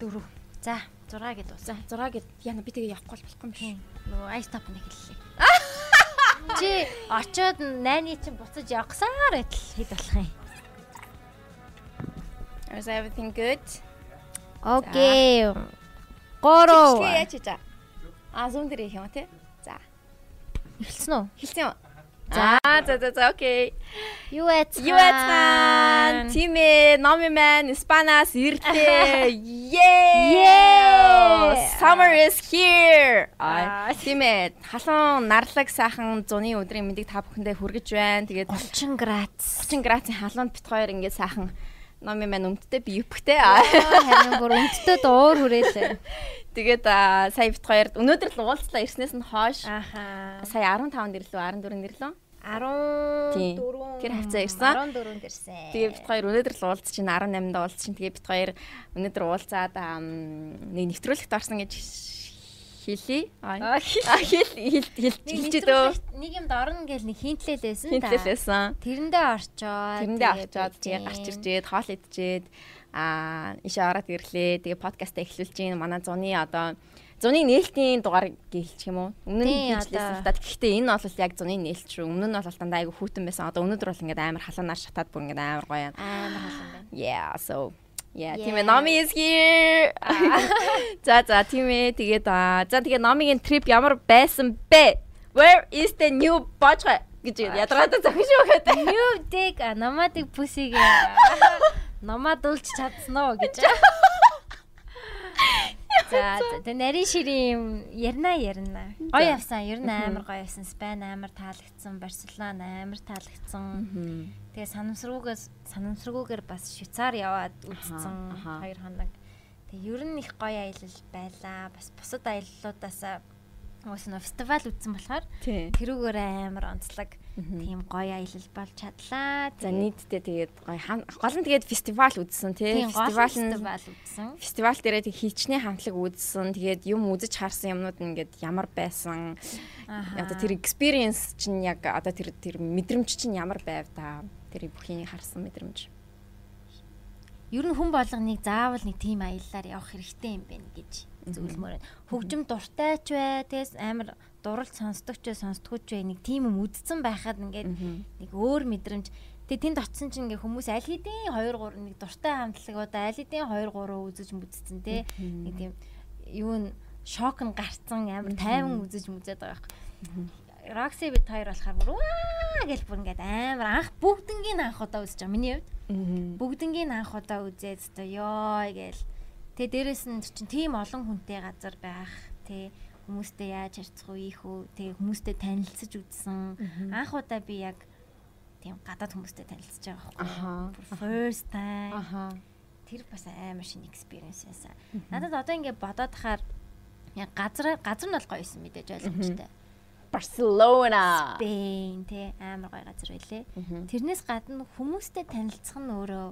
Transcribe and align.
4. 0.00 0.22
За 0.64 0.80
6 1.12 1.36
гэд 1.36 1.48
дуусаа. 1.52 1.76
6 1.88 2.10
гэд 2.16 2.26
яна 2.42 2.64
би 2.64 2.72
тэгээ 2.72 2.96
явахгүй 2.96 3.20
болохгүй 3.20 3.46
юм 3.46 3.54
шиг. 3.54 3.76
Нөгөө 4.08 4.28
ice 4.40 4.48
top 4.48 4.64
нэг 4.72 4.84
хэллээ. 4.88 5.18
Чи 6.60 6.70
очоод 7.12 7.58
найны 7.60 8.16
чинь 8.16 8.40
буцаж 8.40 8.64
явахсаар 8.64 9.32
байтал 9.36 9.60
хэд 9.76 9.90
болох 9.92 10.14
юм? 10.16 10.28
Is 12.70 12.86
everything 12.86 13.34
good? 13.34 13.60
Окей. 14.62 15.52
Гурав. 16.40 16.98
Чи 16.98 17.04
яаж 17.04 17.32
чаа? 17.44 17.58
А 18.32 18.48
зүүн 18.48 18.68
дээр 18.70 18.88
юм 18.88 19.08
тий. 19.10 19.26
За. 19.64 19.76
Эхэлсэн 20.78 21.12
үү? 21.12 21.24
Хэлсэн 21.36 21.60
юм. 21.66 21.74
За 22.30 22.58
за 22.86 22.98
за 22.98 23.10
за 23.12 23.28
окей. 23.28 23.74
Юу 24.30 24.46
яцхан? 24.46 26.30
Тимээ, 26.30 26.96
номи 27.02 27.28
мэн, 27.28 27.70
Испанаас 27.74 28.34
ирлээ. 28.34 29.34
Yeah! 30.30 31.54
Summer 31.78 32.10
is 32.14 32.38
here. 32.50 33.30
Аа 33.38 33.90
тимээ, 33.94 34.52
халуун 34.62 35.26
нарлаг 35.26 35.68
сайхан 35.70 36.22
зуны 36.26 36.54
өдрийн 36.54 36.86
мэндийг 36.86 37.10
та 37.10 37.22
бүхэндээ 37.26 37.58
хүргэж 37.58 37.86
байна. 37.94 38.26
Тэгээд 38.30 38.48
30 38.50 38.94
градус. 38.94 39.66
30 39.66 39.82
градусын 39.82 40.18
халуунд 40.22 40.52
бит 40.54 40.66
хоёр 40.66 40.90
ингээд 40.94 41.18
сайхан 41.18 41.50
номи 42.00 42.26
мэн 42.30 42.54
өмдтэй 42.54 42.80
би 42.80 43.02
юпхтэй. 43.02 43.38
Харин 43.42 44.38
бүр 44.38 44.54
өмдтөд 44.58 45.02
уур 45.04 45.36
хүрээлээ. 45.46 45.98
Тэгээд 46.56 46.84
сая 47.34 47.50
бит 47.52 47.62
хоёрд 47.66 47.94
өнөөдөр 48.00 48.30
л 48.34 48.42
уулзлаа 48.42 48.82
ирснээс 48.82 49.14
нь 49.14 49.22
хойш. 49.22 49.62
Сая 50.46 50.66
15 50.78 50.94
нэрлүү 51.14 51.38
14 51.38 51.78
нэрлүү? 51.78 52.10
14 52.42 54.00
Тэр 54.00 54.12
хавцаа 54.16 54.42
ирсэн. 54.48 54.96
14-нд 54.96 55.24
ирсэн. 55.28 55.54
Тэгээ 55.76 55.90
бит 55.92 56.06
хоёр 56.08 56.24
өнөөдөр 56.32 56.54
л 56.56 56.64
уулз 56.72 56.88
чинь 56.88 57.04
18-нд 57.04 57.56
уулз 57.56 57.76
чинь 57.76 57.96
тэгээ 57.96 58.16
бит 58.16 58.26
хоёр 58.26 58.50
өнөөдөр 58.96 59.24
уулзаад 59.28 59.74
нэг 59.76 60.84
нэвтрүүлэгт 60.88 61.36
орсон 61.36 61.60
гэж 61.60 61.72
хэлий. 62.80 63.28
Аа 63.44 63.76
хэл 63.76 64.56
хэл 64.56 64.88
хэлчихдөө. 64.96 65.84
Нэг 66.16 66.32
юмд 66.40 66.52
орно 66.52 66.88
гэж 66.88 67.02
нэг 67.04 67.18
хинтлэлээсэн 67.20 68.00
та. 68.00 68.08
Хинтлэлээсэн. 68.08 68.64
Тэрэндээ 68.80 69.24
орчоод. 69.36 70.00
Тэрэндээ 70.00 70.30
орчоод 70.32 70.74
тэгээ 70.80 71.00
гарч 71.04 71.24
ирчээд 71.28 71.64
хоол 71.68 71.88
идчихэд 71.92 72.44
аа 72.96 73.60
ишээ 73.62 73.84
ороод 73.84 74.08
ирлээ. 74.08 74.64
Тэгээ 74.64 74.80
подкаста 74.80 75.20
эхлүүлж 75.20 75.52
гин 75.54 75.76
манай 75.76 76.00
зуны 76.00 76.32
одоо 76.32 76.74
зуны 77.20 77.44
нээлтийн 77.44 78.00
дугаар 78.00 78.32
гэлчих 78.48 78.88
юм 78.88 78.98
уу? 78.98 79.10
Өмнө 79.28 79.44
нь 79.44 79.76
л 79.76 79.86
та. 79.92 80.24
Гэхдээ 80.24 80.80
энэ 80.80 80.96
бол 80.96 81.20
яг 81.20 81.32
зуны 81.36 81.54
нээлт 81.60 81.88
шүү. 81.92 82.08
Өмнө 82.08 82.26
нь 82.26 82.36
бол 82.40 82.58
дандаа 82.58 82.80
айгу 82.80 82.96
хүүтэн 82.96 83.28
байсан. 83.28 83.52
Одоо 83.52 83.62
өнөөдөр 83.68 83.92
бол 83.92 84.02
ингээд 84.08 84.24
амар 84.24 84.42
халуунаар 84.42 84.80
шатаад 84.80 85.08
бүр 85.12 85.22
ингээд 85.28 85.40
амар 85.44 85.66
гоё. 85.68 85.92
Амар 86.00 86.40
халуун 86.40 86.70
байна. 86.72 86.88
Yeah, 86.90 87.36
so 87.36 87.76
Yeah, 88.10 88.34
тийм 88.34 88.58
ээ. 88.58 88.66
Номи 88.66 88.98
is 88.98 89.14
here. 89.14 89.94
За 91.06 91.22
за 91.22 91.46
тийм 91.46 91.70
ээ. 91.70 91.94
Тэгээд 91.94 92.26
за 92.66 92.82
тэгээд 92.82 92.98
номигийн 93.06 93.38
trip 93.38 93.70
ямар 93.70 93.94
байсан 93.94 94.58
бэ? 94.66 94.98
Where 95.30 95.70
is 95.70 95.94
the 95.94 96.10
new 96.10 96.42
бочгой 96.58 97.06
гэж 97.22 97.54
ядраад 97.54 97.94
зохиж 98.02 98.30
өгöd. 98.42 98.66
New 98.82 99.08
dig 99.30 99.60
nomadic 99.78 100.26
pussy 100.34 100.74
гэ. 100.74 100.80
Номад 102.02 102.42
үлч 102.42 102.66
чадсан 102.74 103.16
уу 103.16 103.36
гэж. 103.36 103.60
За 106.10 106.38
тэ 106.66 106.74
нарийн 106.74 107.06
ширийн 107.06 107.60
ярина 107.94 108.34
ярина. 108.34 108.94
Гоё 109.14 109.38
явсан. 109.38 109.62
Ер 109.62 109.78
нь 109.78 109.86
амар 109.86 110.26
гоё 110.26 110.42
явсан. 110.42 110.66
Спайн 110.66 111.06
амар 111.06 111.30
таалагдсан. 111.30 112.02
Барселона 112.02 112.82
амар 112.82 112.98
таалагдсан. 112.98 113.86
Тэгээ 114.50 114.66
санамсруугаас 114.74 115.54
санамсруугаар 115.70 116.42
бас 116.42 116.74
Швейцар 116.74 117.14
яваад 117.14 117.54
үзсэн 117.62 118.34
2 118.42 118.82
хоног. 118.82 119.10
Тэгээ 119.70 119.86
ер 119.86 120.02
нь 120.02 120.18
их 120.18 120.34
гоё 120.34 120.66
аялал 120.66 120.98
байлаа. 121.14 121.70
Бас 121.70 121.94
бусад 121.94 122.26
аяллуудаас 122.26 123.22
нь 123.86 124.18
фестивал 124.18 124.64
үзсэн 124.66 124.92
болохоор 124.98 125.24
тэрүүгээр 125.46 126.18
амар 126.50 126.74
онцлог 126.74 127.19
тийм 127.36 127.82
гоё 127.86 128.18
аялал 128.18 128.48
болж 128.54 128.72
чадлаа. 128.74 129.50
За 129.60 129.70
нийтдээ 129.70 130.20
тэгээд 130.20 130.52
гоё 130.66 131.04
гол 131.06 131.36
нь 131.38 131.46
тэгээд 131.46 131.64
фестивал 131.64 132.14
үзсэн 132.18 132.52
тий. 132.54 132.86
Фестивал 132.90 133.30
фестивал 133.30 133.84
үзсэн. 133.86 134.28
Фестивал 134.36 134.78
дээрээ 134.78 135.06
тэг 135.06 135.14
хилчний 135.14 135.60
хамтлаг 135.62 135.94
үзсэн. 135.94 136.52
Тэгээд 136.52 136.82
юм 136.90 137.06
үзэж 137.14 137.32
харсан 137.38 137.78
юмнууд 137.78 137.98
ингээд 138.02 138.42
ямар 138.42 138.66
байсан. 138.72 139.38
Одоо 139.88 140.36
тэр 140.36 140.58
experience 140.58 141.38
чинь 141.38 141.62
яг 141.62 141.86
одоо 141.86 142.12
тэр 142.12 142.34
тэр 142.34 142.58
мэдрэмж 142.58 143.08
чинь 143.08 143.38
ямар 143.38 143.62
байв 143.62 143.86
та. 143.94 144.26
Тэр 144.50 144.68
бүхнийг 144.74 145.08
харсан 145.08 145.46
мэдрэмж. 145.46 145.88
Ер 147.50 147.66
нь 147.66 147.74
хүн 147.74 147.90
болгоныг 147.90 148.46
заавал 148.46 148.82
нэг 148.86 148.98
тийм 149.02 149.26
аяллаар 149.26 149.66
явах 149.66 149.90
хэрэгтэй 149.90 150.38
юм 150.38 150.44
байна 150.46 150.70
гэж 150.70 150.92
зөвлөмөр. 151.34 151.82
Хөгжим 152.06 152.46
дуртай 152.46 152.94
ч 153.02 153.10
бай, 153.10 153.42
тэгээс 153.42 153.74
амар 153.74 154.14
дуралт 154.42 154.74
сонсдог 154.74 155.16
ч 155.20 155.32
сонсдоггүй 155.36 155.80
ч 155.86 155.90
нэг 156.02 156.18
тийм 156.24 156.48
юм 156.48 156.60
үдцэн 156.64 157.00
байхад 157.04 157.40
ингээд 157.40 157.70
нэг 158.20 158.30
өөр 158.32 158.64
мэдрэмж. 158.66 159.12
Тэгээ 159.46 159.64
тэнд 159.74 159.78
очисон 159.80 160.10
чинь 160.10 160.26
ингээ 160.28 160.42
хүмүүс 160.42 160.68
аль 160.72 160.84
хэдийн 160.84 161.32
2 161.34 161.54
3 161.56 161.80
нэг 161.84 161.94
дуртай 161.98 162.32
хамтлагуудаа 162.34 163.02
аль 163.10 163.18
хэдийн 163.18 163.46
2 163.48 163.70
3 163.72 164.10
үзэж 164.10 164.28
мүдцэн 164.34 164.78
те. 164.84 165.04
Нэг 165.18 165.54
тийм 165.58 165.72
юу 166.30 166.52
н 166.56 166.64
шок 167.04 167.42
нь 167.42 167.52
гарцсан 167.52 168.08
амар 168.08 168.34
тайван 168.38 168.84
үзэж 168.86 169.10
мүзээд 169.10 169.40
байгаа 169.42 169.60
юм. 170.16 170.30
Рокси 170.70 171.10
бит 171.10 171.26
хоёр 171.26 171.50
болохоор 171.50 171.76
бүр 171.82 171.98
аа 171.98 172.64
гэж 172.68 172.80
бүр 172.86 173.00
ингээд 173.02 173.20
амар 173.20 173.68
анх 173.82 173.90
бүгднгийн 173.98 174.60
анх 174.60 174.78
удаа 174.78 175.02
үзэж 175.02 175.24
байгаа. 175.24 175.34
Миний 175.34 175.54
хувьд. 175.58 176.38
Бүгднгийн 176.38 176.90
анх 176.94 177.10
удаа 177.16 177.42
үзээд 177.48 177.82
өстой 177.82 178.14
ёо 178.14 178.68
гээл 178.70 179.02
Тэгээ 179.60 179.92
дээрэс 179.92 180.08
нь 180.08 180.24
чинь 180.24 180.48
тийм 180.48 180.72
олон 180.72 181.04
хүнтэй 181.04 181.36
газар 181.44 181.76
байх 181.84 182.08
тий 182.48 182.72
хүмүүстэй 183.10 183.50
яаж 183.50 183.74
харьцах 183.82 184.08
вэ 184.14 184.30
хөө 184.38 184.70
тэгээ 184.78 184.94
хүмүүстэй 185.02 185.34
танилцж 185.34 185.92
үзсэн. 185.98 186.38
Анх 186.94 187.10
удаа 187.10 187.42
би 187.42 187.66
яг 187.66 187.78
тийм 188.62 188.78
гадаад 188.86 189.10
хүмүүстэй 189.18 189.46
танилцж 189.50 189.82
байгаа 189.82 190.14
байхгүй. 190.14 190.96
First 191.02 191.50
time. 191.50 192.38
Тэр 192.86 193.02
бас 193.10 193.26
амар 193.26 193.66
шинэ 193.66 193.90
experience 193.90 194.46
байсан. 194.46 194.74
Надад 195.10 195.34
одоо 195.34 195.54
ингэ 195.58 195.74
бодоод 195.74 196.14
тахаар 196.14 196.40
яг 197.18 197.30
газар 197.34 197.74
газар 197.82 198.08
нь 198.08 198.14
бол 198.14 198.30
гоё 198.30 198.46
юм 198.46 198.62
мэдээж 198.62 198.88
ойлгомжтой. 198.94 199.50
Барселона. 200.14 201.34
Spain 201.34 202.06
тий 202.06 202.30
амар 202.38 202.70
гоё 202.70 202.86
газар 202.86 203.10
байлээ. 203.10 203.42
Тэрнээс 203.90 204.22
гадна 204.22 204.66
хүмүүстэй 204.78 205.26
танилцах 205.26 205.82
нь 205.82 205.90
өөрөө 205.90 206.30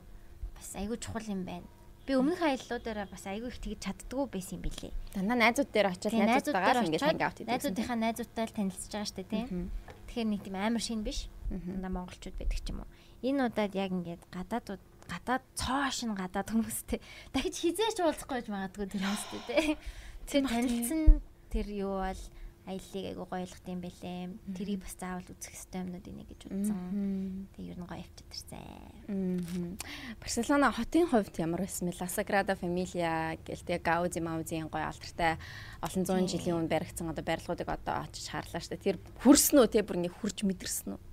бас 0.54 0.70
айгүй 0.78 0.98
чухал 1.02 1.26
юм 1.26 1.42
байна 1.42 1.66
би 2.08 2.16
өмнөх 2.16 2.40
аяллуудаараа 2.40 3.04
бас 3.12 3.28
айгүй 3.28 3.52
их 3.52 3.60
тэгж 3.60 3.84
чаддгүй 3.84 4.24
байсан 4.32 4.56
юм 4.56 4.64
билээ. 4.64 4.92
Дандаа 5.12 5.36
найзууд 5.44 5.68
дээр 5.68 5.92
очиад 5.92 6.16
найзуудтайгаа 6.16 6.88
ингэж 6.88 7.04
ханг 7.04 7.20
аут 7.20 7.36
хийдэг. 7.36 7.52
Найзуудынхаа 7.52 7.98
найзуудтай 8.00 8.44
л 8.48 8.56
танилцж 8.56 8.88
байгаа 8.88 9.08
шүү 9.12 9.18
дээ 9.20 9.28
тийм. 9.28 9.68
Тэгэхээр 10.08 10.28
нэг 10.32 10.40
тийм 10.40 10.56
амар 10.56 10.80
шин 10.80 11.04
биш. 11.04 11.28
Дандаа 11.52 11.92
монголчууд 11.92 12.36
байдаг 12.40 12.60
ч 12.64 12.66
юм 12.72 12.80
уу. 12.80 12.88
Энэ 13.20 13.40
удаад 13.52 13.72
яг 13.76 13.90
ингээд 13.92 14.22
гадаадууд 14.32 14.84
гадаад 15.04 15.44
цоо 15.52 15.84
шин 15.92 16.16
гадаад 16.16 16.48
хүмүүстэй 16.48 17.00
дахиж 17.36 17.56
хизээч 17.60 18.00
уулзахгүй 18.00 18.40
байж 18.40 18.48
магадгүй 18.48 18.86
тэр 18.88 19.04
хүмүүстэй 19.04 19.40
тийм. 19.44 19.76
Тэр 20.28 20.44
танилцсан 20.48 21.02
тэр 21.52 21.66
юу 21.72 22.00
бол 22.04 22.22
аяллыг 22.68 23.04
айгу 23.08 23.24
гоё 23.24 23.42
ойлгох 23.48 23.64
юм 23.64 23.80
бэлээ. 23.80 24.28
Тэрийг 24.52 24.84
бас 24.84 24.94
заавал 25.00 25.24
үзэх 25.24 25.56
хэрэгтэй 25.56 25.80
юмнууд 25.80 26.06
энийг 26.12 26.28
гэж 26.28 26.40
үзсэн. 26.52 27.48
Тэг 27.56 27.64
ер 27.64 27.78
нь 27.80 27.88
гоё 27.88 28.04
авчирсан. 28.04 29.80
Барселона 30.20 30.68
хотын 30.68 31.08
хувьд 31.08 31.34
ямар 31.40 31.64
байсан 31.64 31.88
бэ? 31.88 31.96
La 31.96 32.08
Sagrada 32.12 32.52
Familia 32.60 33.40
гэл 33.40 33.64
тэг 33.64 33.80
Гаузи 33.80 34.20
Маузийн 34.20 34.68
гоё 34.68 34.84
алдартай 34.84 35.40
олон 35.80 36.04
зуун 36.04 36.28
жилийн 36.28 36.60
өмнө 36.60 36.68
баригдсан 36.68 37.08
одоо 37.08 37.24
барилгуудыг 37.24 37.68
одоо 37.72 38.04
очиж 38.04 38.28
харлаа 38.28 38.60
штэ. 38.60 38.76
Тэр 38.76 39.00
хүрсэн 39.24 39.64
үү 39.64 39.72
те 39.72 39.80
бүр 39.80 40.04
ингэ 40.04 40.12
хурж 40.12 40.44
мэдэрсэн 40.44 40.92
үү? 40.92 41.07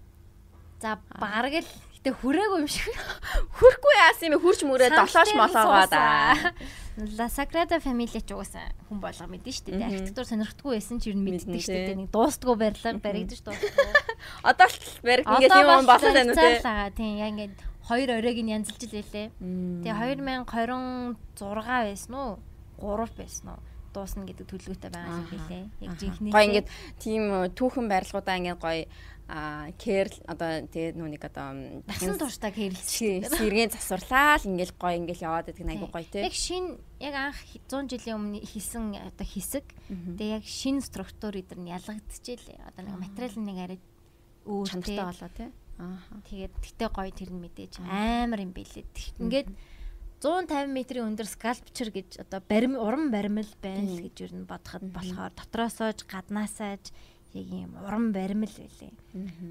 За 0.79 0.99
бараг 1.19 1.53
л 1.63 1.69
гэтээ 2.05 2.13
хүрээгүй 2.21 2.59
юм 2.61 2.69
шиг. 2.69 2.93
Хүрхгүй 3.57 3.93
яасан 3.97 4.35
юм 4.35 4.41
хурж 4.43 4.61
мөрөө 4.67 4.91
долоош 4.93 5.31
молоогоо 5.33 5.85
да. 5.89 6.53
La 6.95 7.27
Sagrada 7.27 7.79
Familia 7.83 8.21
ч 8.23 8.31
угаасаа 8.31 8.71
хүн 8.87 8.99
болго 9.03 9.25
мэдэн 9.27 9.51
шүү 9.51 9.65
дээ. 9.67 9.83
Архитектур 9.83 10.25
сонирхдаггүй 10.29 10.79
байсан 10.79 11.01
ч 11.01 11.11
ер 11.11 11.17
нь 11.17 11.25
мэддэг 11.27 11.59
шүү 11.59 11.75
дээ. 11.75 11.99
Нэг 11.99 12.09
дуустдаггүй 12.13 12.55
барилга 12.55 12.99
баригдаж 13.03 13.39
дуустдаггүй. 13.43 13.83
Одоо 14.49 14.67
л 14.69 14.77
бариг 15.03 15.25
ингээд 15.27 15.51
юм 15.59 15.87
болоод 15.89 16.15
байна 16.15 16.33
үү. 16.35 16.95
Тийм 16.95 17.13
яа 17.19 17.29
ингээд 17.35 17.55
хоёр 17.83 18.09
оройг 18.15 18.39
нь 18.39 18.53
янзалж 18.55 18.81
лээ. 18.87 19.31
Тэгээ 19.83 19.91
2026 19.91 21.19
байсан 21.43 22.13
уу? 22.15 22.39
3 22.79 23.11
байсан 23.19 23.47
уу? 23.51 23.59
дуусна 23.95 24.27
гэдэг 24.27 24.45
төлөвлөгөөтэй 24.51 24.91
байгаа 24.91 25.15
юм 25.15 25.27
билээ. 25.31 25.63
Яг 25.87 25.95
жинхэнэ. 25.95 26.31
Гоё 26.35 26.47
ингээд 26.51 26.67
тийм 26.99 27.23
түүхэн 27.55 27.87
барилгуудаа 27.87 28.35
ингээд 28.39 28.59
гоё 28.59 28.83
а 29.27 29.73
кэр 29.81 30.05
одоо 30.29 30.69
тэгээ 30.69 30.93
нүуник 30.93 31.25
одоо 31.25 31.81
дахин 31.89 32.13
тууштай 32.21 32.53
кэрлэлч 32.53 33.25
сэргийн 33.33 33.73
засварлаа 33.73 34.37
л 34.37 34.49
ингээл 34.53 34.77
гоё 34.77 35.01
ингээл 35.01 35.25
яваад 35.25 35.49
байдаг 35.49 35.65
айгу 35.65 35.89
гоё 35.89 36.05
те. 36.05 36.21
Яг 36.21 36.37
шин 36.37 36.77
яг 37.01 37.15
анх 37.17 37.39
100 37.65 37.89
жилийн 37.89 38.21
өмнө 38.21 38.45
хийсэн 38.45 39.01
одоо 39.01 39.25
хэсэг 39.25 39.65
тэгээ 39.89 40.37
яг 40.37 40.45
шин 40.45 40.77
структур 40.85 41.33
эдэр 41.33 41.57
нь 41.57 41.73
ялгагдчихжээ. 41.73 42.69
Одоо 42.69 42.85
нэг 42.85 43.01
материал 43.01 43.35
нэг 43.41 43.57
арай 43.65 43.79
өөр 44.45 44.69
чанартай 44.69 45.01
болоо 45.01 45.31
те. 45.33 45.45
Аа. 45.81 45.97
Тэгээд 46.29 46.53
тэгтээ 46.61 46.89
гоё 46.93 47.09
тэр 47.09 47.31
нь 47.33 47.41
мэдээж 47.41 47.73
амар 47.81 48.45
юм 48.45 48.53
бэлээ. 48.53 48.85
Ингээд 49.25 49.49
150 50.21 50.71
м-ийн 50.71 51.05
өндөр 51.11 51.27
скальпчер 51.27 51.89
гэж 51.91 52.23
одоо 52.23 52.39
барим 52.45 52.79
уран 52.79 53.11
баримл 53.11 53.49
байна 53.61 53.89
л 53.89 54.05
гэж 54.05 54.15
юу 54.25 54.31
н 54.41 54.47
бодоход 54.47 54.87
болохоор 54.89 55.33
дотроосоож 55.35 56.07
гаднаасааж 56.07 56.93
яг 57.35 57.47
юм 57.51 57.71
уран 57.83 58.11
баримл 58.15 58.47
байлээ. 58.47 58.93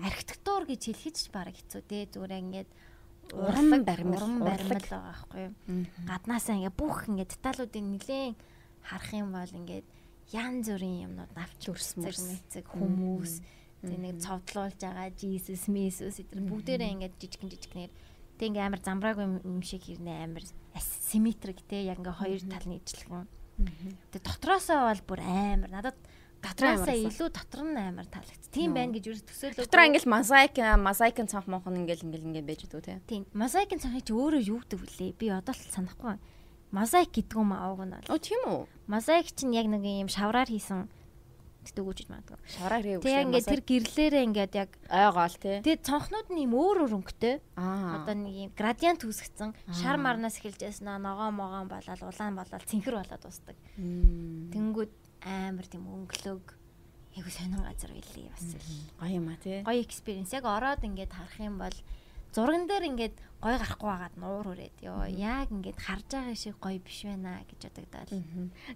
Архитектур 0.01 0.65
гэж 0.65 0.83
хэлэхэд 0.89 1.17
ч 1.21 1.29
баг 1.29 1.53
хэцүү 1.53 1.83
те. 1.85 2.09
Зүгээр 2.09 2.41
ингээд 2.41 2.71
уран 3.33 3.85
баримл 3.85 4.17
уран 4.17 4.41
баримл 4.41 4.81
байгаа 4.81 5.13
байхгүй 5.13 5.41
юу. 5.45 5.55
Гаднаасаа 6.09 6.57
ингээд 6.57 6.81
бүх 6.81 7.09
ингээд 7.09 7.33
деталуудыг 7.37 7.85
нилээн 7.85 8.35
харах 8.85 9.11
юм 9.13 9.29
бол 9.33 9.53
ингээд 9.53 9.87
янз 10.33 10.67
бүрийн 10.73 11.05
юмнууд 11.09 11.33
авч 11.37 11.63
өрсмөр 11.69 12.17
мэцэг 12.17 12.67
хүмүүс. 12.69 13.33
Тэг 13.85 14.01
нэг 14.01 14.17
цовдлуулж 14.25 14.81
байгаа 14.81 15.13
Jesus 15.13 15.69
Месүс 15.69 16.25
эдгээр 16.25 16.49
бүгдээрээ 16.49 16.93
ингээд 16.97 17.21
жижигэн 17.21 17.53
жижигнэр 17.53 17.93
тэг 18.41 18.47
ингээд 18.49 18.69
амар 18.69 18.81
замбраагүй 18.81 19.25
юм 19.45 19.61
шиг 19.61 19.85
хэрнээ 19.85 20.25
амар 20.25 20.45
симметрик 20.81 21.61
те. 21.69 21.85
Яг 21.85 22.01
ингээд 22.01 22.21
хоёр 22.21 22.41
талны 22.49 22.81
ижлэгэн 22.81 23.29
тэг 24.13 24.21
дотроосоо 24.25 24.89
бол 24.89 25.03
бүр 25.05 25.21
амар. 25.21 25.69
Надад 25.69 25.99
дотроосоо 26.45 26.95
илүү 27.09 27.29
дотор 27.33 27.63
нь 27.65 27.81
амар 27.81 28.07
таалагдсан. 28.13 28.53
Тийм 28.53 28.77
байна 28.77 28.93
гэж 28.93 29.05
юу 29.09 29.17
төсөөлөө. 29.25 29.65
Дотор 29.65 29.81
ингээл 29.89 30.13
мозаик 30.13 30.55
мозаикын 30.61 31.29
цанх 31.33 31.49
монхон 31.49 31.81
ингээл 31.81 32.05
ингээл 32.05 32.29
ингээд 32.29 32.49
байж 32.49 32.63
дүү 32.69 32.83
те. 32.85 33.01
Тийм. 33.09 33.25
Мозаикын 33.33 33.81
цанхыг 33.81 34.05
чи 34.05 34.13
өөрөө 34.13 34.43
юу 34.45 34.61
гэдэг 34.61 34.79
вүлээ? 34.79 35.13
Би 35.17 35.27
одоо 35.33 35.57
л 35.57 35.73
санахгүй. 35.73 36.21
Мозаик 36.69 37.11
гэдэг 37.17 37.39
юм 37.41 37.57
аавг 37.57 37.81
нь 37.89 37.97
бол. 37.97 38.13
Оо 38.13 38.21
тийм 38.21 38.43
үү? 38.45 38.63
Мозаик 38.87 39.33
чинь 39.33 39.57
яг 39.57 39.67
нэг 39.73 39.83
юм 39.83 40.13
шавраар 40.13 40.53
хийсэн 40.53 40.91
гэдэг 41.65 41.85
үгж 41.85 42.01
магадгүй. 42.13 42.39
Шавраар 42.45 42.85
хийв. 42.85 43.01
Тэгээ 43.01 43.25
ингээд 43.25 43.49
тэр 43.49 43.63
гэрлээрээ 43.65 44.27
ингээд 44.29 44.53
яг 44.55 44.71
ойгоол 44.93 45.37
тий. 45.41 45.57
Тэгээ 45.65 45.81
цонхнууд 45.81 46.29
нь 46.29 46.45
юм 46.45 46.53
өөр 46.53 46.77
өөр 46.85 46.97
өнгөтэй. 47.01 47.41
Одоо 47.57 48.15
нэг 48.15 48.35
юм 48.37 48.51
градиент 48.53 49.01
үүсгэсэн. 49.01 49.57
Шар 49.73 49.97
марнаас 49.97 50.37
эхэлж 50.39 50.61
яснаа 50.61 51.01
ногоо 51.01 51.33
могоон 51.33 51.73
болоод 51.73 52.01
улаан 52.05 52.37
болоод 52.37 52.69
цэнхэр 52.69 53.01
болоод 53.01 53.23
дуустдаг. 53.25 53.57
Тэнгүүд 53.81 54.93
амар 55.25 55.67
тийм 55.67 55.89
өнгөлөг 55.89 56.45
айгу 57.17 57.31
сонин 57.31 57.63
газар 57.63 57.91
байлээ 57.95 58.29
бас 58.29 58.45
л. 58.45 58.71
Гоё 59.01 59.17
юм 59.17 59.29
а 59.33 59.37
тий. 59.41 59.63
Гоё 59.65 59.81
экспириенс. 59.81 60.35
Яг 60.35 60.45
ороод 60.45 60.85
ингээд 60.85 61.13
харах 61.15 61.39
юм 61.41 61.59
бол 61.59 61.77
зурган 62.35 62.67
дээр 62.67 62.91
ингээд 62.91 63.17
гой 63.39 63.55
гарахгүй 63.55 63.87
байгаад 63.87 64.17
нуур 64.19 64.47
хүрээд 64.51 64.77
ёо 64.83 65.07
яг 65.07 65.55
ингээд 65.55 65.79
харж 65.79 66.09
байгаа 66.11 66.35
шиг 66.35 66.59
гой 66.59 66.83
биш 66.83 67.07
байна 67.07 67.39
гэж 67.47 67.61
бодогдоод. 67.71 68.11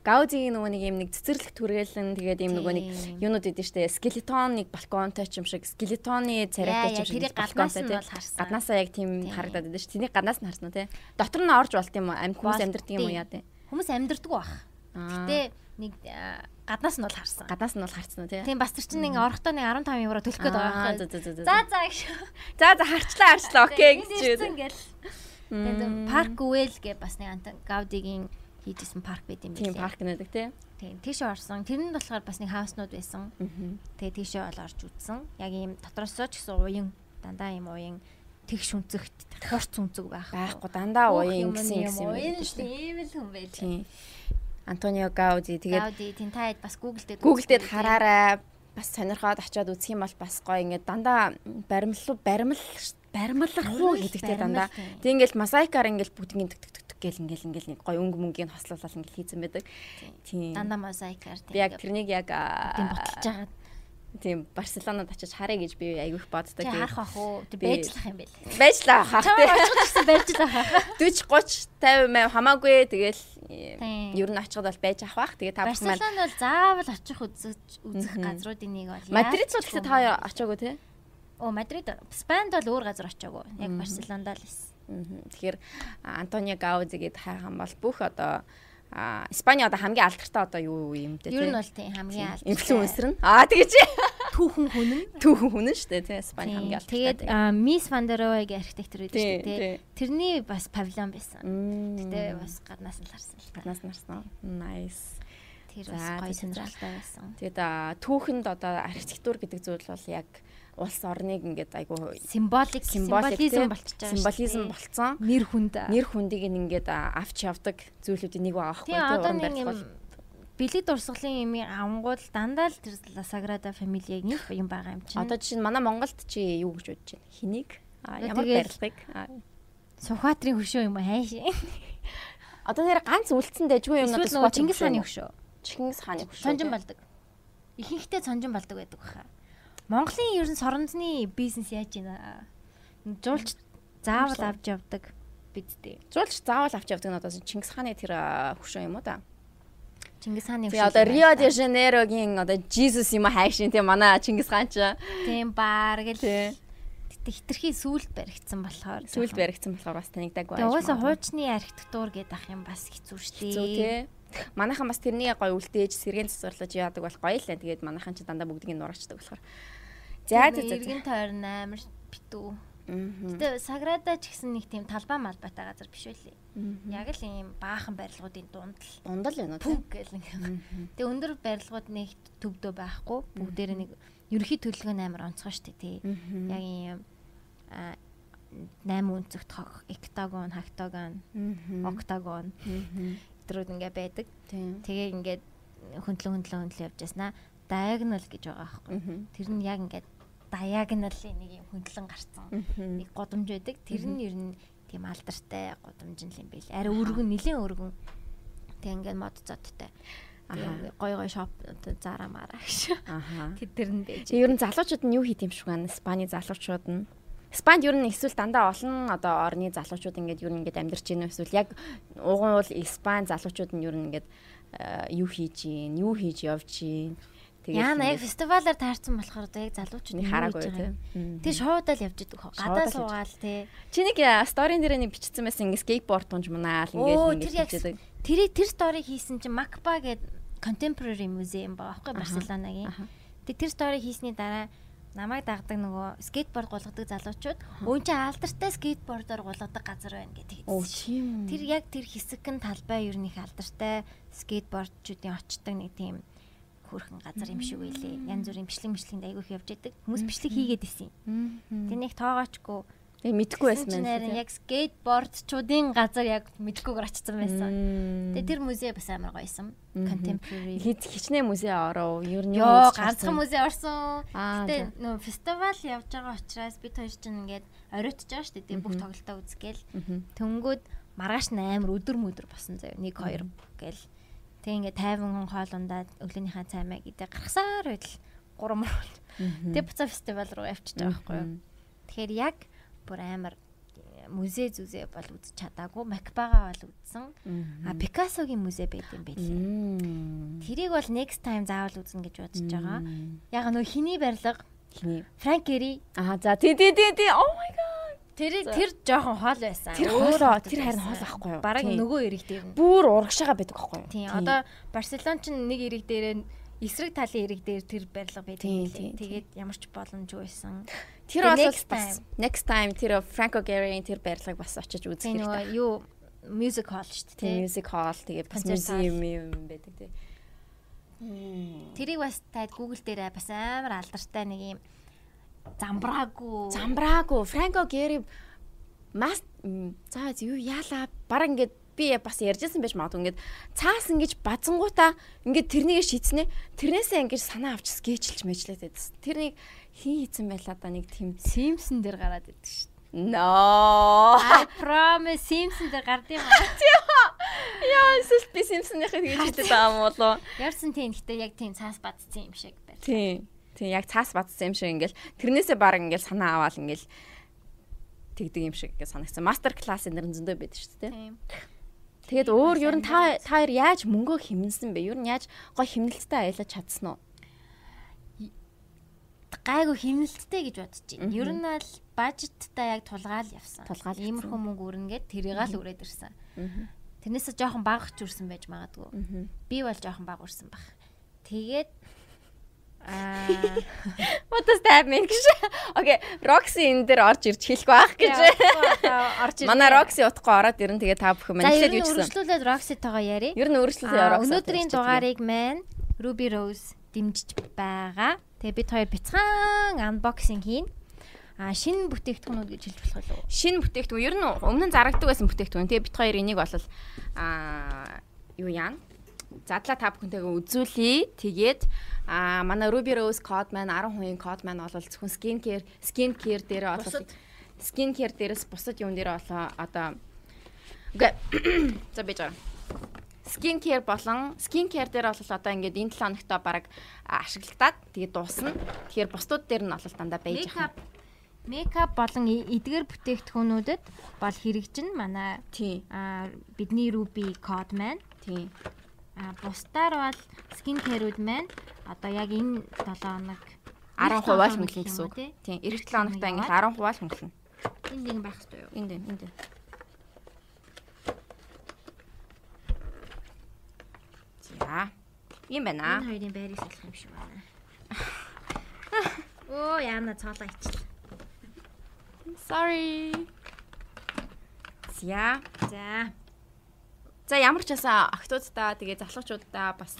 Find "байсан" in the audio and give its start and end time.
32.92-33.32, 84.34-84.74, 101.10-101.42, 106.94-107.34, 235.44-235.68, 263.66-263.90, 267.42-267.72, 309.58-309.94, 320.46-320.86, 415.26-415.50, 477.96-478.28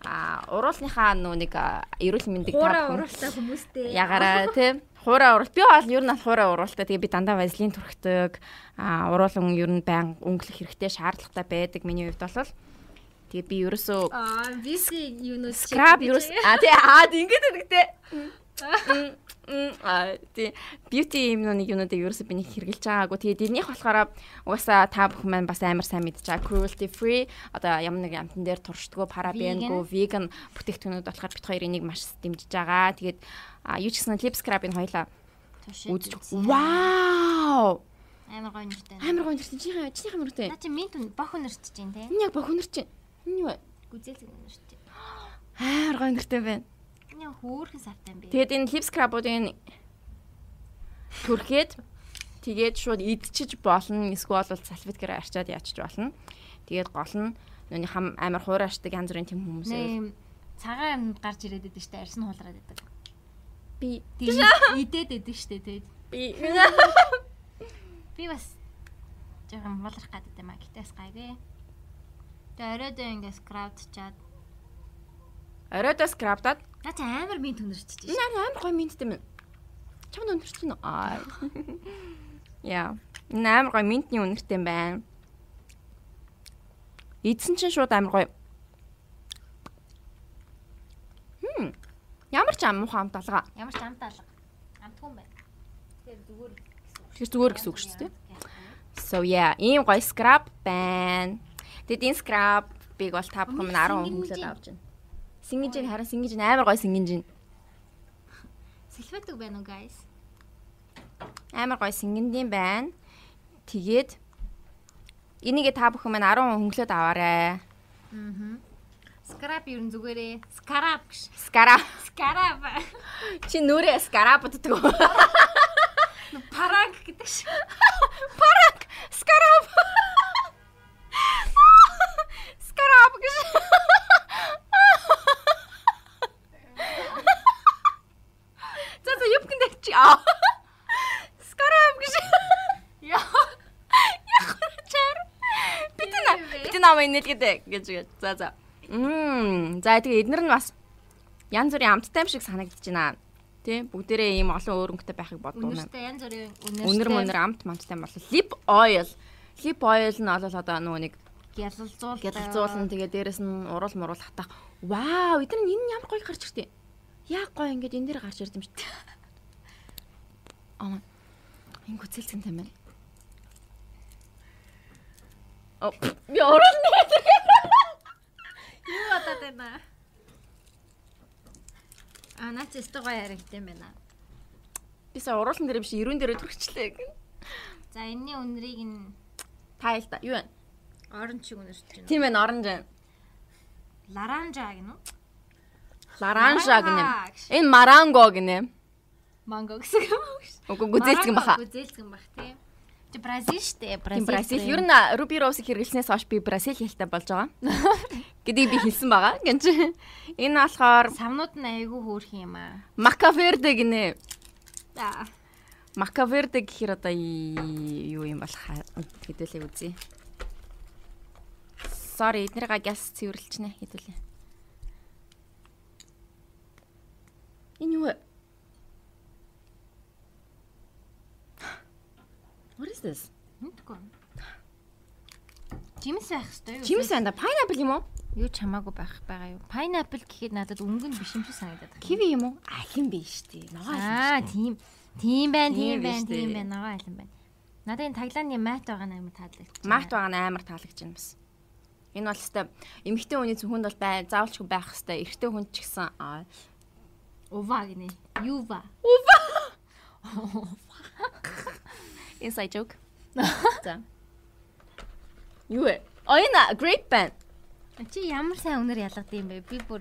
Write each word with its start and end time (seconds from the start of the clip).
а 0.00 0.40
уруулныхаа 0.48 1.12
нөө 1.12 1.44
нэг 1.44 1.52
эрүүл 2.00 2.28
мэндийг 2.32 2.56
та 2.56 2.88
уруултай 2.88 3.28
хүмүүстэй. 3.36 3.92
Ягаараа 3.92 4.48
тийм 4.48 4.80
хуурай 5.04 5.36
уруул. 5.36 5.52
Би 5.52 5.60
бол 5.60 5.92
ер 5.92 6.04
нь 6.08 6.16
хуурай 6.24 6.48
уруултай 6.48 6.88
тэгээ 6.88 7.04
би 7.04 7.12
дандаа 7.12 7.36
вазлин 7.36 7.76
түрхдэг 7.76 8.40
а 8.80 9.12
уруулан 9.12 9.52
ер 9.60 9.68
нь 9.68 9.84
байн 9.84 10.16
өнгөлөх 10.24 10.56
хэрэгтэй 10.56 10.88
шаардлагатай 10.88 11.44
байдаг. 11.44 11.84
Миний 11.84 12.08
хувьд 12.08 12.24
бол. 12.24 12.48
Тэгээ 13.28 13.44
би 13.44 13.56
ерөөсөө 13.68 14.00
аа 14.08 14.48
виси 14.64 15.20
юунууд 15.20 15.54
скраб 15.60 16.00
ерөөс 16.00 16.32
аа 16.48 16.56
тий 16.64 16.72
аа 16.72 17.04
ингэж 17.12 17.44
өгдөө. 17.52 17.84
Аа 19.50 20.14
тий 20.34 20.54
beauty 20.86 21.34
юмнууд 21.34 21.66
юунуудыг 21.66 21.98
ерөөсөө 21.98 22.26
би 22.30 22.38
нэг 22.38 22.48
хэрглэж 22.54 22.82
байгаагүй. 22.86 23.18
Тэгээ 23.18 23.40
дэрнийх 23.42 23.66
болохоор 23.66 24.08
угаасаа 24.46 24.86
та 24.86 25.10
бүхэн 25.10 25.30
маань 25.30 25.50
бас 25.50 25.58
амар 25.66 25.82
сайн 25.82 26.06
мэдж 26.06 26.22
байгаа 26.22 26.46
cruelty 26.46 26.86
free 26.86 27.26
одоо 27.50 27.82
ямар 27.82 28.06
нэг 28.06 28.14
амтан 28.14 28.46
дээр 28.46 28.62
туршдгоо 28.62 29.10
парабенгүй 29.10 29.82
vegan 29.90 30.30
бүтээгдэхүүнүүд 30.54 31.06
болохоор 31.06 31.34
бит 31.34 31.46
хоёр 31.50 31.66
энийг 31.66 31.82
маш 31.82 32.06
дэмжиж 32.22 32.46
байгаа. 32.46 32.94
Тэгээд 32.94 33.18
юу 33.82 33.90
ч 33.90 33.94
гэсэн 33.98 34.22
lip 34.22 34.38
scrub-ыг 34.38 34.70
хоёлаа 34.70 35.10
үзэж. 35.66 36.14
Вау! 36.46 37.82
Амар 38.30 38.52
гоё 38.54 38.66
нэртэй. 38.70 38.98
Амар 39.02 39.24
гоё 39.26 39.34
нэртэй. 39.34 39.58
Чиний 39.58 39.90
чиний 39.90 40.14
амар 40.14 40.30
нэртэй. 40.30 40.48
Наа 40.48 40.62
чи 40.62 40.70
минт 40.70 40.94
бох 41.18 41.34
өнөрч 41.34 41.74
чинь 41.74 41.90
те. 41.90 42.06
Энэ 42.06 42.30
яг 42.30 42.32
бох 42.32 42.46
өнөр 42.46 42.68
чинь. 42.70 42.86
Энэ 43.26 43.38
юу 43.42 43.46
вэ? 43.50 43.58
Гүзээлэг 43.90 44.30
өнөрч. 44.30 44.62
Амар 45.58 45.96
гоё 45.98 46.12
нэртэй 46.14 46.40
байна. 46.40 46.64
Энэ 47.20 47.36
хөөхөн 47.44 47.80
савтай 47.84 48.16
юм 48.16 48.24
бэ. 48.24 48.32
Тэгээд 48.32 48.54
энэ 48.56 48.70
лип 48.72 48.84
скрабуудын 48.88 49.52
төрхөөд 51.28 51.76
тэгээд 52.40 52.76
шууд 52.80 53.04
идчиж 53.04 53.60
болно. 53.60 54.08
Эсвэл 54.08 54.48
бол 54.48 54.64
салфеткээр 54.64 55.20
арчаад 55.20 55.52
яачж 55.52 55.76
болно. 55.76 56.16
Тэгээд 56.64 56.88
гол 56.88 57.12
нь 57.12 57.36
нүний 57.68 57.90
хам 57.92 58.16
амар 58.16 58.40
хуурашдаг 58.40 58.96
янз 58.96 59.12
бүрийн 59.12 59.28
тийм 59.28 59.44
хүмүүс 59.44 59.68
ээ. 59.68 60.16
Цагаан 60.56 61.12
гарч 61.20 61.44
ирээд 61.44 61.68
байдаг 61.68 61.84
штэ 61.84 62.00
арьсан 62.00 62.24
хуулраад 62.24 62.56
байдаг. 62.56 62.88
Би 63.76 64.00
идээд 64.80 65.12
байдаг 65.12 65.36
штэ 65.36 65.60
тэгээд. 65.60 65.86
Би 66.08 66.32
Би 68.16 68.28
бас 68.28 68.56
жоохон 69.52 69.76
молрох 69.76 70.08
гадаг 70.08 70.32
юм 70.40 70.50
а. 70.52 70.56
Гэтээс 70.56 70.92
гайгүй. 70.96 71.36
Тэгээ 72.56 72.74
оройдоо 72.80 73.06
ингээ 73.12 73.32
скрабчаад. 73.36 74.16
Оройдоо 75.68 76.08
скрабдаад. 76.08 76.60
Наа 76.84 76.92
чи 76.96 77.02
амар 77.04 77.38
минт 77.38 77.60
өнөрчиж 77.60 78.08
шээ. 78.08 78.16
Наа 78.16 78.48
амар 78.48 78.62
гоё 78.64 78.72
минттэй 78.72 79.06
минь. 79.08 79.24
Чамд 80.12 80.32
өнөрч 80.32 80.58
нь 80.64 80.74
аа. 80.80 81.20
Яа. 82.64 82.96
Энэ 83.28 83.48
амар 83.48 83.72
гоё 83.76 83.84
минтний 83.84 84.20
өнөртэй 84.20 84.56
юм 84.56 84.64
байна. 84.64 85.02
Идсэн 87.22 87.60
чинь 87.60 87.70
шууд 87.74 87.92
амар 87.92 88.12
гоё. 88.12 88.28
Хм. 91.44 91.76
Ямар 92.32 92.56
ч 92.56 92.64
ам 92.64 92.80
муухай 92.80 93.04
амт 93.04 93.16
алга. 93.20 93.44
Ямар 93.60 93.76
ч 93.76 93.82
амт 93.84 94.00
алга. 94.00 94.24
Амтгүй 94.80 95.08
юм 95.12 95.14
байна. 95.20 95.32
Тэгэхээр 96.08 96.20
зүгээр 96.26 96.52
Тэр 97.20 97.28
зүгээр 97.28 97.52
гэсэн 97.52 97.68
үг 97.68 97.76
шүү 97.76 97.96
дээ. 98.00 98.12
So 98.96 99.20
yeah, 99.20 99.52
ийм 99.60 99.84
гоё 99.84 100.00
scrub 100.00 100.48
байна. 100.64 101.36
Тэгэд 101.84 102.08
энэ 102.08 102.16
scrub 102.16 102.64
биг 102.96 103.12
бол 103.12 103.28
та 103.28 103.44
бүхэн 103.44 103.68
10 103.68 104.08
хөнгөлөд 104.08 104.48
авч 104.48 104.64
байна. 104.72 104.89
Сингэж 105.50 105.82
харин 105.82 106.06
сингэж 106.06 106.38
амар 106.38 106.62
гоё 106.62 106.78
сингэж 106.78 107.08
байна. 107.10 107.26
Сэлфэтэг 108.94 109.34
байна 109.34 109.58
уу 109.58 109.66
guys? 109.66 110.06
Амар 111.50 111.78
гоё 111.82 111.90
сингэндэм 111.90 112.46
байна. 112.46 112.94
Тэгээд 113.66 114.14
энийгээ 115.42 115.74
та 115.74 115.90
бүхэн 115.90 116.14
маань 116.14 116.22
10 116.38 116.54
хөнгөлөд 116.54 116.90
аваарай. 116.94 117.58
Аа. 118.14 118.54
Скраб 119.26 119.66
юу 119.66 119.82
н 119.82 119.90
зүгээрээ. 119.90 120.38
Скраб 120.54 121.02
гэж. 121.10 121.34
Скраб. 121.34 121.82
Скраб. 122.06 122.62
Чи 123.50 123.58
нүрээ 123.58 123.98
скраб 124.06 124.46
гэдэг 124.46 124.70
үү? 124.70 124.86
Параг 126.54 126.94
гэдэг 127.02 127.26
шиг. 127.26 127.50
Параг. 128.38 128.78
Скараб. 129.10 129.64
Скараб 132.62 133.12
гэж. 133.18 133.38
Дээр 139.60 139.74
чи. 139.84 139.92
Скараб 141.50 141.94
гэж. 142.00 142.14
Яа. 143.04 143.20
Яг 144.40 144.48
чар. 144.88 145.16
Битэн 146.00 146.24
битэн 146.64 146.80
намайг 146.80 147.10
нэлгээд 147.12 147.68
гэж 147.68 147.84
гэж. 147.84 148.06
За 148.20 148.34
за. 148.36 148.48
Мм. 148.88 149.84
За 149.84 150.00
тэгээ 150.00 150.24
эднэр 150.24 150.42
нь 150.48 150.52
бас 150.52 150.72
янз 151.52 151.74
бүрийн 151.74 152.00
амттай 152.00 152.24
юм 152.24 152.28
шиг 152.32 152.42
санагдаж 152.42 152.80
байна. 152.88 153.18
Тэ 153.60 153.84
бүгдээрээ 153.92 154.40
ийм 154.40 154.50
олон 154.56 154.72
өөр 154.80 154.92
өнгөтэй 154.96 155.16
байхыг 155.16 155.40
боддог 155.44 155.68
юм. 155.68 155.76
Үнэртэй 155.76 156.02
янз 156.08 156.22
бүрийн 156.24 156.48
үнэртэй. 156.64 156.88
Үнэр 156.88 157.08
мөнэр 157.12 157.38
амт 157.38 157.60
манттай 157.68 157.98
бол 158.00 158.14
lip 158.32 158.50
oil. 158.64 159.08
Lip 159.60 159.80
oil 159.84 160.16
нь 160.16 160.30
бол 160.32 160.56
одоо 160.56 160.76
нөгөө 160.80 161.00
нэг 161.04 161.14
гялалзуул 161.52 162.18
гялалзуулна 162.24 162.88
тэгээ 162.88 163.10
дээрэс 163.12 163.40
нь 163.44 163.68
урал 163.68 163.94
мурал 164.00 164.16
хатах. 164.16 164.48
Вау, 164.80 165.44
эдгээр 165.44 165.60
нь 165.60 165.72
энэ 165.76 165.92
ямар 166.00 166.08
гоё 166.08 166.24
гарч 166.24 166.48
иртээ. 166.48 166.68
Яг 167.28 167.52
гоё 167.52 167.74
ингээд 167.74 167.98
энэ 168.00 168.06
дээр 168.08 168.20
гарч 168.24 168.40
ирд 168.40 168.56
юм 168.56 168.64
шүү 168.64 168.74
дээ. 168.80 169.19
Аа. 170.80 170.98
Энэ 171.86 171.98
гүцэлцэн 172.00 172.40
юм 172.40 172.56
байна. 172.56 172.64
Оо, 175.80 175.92
би 176.28 176.40
орол 176.40 176.76
нэ. 176.80 176.88
Юу 178.88 179.04
бодоод 179.12 179.40
байна? 179.44 179.80
А 182.40 182.52
наач 182.56 182.72
өстө 182.80 183.04
гоё 183.04 183.20
харагдсан 183.20 183.64
байна. 183.68 183.92
Би 185.12 185.20
сая 185.20 185.36
уруулан 185.36 185.68
дээр 185.68 185.84
биш 185.84 185.92
эрүүн 185.92 186.16
дээр 186.16 186.40
төрчихлээ. 186.40 186.96
За 187.92 188.00
энэний 188.08 188.36
үнэрийг 188.40 188.80
нь 188.80 189.12
тайл 189.76 190.06
та 190.08 190.16
юу 190.24 190.40
вэ? 190.40 190.48
Оранж 191.12 191.44
шиг 191.44 191.58
үнэрч 191.60 191.84
байна. 191.84 192.08
Тийм 192.08 192.22
ээ, 192.24 192.32
оранж 192.32 192.64
байна. 192.64 192.86
Ларанжа 194.16 194.66
гинэ 194.72 194.90
үү? 194.90 194.98
Ларанжа 196.24 196.76
гинэ. 196.80 197.02
Энэ 197.52 197.68
маранго 197.68 198.24
гинэ. 198.32 198.56
Манго 199.50 199.82
гэсэн 199.82 200.06
юм 200.06 200.22
уу? 200.22 200.38
Үгүй 200.70 200.86
гүзээлцгэн 200.94 201.34
баха. 201.34 201.58
Гүзээлцгэн 201.58 202.06
бах 202.06 202.22
тий. 202.38 202.54
Чи 203.10 203.18
Бразил 203.18 203.58
штэ. 203.58 203.98
Бразил. 203.98 204.26
Бразил. 204.30 204.62
Ер 204.62 204.78
нь 204.78 204.94
Руби 205.18 205.42
Роусыг 205.42 205.66
хэрэглэснээс 205.66 206.06
хойш 206.06 206.22
би 206.30 206.38
Бразил 206.38 206.78
хэлтэй 206.78 207.10
болж 207.10 207.26
байгаа. 207.26 207.50
Гэдгийг 208.46 208.70
би 208.70 208.78
хэлсэн 208.78 209.10
байгаа. 209.10 209.42
Гэнч. 209.42 209.66
Энэ 210.38 210.54
болохоор 210.54 211.10
савнууд 211.18 211.58
нь 211.58 211.66
айгүй 211.66 211.98
хөөрх 211.98 212.30
юм 212.30 212.54
аа. 212.54 212.86
Макаверде 212.94 213.74
гинэ. 213.74 214.14
За. 214.94 215.26
Макаверде 215.98 216.62
гэхэр 216.62 216.94
одоо 216.94 217.10
юу 217.10 218.22
юм 218.22 218.38
болох 218.38 218.62
хэдүүлээ 219.26 219.66
үзье. 219.66 219.98
Sorry, 221.90 222.46
эднэрийг 222.46 222.86
газ 222.86 223.10
цэвэрлэлчнэ 223.18 223.74
хэдүүлээ. 223.82 224.18
Энэ 227.82 227.94
юу 227.98 228.06
вэ? 228.06 228.29
What 232.80 232.88
is 232.88 233.02
this? 233.04 233.28
Мэдгүй. 233.60 234.00
Жимс 236.00 236.32
байх 236.32 236.48
хэвээр 236.48 236.80
юу? 236.80 236.86
Жимс 236.88 237.12
байна. 237.12 237.28
Pineapple 237.36 237.76
юм 237.76 237.92
уу? 237.92 238.02
Юу 238.40 238.48
ч 238.48 238.64
хамаагүй 238.64 238.94
байх 238.96 239.20
байгаа 239.28 239.52
юу? 239.52 239.60
Pineapple 239.68 240.24
гэхэд 240.24 240.56
надад 240.56 240.80
өнгө 240.80 241.12
нь 241.12 241.16
биш 241.20 241.36
юм 241.36 241.44
шиг 241.44 241.60
санагдаад 241.60 241.92
байна. 241.92 242.00
Kiwi 242.00 242.32
юм 242.32 242.42
уу? 242.48 242.54
Алин 242.64 243.12
биш 243.12 243.44
тий. 243.44 243.68
Ногоо 243.76 243.92
алин. 243.92 244.00
Аа, 244.00 244.40
тийм. 244.40 244.80
Тийм 245.20 245.52
байна, 245.52 245.76
тийм 245.76 246.00
байна, 246.00 246.24
тийм 246.24 246.56
байна. 246.56 246.72
Ногоо 246.72 246.90
алин 246.96 247.14
байна. 247.20 247.32
Надад 247.84 248.08
энэ 248.08 248.16
таглааны 248.16 248.56
мат 248.56 248.84
байгаа 248.88 249.08
нь 249.12 249.16
амар 249.20 249.34
таалагдчих. 249.36 249.84
Мат 249.84 250.08
байгаа 250.08 250.32
нь 250.32 250.40
амар 250.40 250.64
таалагдж 250.64 251.00
байна 251.04 251.16
бас. 251.20 251.28
Энэ 252.16 252.32
бол 252.32 252.40
өстой 252.40 252.64
эмэгтэй 253.04 253.36
хүний 253.36 253.60
зөвхөнд 253.60 253.84
бол 253.92 254.00
бай 254.00 254.24
заавалчгүй 254.24 254.64
байх 254.64 254.88
хэвээр 254.88 255.20
эрэгтэй 255.28 255.48
хүн 255.52 255.68
ч 255.68 255.84
гэсэн 255.84 256.16
ува 257.52 257.78
гинэ. 257.84 258.08
Юва. 258.40 258.80
Ува. 259.04 259.36
Inside 262.40 262.72
joke. 262.72 262.96
За. 263.84 264.00
Юу 265.68 265.84
вэ? 265.84 266.00
Оёна 266.26 266.72
great 266.74 267.06
band. 267.08 267.32
Чи 268.10 268.26
ямар 268.32 268.56
сайн 268.58 268.80
өнөр 268.82 269.04
ялгад 269.06 269.28
юм 269.32 269.52
бэ? 269.52 269.60
Би 269.68 269.78
бүр 269.84 270.00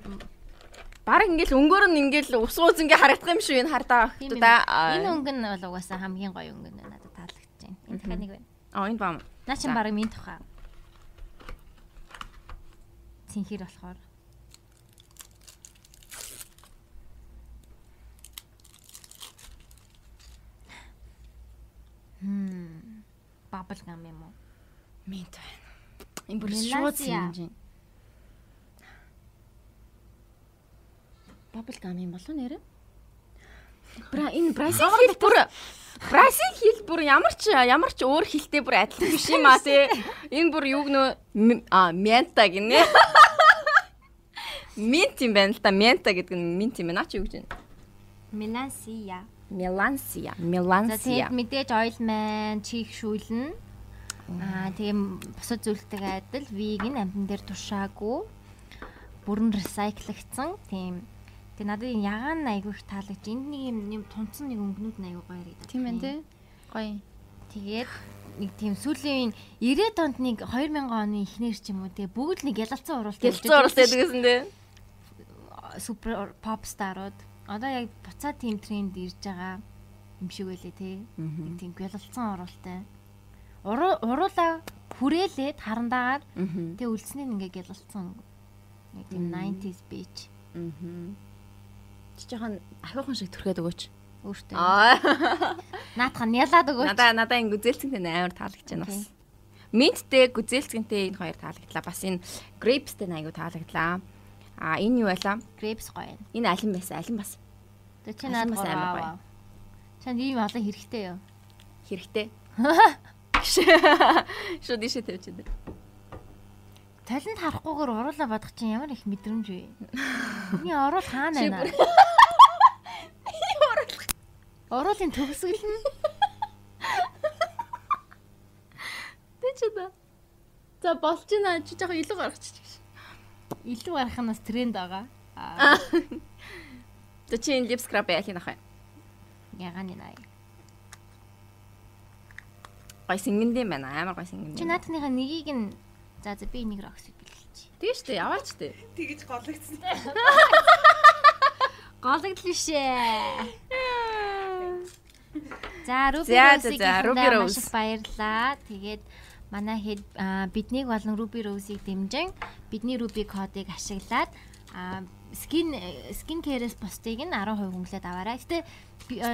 баг 1.09 1.25
ингээл 1.25 1.57
өнгөөр 1.57 1.85
нь 1.89 1.99
ингээл 2.05 2.37
ус 2.37 2.55
ууз 2.61 2.77
ингээ 2.79 3.01
харагдах 3.01 3.33
юм 3.33 3.41
шүү 3.41 3.59
энэ 3.65 3.73
хардаа 3.73 4.13
да. 4.37 4.63
Энэ 4.93 5.09
өнгө 5.09 5.31
нь 5.33 5.41
бол 5.41 5.73
угаасаа 5.73 5.97
хамгийн 5.97 6.31
гоё 6.31 6.53
өнгө 6.53 6.69
нь 6.69 6.77
надад 6.79 7.11
таалагдчихэв. 7.17 7.75
Энэ 7.89 7.97
дахиад 7.97 8.19
нэг 8.21 8.31
байна. 8.37 8.47
Аа 8.77 8.87
энэ 8.87 9.01
бам. 9.01 9.15
Наа 9.49 9.57
чин 9.57 9.73
баг 9.73 9.89
минь 9.89 10.11
тухай. 10.13 10.37
Цинхэр 13.33 13.65
болохоор. 13.65 13.97
Хм. 22.21 23.03
Bubble 23.51 23.81
gum 23.85 24.03
юм 24.05 24.19
уу? 24.23 24.33
Минт 25.07 25.33
байна. 25.39 25.69
Энэ 26.27 26.39
бүр 26.39 26.51
шууд 26.53 26.95
синж. 26.99 27.49
Bubble 31.53 31.79
gum 31.81 31.97
юм 31.97 32.11
болов 32.11 32.35
нэрэ? 32.35 32.59
Бра 34.11 34.29
энэ 34.29 34.53
Бразил 34.53 34.91
хэл 34.91 35.15
бүр 35.17 35.35
Бразил 36.09 36.53
хэл 36.59 36.83
бүр 36.85 37.01
ямар 37.07 37.33
ч 37.33 37.49
ямар 37.51 37.91
ч 37.95 38.05
өөр 38.05 38.27
хэлтэй 38.27 38.61
бүр 38.61 38.83
адилхан 38.83 39.09
биш 39.15 39.27
юм 39.31 39.47
аа 39.47 39.57
тий. 39.59 39.89
Энэ 40.29 40.51
бүр 40.53 40.65
юг 40.69 40.87
нөө 40.91 41.65
а 41.71 41.91
мента 41.91 42.45
гинэ. 42.45 42.83
Минт 44.77 45.17
юм 45.25 45.33
байна 45.33 45.55
л 45.55 45.59
та 45.63 45.71
мента 45.71 46.13
гэдэг 46.13 46.37
нь 46.37 46.55
минт 46.59 46.77
юм 46.79 46.91
байна. 46.91 47.01
Наа 47.01 47.09
чи 47.09 47.17
юу 47.17 47.25
гэж 47.25 47.41
байна? 47.41 47.49
Мелансия. 48.31 49.25
Мелансия. 49.49 50.33
Мелансия. 50.37 51.29
Тэгээд 51.29 51.33
мэдээж 51.33 51.69
маань 52.01 52.61
чих 52.61 52.93
шүүлнэ. 52.93 53.53
Аа 54.29 54.69
тийм 54.77 55.17
бусад 55.37 55.65
зүйлтэй 55.65 56.21
адил 56.21 56.45
вигийн 56.53 57.01
амтан 57.01 57.25
дээр 57.25 57.41
тушаагүй 57.49 58.29
бүрэн 59.25 59.49
ресайклэгдсэн 59.57 60.53
тийм 60.69 61.01
Тэгээ 61.59 61.75
надад 61.75 61.91
ягаан 61.91 62.47
айгүй 62.47 62.71
их 62.71 62.87
таалагдж 62.87 63.25
энд 63.27 63.51
нэг 63.51 63.61
юм 63.67 63.77
юм 63.99 64.03
тунцсан 64.07 64.47
нэг 64.47 64.63
өнгнүүд 64.63 64.95
нь 64.95 65.07
айгүй 65.11 65.23
гоё 65.27 65.41
ирээд. 65.43 65.67
Тийм 65.67 65.83
байна 65.83 65.99
тий. 65.99 66.17
Гоё. 66.71 66.95
Тэгээд 67.51 67.91
нэг 68.39 68.51
тийм 68.55 68.73
сүүлийн 68.79 69.35
90-ад 69.59 69.99
онд 69.99 70.17
нэг 70.23 70.37
2000 70.47 70.87
оны 70.87 71.27
эхнэр 71.27 71.59
ч 71.59 71.75
юм 71.75 71.83
уу 71.83 71.91
тэгээ 71.91 72.15
бүгд 72.15 72.47
нэг 72.47 72.55
ялалцсан 72.63 73.03
уралт 73.03 73.19
ялалцсан 73.19 73.59
уралт 73.59 73.75
гэдэгсэн 73.75 74.23
тий. 74.23 74.39
Супер 75.83 76.31
pop 76.39 76.63
старууд 76.63 77.17
одоо 77.49 77.69
яг 77.69 77.89
буцаа 78.05 78.33
тийм 78.37 78.61
тренд 78.61 78.93
ирж 78.93 79.17
байгаа 79.25 79.57
юм 80.21 80.29
шиг 80.29 80.47
байлээ 80.53 80.73
тий. 80.77 80.95
Нэг 81.17 81.57
тийм 81.57 81.73
ялалцсан 81.73 82.25
уралтай. 82.37 82.85
Уруулаа 83.65 84.61
хүрээлээд 84.95 85.57
харандаагаар 85.57 86.21
тэгээ 86.77 86.93
үлдснээ 86.93 87.25
ингээ 87.25 87.65
ялалцсан. 87.65 88.13
Нэг 88.93 89.05
тийм 89.09 89.33
90s 89.33 89.81
beach. 89.89 90.29
Аа 90.53 91.17
Чи 92.19 92.27
жоохон 92.27 92.59
ахиухан 92.83 93.15
шиг 93.15 93.31
түрхээд 93.31 93.63
өгөөч. 93.63 93.81
Өөртөө. 94.27 94.57
Аа. 94.59 95.55
Наадах 95.95 96.27
нь 96.27 96.35
ялаад 96.35 96.67
өгөөч. 96.67 96.91
Надаа 96.91 97.15
надаа 97.15 97.39
энэ 97.39 97.55
гүзээлцэнтэй 97.55 98.03
амар 98.03 98.35
таалагдж 98.35 98.67
байна 98.75 98.83
бас. 98.91 99.07
Минттэй 99.71 100.27
гүзээлцэнтэй 100.27 101.15
энэ 101.15 101.19
хоёр 101.19 101.37
таалагдлаа. 101.39 101.83
Бас 101.87 102.03
энэ 102.03 102.19
grapesтэй 102.59 103.07
аягүй 103.07 103.31
таалагдлаа. 103.31 104.03
А 104.59 104.75
энэ 104.75 104.99
юу 105.01 105.07
байлаа? 105.07 105.39
Grapes 105.55 105.87
гоё. 105.95 106.19
Энэ 106.35 106.51
алин 106.51 106.75
байсан, 106.75 106.99
алин 106.99 107.15
бас. 107.15 107.39
Тэг 108.03 108.19
чи 108.19 108.27
надад 108.27 108.51
бас 108.51 108.67
амар 108.67 108.91
гоё. 108.99 109.15
Чанд 110.03 110.19
ийм 110.19 110.35
олон 110.35 110.63
хэрэгтэй 110.67 111.03
юу? 111.15 111.19
Хэрэгтэй. 111.87 112.27
Шууд 114.59 114.83
ишээ 114.83 115.07
тавьчихсан. 115.07 115.47
Талент 117.07 117.39
харахгүйгээр 117.39 117.89
оруулаа 117.89 118.27
бодох 118.27 118.51
чинь 118.53 118.75
ямар 118.75 118.91
их 118.91 119.07
мэдрэмж 119.07 119.47
вэ? 119.47 119.71
Миний 120.59 120.75
оруул 120.75 121.07
хаана 121.07 121.39
байна? 121.39 121.71
Оруулын 124.69 125.09
төгсгөл 125.09 125.55
нь. 125.55 125.81
Тэ 129.41 129.49
ч 129.57 129.59
удаа. 129.71 129.89
За 130.83 130.93
болж 130.93 131.25
байна. 131.25 131.65
Чи 131.65 131.73
жоохон 131.73 131.97
илүү 131.97 132.17
гаргачих. 132.19 132.68
Илүү 133.65 133.93
гарах 133.95 134.17
нь 134.19 134.29
бас 134.29 134.41
тренд 134.43 134.75
байгаа. 134.75 135.05
За 137.29 137.37
чи 137.37 137.61
lip 137.63 137.81
scrub 137.81 138.09
яах 138.09 138.27
юм 138.27 138.41
ах 138.41 138.49
вэ? 138.49 138.57
Ягааны 139.57 139.95
наа. 139.95 140.13
Гой 143.07 143.17
сингэндээ 143.17 143.65
байна. 143.65 143.93
Амар 143.93 144.15
гой 144.15 144.25
сингэндээ. 144.25 144.59
Чи 144.59 144.65
наадхныхаа 144.65 145.09
нёгийг 145.09 145.49
нь 145.53 145.73
За 146.23 146.35
за 146.35 146.45
би 146.45 146.63
энийг 146.63 146.83
роксиг 146.83 147.15
бэлгэлчих. 147.15 147.71
Тэгээ 147.79 147.95
штэ 147.95 148.19
яваач 148.19 148.51
штэ. 148.51 148.75
Тэгэж 148.91 149.23
гологдсон. 149.23 149.79
Гологдлоо 152.03 152.51
шээ. 152.51 153.55
За 155.87 156.11
Ruby 156.11 156.35
Rose-ийг 156.35 156.83
маш 157.39 157.55
их 157.55 157.71
баярлаа. 157.71 158.59
Тэгээд 158.67 158.99
манай 159.51 159.79
хэд 159.81 160.01
биднийг 160.53 160.87
болон 160.87 161.17
Ruby 161.17 161.41
Rose-ийг 161.45 161.81
дэмжин 161.85 162.33
бидний 162.69 162.97
Ruby 162.97 163.25
кодыг 163.25 163.67
ашиглаад 163.69 164.29
скин 165.33 165.73
скин 166.13 166.41
кэрээс 166.41 166.77
бусдыг 166.81 167.21
нь 167.21 167.33
10% 167.33 167.73
хөнгөлөд 167.73 168.05
аваарай. 168.05 168.37
Гэтэ 168.41 168.65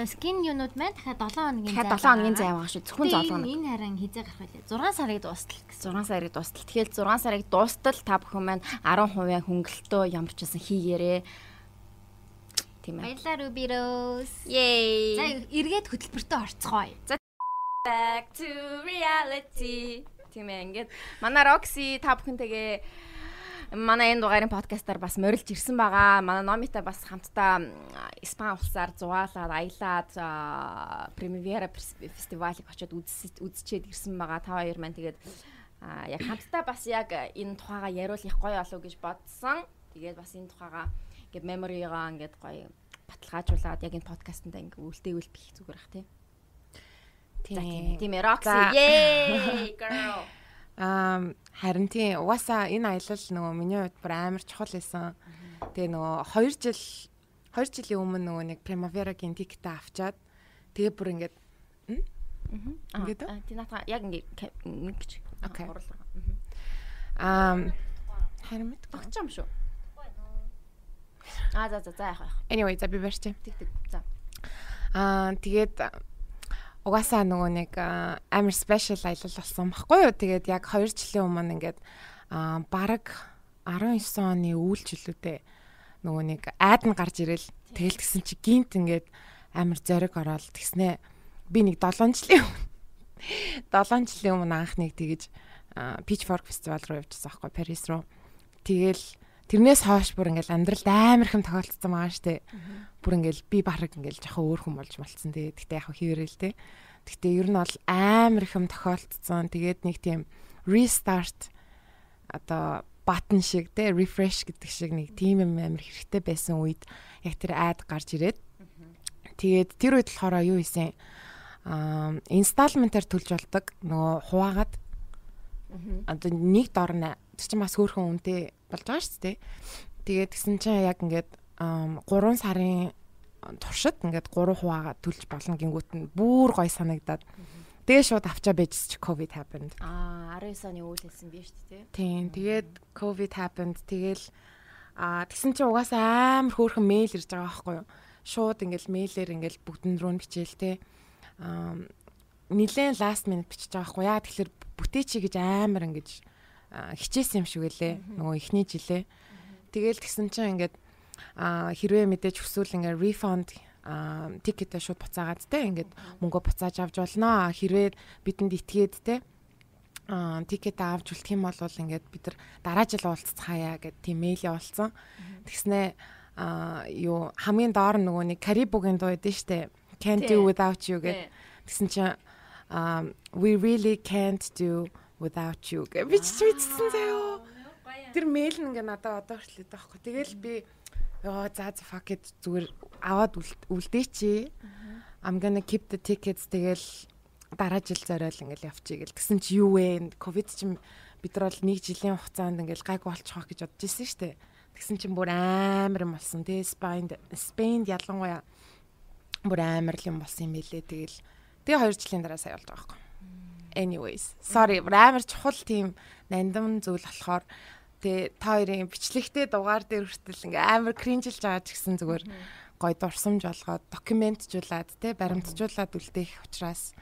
скин 0.07 0.43
юунууд 0.43 0.75
маань 0.75 0.95
дахиад 0.95 1.19
7 1.19 1.35
хоногийн 1.35 1.71
зай. 1.71 1.83
Дахиад 1.83 1.99
7 1.99 2.07
хоногийн 2.07 2.35
зай 2.35 2.51
байгаа 2.51 2.71
шүү. 2.71 2.83
Зөвхөн 2.83 3.09
7 3.11 3.31
хоног. 3.31 3.47
Энэ 3.47 3.67
харин 3.71 3.97
хизээ 3.99 4.23
гарах 4.23 4.39
байлээ. 4.39 4.63
6 4.67 4.99
сарыг 4.99 5.19
дуустал 5.23 5.61
гэсэн. 5.67 5.91
6 5.91 6.07
сарыг 6.07 6.31
дуустал. 6.35 6.63
Тэгэхээр 6.67 6.89
6 6.91 7.23
сарыг 7.23 7.43
дуустал 7.47 7.97
та 8.03 8.15
бүхэн 8.19 8.43
маань 8.43 8.63
10% 8.83 9.47
хөнгөлтөө 9.47 10.03
ямар 10.11 10.33
ч 10.35 10.39
байсан 10.43 10.61
хийгээрээ. 10.63 11.19
Тийм 12.83 12.95
ээ. 12.99 13.03
Баярлалаа 13.03 13.35
Ruby 13.39 13.65
Rose. 13.71 14.35
Yay. 14.47 15.15
За 15.15 15.25
эргээд 15.47 15.87
хөтөлбөртөө 15.91 16.39
орцгоё. 16.43 16.95
Back 17.85 18.33
to 18.41 18.49
reality. 18.81 20.01
Тийм 20.33 20.49
ээ. 20.49 20.61
Ингээд 20.65 20.89
манай 21.21 21.45
Roxy 21.45 22.01
та 22.01 22.17
бүхэнтэйгээ 22.17 22.81
манай 23.77 24.17
энэ 24.17 24.25
дугаарын 24.25 24.49
подкастаар 24.49 24.97
бас 24.97 25.21
морилж 25.21 25.45
ирсэн 25.53 25.77
байгаа. 25.77 26.25
Манай 26.25 26.41
Номита 26.41 26.81
бас 26.81 27.05
хамтдаа 27.05 27.61
Испани 28.25 28.57
улсаар 28.57 28.89
зугаалаад 28.97 29.53
аялаад 29.53 31.13
Primavera 31.13 31.69
фестивалыг 31.69 32.65
очиод 32.65 32.97
үзчихэд 32.97 33.85
ирсэн 33.85 34.17
байгаа. 34.17 34.41
Та 34.41 34.57
хоёр 34.57 34.81
маань 34.81 34.97
тэгээд 34.97 35.21
яг 36.09 36.21
хамтдаа 36.25 36.65
бас 36.65 36.89
яг 36.89 37.13
энэ 37.13 37.53
тухайгаа 37.53 37.93
яриулах 37.93 38.37
гоё 38.41 38.65
болов 38.65 38.81
гэж 38.81 38.97
бодсон. 38.97 39.61
Тэгээд 39.93 40.17
бас 40.17 40.33
энэ 40.33 40.49
тухайгаа 40.49 40.89
ингээд 41.29 41.45
меморигаа 41.45 42.09
ингээд 42.17 42.33
гоё 42.41 42.65
баталгаажуулаад 43.05 43.85
яг 43.85 43.93
энэ 43.93 44.09
подкастнда 44.09 44.57
ингээд 44.57 44.81
үлдээвэл 44.81 45.29
бих 45.29 45.53
зүгээр 45.53 45.77
ах 45.77 45.89
тий. 45.93 46.05
Тийм. 47.45 47.97
Тийм 48.01 48.13
Roxy. 48.25 48.57
Yay 48.73 49.77
girl. 49.77 50.25
Аа 50.75 51.31
харин 51.61 51.87
тийм 51.87 52.19
угаасаа 52.19 52.67
энэ 52.67 52.99
аялал 52.99 53.23
нөгөө 53.31 53.53
миний 53.55 53.79
хувьд 53.79 53.97
бүр 54.03 54.11
амар 54.11 54.43
чухал 54.43 54.73
байсан. 54.73 55.15
Тэгээ 55.71 55.93
нөгөө 55.93 56.15
2 56.35 56.51
жил 56.59 56.81
2 57.55 57.71
жилийн 57.71 58.01
өмнө 58.03 58.19
нөгөө 58.27 58.43
нэг 58.51 58.59
Primavera-гийн 58.67 59.37
тикетээ 59.39 59.71
авчаад 59.71 60.17
тэгээ 60.75 60.91
бүр 60.91 61.07
ингээд 61.15 61.35
Ингээд 62.51 63.21
тий 63.47 63.55
натаа 63.55 63.83
яг 63.87 64.03
ингээд 64.03 64.27
нэг 64.65 64.97
гэж. 64.99 65.11
Окей. 65.45 65.67
Аа 67.15 67.71
харин 68.49 68.75
мэд. 68.75 68.83
Огч 68.91 69.15
юм 69.15 69.29
шүү. 69.31 69.47
Аа 71.55 71.69
за 71.69 71.79
за 71.81 71.91
за 71.95 72.11
яах 72.11 72.19
вэ? 72.19 72.29
Anyway 72.51 72.75
за 72.75 72.87
би 72.87 72.99
барьчих. 72.99 73.35
Тэг 73.43 73.55
тэг. 73.55 73.69
За. 73.89 74.03
Аа 74.93 75.33
тэгээд 75.39 75.79
угаасаа 76.85 77.25
нөгөө 77.25 77.49
нэг 77.49 77.71
амар 77.75 78.55
special 78.55 79.01
аялал 79.01 79.33
болсон 79.33 79.73
баггүй 79.73 79.99
юу. 80.05 80.13
Тэгээд 80.13 80.45
яг 80.53 80.69
2 80.69 80.93
жилийн 80.93 81.25
өмнө 81.25 81.53
ингээд 81.57 81.79
бараг 82.69 83.09
19 83.65 84.21
оны 84.21 84.53
үйлчлүүдээ 84.53 85.39
нөгөө 86.05 86.23
нэг 86.29 86.41
айд 86.61 86.81
нь 86.85 86.93
гарч 86.93 87.25
ирэл 87.25 87.47
тэгэл 87.73 87.97
гисэн 87.97 88.21
чи 88.21 88.37
гинт 88.37 88.77
ингээд 88.77 89.09
амар 89.57 89.81
зориг 89.81 90.13
ороод 90.13 90.45
тэгснэ 90.53 91.01
би 91.49 91.59
нэг 91.65 91.81
7 91.81 92.13
жилийн 92.13 92.45
өмнө 92.45 92.69
7 93.73 94.05
жилийн 94.05 94.37
өмнө 94.45 94.53
анхныг 94.53 94.93
тэгэж 94.93 95.33
Pitchfork 96.05 96.45
фестивал 96.45 96.79
руу 96.87 97.01
явчихсан 97.01 97.33
байхгүй 97.33 97.51
Парис 97.51 97.83
руу. 97.89 98.05
Тэгэл 98.63 99.01
тэрнээс 99.51 99.81
хойш 99.85 100.13
бүр 100.17 100.33
ингээл 100.33 100.55
амьдралд 100.55 100.87
амар 100.87 101.29
хэм 101.29 101.43
тохиолдсон 101.45 101.91
байгаа 101.93 102.13
штэ. 102.13 102.41
Бүр 103.01 103.13
ингээл 103.21 103.43
би 103.49 103.59
бараг 103.61 103.93
ингээл 103.93 104.23
жоохон 104.23 104.45
өөр 104.49 104.61
хүн 104.65 104.75
болж 104.81 104.93
болцсон 104.97 105.31
тий. 105.33 105.53
Гэтэ 105.53 105.77
яг 105.77 105.89
хийвэрэл 105.93 106.37
тий. 106.41 106.53
Гэтэ 107.05 107.27
ер 107.29 107.47
нь 107.53 107.59
бол 107.59 107.75
амар 107.85 108.45
хэм 108.45 108.65
тохиолдсон. 108.69 109.53
Тэгээд 109.53 109.85
нэг 109.85 109.97
тийм 110.01 110.25
restart 110.65 111.53
одоо 112.33 112.83
button 113.05 113.41
шиг 113.41 113.69
тий 113.77 113.93
refresh 113.93 114.49
гэдэг 114.49 114.69
шиг 114.69 114.91
нэг 114.91 115.13
тийм 115.13 115.45
юм 115.45 115.61
амар 115.61 115.81
хэрэгтэй 115.81 116.21
байсан 116.25 116.57
үед 116.57 116.81
яг 117.21 117.37
тэр 117.37 117.53
ad 117.53 117.85
гарч 117.85 118.17
ирээд 118.17 118.37
тэгээд 119.37 119.77
тэр 119.77 120.01
үед 120.01 120.09
болохоор 120.09 120.41
юу 120.41 120.57
хийсэн 120.57 120.89
аа 121.69 122.17
installment-аар 122.33 123.05
төлж 123.05 123.29
болдог 123.29 123.65
нөгөө 123.85 124.13
хуваагаад 124.33 124.73
одоо 126.09 126.29
нэг 126.33 126.73
дор 126.73 126.97
тэр 127.35 127.47
чинь 127.51 127.63
бас 127.63 127.75
хөөрхөн 127.75 128.09
үнэтэй 128.15 128.39
болж 128.71 128.85
байгаа 128.87 129.03
шүү 129.03 129.21
дээ. 129.21 129.37
Тэгээд 130.05 130.31
гисэн 130.31 130.57
чинь 130.59 130.85
яг 130.85 130.99
ингээд 131.03 131.29
3 131.59 132.41
сарын 132.41 132.91
туршид 133.61 133.97
ингээд 134.01 134.27
3 134.31 134.59
хуваагаа 134.59 134.95
төлж 134.99 135.27
болно 135.29 135.55
гингүүт 135.59 135.89
нь 135.95 136.09
бүр 136.15 136.51
гой 136.55 136.69
санагдаад 136.71 137.21
Тэгээ 137.85 138.01
шууд 138.01 138.25
авчаа 138.25 138.57
байжс 138.57 138.89
чи 138.89 138.97
COVID 138.97 139.37
happened. 139.37 139.77
Аа 139.77 140.41
19 140.41 140.73
оны 140.73 140.81
үйл 140.81 141.05
хэлсэн 141.05 141.29
би 141.29 141.45
шүү 141.45 141.69
дээ. 141.69 141.83
Тийм. 141.93 142.33
Тэгээд 142.33 142.69
COVID 142.97 143.31
happened. 143.37 143.77
Тэгэл 143.85 144.25
аа 144.97 145.29
тэгсэн 145.29 145.53
чи 145.53 145.61
угаасаа 145.61 146.41
амар 146.41 146.57
хөөрхөн 146.57 146.81
мэйл 146.81 147.13
ирж 147.13 147.29
байгаа 147.29 147.45
байхгүй 147.45 147.73
юу? 147.77 147.87
Шууд 148.25 148.65
ингээл 148.65 148.89
мэйлэр 148.89 149.29
ингээл 149.37 149.61
бүгдэн 149.61 150.01
рүү 150.01 150.17
бичээл 150.17 150.57
те. 150.57 150.81
Аа 151.37 151.77
нилээн 152.49 152.97
last 152.97 153.29
minute 153.29 153.49
бичиж 153.53 153.69
байгаа 153.69 153.85
байхгүй 153.85 154.05
яа 154.09 154.21
тэгэхээр 154.21 154.49
бүтээчи 154.81 155.17
гэж 155.21 155.33
амар 155.37 155.85
ингэж 155.85 156.09
хичээсэн 156.75 157.43
юм 157.43 157.47
шиг 157.47 157.63
үлээ. 157.67 158.19
Нөгөө 158.19 158.35
эхний 158.35 158.65
жилээ. 158.67 159.03
Тэгэл 159.71 159.99
тэгсэн 160.03 160.27
чинь 160.31 160.59
ингээд 160.59 160.75
хэрвээ 161.39 162.05
мэдээж 162.11 162.43
хүсвэл 162.43 162.75
ингээд 162.79 162.99
refund 162.99 163.55
тикетээ 163.85 164.81
шууд 164.81 164.99
буцаагаад 164.99 165.45
те 165.45 165.69
ингээд 165.69 165.91
мөнгө 166.19 166.41
буцааж 166.41 166.75
авч 166.81 166.95
болно. 166.99 167.53
Хэрвээ 167.53 167.93
бидэнд 168.25 168.53
итгээд 168.57 168.95
те 169.05 169.15
а 170.07 170.43
тикет 170.45 170.77
авч 170.81 171.13
үлдэх 171.13 171.33
юм 171.33 171.45
бол 171.49 171.57
ингээд 171.57 172.05
бид 172.13 172.23
нар 172.29 172.37
дараа 172.61 172.85
жил 172.85 173.09
уулзцаая 173.09 173.77
гэд 173.81 173.95
тийм 174.05 174.21
мэйл 174.21 174.53
явуулсан. 174.53 174.93
Тэгснэ 175.49 175.93
а 176.37 176.85
юу 176.89 177.31
хамгийн 177.37 177.73
доор 177.73 177.97
нөгөө 177.97 178.35
нэг 178.35 178.39
Карибугийн 178.41 178.97
дуу 179.01 179.13
байдсан 179.13 179.33
штэ. 179.33 179.69
Can't 179.97 180.27
do 180.29 180.45
without 180.45 180.81
you 180.85 181.01
гэд. 181.01 181.29
Тэгсэн 181.65 181.87
чинь 181.89 182.17
we 183.33 183.55
really 183.55 183.97
can't 183.97 184.41
do 184.57 184.89
without 185.19 185.61
you 185.71 185.85
гэж 185.87 186.07
бичсэн 186.09 186.89
заяо. 186.91 187.41
Тэр 188.13 188.25
мэйл 188.27 188.57
нь 188.59 188.67
ингээ 188.71 188.83
надад 188.83 189.27
одоо 189.27 189.37
хүртэл 189.39 189.63
идэх 189.63 189.75
байхгүй. 189.75 189.99
Тэгэл 190.03 190.33
би 190.39 190.53
ёо 191.23 191.47
за 191.51 191.71
за 191.71 191.83
fuck 191.83 192.11
it 192.11 192.23
зүгээр 192.43 192.67
аваад 193.01 193.33
үлдээ 193.71 194.05
чи. 194.11 194.51
I'm 195.25 195.41
gonna 195.41 195.63
keep 195.63 195.89
the 195.89 195.97
tickets 195.97 196.47
тэгэл 196.47 196.85
дараа 197.57 197.81
жил 197.81 197.99
зориул 197.99 198.41
ингээл 198.45 198.69
явчих 198.69 198.99
гэл. 198.99 199.15
Тэгсэн 199.15 199.39
чи 199.39 199.57
юу 199.57 199.73
вэ? 199.79 200.15
Ковид 200.19 200.51
чинь 200.53 200.77
бид 201.23 201.33
нар 201.35 201.49
бол 201.49 201.61
нэг 201.65 201.79
жилийн 201.81 202.19
хугацаанд 202.19 202.61
ингээл 202.61 202.85
гайг 202.85 203.03
болчих 203.03 203.33
гэж 203.35 203.59
бодож 203.65 203.81
ирсэн 203.81 204.05
шүү 204.05 204.19
дээ. 204.21 204.35
Тэгсэн 204.75 204.97
чинь 204.99 205.15
бүр 205.15 205.31
амар 205.31 206.03
юм 206.03 206.13
болсон. 206.13 206.43
Тэгээ 206.43 206.67
Spain 206.67 207.07
Spain 207.33 207.87
ялангуяа 207.87 208.43
бүр 209.43 209.59
амар 209.63 209.97
юм 210.03 210.19
болсон 210.19 210.51
юм 210.51 210.59
билээ. 210.59 210.83
Тэгэл 210.83 211.17
тэгээ 211.63 211.79
2 211.89 211.99
жилийн 212.05 212.23
дараа 212.23 212.37
сая 212.37 212.59
болж 212.59 212.67
байгаа 212.67 212.85
байхгүй. 212.85 213.04
Anyways, 213.75 214.35
sorry. 214.39 214.79
Амар 214.79 215.23
чухал 215.27 215.59
тийм 215.67 215.99
нандам 216.31 216.79
зүйл 216.79 217.03
болохоор 217.03 217.43
тэгээ 217.99 218.39
та 218.39 218.55
хоёрын 218.55 218.87
бичлэгтэй 218.87 219.45
дугаар 219.51 219.83
дээр 219.83 220.07
хүртэл 220.07 220.47
ингээ 220.47 220.63
амар 220.63 220.95
кринжилж 220.95 221.43
байгаа 221.43 221.63
ч 221.67 221.75
гэсэн 221.75 221.99
зүгээр 221.99 222.23
гой 222.79 222.93
дурсамж 222.95 223.43
болгоод 223.43 223.83
докюментжуулаад 223.91 224.89
те 225.03 225.11
баримтжуулаад 225.11 225.91
үлдээх 225.91 226.31
учраас 226.47 226.95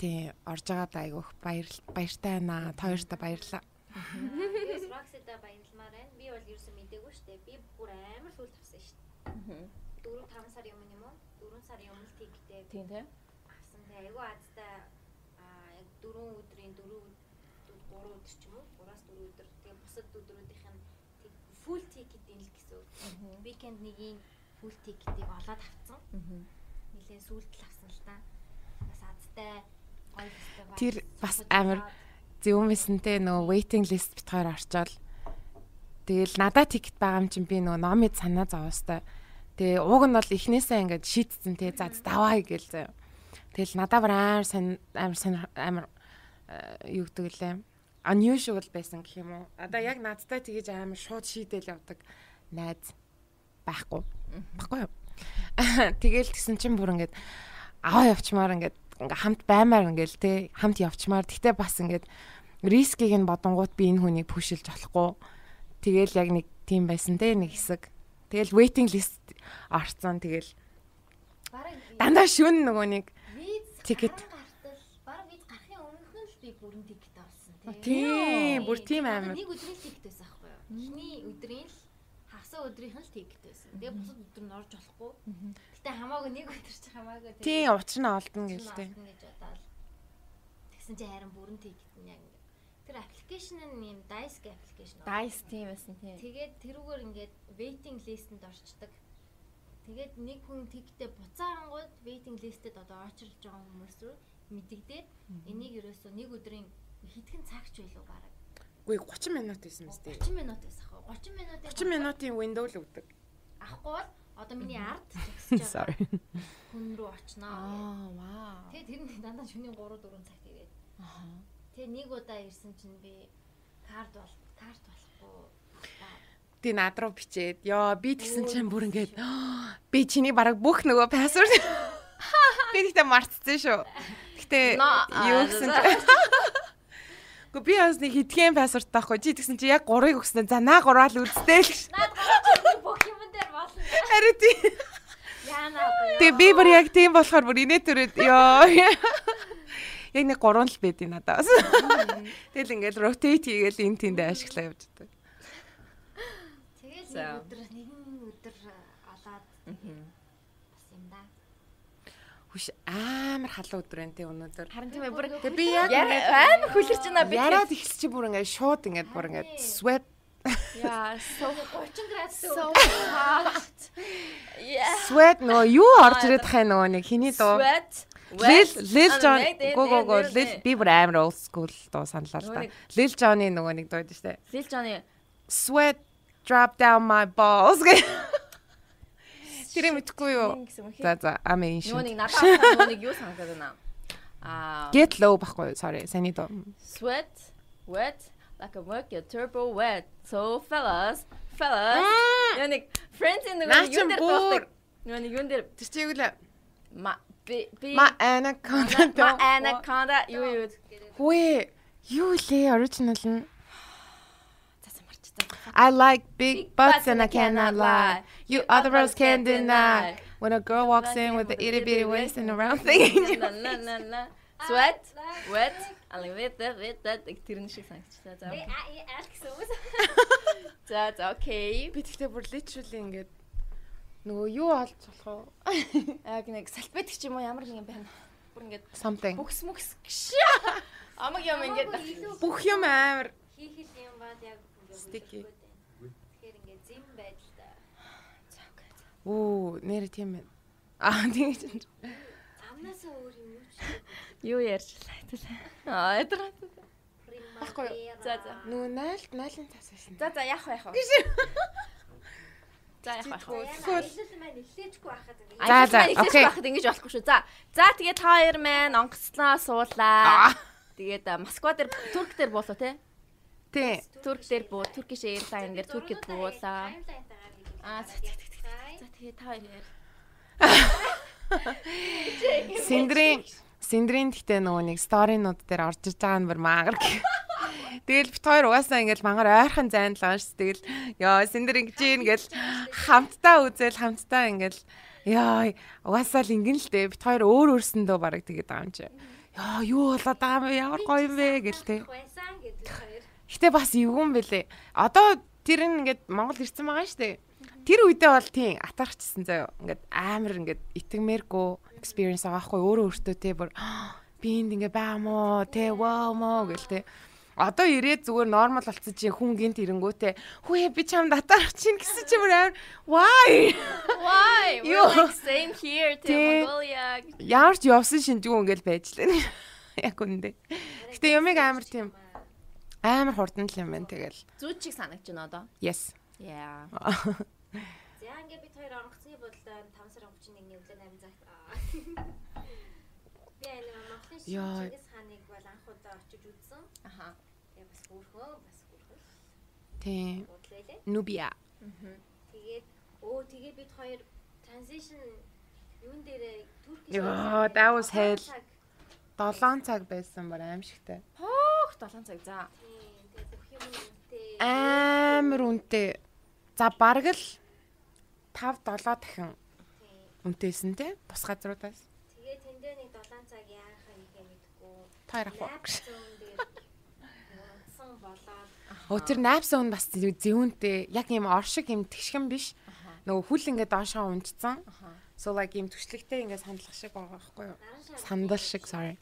тий 0.00 0.32
орж 0.48 0.64
байгаад 0.72 0.94
айгүйх 0.96 1.28
баяр 1.44 1.68
баяртай 1.92 2.32
байна. 2.40 2.72
Та 2.72 2.88
хоёртаа 2.88 3.18
баярлаа. 3.20 3.62
Тэгээс 3.92 4.86
Roxy-та 4.94 5.34
баярлмаар 5.42 5.92
байна. 5.92 6.10
Би 6.16 6.32
бол 6.32 6.46
ерөөсөө 6.48 6.72
мдээгүй 6.78 7.12
шүү 7.12 7.26
дээ. 7.28 7.44
Би 7.44 7.54
бүр 7.76 7.90
амар 7.92 8.32
сүлд 8.36 8.54
авсан 8.54 8.80
шүү 8.80 8.96
дээ. 9.52 9.68
4 10.00 10.32
5 10.32 10.54
сар 10.54 10.64
юм 10.68 10.80
юм 10.80 11.02
уу? 11.04 11.16
4 11.42 11.60
сарын 11.68 11.92
өмнө 11.92 12.12
тиктэй. 12.16 12.62
Тийм 12.70 12.86
тий. 12.88 13.04
Авсан 13.50 13.80
тий. 13.88 13.96
Айгүй 13.98 14.24
азтай 14.24 14.72
4 16.08 16.40
өдрийн 16.40 16.72
4 16.72 16.88
3 17.92 18.00
өдөр 18.00 18.24
ч 18.24 18.48
юм 18.48 18.56
уу? 18.56 18.64
3-аас 18.80 19.02
4 19.12 19.28
өдөр. 19.28 19.46
Тэгээ 19.60 19.76
бусад 19.76 20.06
өдрүүдийнх 20.16 20.64
нь 20.72 20.80
full 21.60 21.84
ticket-ийн 21.92 22.40
л 22.40 22.48
гэсэн 22.48 22.76
үг. 22.80 22.86
Weekend 23.44 23.78
нэгийн 23.84 24.16
full 24.60 24.76
ticket-ийг 24.88 25.28
олоод 25.28 25.60
авцсан. 25.60 26.00
Нилээ 26.96 27.20
сүлд 27.20 27.52
л 27.52 27.64
авсан 27.68 27.90
л 27.92 28.00
та. 28.08 28.16
Бас 28.88 29.00
азтай 29.04 29.60
гоё 30.16 30.30
фестивал. 30.32 30.76
Тэр 30.80 30.94
бас 31.20 31.36
амар 31.52 31.80
зөв 32.40 32.64
юмсэнтэй 32.64 33.20
нөгөө 33.20 33.44
waiting 33.52 33.84
list 33.84 34.16
бит 34.16 34.28
хоёр 34.32 34.48
орчоол. 34.56 34.92
Тэгэл 36.08 36.40
надад 36.40 36.72
тикет 36.72 36.96
байгаа 36.96 37.20
юм 37.20 37.28
чинь 37.28 37.44
би 37.44 37.60
нөгөө 37.60 37.84
номид 37.84 38.16
санаа 38.16 38.48
зовоостой. 38.48 39.04
Тэгээ 39.60 39.84
ууг 39.84 40.08
нь 40.08 40.16
бол 40.16 40.24
эхнээсээ 40.24 40.82
ингээд 40.88 41.04
шийтсэн 41.04 41.54
те 41.60 41.68
за 41.76 41.92
даваа 42.00 42.40
гээл 42.40 42.64
заяа. 42.64 42.96
Тэгэл 43.52 43.76
надад 43.76 44.08
амар 44.08 44.46
амар 44.96 45.18
сан 45.18 45.44
амар 45.52 45.86
юу 46.88 47.04
гэдэг 47.06 47.34
лээ. 47.40 47.56
unusual 48.08 48.64
байсан 48.72 49.02
гэх 49.04 49.20
юм 49.20 49.30
уу. 49.32 49.44
Одоо 49.58 49.80
яг 49.84 50.00
надтай 50.00 50.40
тэгэж 50.40 50.72
амар 50.72 50.96
шууд 50.96 51.24
шийдэл 51.28 51.76
явдаг 51.76 51.98
найз 52.50 52.96
байхгүй. 53.68 54.02
Баггүй 54.56 54.88
юу? 54.88 54.92
Тэгэл 56.02 56.32
тэгсэн 56.32 56.56
чинь 56.56 56.78
бүр 56.78 56.96
ингээд 56.96 57.12
аваа 57.84 58.14
явчмаар 58.14 58.56
ингээд 58.56 58.76
ингээ 59.02 59.18
хамт 59.22 59.42
баймаар 59.44 59.90
ингээл 59.92 60.16
те 60.16 60.48
хамт 60.56 60.80
явчмаар 60.80 61.26
тэгтээ 61.28 61.52
бас 61.52 61.76
ингээд 61.82 62.06
рискийг 62.64 63.12
нь 63.12 63.28
бодонгууд 63.28 63.74
би 63.76 63.92
энэ 63.92 64.00
хүнийг 64.00 64.26
пүшилж 64.30 64.64
болохгүй. 64.66 65.14
Тэгэл 65.84 66.18
яг 66.18 66.28
нэг 66.32 66.46
тийм 66.64 66.88
байсан 66.88 67.18
те 67.20 67.34
нэг 67.34 67.52
хэсэг. 67.52 67.92
Тэгэл 68.32 68.56
waiting 68.56 68.88
list 68.88 69.20
орцсон 69.68 70.20
тэгэл 70.20 70.48
дандаа 71.98 72.26
шүн 72.28 72.66
нөгөө 72.66 72.86
нэг 72.88 73.04
тикет 73.82 74.14
баг 75.06 75.24
виз 75.32 75.42
гарахын 75.48 75.80
өмнөх 75.80 76.12
нь 76.12 76.28
л 76.28 76.36
би 76.42 76.48
бүрэн 76.60 76.84
тикет 76.84 77.16
авсан 77.16 77.54
тий. 77.57 77.57
Тийм, 77.82 78.64
бүр 78.66 78.78
тийм 78.80 79.04
амар. 79.06 79.36
Нэг 79.36 79.48
өдрийн 79.52 79.78
тикет 79.82 80.02
байсан 80.04 80.24
аахгүй 80.26 80.48
юу? 80.48 80.62
Эхний 80.68 81.14
өдрийн 81.28 81.66
л 81.68 81.78
хагас 82.30 82.52
өдрийнх 82.64 82.96
нь 82.96 83.04
л 83.04 83.14
тикет 83.14 83.42
байсан. 83.44 83.70
Тэгээ 83.76 83.96
бусад 83.98 84.18
өдөр 84.24 84.44
нь 84.44 84.56
орж 84.56 84.70
болохгүй. 84.76 85.12
Гэтэ 85.76 85.90
хамаагүй 86.00 86.30
нэг 86.32 86.46
өдөр 86.48 86.76
чи 86.76 86.90
хамаагүй 86.94 87.30
тий. 87.36 87.44
Тийм, 87.44 87.68
учир 87.76 88.00
нь 88.02 88.08
олдно 88.08 88.42
гэлтэй. 88.48 88.88
гэж 88.88 89.22
бодоод. 89.38 89.62
Тэгсэн 90.72 90.94
чи 90.96 91.04
харин 91.04 91.32
бүрэн 91.36 91.58
тикет 91.60 91.94
нь 92.00 92.10
яг 92.12 92.22
тэр 92.88 93.04
аппликейшн 93.04 93.60
нь 93.60 93.84
юм 93.84 94.00
Dice 94.08 94.48
аппликейшн. 94.48 95.04
Dice 95.04 95.44
тийм 95.52 95.68
байсан 95.68 95.94
тийм. 96.00 96.16
Тэгээд 96.16 96.52
тэрүүгээр 96.64 97.04
ингээд 97.04 97.34
waiting 97.60 97.98
list-энд 98.00 98.44
орчдөг. 98.48 98.92
Тэгээд 99.84 100.12
нэг 100.16 100.40
хүн 100.48 100.64
тиктэй 100.72 101.12
буцаангууд 101.12 101.92
waiting 102.08 102.40
list-эд 102.40 102.80
одоо 102.80 103.04
очролж 103.04 103.36
байгаа 103.44 103.60
хүмүүс 103.68 103.96
рүү 104.00 104.16
мэдэгдээд 104.56 105.08
энийг 105.52 105.72
ерөөсөө 105.84 106.12
нэг 106.16 106.28
өдрийн 106.32 106.64
хэдхэн 107.06 107.42
цагч 107.46 107.74
байлуу 107.78 108.04
бараг. 108.08 108.32
Үгүй 108.88 108.98
30 108.98 109.36
минут 109.36 109.60
байсан 109.62 109.86
мэт. 109.86 110.02
30 110.02 110.34
минут 110.34 110.58
байсан 110.58 110.84
хаа. 110.90 111.02
30 111.12 111.38
минутын 111.38 111.70
30 111.70 111.92
минутын 111.92 112.32
window 112.34 112.64
л 112.66 112.78
өгдөг. 112.82 113.06
Авахгүй 113.62 113.92
бол 113.92 114.08
одоо 114.38 114.56
миний 114.56 114.78
ард 114.78 115.06
Sorry. 115.74 115.94
байгаа 115.98 116.18
хүн 116.72 116.86
рүү 116.98 117.08
очноо. 117.10 117.50
Аа, 117.50 118.06
вау. 118.14 118.70
Тэгээ 118.72 118.86
тэр 118.86 119.02
нь 119.02 119.22
дандаа 119.22 119.46
шөнийн 119.46 119.74
3 119.74 119.98
4 119.98 120.26
цагт 120.26 120.44
ирээд. 120.46 120.70
Аа. 121.02 121.42
Тэгээ 121.74 121.90
нэг 121.90 122.08
удаа 122.12 122.38
ирсэн 122.38 122.72
чинь 122.78 122.98
би 123.02 123.28
карт 123.82 124.12
бол 124.14 124.34
карт 124.54 124.82
болохгүй. 124.86 125.50
Тий 126.62 126.72
над 126.74 126.98
руу 126.98 127.12
бичээд 127.14 127.66
ёо 127.66 127.94
би 127.98 128.14
тэгсэн 128.14 128.46
чинь 128.46 128.70
бүр 128.70 128.86
ингээд 128.90 129.14
би 129.92 129.98
чиний 130.06 130.34
бараг 130.34 130.58
бүх 130.58 130.86
нөгөө 130.86 131.10
пассворд 131.10 131.50
би 132.72 132.78
тэгтээ 132.88 133.06
мартцсан 133.06 133.58
шүү. 133.58 133.80
Гэтэ 134.38 134.78
юу 134.78 135.42
гэсэн 135.50 135.70
Гү 137.48 137.60
би 137.64 137.74
бас 137.80 137.96
нэг 137.96 138.12
хитгэн 138.12 138.52
пассворд 138.52 138.88
таахгүй 138.92 139.18
чи 139.24 139.32
тэгсэн 139.32 139.56
чи 139.56 139.72
яг 139.72 139.88
3-ыг 139.88 140.20
өгснө. 140.20 140.44
За 140.44 140.60
наа 140.60 140.84
3 140.84 141.16
л 141.16 141.24
үзтэй 141.24 141.64
л. 141.64 141.72
Наад 141.96 142.12
гарч 142.12 142.76
бүх 142.84 143.00
юм 143.08 143.20
дээр 143.32 143.50
болно. 143.56 143.80
Харин 144.12 144.36
тий. 144.36 144.56
Тэгээ 146.20 146.36
би 146.36 146.48
бүр 146.52 146.68
яг 146.68 146.92
тийм 146.92 147.16
болохоор 147.16 147.48
бүр 147.48 147.64
инээ 147.64 147.80
төрөд 147.88 148.14
ёо. 148.20 148.68
Яг 150.12 150.24
нэг 150.28 150.36
3 150.36 150.60
л 150.68 150.76
байдیں۔ 150.76 151.08
надаас. 151.08 151.48
Тэгэл 152.52 152.74
ингээд 152.76 153.00
rotate 153.00 153.48
хийгээл 153.48 153.80
эн 153.80 153.96
тэндээ 153.96 154.28
ашиглаа 154.28 154.68
явж 154.68 154.84
байгаа. 154.92 155.08
Тэгэл 156.84 157.08
За. 157.08 157.24
нэг 157.40 157.48
өдөр 157.48 157.60
нэгэн 157.72 158.28
өдөр 158.28 158.56
олоод 159.08 159.44
бас 160.68 160.84
юм 160.92 161.04
да. 161.08 161.20
Хүш 162.58 162.72
амар 162.90 163.50
халуун 163.54 163.84
өдөр 163.86 164.00
энэ 164.02 164.24
өнөөдөр. 164.26 164.66
Харин 164.74 164.90
тийм 164.90 165.04
ээ 165.06 165.14
бүр 165.14 165.26
би 165.54 165.66
яг 165.70 165.92
амар 165.94 166.72
хүлэрч 166.74 167.04
байна 167.06 167.22
би. 167.22 167.38
Яриад 167.38 167.70
ихс 167.70 167.94
чи 168.02 168.10
бүр 168.10 168.26
ингээд 168.26 168.50
шууд 168.50 168.82
ингээд 168.90 169.12
бүр 169.14 169.28
ингээд 169.30 169.52
sweat 169.62 170.02
Яа, 170.82 171.14
so 171.38 171.50
30 171.54 172.02
градус 172.10 172.40
so 172.42 172.66
hot. 173.14 173.78
Yeah. 174.58 174.90
sweat 175.06 175.38
нөгөө 175.38 175.70
юу 175.70 175.86
орж 176.02 176.26
ирээд 176.26 176.46
хай 176.50 176.66
нөгөө 176.66 176.88
нэг 176.98 177.06
хиний 177.06 177.30
дуу. 177.30 177.62
Sweat. 177.62 178.02
Lil 178.42 178.74
Lil 178.90 179.14
Jon 179.22 179.46
го 179.78 179.86
го 179.86 180.02
го 180.08 180.18
Lil 180.34 180.58
би 180.66 180.74
бүр 180.74 180.90
амар 180.90 181.22
old 181.22 181.38
school 181.38 181.70
дуу 181.94 182.10
саналаа 182.10 182.42
л 182.42 182.50
нэг- 182.58 182.74
Lil 182.98 183.14
Jon-ы 183.14 183.54
нөгөө 183.54 183.74
нэг 183.78 183.86
дуу 183.86 184.02
дээ. 184.02 184.34
Lil 184.50 184.66
Jon-ы 184.66 184.98
Sweat 185.46 186.02
drop 186.42 186.74
down 186.74 187.06
my 187.06 187.22
balls 187.22 187.86
гэх. 189.78 189.84
Тэр 189.86 189.94
мэдхгүй 189.94 190.30
юу? 190.34 190.50
За 190.98 191.14
за 191.22 191.38
Нөгөө 191.78 191.82
шин. 191.82 192.02
нэг 192.02 192.16
надад 192.18 192.88
нэг 192.90 193.02
юу 193.02 193.14
санагдаад 193.14 193.48
байна. 193.54 193.70
Аа, 194.42 194.90
Get 194.92 195.18
low 195.22 195.36
баггүй 195.38 195.76
sorry. 195.76 196.06
Саний 196.06 196.32
дуу. 196.32 196.48
sweat, 196.78 197.52
wet, 197.86 198.30
like 198.60 198.76
a 198.76 198.82
work 198.82 199.10
your 199.10 199.22
turbo 199.22 199.68
wet. 199.74 200.04
So 200.24 200.60
fellas, 200.68 201.24
fellas. 201.56 202.02
Нэг 202.58 202.86
friends 203.12 203.46
in 203.50 203.58
нэг 203.58 203.68
чин 203.90 204.06
юун 204.06 204.08
дээр 204.10 204.20
дуусдаг. 204.20 204.68
Нэг 205.06 205.32
юун 205.32 205.48
дээр 205.48 205.62
Тэр 205.76 205.88
чи 205.90 206.00
юу 206.06 206.12
лээ? 206.14 206.32
ма 206.94 207.16
би 207.46 207.68
би 207.80 207.94
Ma 207.94 208.10
anaconda. 208.18 209.10
Ma 209.16 209.36
anaconda 209.58 210.24
юу 210.28 210.44
юу. 210.44 210.68
Хөөе. 211.18 211.70
Юу 212.08 212.32
лээ 212.38 212.72
original 212.72 213.18
нь? 213.26 213.44
I 215.74 215.90
like 215.90 216.22
big 216.36 216.74
butts 216.76 217.06
and 217.06 217.22
I 217.22 217.26
cannot 217.26 217.74
lie. 217.74 218.22
You 218.46 218.62
other 218.68 218.90
girls 218.90 219.14
can't 219.14 219.44
deny. 219.44 220.18
When 220.38 220.52
a 220.52 220.60
girl 220.60 220.88
walks 220.88 221.16
in 221.16 221.34
with 221.34 221.48
the 221.48 221.58
itty 221.62 221.80
bitty 221.84 222.04
waist 222.04 222.36
and 222.36 222.50
a 222.50 222.54
round 222.54 222.80
thing 222.86 223.00
in 223.16 223.40
your 223.40 223.50
la. 224.10 224.26
Sweat, 224.66 225.06
wet, 225.52 225.74
elevator, 226.10 226.74
that 227.04 227.22
тэр 227.46 227.62
нь 227.62 227.70
шиг 227.70 227.86
санагчлаа. 227.86 228.34
За. 228.38 228.50
И 228.50 228.58
аль 229.06 229.28
гэсэн 229.30 229.54
үг. 229.54 229.70
За 230.88 231.14
за 231.16 231.30
окей. 231.30 231.90
Би 231.94 232.02
тэгтээ 232.02 232.26
бүр 232.26 232.42
literally 232.50 232.98
ингээд 232.98 233.30
нөгөө 234.26 234.46
юу 234.50 234.74
олж 234.74 234.98
болох 235.22 235.46
вэ? 235.62 236.18
Яг 236.26 236.50
нэг 236.50 236.66
салфетик 236.74 237.14
ч 237.14 237.30
юм 237.30 237.38
уу 237.38 237.46
ямар 237.46 237.62
нэг 237.70 237.78
юм 237.78 237.86
байна. 237.86 238.10
Бүр 238.50 238.66
ингээд 238.66 238.84
Something. 238.98 239.38
бүкс 239.38 239.62
мүкс 239.62 239.94
гш. 240.02 240.34
Амаг 241.22 241.46
юм 241.46 241.62
ингээд 241.62 241.94
Бүх 242.42 242.58
юм 242.66 242.82
амар 242.82 243.30
хийх 243.58 243.90
юм 243.98 244.14
бод 244.18 244.42
яг 244.42 244.58
Sticky. 244.98 245.46
Тэгэхээр 245.46 246.56
ингээ 246.58 246.78
зэм 246.88 247.04
байдалтай. 247.14 247.72
Оо, 249.24 249.78
нэр 249.78 250.10
тийм 250.10 250.28
байна. 250.36 250.50
Аа, 250.98 251.30
тийм. 251.30 251.54
Амнасаа 252.70 253.14
өөр 253.14 253.34
юм 253.38 253.50
юу 253.58 253.64
ч 253.70 253.78
юу 254.42 254.60
ярьчлаа 254.62 255.14
хэвлээ. 255.30 255.56
Аа 255.86 256.22
ядраа. 256.22 256.50
Баггүй. 257.58 257.88
За 258.22 258.38
за. 258.38 258.54
Нөгөө 258.70 258.90
0 258.94 259.34
0-ын 259.34 259.66
тас 259.70 259.90
байсан. 259.90 260.14
За 260.18 260.26
за 260.30 260.42
яах 260.46 260.62
вэ 260.66 260.74
яах 260.78 260.86
вэ? 260.86 260.94
За 263.02 263.10
яах 263.18 263.46
вэ? 263.50 263.66
Аялал 263.66 264.34
маань 264.38 264.58
эхлэжгүй 264.62 265.10
байхад 265.10 265.38
ингэ. 265.42 265.54
За, 265.58 265.78
за, 265.90 265.98
окей. 266.22 266.44
Байхад 266.46 266.68
ингэж 266.70 266.86
болохгүй 266.86 267.10
шүү. 267.18 267.24
За. 267.26 267.42
За 267.74 267.86
тэгээд 267.98 268.18
та 268.22 268.30
хоёр 268.38 268.58
маань 268.62 268.94
онгоцлоо 268.94 269.58
суулаа. 269.58 270.54
Тэгээд 270.98 271.26
а, 271.26 271.38
Москва 271.42 271.74
дээр 271.74 271.90
Турк 272.14 272.30
дээр 272.38 272.50
буулаа 272.54 272.78
те. 272.78 272.94
Тий. 273.78 274.02
Турк 274.26 274.42
дээр 274.42 274.64
буу, 274.66 274.82
Turkish 274.90 275.22
Airlines 275.22 275.74
дээр 275.78 275.86
Туркид 275.86 276.20
буулаа. 276.26 276.90
Аа, 277.86 278.02
за, 278.02 278.14
за, 278.18 278.34
За 278.98 279.06
тэгээд 279.14 279.36
та 279.38 279.44
хоёр 279.46 279.62
яар. 279.62 279.86
Синдрийн 282.82 283.46
Синдрийн 283.78 284.34
гэхдээ 284.34 284.58
нөгөө 284.58 284.84
нэг 284.90 284.98
сторинууд 284.98 285.62
дээр 285.64 285.86
орж 285.86 286.02
иж 286.10 286.18
байгаа 286.18 286.42
нь 286.42 286.48
бүр 286.50 286.58
маагар. 286.58 286.98
Тэгэл 288.04 288.34
бит 288.34 288.42
хоёр 288.42 288.66
угаасаа 288.68 289.00
ингээл 289.06 289.22
мангар 289.22 289.70
ойрхон 289.70 289.88
зайнлаа 289.88 290.34
ш. 290.34 290.50
Тэгэл 290.58 290.82
ёо 291.22 291.46
Синдэр 291.46 291.86
ингэж 291.86 291.98
ийн 292.02 292.22
гэл 292.26 292.42
хамтдаа 293.06 293.70
үзэл 293.70 293.96
хамтдаа 294.02 294.50
ингээл 294.50 294.80
ёо 295.30 295.72
угаасаа 296.02 296.42
л 296.42 296.54
ингэн 296.58 296.82
л 296.82 296.90
дээ. 296.90 297.12
Бит 297.14 297.22
хоёр 297.22 297.46
өөр 297.46 297.78
өөрсөндөө 297.78 298.18
бараг 298.18 298.42
тэгээд 298.42 298.66
байгаа 298.66 298.84
юм 298.84 298.92
чи. 298.92 299.06
Ёо 299.54 299.78
юу 299.86 300.04
болоод 300.18 300.38
байгаа 300.42 300.58
юм 300.58 300.64
бэ? 300.66 300.82
Ямар 300.82 301.02
гоё 301.06 301.22
юм 301.22 301.34
бэ 301.38 301.48
гэл 301.70 301.82
те. 301.86 301.96
Байсан 302.02 302.54
гэдэг 302.58 302.88
хоёр. 302.90 303.17
Гэтэ 303.48 303.72
бас 303.72 303.96
эвгүй 303.96 304.26
бэлээ. 304.36 304.64
Одоо 304.92 305.40
тэр 305.64 305.88
нь 305.88 306.04
ингээд 306.04 306.28
Монгол 306.28 306.60
ирсэн 306.60 306.84
байгаа 306.84 307.08
шүү 307.08 307.20
дээ. 307.20 307.34
Тэр 307.88 308.00
үедээ 308.04 308.30
бол 308.32 308.48
тийм 308.52 308.76
атархчихсан 308.84 309.44
заяа. 309.48 309.72
Ингээд 309.80 310.02
амар 310.12 310.52
ингээд 310.60 310.80
итгэмээргүй 310.92 311.68
experience 311.96 312.44
байгаа 312.44 312.60
хгүй 312.60 312.80
өөрөө 312.84 313.06
өөртөө 313.08 313.36
те 313.40 313.56
бүр 313.56 313.72
би 314.44 314.48
энд 314.60 314.76
ингээд 314.76 314.96
мó 315.24 315.64
те 315.64 315.88
вау 315.96 316.36
мó 316.36 316.68
гэл 316.68 316.86
те. 316.88 317.08
Одоо 317.58 317.90
ирээд 317.90 318.22
зүгээр 318.22 318.46
нормал 318.46 318.86
болцсон 318.86 319.14
чи 319.18 319.26
хүн 319.34 319.58
гинт 319.58 319.82
ирэнгүүтээ 319.82 320.38
хүүе 320.70 320.94
би 320.94 321.02
чамд 321.02 321.34
атарх 321.34 321.74
чинь 321.74 321.98
гэсэн 321.98 322.24
чи 322.30 322.38
бүр 322.38 322.54
амар 322.54 322.74
why 323.02 323.74
Why? 324.22 324.78
We're 324.86 325.02
like 325.10 325.34
same 325.34 325.74
here 325.74 326.14
to. 326.22 326.38
Mongolia. 326.38 327.26
ямар 327.42 327.74
ч 327.74 327.90
явсан 327.90 328.22
шинжгүй 328.22 328.62
ингээл 328.62 328.86
байж 328.86 329.10
лээ. 329.18 329.42
Яг 330.06 330.22
үндэ. 330.22 330.54
Гэтэ 331.10 331.34
ямиг 331.34 331.58
амар 331.58 331.82
тийм 331.82 332.14
амар 333.02 333.34
хурдан 333.34 333.66
л 333.68 333.78
юм 333.78 333.90
байна 333.94 334.06
тэгэл. 334.06 334.38
Зүуд 334.58 334.78
чиг 334.82 334.94
санагч 334.94 335.26
байна 335.28 335.44
одоо. 335.46 335.62
Yes. 335.80 336.14
Yeah. 336.38 336.86
За 338.18 338.34
ингээ 338.42 338.60
бид 338.62 338.74
хоёр 338.74 338.92
онгоцны 339.02 339.34
бодлоо 339.38 339.78
5 339.94 340.14
сарын 340.14 340.30
31-ний 340.42 340.76
өглөө 340.78 340.96
8 340.98 341.22
цагт. 341.22 341.40
аа. 341.46 342.24
Би 343.58 343.66
энэ 343.66 343.90
Монголын. 344.10 344.42
Чингис 344.42 345.06
хааныг 345.12 345.42
бол 345.50 345.66
анх 345.66 345.84
удаа 345.86 346.14
очиж 346.18 346.42
үзсэн. 346.46 346.82
Аха. 347.04 347.34
Тэгээ 347.74 347.86
бас 347.90 348.00
хөөрхөө 348.10 348.48
бас 348.66 348.78
хөөрхөө 348.90 349.18
Тийм. 350.02 350.46
лээ. 350.70 350.98
Nubia. 351.06 351.48
Тэгээд 352.52 352.84
өө 353.22 353.38
тэгээ 353.50 353.72
бид 353.78 353.90
хоёр 353.98 354.20
transition 354.66 355.26
юун 356.02 356.22
дээрээ 356.26 356.66
Турк 356.84 357.02
Яа, 357.10 357.66
that 357.74 357.90
was 357.94 358.10
hell. 358.10 358.38
7 359.38 359.82
цаг 359.86 360.06
байсан 360.10 360.50
бар 360.50 360.60
аимшигтай. 360.62 361.22
Хөөх 361.88 361.96
7 361.96 362.20
цаг 362.28 362.40
за. 362.44 362.68
Тэгээд 363.32 363.48
бүх 363.48 363.64
юм 363.72 363.80
үнэтэй. 363.88 364.60
Амар 364.60 365.60
үнэтэй. 365.64 366.20
За 366.76 366.92
бараг 366.92 367.32
л 367.32 367.44
5 368.52 368.84
7 368.84 369.16
дахин 369.16 369.56
үнэтэйсэн 370.44 370.92
те 371.00 371.16
бус 371.24 371.42
газруудаас. 371.48 371.96
Тэгээ 372.36 372.60
тэндээ 372.60 372.94
нэг 373.00 373.08
7 373.08 373.40
цаг 373.48 373.64
яах 373.72 374.04
вэ 374.04 374.44
мэдгүй. 374.44 374.96
Таар 375.32 375.48
ах 375.48 375.56
уу. 375.56 375.72
Өө 379.08 379.24
тэр 379.24 379.40
найпсан 379.40 379.88
хүн 379.88 379.92
бас 379.96 380.12
зэвүүнтэй 380.12 381.08
яг 381.08 381.32
юм 381.32 381.48
оршиг 381.48 381.88
юм 381.88 382.04
тэгшгэн 382.04 382.52
биш. 382.52 382.76
Нөгөө 383.24 383.44
хүл 383.48 383.64
ингээд 383.72 383.88
доошоо 383.88 384.28
унтцсан. 384.28 384.84
So 385.40 385.56
like 385.56 385.72
юм 385.80 385.88
төшлөгтэй 385.88 386.44
ингээд 386.44 386.68
сандлах 386.68 386.92
шиг 386.92 387.16
байгаа 387.16 387.40
байхгүй 387.40 387.64
юу? 387.72 387.78
Сандал 388.20 388.60
шиг 388.60 388.84
sorry. 388.84 389.16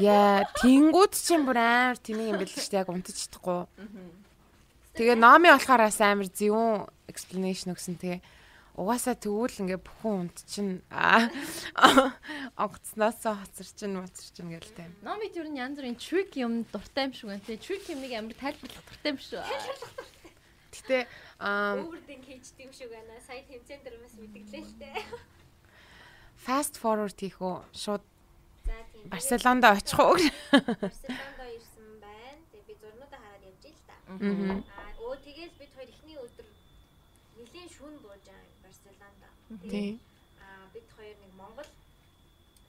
Яа, 0.00 0.46
тэнгууд 0.62 1.12
чинь 1.14 1.44
бүр 1.46 1.58
амар 1.58 1.98
тэнийг 1.98 2.34
юм 2.34 2.38
бэл 2.40 2.50
л 2.50 2.58
шүү 2.58 2.72
дээ 2.72 2.82
яг 2.82 2.90
унтаж 2.90 3.16
чадахгүй. 3.16 3.66
Тэгээ 4.94 5.16
номи 5.18 5.48
болохоор 5.50 5.82
бас 5.86 6.00
амар 6.00 6.28
зөвүүн 6.30 6.86
explanation 7.10 7.74
өгсөн 7.74 7.96
тэгээ 7.98 8.20
угаасаа 8.80 9.18
тэгвэл 9.18 9.60
ингээ 9.66 9.80
бүхэн 9.82 10.30
унт 10.30 10.38
чинь 10.46 10.80
аа 10.88 11.28
онгоцноосоо 12.56 13.34
хоцор 13.42 13.68
чинь 13.76 13.98
моцор 13.98 14.28
чинь 14.30 14.50
гээл 14.54 14.72
тайм. 14.78 14.94
Номид 15.02 15.36
ер 15.36 15.48
нь 15.50 15.58
янз 15.58 15.76
бүрийн 15.76 15.98
trick 15.98 16.38
юм 16.38 16.64
дуртай 16.70 17.10
юм 17.10 17.12
шиг 17.12 17.28
байна 17.28 17.44
те. 17.44 17.58
Trick 17.58 17.90
юмыг 17.90 18.12
амар 18.14 18.36
тайлбарлах 18.38 18.84
дуртай 18.86 19.10
юм 19.10 19.18
шүү. 19.18 19.42
Гэтэ 20.70 20.98
аа 21.42 21.82
өвөрдөн 21.82 22.20
кейжтэй 22.24 22.70
юм 22.70 22.72
шиг 22.72 22.88
байна. 22.94 23.18
Сая 23.26 23.42
тэмцээн 23.42 23.82
дээр 23.84 23.98
бас 24.00 24.14
мэдгэлээ 24.16 24.62
л 24.64 24.74
дээ. 24.80 24.96
fast 26.46 26.78
forward 26.80 27.14
хийх 27.20 27.42
үү 27.42 27.60
шууд. 27.74 28.04
Барселонд 29.08 29.64
очих 29.64 29.98
уу? 29.98 30.16
Барселонд 30.52 31.40
ирсэн 31.56 31.88
байна. 32.04 32.42
Тэгээ 32.52 32.66
би 32.68 32.74
зурнуудаа 32.80 33.20
хараад 33.24 33.42
явж 33.48 33.64
ил 33.70 33.80
та. 33.88 33.94
Аа. 34.10 34.60
Өө 35.00 35.14
тэгээл 35.24 35.54
бид 35.58 35.72
хоёр 35.76 35.88
ихний 35.88 36.18
өдөр 36.20 36.48
нэлийн 37.38 37.68
шүүн 37.70 37.94
бууж 38.04 38.22
байгаа 38.26 38.60
Барселонд. 38.64 39.22
Тий. 39.70 39.90
Аа 40.44 40.68
бид 40.74 40.88
хоёр 40.96 41.16
нэг 41.22 41.32
Монгол 41.40 41.70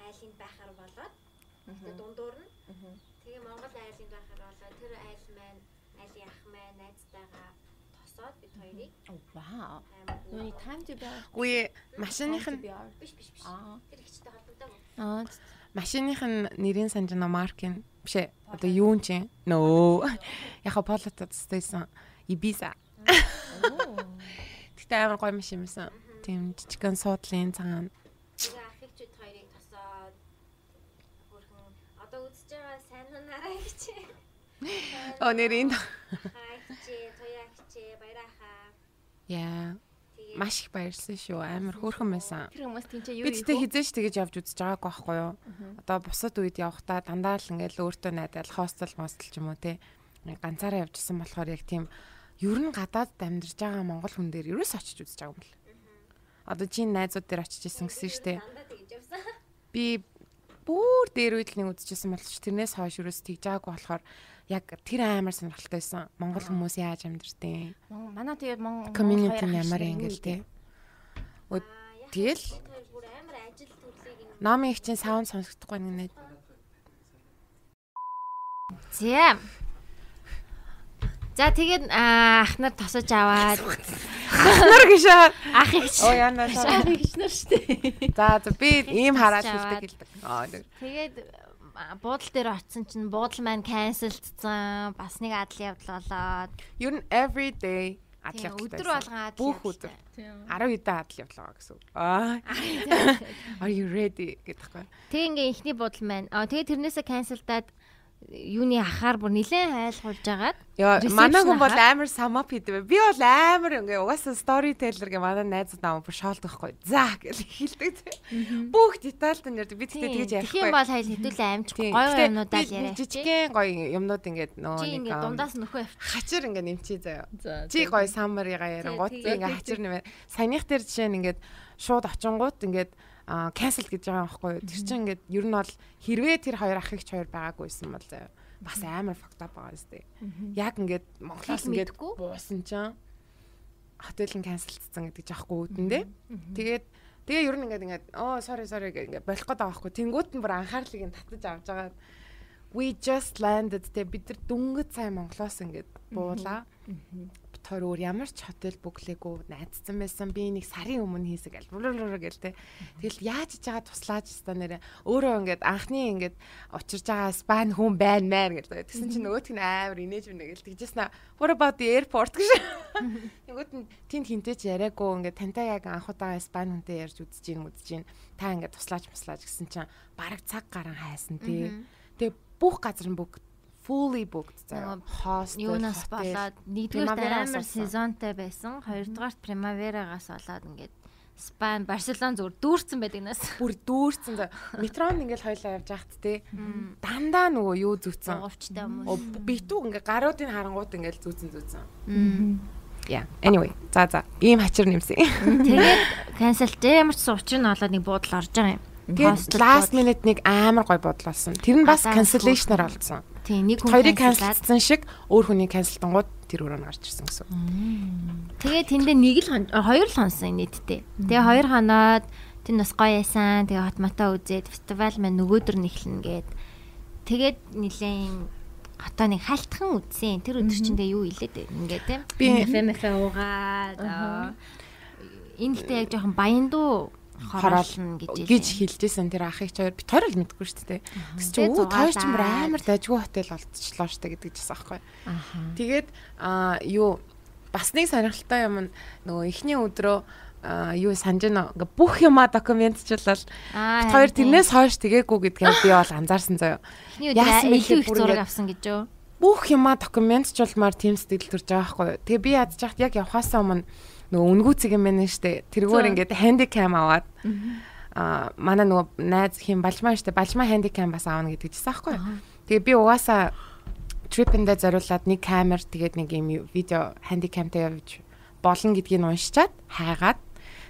айлынд 0.06 0.36
байхаар 0.41 0.72
болоод 0.80 1.13
тэгээ 1.67 1.96
дундуур 2.00 2.36
нь 2.39 2.52
тэгээ 3.24 3.41
Монгол 3.46 3.76
айлынд 3.76 4.12
байхаар 4.15 4.41
болоод 4.48 4.76
тэр 4.82 4.94
айл 4.98 5.24
маань 5.38 5.62
айлын 6.02 6.30
ах 6.32 6.39
маань 6.54 6.78
найзтайгаа 6.82 7.50
тосоод 7.96 8.36
бид 8.41 8.54
хоёрыг 8.58 8.91
Вау. 9.36 9.84
Нүний 10.32 10.54
time 10.63 10.82
to 10.88 10.94
be. 10.98 11.10
Үгүй 11.36 11.70
машиных 12.02 12.48
нь 12.50 12.60
биш 13.00 13.13
биш 13.13 13.30
биш. 13.36 13.46
Аа. 13.46 13.78
Тэр 13.91 14.00
ихтэй 14.02 14.32
холбогдоогүй. 14.34 14.80
Аа. 14.98 15.24
Машиных 15.74 16.22
нь 16.22 16.48
нэрийн 16.58 16.90
санджина 16.90 17.28
маркин 17.28 17.84
биш 18.04 18.16
ээ 18.20 18.32
одоо 18.52 18.70
юун 18.70 19.00
чинь 19.00 19.30
нөө. 19.46 20.10
Яха 20.68 20.82
полото 20.82 21.26
тестайсан 21.28 21.88
Ibiza. 22.28 22.74
Гэтэ 24.78 24.96
амар 24.96 25.18
гоё 25.18 25.32
машин 25.36 25.64
юмсан. 25.64 25.90
Тийм 26.24 26.54
жижигхэн 26.58 26.96
суудлын 27.00 27.52
цагаан. 27.56 27.88
Ахыг 28.42 28.92
чи 28.98 29.06
хоёрыг 29.20 29.48
тосоод 29.56 30.16
хөрхөн 31.32 31.72
одоо 32.04 32.28
үзэж 32.28 32.50
байгаа 32.52 32.80
сайн 32.90 33.08
нараа 33.12 33.56
гэж. 33.56 33.82
Оо 35.24 35.32
нэрийн 35.34 35.70
Хаач, 35.72 36.64
тояач, 37.18 37.58
баярахаа. 38.02 38.70
яа. 39.28 39.76
Тэгээ 39.76 39.91
маш 40.36 40.63
их 40.63 40.72
баярлсан 40.72 41.17
шүү. 41.17 41.39
Амар 41.41 41.76
хөөрхөн 41.80 42.10
байсан. 42.12 42.48
Тэр 42.54 42.67
хүмүүс 42.70 42.88
тийм 42.88 43.02
ч 43.04 43.08
юу 43.15 43.26
Би 43.28 43.36
тэгтээ 43.36 43.62
хизээш 43.67 43.89
тэгэж 43.91 44.13
явж 44.22 44.34
үзэж 44.39 44.58
байгаагүй 44.60 44.88
байхгүй 44.88 45.15
юу? 45.17 45.32
Одоо 45.84 45.98
бусад 46.00 46.36
үед 46.39 46.58
явахдаа 46.60 47.00
дандаа 47.04 47.36
л 47.39 47.52
ингээл 47.52 47.84
өөртөө 47.84 48.12
найдаад 48.15 48.50
хостел 48.52 48.94
мостел 48.96 49.28
ч 49.28 49.36
юм 49.39 49.52
уу 49.52 49.60
те. 49.60 49.80
Ганцаараа 50.24 50.86
явжсэн 50.88 51.17
болохоор 51.20 51.50
яг 51.52 51.63
тийм 51.67 51.91
ер 52.39 52.60
нь 52.60 52.72
гадаад 52.72 53.12
амьдарч 53.20 53.58
байгаа 53.60 53.84
монгол 53.84 54.13
хүн 54.13 54.30
дээр 54.32 54.54
ерөөс 54.56 54.74
очиж 54.78 55.04
үзэж 55.04 55.20
байгаа 55.20 55.34
юм 55.34 55.41
бэл. 55.41 55.58
Одоо 56.48 56.67
чинь 56.67 56.94
найзууд 56.96 57.26
дээр 57.28 57.44
очиж 57.46 57.70
исэн 57.70 57.89
гэсэн 57.89 58.41
тэгж 58.41 58.89
явсан. 58.98 59.22
Би 59.70 60.02
бүр 60.65 61.08
дээр 61.13 61.38
үед 61.41 61.54
л 61.54 61.58
нэг 61.62 61.78
үзчихсэн 61.78 62.13
боловч 62.13 62.38
тэрнээс 62.41 62.78
хойш 62.78 63.02
ерөөс 63.02 63.22
тэгж 63.26 63.41
байгаагүй 63.46 63.72
болохоор 63.74 64.04
яг 64.52 64.68
тэр 64.84 65.02
амар 65.08 65.32
сонирхолтой 65.32 65.80
байсан. 65.80 66.12
Монгол 66.20 66.44
хүмүүс 66.44 66.76
яаж 66.76 67.08
амьдэрдэг? 67.08 67.80
Манай 67.88 68.36
тэгээд 68.36 68.60
Монгол 68.60 68.92
Community 68.92 69.48
ямар 69.48 69.82
ингээл. 69.82 70.44
Өө, 71.48 71.64
Тэгэл. 72.12 72.44
Номын 74.44 74.76
их 74.76 74.82
чинь 74.84 75.00
саунд 75.00 75.30
сонсохдохгүй 75.32 75.80
нэг 75.80 75.96
нэг 75.96 76.12
За. 78.92 79.38
За 81.38 81.48
тэгээд 81.56 81.88
ах 81.90 82.60
нар 82.60 82.74
тосож 82.76 83.08
аваад 83.12 83.60
нар 83.62 84.84
гişээ. 84.92 85.32
ах 85.56 85.72
их 85.74 85.88
Оо 86.04 86.12
яна 86.12 86.50
Шаа 86.52 86.84
гэж 86.84 87.16
нар 87.16 87.32
штэ. 87.32 87.58
За 88.16 88.42
за 88.44 88.52
би 88.60 88.84
ийм 88.91 89.16
хараад 89.16 89.45
Аваад. 89.47 89.80
хэлдэг 89.80 89.80
хэлдэг. 89.95 90.08
Аа 90.24 90.45
нэг. 90.52 90.64
тэгээд 90.80 91.14
буудал 92.01 92.32
дээр 92.34 92.49
очсон 92.55 92.86
чинь 92.86 93.09
буудал 93.09 93.41
маань 93.43 93.63
cancelдсан. 93.63 94.93
Бас 94.97 95.19
нэг 95.19 95.34
адал 95.34 95.74
явдал 95.76 96.01
болоод. 96.05 96.51
Ер 96.80 96.91
нь 96.99 97.05
every 97.09 97.51
day 97.55 97.99
адал 98.24 98.53
явдал. 98.53 98.65
өдөр 98.67 98.88
болгон 98.88 99.17
адал. 99.17 99.39
Бүх 99.39 99.59
өдөр. 99.65 99.93
Тийм. 100.15 100.36
10 100.45 100.76
удаа 100.78 100.99
адал 101.01 101.17
явлаа 101.24 101.53
гэсэн. 101.57 101.78
Аа. 101.95 102.41
Are 103.63 103.72
you 103.72 103.88
ready 103.89 104.38
гэдэггүй. 104.45 104.86
Тэг 105.09 105.22
ингээ 105.32 105.49
ихний 105.51 105.74
буудал 105.74 106.03
маань. 106.05 106.28
Аа 106.32 106.45
тэгээ 106.45 106.69
тэрнээсээ 106.76 107.05
cancelдаад 107.07 107.67
юуны 108.30 108.78
ахаар 108.80 109.17
бүр 109.17 109.34
нилээн 109.34 109.74
хайлгуулж 109.74 110.26
агаад 110.30 110.57
Яа, 110.80 111.01
манай 111.11 111.43
хүн 111.43 111.59
бол 111.59 111.76
амар 111.76 112.07
самап 112.07 112.47
хийдэг. 112.47 112.88
Би 112.88 112.95
бол 112.95 113.22
амар 113.22 113.84
ингээ 113.84 113.99
угаасаа 113.99 114.34
storyteller 114.34 115.09
гэ 115.11 115.19
манай 115.19 115.43
найзууд 115.43 115.84
аа 115.84 115.99
бүр 115.99 116.15
шоолдохгүй. 116.15 116.80
За 116.88 117.11
гэж 117.19 117.43
хэлдэг. 117.43 117.93
Бүх 118.72 118.97
детальд 119.03 119.45
нь 119.51 119.59
ярьдаг. 119.59 119.76
Би 119.76 119.86
тэгтээ 119.86 120.15
тэгж 120.15 120.32
ярихгүй. 120.41 120.63
Тийм 120.63 120.72
бол 120.72 120.88
хайл 120.88 121.11
хэдүүлээ 121.11 121.49
амжихгүй 121.59 121.89
гоё 121.91 122.11
юмнуудаа 122.32 122.61
яриа. 122.63 122.95
Жижигхэн 122.95 123.51
гоё 123.51 123.72
юмнууд 123.99 124.24
ингээд 124.24 124.53
нөө 124.57 124.80
нэг 124.80 124.95
ингээ 124.95 125.19
дундаас 125.22 125.53
нөхөө 125.59 125.82
авчих. 125.84 125.99
Хачир 125.99 126.43
ингээ 126.47 126.65
нэмчээ 126.72 126.99
заяа. 127.03 127.28
Чи 127.67 127.84
гоё 127.84 128.07
саммарыга 128.07 128.67
ярингууд 128.72 129.11
ингээ 129.11 129.53
хачир 129.59 129.80
нэмээ. 129.84 130.07
Саяных 130.32 130.63
дээр 130.65 130.82
жишээ 130.88 131.11
нь 131.11 131.17
ингээд 131.19 131.39
шууд 131.78 132.07
очингууд 132.07 132.57
ингээд 132.63 132.91
cancel 133.28 133.88
гэж 133.88 134.03
байгаа 134.07 134.26
байхгүй 134.28 134.51
юу. 134.57 134.65
Тэр 134.65 134.82
чинь 134.86 135.01
ингээд 135.05 135.22
ер 135.30 135.45
нь 135.45 135.55
бол 135.55 135.72
хэрвээ 136.05 136.38
тэр 136.41 136.55
хоёр 136.57 136.78
ах 136.82 136.91
ихч 136.93 137.07
хоёр 137.11 137.30
байгаагүйсэн 137.30 137.89
бол 137.91 138.07
заяа 138.09 138.32
бас 138.61 138.82
амар 138.86 139.17
факт 139.17 139.41
ап 139.41 139.53
байгаа 139.57 139.78
зү. 139.78 140.01
Яг 140.55 140.78
ингээд 140.78 141.05
Монголоос 141.22 141.65
ингээд 141.65 141.97
буусан 141.97 142.61
чинь 142.61 142.93
хотел 143.97 144.34
нь 144.38 144.45
канселдсан 144.45 145.09
гэдэг 145.09 145.26
жаахгүй 145.26 145.57
үтэндээ. 145.69 146.03
Тэгээд 146.57 146.86
тэгээ 147.26 147.47
ер 147.49 147.55
нь 147.57 147.65
ингээд 147.65 147.86
ингээд 147.86 148.05
оо 148.17 148.41
sorry 148.41 148.65
sorry 148.69 148.93
гэх 148.93 149.09
ингээд 149.09 149.26
болох 149.26 149.45
гээд 149.45 149.61
байгаа 149.61 149.74
байхгүй. 149.74 149.91
Тэнгүүт 149.97 150.30
нь 150.38 150.41
бүр 150.41 150.53
анхаарлыг 150.57 151.03
нь 151.09 151.15
татаж 151.15 151.43
авч 151.45 151.67
байгаа. 151.69 151.93
We 152.72 152.95
just 152.95 153.41
landed 153.43 153.84
тэ 153.91 154.07
бид 154.07 154.30
нар 154.30 154.39
дүнгэд 154.47 154.89
сайн 154.93 155.17
Монголоос 155.17 155.57
ингээд 155.61 155.89
буулаа 156.13 156.65
хоёр 157.68 157.84
өөр 157.93 157.99
ямар 158.05 158.30
ч 158.30 158.45
хотел 158.45 158.78
бүглээгүй 158.82 159.51
найдсан 159.51 159.97
байсан. 160.01 160.32
Би 160.32 160.49
нэг 160.49 160.66
сарын 160.66 161.03
өмнө 161.03 161.34
хийсэг 161.36 161.57
альбруу 161.57 161.93
гэл 162.18 162.41
те. 162.41 162.55
Тэгэл 163.01 163.20
яаж 163.22 163.57
иж 163.57 163.64
байгаа 163.68 163.86
туслаач 163.86 164.28
өста 164.32 164.53
нэрэ 164.55 164.78
өөрөө 165.05 165.34
ингээд 165.45 165.62
анхны 165.62 165.99
ингээд 166.16 166.36
учирж 166.74 167.05
байгаа 167.05 167.32
спан 167.36 167.70
хүн 167.76 167.95
байна 167.99 168.28
мээр 168.28 168.51
гэл. 168.64 168.86
Тэгсэн 168.88 169.09
чинь 169.12 169.26
нөгөөтг 169.28 169.53
нь 169.53 169.62
амар 169.62 169.99
инээж 169.99 170.26
байна 170.32 170.45
гэл. 170.49 170.66
Тэгжсэн 170.66 171.09
what 171.38 171.51
about 171.51 171.78
the 171.78 171.88
airport 171.89 172.34
гэж. 172.34 172.49
Нөгөөт 173.49 173.72
нь 173.76 173.86
тэнд 174.09 174.26
хинтээч 174.30 174.62
яриаггүй 174.70 175.09
ингээд 175.20 175.38
тантай 175.38 175.74
яг 175.74 175.86
анх 175.89 176.07
удаа 176.09 176.38
спан 176.39 176.72
хүнтэй 176.82 177.03
ярьж 177.05 177.22
үзэж 177.22 177.43
гин 177.45 177.68
үзэж 177.68 177.88
гин. 177.88 178.05
Та 178.38 178.53
ингээд 178.53 178.78
туслаач 178.78 179.05
туслаач 179.09 179.41
гэсэн 179.45 179.68
чинь 179.70 179.91
бараг 180.16 180.41
цаг 180.47 180.70
гарan 180.72 180.95
хайсан 180.95 181.38
те. 181.41 181.84
Тэгээ 182.18 182.34
бүх 182.62 182.78
газар 182.78 183.09
нь 183.09 183.18
бүгд 183.18 183.51
fully 183.92 184.24
booked 184.24 184.56
заяа. 184.72 185.04
Хост 185.20 185.60
юунаас 185.60 186.08
болоод 186.08 186.56
нэгдүгээр 186.64 187.44
амар 187.44 187.66
сезонтой 187.68 188.32
байсан. 188.32 188.80
Хоёрдугаарт 188.88 189.44
Primavera-гаас 189.44 190.32
болоод 190.32 190.64
ингээд 190.72 190.96
Спан, 191.42 191.89
Барселон 191.89 192.38
зүгээр 192.38 192.56
дүүрсэн 192.62 193.00
байдаг 193.02 193.24
нас. 193.26 193.39
Бүр 193.58 193.74
дүүрсэн 193.74 194.36
заа. 194.38 194.54
Метронд 194.78 195.26
ингээл 195.26 195.48
хоёлаа 195.50 195.82
явж 195.82 195.89
байхад 195.89 196.14
те. 196.22 196.46
Дандаа 197.02 197.50
нөгөө 197.50 197.76
юу 197.82 197.98
зүтсэн. 197.98 198.46
Говчтай 198.46 198.86
хүмүүс. 198.86 199.42
Битүү 199.42 199.80
ингээ 199.89 200.06
гаруудын 200.06 200.54
харангууд 200.54 200.94
ингээл 201.02 201.18
зүтсэн 201.18 201.50
зүтсэн. 201.50 201.82
Yeah. 203.10 203.26
Anyway, 203.42 203.74
за 203.89 204.06
за. 204.06 204.22
Ийм 204.38 204.62
хачир 204.62 204.86
нэмсэн. 204.86 205.18
Тэгээд 205.66 206.02
cancel 206.38 206.70
ямар 206.86 207.18
ч 207.18 207.26
учир 207.26 207.58
нь 207.58 207.66
болоод 207.66 207.89
нэг 207.89 208.06
буудал 208.06 208.38
орж 208.38 208.54
байгаа 208.54 208.78
юм. 208.78 208.84
Тэгээд 209.10 209.58
last 209.58 209.98
minute 209.98 210.22
нэг 210.22 210.46
амар 210.46 210.86
гой 210.86 211.02
бодол 211.02 211.34
болсон. 211.34 211.58
Тэр 211.58 211.82
нь 211.82 211.89
бас 211.89 212.06
cancellation-аар 212.06 212.86
олдсон. 212.86 213.26
Тийм 213.52 213.68
нэг 213.68 213.84
хүн 213.84 213.91
хоёрыг 213.91 214.16
канселсан 214.16 214.80
шиг 214.80 215.04
өөр 215.28 215.52
хүний 215.52 215.68
канселтангууд 215.68 216.30
тэр 216.47 216.72
өрөө 216.72 216.80
нь 216.80 216.88
гарч 216.88 217.04
ирсэн 217.04 217.28
гэсэн. 217.28 217.47
Тэгээ 218.64 218.84
тэндээ 218.88 219.18
нэг 219.20 219.38
л 219.43 219.49
хоёр 219.76 220.08
л 220.08 220.16
хонсон 220.16 220.56
нийтдээ. 220.56 221.04
Тэгээ 221.04 221.43
хоёр 221.43 221.68
хоноод 221.68 222.24
тэр 222.64 222.76
нас 222.80 222.95
гоё 222.95 223.20
ясан. 223.20 223.68
Тэгээ 223.68 223.88
хотмотоо 223.91 224.39
үзээд 224.39 224.72
фестивал 224.72 225.16
маань 225.20 225.36
нөгөөдөр 225.43 225.78
нэхлэн 225.84 226.24
гээд 226.24 226.47
тэгээд 227.28 227.58
нилээн 227.76 228.47
хотоо 228.95 229.28
нэг 229.28 229.41
халтхан 229.43 229.99
үзсэн. 229.99 230.39
Тэр 230.47 230.64
өдөр 230.64 230.80
чинь 230.80 230.95
тэгээ 230.95 231.12
юу 231.12 231.28
илээд 231.28 231.68
ингээд 231.68 232.06
тийм. 232.08 232.22
ФМФ 232.72 233.02
уугаад 233.04 233.99
энэ 235.60 235.76
ихтэй 235.76 235.97
яг 236.06 236.10
жоохон 236.14 236.34
баяндуу 236.38 237.12
хороолно 237.50 238.22
гэж 238.22 238.46
гэж 238.46 238.66
хэлжсэн 238.78 239.32
тэр 239.34 239.50
ах 239.50 239.62
их 239.62 239.74
хоёр 239.74 239.96
би 239.98 240.04
тойрол 240.06 240.38
мэдгүй 240.38 240.66
шүү 240.68 240.86
дээ. 240.88 241.02
Тэгс 241.39 241.50
чи 241.50 241.60
өө 241.66 241.86
тойр 241.89 242.14
ч 242.14 242.22
бүр 242.22 242.44
амар 242.46 242.82
дажгүй 242.86 243.20
хотел 243.24 243.56
олдчихлоо 243.58 244.08
шүү 244.12 244.22
дээ 244.22 244.34
гэдэг 244.38 244.52
жисэн 244.54 244.76
аахгүй. 244.78 245.00
Тэгээд 245.80 246.08
аа 246.38 246.78
юу 246.86 247.18
бас 247.74 247.96
нэг 247.98 248.12
сонирхолтой 248.12 248.62
юм 248.68 248.76
нөгөө 249.26 249.46
эхний 249.50 249.78
өдрөө 249.80 250.18
юу 250.62 251.14
санаж 251.18 251.50
байна 251.50 251.74
ингээ 251.74 251.89
бүх 251.98 252.22
юма 252.22 252.46
документчлал 252.46 253.42
хоёр 253.74 254.30
тэрнээс 254.30 254.70
хойш 254.70 255.02
тгээгүү 255.02 255.38
гэдгийг 255.50 255.78
би 255.82 255.89
бол 255.89 256.12
анзаарсан 256.14 256.62
заяа. 256.62 256.80
Яасан 257.18 257.74
илүү 257.74 258.06
их 258.06 258.10
зураг 258.14 258.46
авсан 258.46 258.70
гэж 258.70 258.82
юу? 258.86 259.02
Бүх 259.42 259.74
юма 259.74 259.98
документчулмаар 259.98 260.94
тийм 260.94 261.18
сэтгэл 261.18 261.58
төрж 261.58 261.66
байгаа 261.66 261.82
байхгүй. 261.82 262.08
Тэгээ 262.30 262.46
би 262.46 262.52
ядж 262.54 262.78
яхад 262.78 263.02
яг 263.02 263.14
явхаасаа 263.18 263.66
өмнө 263.66 263.89
нөгөө 264.32 264.52
үнгүүцэг 264.56 264.96
юм 264.96 265.04
байна 265.06 265.28
штэ. 265.28 265.68
Тэргээр 265.76 266.10
ингээд 266.16 266.32
хандикам 266.32 266.96
аваад 266.96 267.28
аа 268.16 268.56
манай 268.56 268.88
нөгөө 268.88 269.20
найз 269.28 269.60
хин 269.60 269.84
балжмаа 269.84 270.16
штэ. 270.16 270.32
Балжмаа 270.32 270.68
хандикам 270.68 271.12
бас 271.12 271.28
аавна 271.28 271.52
гэдэг 271.52 271.76
чийсэн 271.76 271.92
аахгүй. 271.92 272.16
Тэгээ 272.72 272.88
би 272.88 272.94
угаасаа 272.96 273.52
трипэндээ 274.32 274.80
зориулаад 274.80 275.28
нэг 275.28 275.40
камер 275.44 275.84
тэгээд 275.84 276.16
нэг 276.16 276.32
юм 276.32 276.48
видео 276.72 277.12
хандикамтай 277.28 277.92
явж 277.92 278.24
болно 278.64 278.96
гэдгийг 278.96 279.20
уншичаад 279.20 279.72
хайгаад 279.92 280.40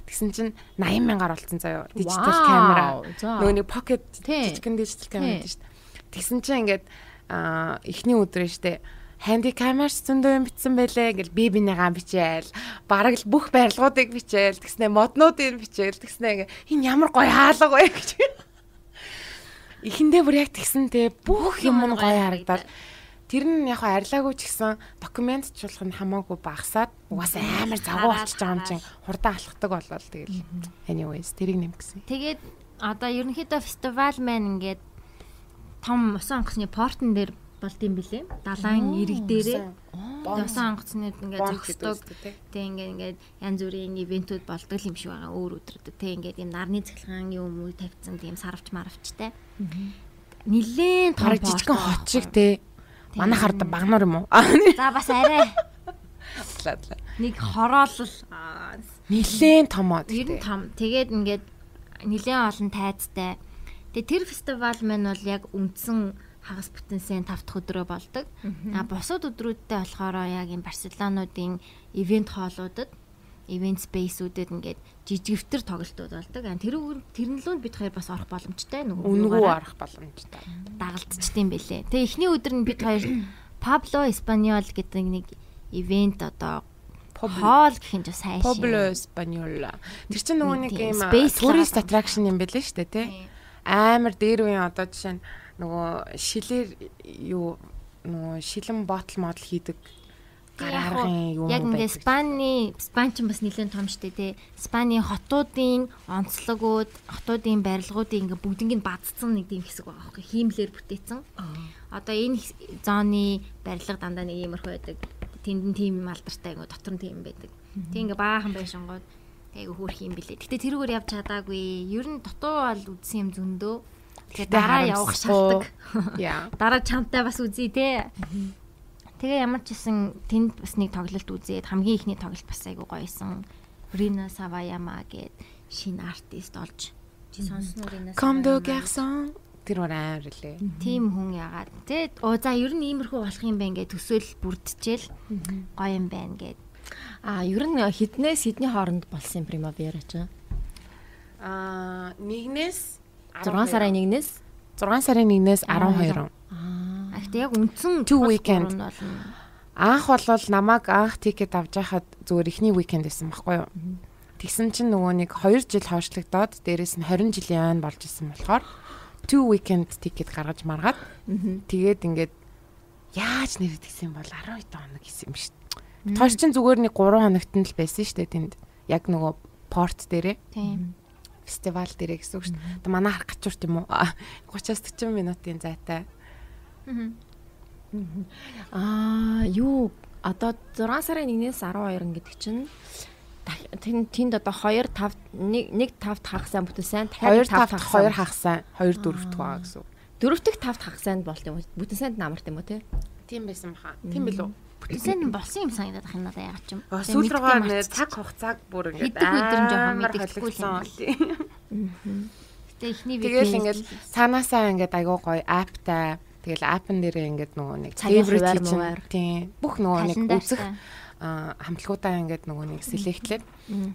Тэгсэн 0.05 0.29
чинь 0.33 0.51
80 0.75 1.07
мянгаар 1.07 1.33
болцсон 1.37 1.61
заяо. 1.61 1.87
Дижитал 1.95 2.35
камера. 2.43 2.99
Нөгөө 3.21 3.53
нэг 3.53 3.67
pocket 3.69 4.03
жижигхэн 4.25 4.75
дижитал 4.75 5.07
камера 5.07 5.45
шүү 5.45 5.61
дээ. 5.61 5.71
Тэгсэн 6.11 6.39
чинь 6.41 6.59
ингээд 6.67 6.85
эхний 7.85 8.17
өдрөө 8.17 8.49
штэ 8.49 8.81
ханди 9.21 9.53
камерс 9.53 10.01
зөндөө 10.01 10.33
юм 10.41 10.45
битсэн 10.49 10.73
байлээ. 10.73 11.13
Гэл 11.13 11.29
би 11.29 11.53
бинийгаа 11.53 11.93
бичээл. 11.93 12.49
Бараг 12.89 13.21
л 13.21 13.29
бүх 13.29 13.53
барилгуудыг 13.53 14.09
бичээл. 14.09 14.57
Тэгснэ 14.57 14.89
моднуудыг 14.89 15.61
бичээл. 15.61 16.01
Тэгснэ 16.01 16.49
энэ 16.73 16.85
ямар 16.89 17.13
гоё 17.13 17.29
хаалга 17.29 17.69
вэ? 17.69 17.93
гэж. 17.93 18.09
Эхэндээ 19.85 20.21
бүр 20.25 20.41
яг 20.41 20.49
тэгсэнтэй 20.49 21.13
бүх 21.21 21.61
юм 21.61 21.85
нь 21.85 21.93
гоё 21.93 22.17
харагдаад. 22.17 22.65
тэр 23.31 23.47
нь 23.47 23.63
яг 23.71 23.79
арилаагүй 23.79 24.35
ч 24.35 24.51
гэсэн 24.51 24.75
документчлах 24.99 25.79
нь 25.87 25.95
хамаагүй 25.95 26.35
багасаад 26.35 26.91
угаасаа 27.07 27.63
амар 27.63 27.79
завгүй 27.79 28.09
болчихж 28.11 28.41
байгаа 28.43 28.55
юм 28.59 28.67
чинь 28.67 28.83
хурдан 29.07 29.31
алхдаг 29.39 29.69
болол 29.71 30.07
тэгэл. 30.11 30.43
Anyways 30.91 31.31
тэрийг 31.39 31.57
нэм 31.63 31.71
гэсэн. 31.71 32.03
Тэгээд 32.11 32.43
одоо 32.83 33.07
ерөнхийдөө 33.07 33.63
фестивал 33.63 34.19
маань 34.19 34.59
ингээд 34.59 34.83
том 35.79 36.19
усан 36.19 36.43
онгоцны 36.43 36.67
портон 36.67 37.15
дээр 37.15 37.31
болд 37.61 37.79
юм 37.85 37.93
билээ. 37.95 38.23
Далайн 38.43 38.85
ирэг 38.97 39.21
дээрээ 39.29 39.61
досон 40.25 40.65
онгоцнууд 40.73 41.17
ингээд 41.21 41.47
зогсдог. 41.49 41.97
Тэг 42.51 42.63
ингээд 42.73 42.91
ингээд 42.93 43.17
янз 43.41 43.59
бүрийн 43.61 43.95
ивентүүд 44.01 44.43
болдог 44.45 44.81
юм 44.81 44.95
шиг 44.97 45.11
байгаа 45.13 45.31
өөр 45.33 45.51
өдрөд. 45.61 45.85
Тэг 45.97 46.11
ингээд 46.17 46.37
юм 46.41 46.49
нарны 46.49 46.81
юм 47.33 47.65
уу 47.65 47.73
тавьсан 47.73 48.17
тийм 48.21 48.37
сарвч 48.37 48.73
маравчтай. 48.73 49.33
Нилээн 50.45 51.13
том 51.13 51.37
жижигхэн 51.37 51.77
хот 51.77 52.05
шиг 52.09 52.25
те. 52.33 52.61
Манай 53.15 53.37
хард 53.37 53.61
багнаар 53.65 54.03
юм 54.05 54.25
уу? 54.25 54.27
За 54.77 54.91
бас 54.91 55.09
арай. 55.09 55.49
Нэг 57.19 57.35
хороолол 57.37 58.15
нилээн 59.09 59.67
томоо. 59.67 60.05
Ер 60.09 60.29
нь 60.37 60.41
том. 60.41 60.69
Тэгээд 60.77 61.09
ингээд 61.11 61.43
нилээн 62.05 62.47
олон 62.49 62.69
тайцтай. 62.71 63.37
Тэгээ 63.93 64.07
тэр 64.07 64.23
фестивал 64.25 64.79
маань 64.81 65.11
бол 65.11 65.23
яг 65.27 65.43
үндсэн 65.51 66.15
хагас 66.41 66.69
бүтэнсэн 66.73 67.23
5 67.23 67.29
дахь 67.29 67.45
өдрөө 67.45 67.85
болдог. 67.85 68.25
А 68.73 68.81
бусад 68.83 69.25
өдрүүдтэй 69.29 69.77
болохоор 69.85 70.25
яг 70.25 70.49
юм 70.49 70.65
Барселонуудын 70.65 71.61
ивент 71.93 72.29
хоолуудад 72.33 72.89
ивент 73.51 73.83
спейсүүдэд 73.83 74.49
ингээд 74.49 74.79
жижигвтер 75.05 75.61
тоглолтууд 75.61 76.11
болдог. 76.17 76.43
Тэр 76.57 76.75
тэрнлүүнд 77.13 77.61
бид 77.61 77.75
хоёр 77.77 77.93
бас 77.93 78.09
орох 78.09 78.29
боломжтой 78.31 78.87
нөгөө 78.87 79.05
үнгүү 79.05 79.43
орох 79.43 79.75
боломжтой. 79.75 80.41
Дагалдчихдээ 80.79 81.45
бэлээ. 81.45 81.81
Тэгээ 81.91 82.07
эхний 82.07 82.29
өдөр 82.31 82.53
нь 82.57 82.65
бид 82.65 82.79
хоёр 82.81 83.03
Pablo 83.65 84.07
Español 84.07 84.65
гэдэг 84.65 85.03
нэг 85.03 85.25
ивент 85.69 86.23
одоо 86.23 86.63
хоол 87.19 87.75
гэх 87.77 87.93
юм 87.93 88.03
чи 88.07 88.13
сайн 88.15 88.41
шээ. 88.41 88.47
Pablo 88.49 88.79
Español. 88.89 89.69
Тэр 90.09 90.21
чинь 90.25 90.39
нөгөө 90.41 90.57
нэг 90.65 90.73
юм 90.73 90.97
tourist 91.37 91.77
attraction 91.77 92.25
юм 92.25 92.41
бэлээ 92.41 92.65
шүү 92.65 92.77
дээ, 92.81 92.89
тий. 92.89 93.07
Амар 93.61 94.17
дээр 94.17 94.49
үеийн 94.49 94.65
одоо 94.65 94.89
жишээ 94.89 95.19
нь 95.19 95.21
нөгөө 95.61 96.17
шилээр 96.17 96.67
юу 97.21 97.57
нөгөө 98.05 98.41
шилэн 98.41 98.85
ботл 98.89 99.21
модл 99.21 99.45
хийдэг 99.45 99.77
гарааргын 100.61 101.33
юм 101.37 101.49
яг 101.49 101.63
ингээ 101.65 101.89
Спани 101.89 102.73
Спан 102.77 103.09
ч 103.13 103.23
бас 103.25 103.41
нэлээд 103.41 103.73
том 103.73 103.87
штэ 103.87 104.11
тий 104.13 104.31
Спани 104.57 105.01
хотуудын 105.01 105.89
онцлогууд 106.05 106.91
хотуудын 107.07 107.61
барилгуудын 107.65 108.29
ингээ 108.29 108.43
бүгднийг 108.43 108.81
бадцсан 108.85 109.37
нэг 109.37 109.49
тийм 109.49 109.63
хэсэг 109.65 109.85
байгаа 109.85 110.11
байхгүй 110.11 110.25
хиймлэр 110.25 110.71
бүтээсэн. 110.73 111.19
Одоо 111.89 112.15
энэ 112.15 112.37
зооны 112.85 113.41
барилга 113.65 113.97
дандаа 113.97 114.25
нэг 114.25 114.37
иймэрхүү 114.37 114.71
байдаг. 114.71 114.97
Тэнд 115.41 115.63
нь 115.73 115.77
тийм 115.77 115.93
юм 116.01 116.09
алдартай 116.11 116.53
ингээ 116.53 116.69
дотор 116.69 116.93
нь 116.93 117.01
тийм 117.01 117.21
байдаг. 117.25 117.49
Тий 117.93 118.01
ингээ 118.05 118.19
баахан 118.19 118.53
байшингууд 118.53 119.05
айгу 119.57 119.73
хөөх 119.75 119.97
юм 120.05 120.13
билээ. 120.15 120.37
Гэтээ 120.37 120.63
тэрүүгээр 120.63 120.95
явж 121.01 121.07
чадаагүй. 121.11 121.89
Ер 121.91 122.07
нь 122.07 122.23
дотоо 122.23 122.69
бол 122.69 122.83
үдсэн 122.95 123.19
юм 123.25 123.29
зөндөө 123.35 123.75
Тэгэхээр 124.31 124.49
дараа 124.49 124.81
явах 124.87 125.15
шалтгаан. 125.15 125.67
Яа. 126.17 126.47
Дараа 126.55 126.79
чамтай 126.79 127.21
бас 127.27 127.37
үзье 127.43 127.67
те. 127.67 128.07
Тэгээ 129.19 129.43
ямар 129.43 129.61
ч 129.61 129.75
гэсэн 129.75 130.23
тэнд 130.31 130.63
бас 130.63 130.79
нэг 130.79 130.95
тоглолт 130.95 131.27
үзээд 131.27 131.67
хамгийн 131.67 131.99
ихний 131.99 132.15
тоглолт 132.15 132.47
бас 132.47 132.63
айгу 132.63 132.87
гоёсэн. 132.87 133.43
Рина 133.91 134.31
Саваяма 134.31 135.03
гээд 135.11 135.35
шинэ 135.67 136.01
артист 136.07 136.55
олж 136.55 136.95
чи 137.35 137.43
сонсноо 137.43 137.91
Рина 137.91 138.15
Come 138.15 138.39
the 138.39 138.63
garçon 138.63 139.35
тэр 139.67 139.83
өөр 139.85 139.93
амар 139.93 140.25
лээ. 140.25 140.57
Тим 140.81 141.11
хүн 141.11 141.35
ягаад 141.37 141.69
те. 141.85 142.09
Оо 142.23 142.39
за 142.39 142.55
ер 142.55 142.73
нь 142.73 142.87
иймэрхүү 142.87 143.19
болох 143.19 143.43
юм 143.45 143.59
байна 143.59 143.77
гэж 143.77 143.93
төсөөл 143.93 144.29
бүрдчихэл 144.41 145.11
гоё 145.77 145.91
юм 145.91 146.07
байна 146.09 146.35
гэд. 146.39 146.59
А 147.21 147.45
ер 147.45 147.67
нь 147.67 147.77
хіднээс 147.77 148.47
хідний 148.47 148.71
хооронд 148.71 149.05
болсон 149.11 149.45
примавера 149.45 150.01
ч. 150.01 150.25
Аа 151.43 152.17
нэгнээс 152.17 153.00
6 153.39 153.71
сарын 153.71 153.95
1-ээс 153.95 154.29
6 154.79 155.05
сарын 155.07 155.29
1-ээс 155.29 155.63
12. 155.67 156.27
А 156.51 157.17
гэхдээ 157.19 157.41
яг 157.47 157.53
үндсэн 157.55 158.03
Two 158.03 158.27
weekend. 158.27 158.75
бол 158.75 158.91
Анх 159.75 160.05
болвол 160.11 160.45
намайг 160.51 160.89
анх 160.91 161.15
тикет 161.17 161.55
авч 161.55 161.79
яхад 161.79 162.05
зүгээр 162.27 162.51
ихний 162.51 162.73
уикенд 162.75 163.07
байсан 163.07 163.31
байхгүй 163.31 163.63
юу? 163.63 163.69
Тэгсэн 164.41 164.73
чинь 164.75 164.91
нөгөө 164.91 165.13
нэг 165.25 165.31
2 165.39 165.63
жил 165.69 165.85
хойшлогдоод 165.87 166.59
дээрэс 166.65 166.99
нь 166.99 167.07
20 167.07 167.31
жилийн 167.31 167.79
ойн 167.79 167.81
болж 167.81 168.01
исэн 168.03 168.35
болохоор 168.35 168.65
two 169.29 169.45
weekend 169.47 169.87
тикет 170.01 170.33
гаргаж 170.33 170.65
маргаад 170.67 170.97
тэгээд 171.71 172.03
ингээд 172.03 172.33
яаж 173.15 173.61
нэр 173.61 173.77
тэгсэн 173.79 174.11
бол 174.11 174.27
12 174.27 174.65
хоног 174.75 175.01
гэсэн 175.01 175.29
юм 175.29 175.35
шүү 175.37 175.53
дээ. 175.55 176.17
Тоош 176.17 176.33
чинь 176.35 176.51
зүгээр 176.57 176.79
нэг 176.89 176.93
3 176.97 177.21
хоногт 177.21 177.51
нь 177.53 177.65
л 177.69 177.77
байсан 177.77 178.03
шүү 178.03 178.17
дээ 178.17 178.29
тэнд. 178.33 178.53
Яг 178.89 179.05
нөгөө 179.07 179.33
порт 179.71 180.09
дээрээ 180.09 180.35
тийм. 180.51 180.97
Фестивал 181.51 181.91
дээрээ 181.91 182.19
гэсэн 182.23 182.37
үг 182.39 182.45
шүү 182.47 182.55
дээ. 182.55 182.79
Тэгээ 182.87 182.95
манай 182.95 183.11
харах 183.11 183.27
гачуурт 183.35 183.61
юм 183.67 183.75
уу? 183.83 183.87
30-аас 183.91 184.81
40 184.87 185.11
минутын 185.11 185.59
зайтай. 185.59 186.07
Аа 188.71 189.43
юу 189.51 189.91
одоо 190.23 190.55
6 190.79 190.87
сарын 191.03 191.27
1-ээс 191.27 191.59
12 191.59 192.15
гэдэг 192.15 192.35
чинь 192.39 192.71
тэнд 193.43 194.39
одоо 194.39 194.55
2 194.55 194.87
5 194.95 195.11
1 195.35 195.75
1 195.75 195.91
5 195.99 196.23
хагасаа 196.23 196.63
бүтэн 196.63 196.87
сайн 196.87 197.07
2 197.11 197.43
дахиад 197.51 197.75
5 197.75 198.07
2 198.07 198.15
хагасан 198.15 198.63
2 198.79 198.95
4 199.03 199.35
байгаа 199.35 199.59
гэсэн. 199.59 199.81
үг. 199.83 199.89
дөрөвдөг 200.21 200.55
5 200.61 200.85
хагасанд 200.87 201.21
болт 201.25 201.43
юм 201.43 201.59
уу 201.59 201.65
бүтэн 201.75 201.97
сайд 201.97 202.15
намарт 202.21 202.47
юм 202.47 202.61
уу 202.61 202.65
те 202.65 202.79
Тийм 203.31 203.47
байсан 203.47 203.71
баха. 203.73 203.95
Тийм 204.03 204.25
билүү? 204.27 204.51
Тэсэн 204.89 205.29
болсон 205.31 205.61
юм 205.67 205.71
санагдаад 205.71 206.05
ах 206.07 206.15
юм 206.15 206.23
надаа 206.25 206.43
яагаад 206.49 206.65
ч 206.65 206.71
юм. 206.73 206.81
Сүүл 206.89 207.29
рүүгээ 207.29 207.59
нэ 207.67 207.83
цаг 207.85 208.09
хугацааг 208.15 208.57
бүр 208.71 208.85
ингээд 208.97 209.17
амар 209.21 210.11
тий. 210.97 211.13
Гэтэ 211.71 212.85
ихний 212.89 213.17
Тэгэл 213.21 213.57
ингээд 213.61 213.79
цаанаасаа 214.09 214.71
ингээд 214.73 214.93
айгуу 214.97 215.19
гоё 215.21 215.43
аптай 215.45 216.17
тэгэл 216.41 216.65
апн 216.65 216.97
дээрээ 217.05 217.29
ингээд 217.31 217.53
нөгөө 217.53 217.77
нэг 217.85 217.93
favorite 217.93 218.65
чинь- 218.65 219.05
тийм 219.07 219.53
бүх 219.61 219.77
нөгөө 219.77 220.01
нэг 220.09 220.17
үзэх 220.41 220.61
аа, 221.21 221.53
хамтлагуудаа 221.61 222.17
ингээд 222.25 222.49
нөгөө 222.49 222.65
нэг 222.73 222.81
селектлээд 222.81 223.43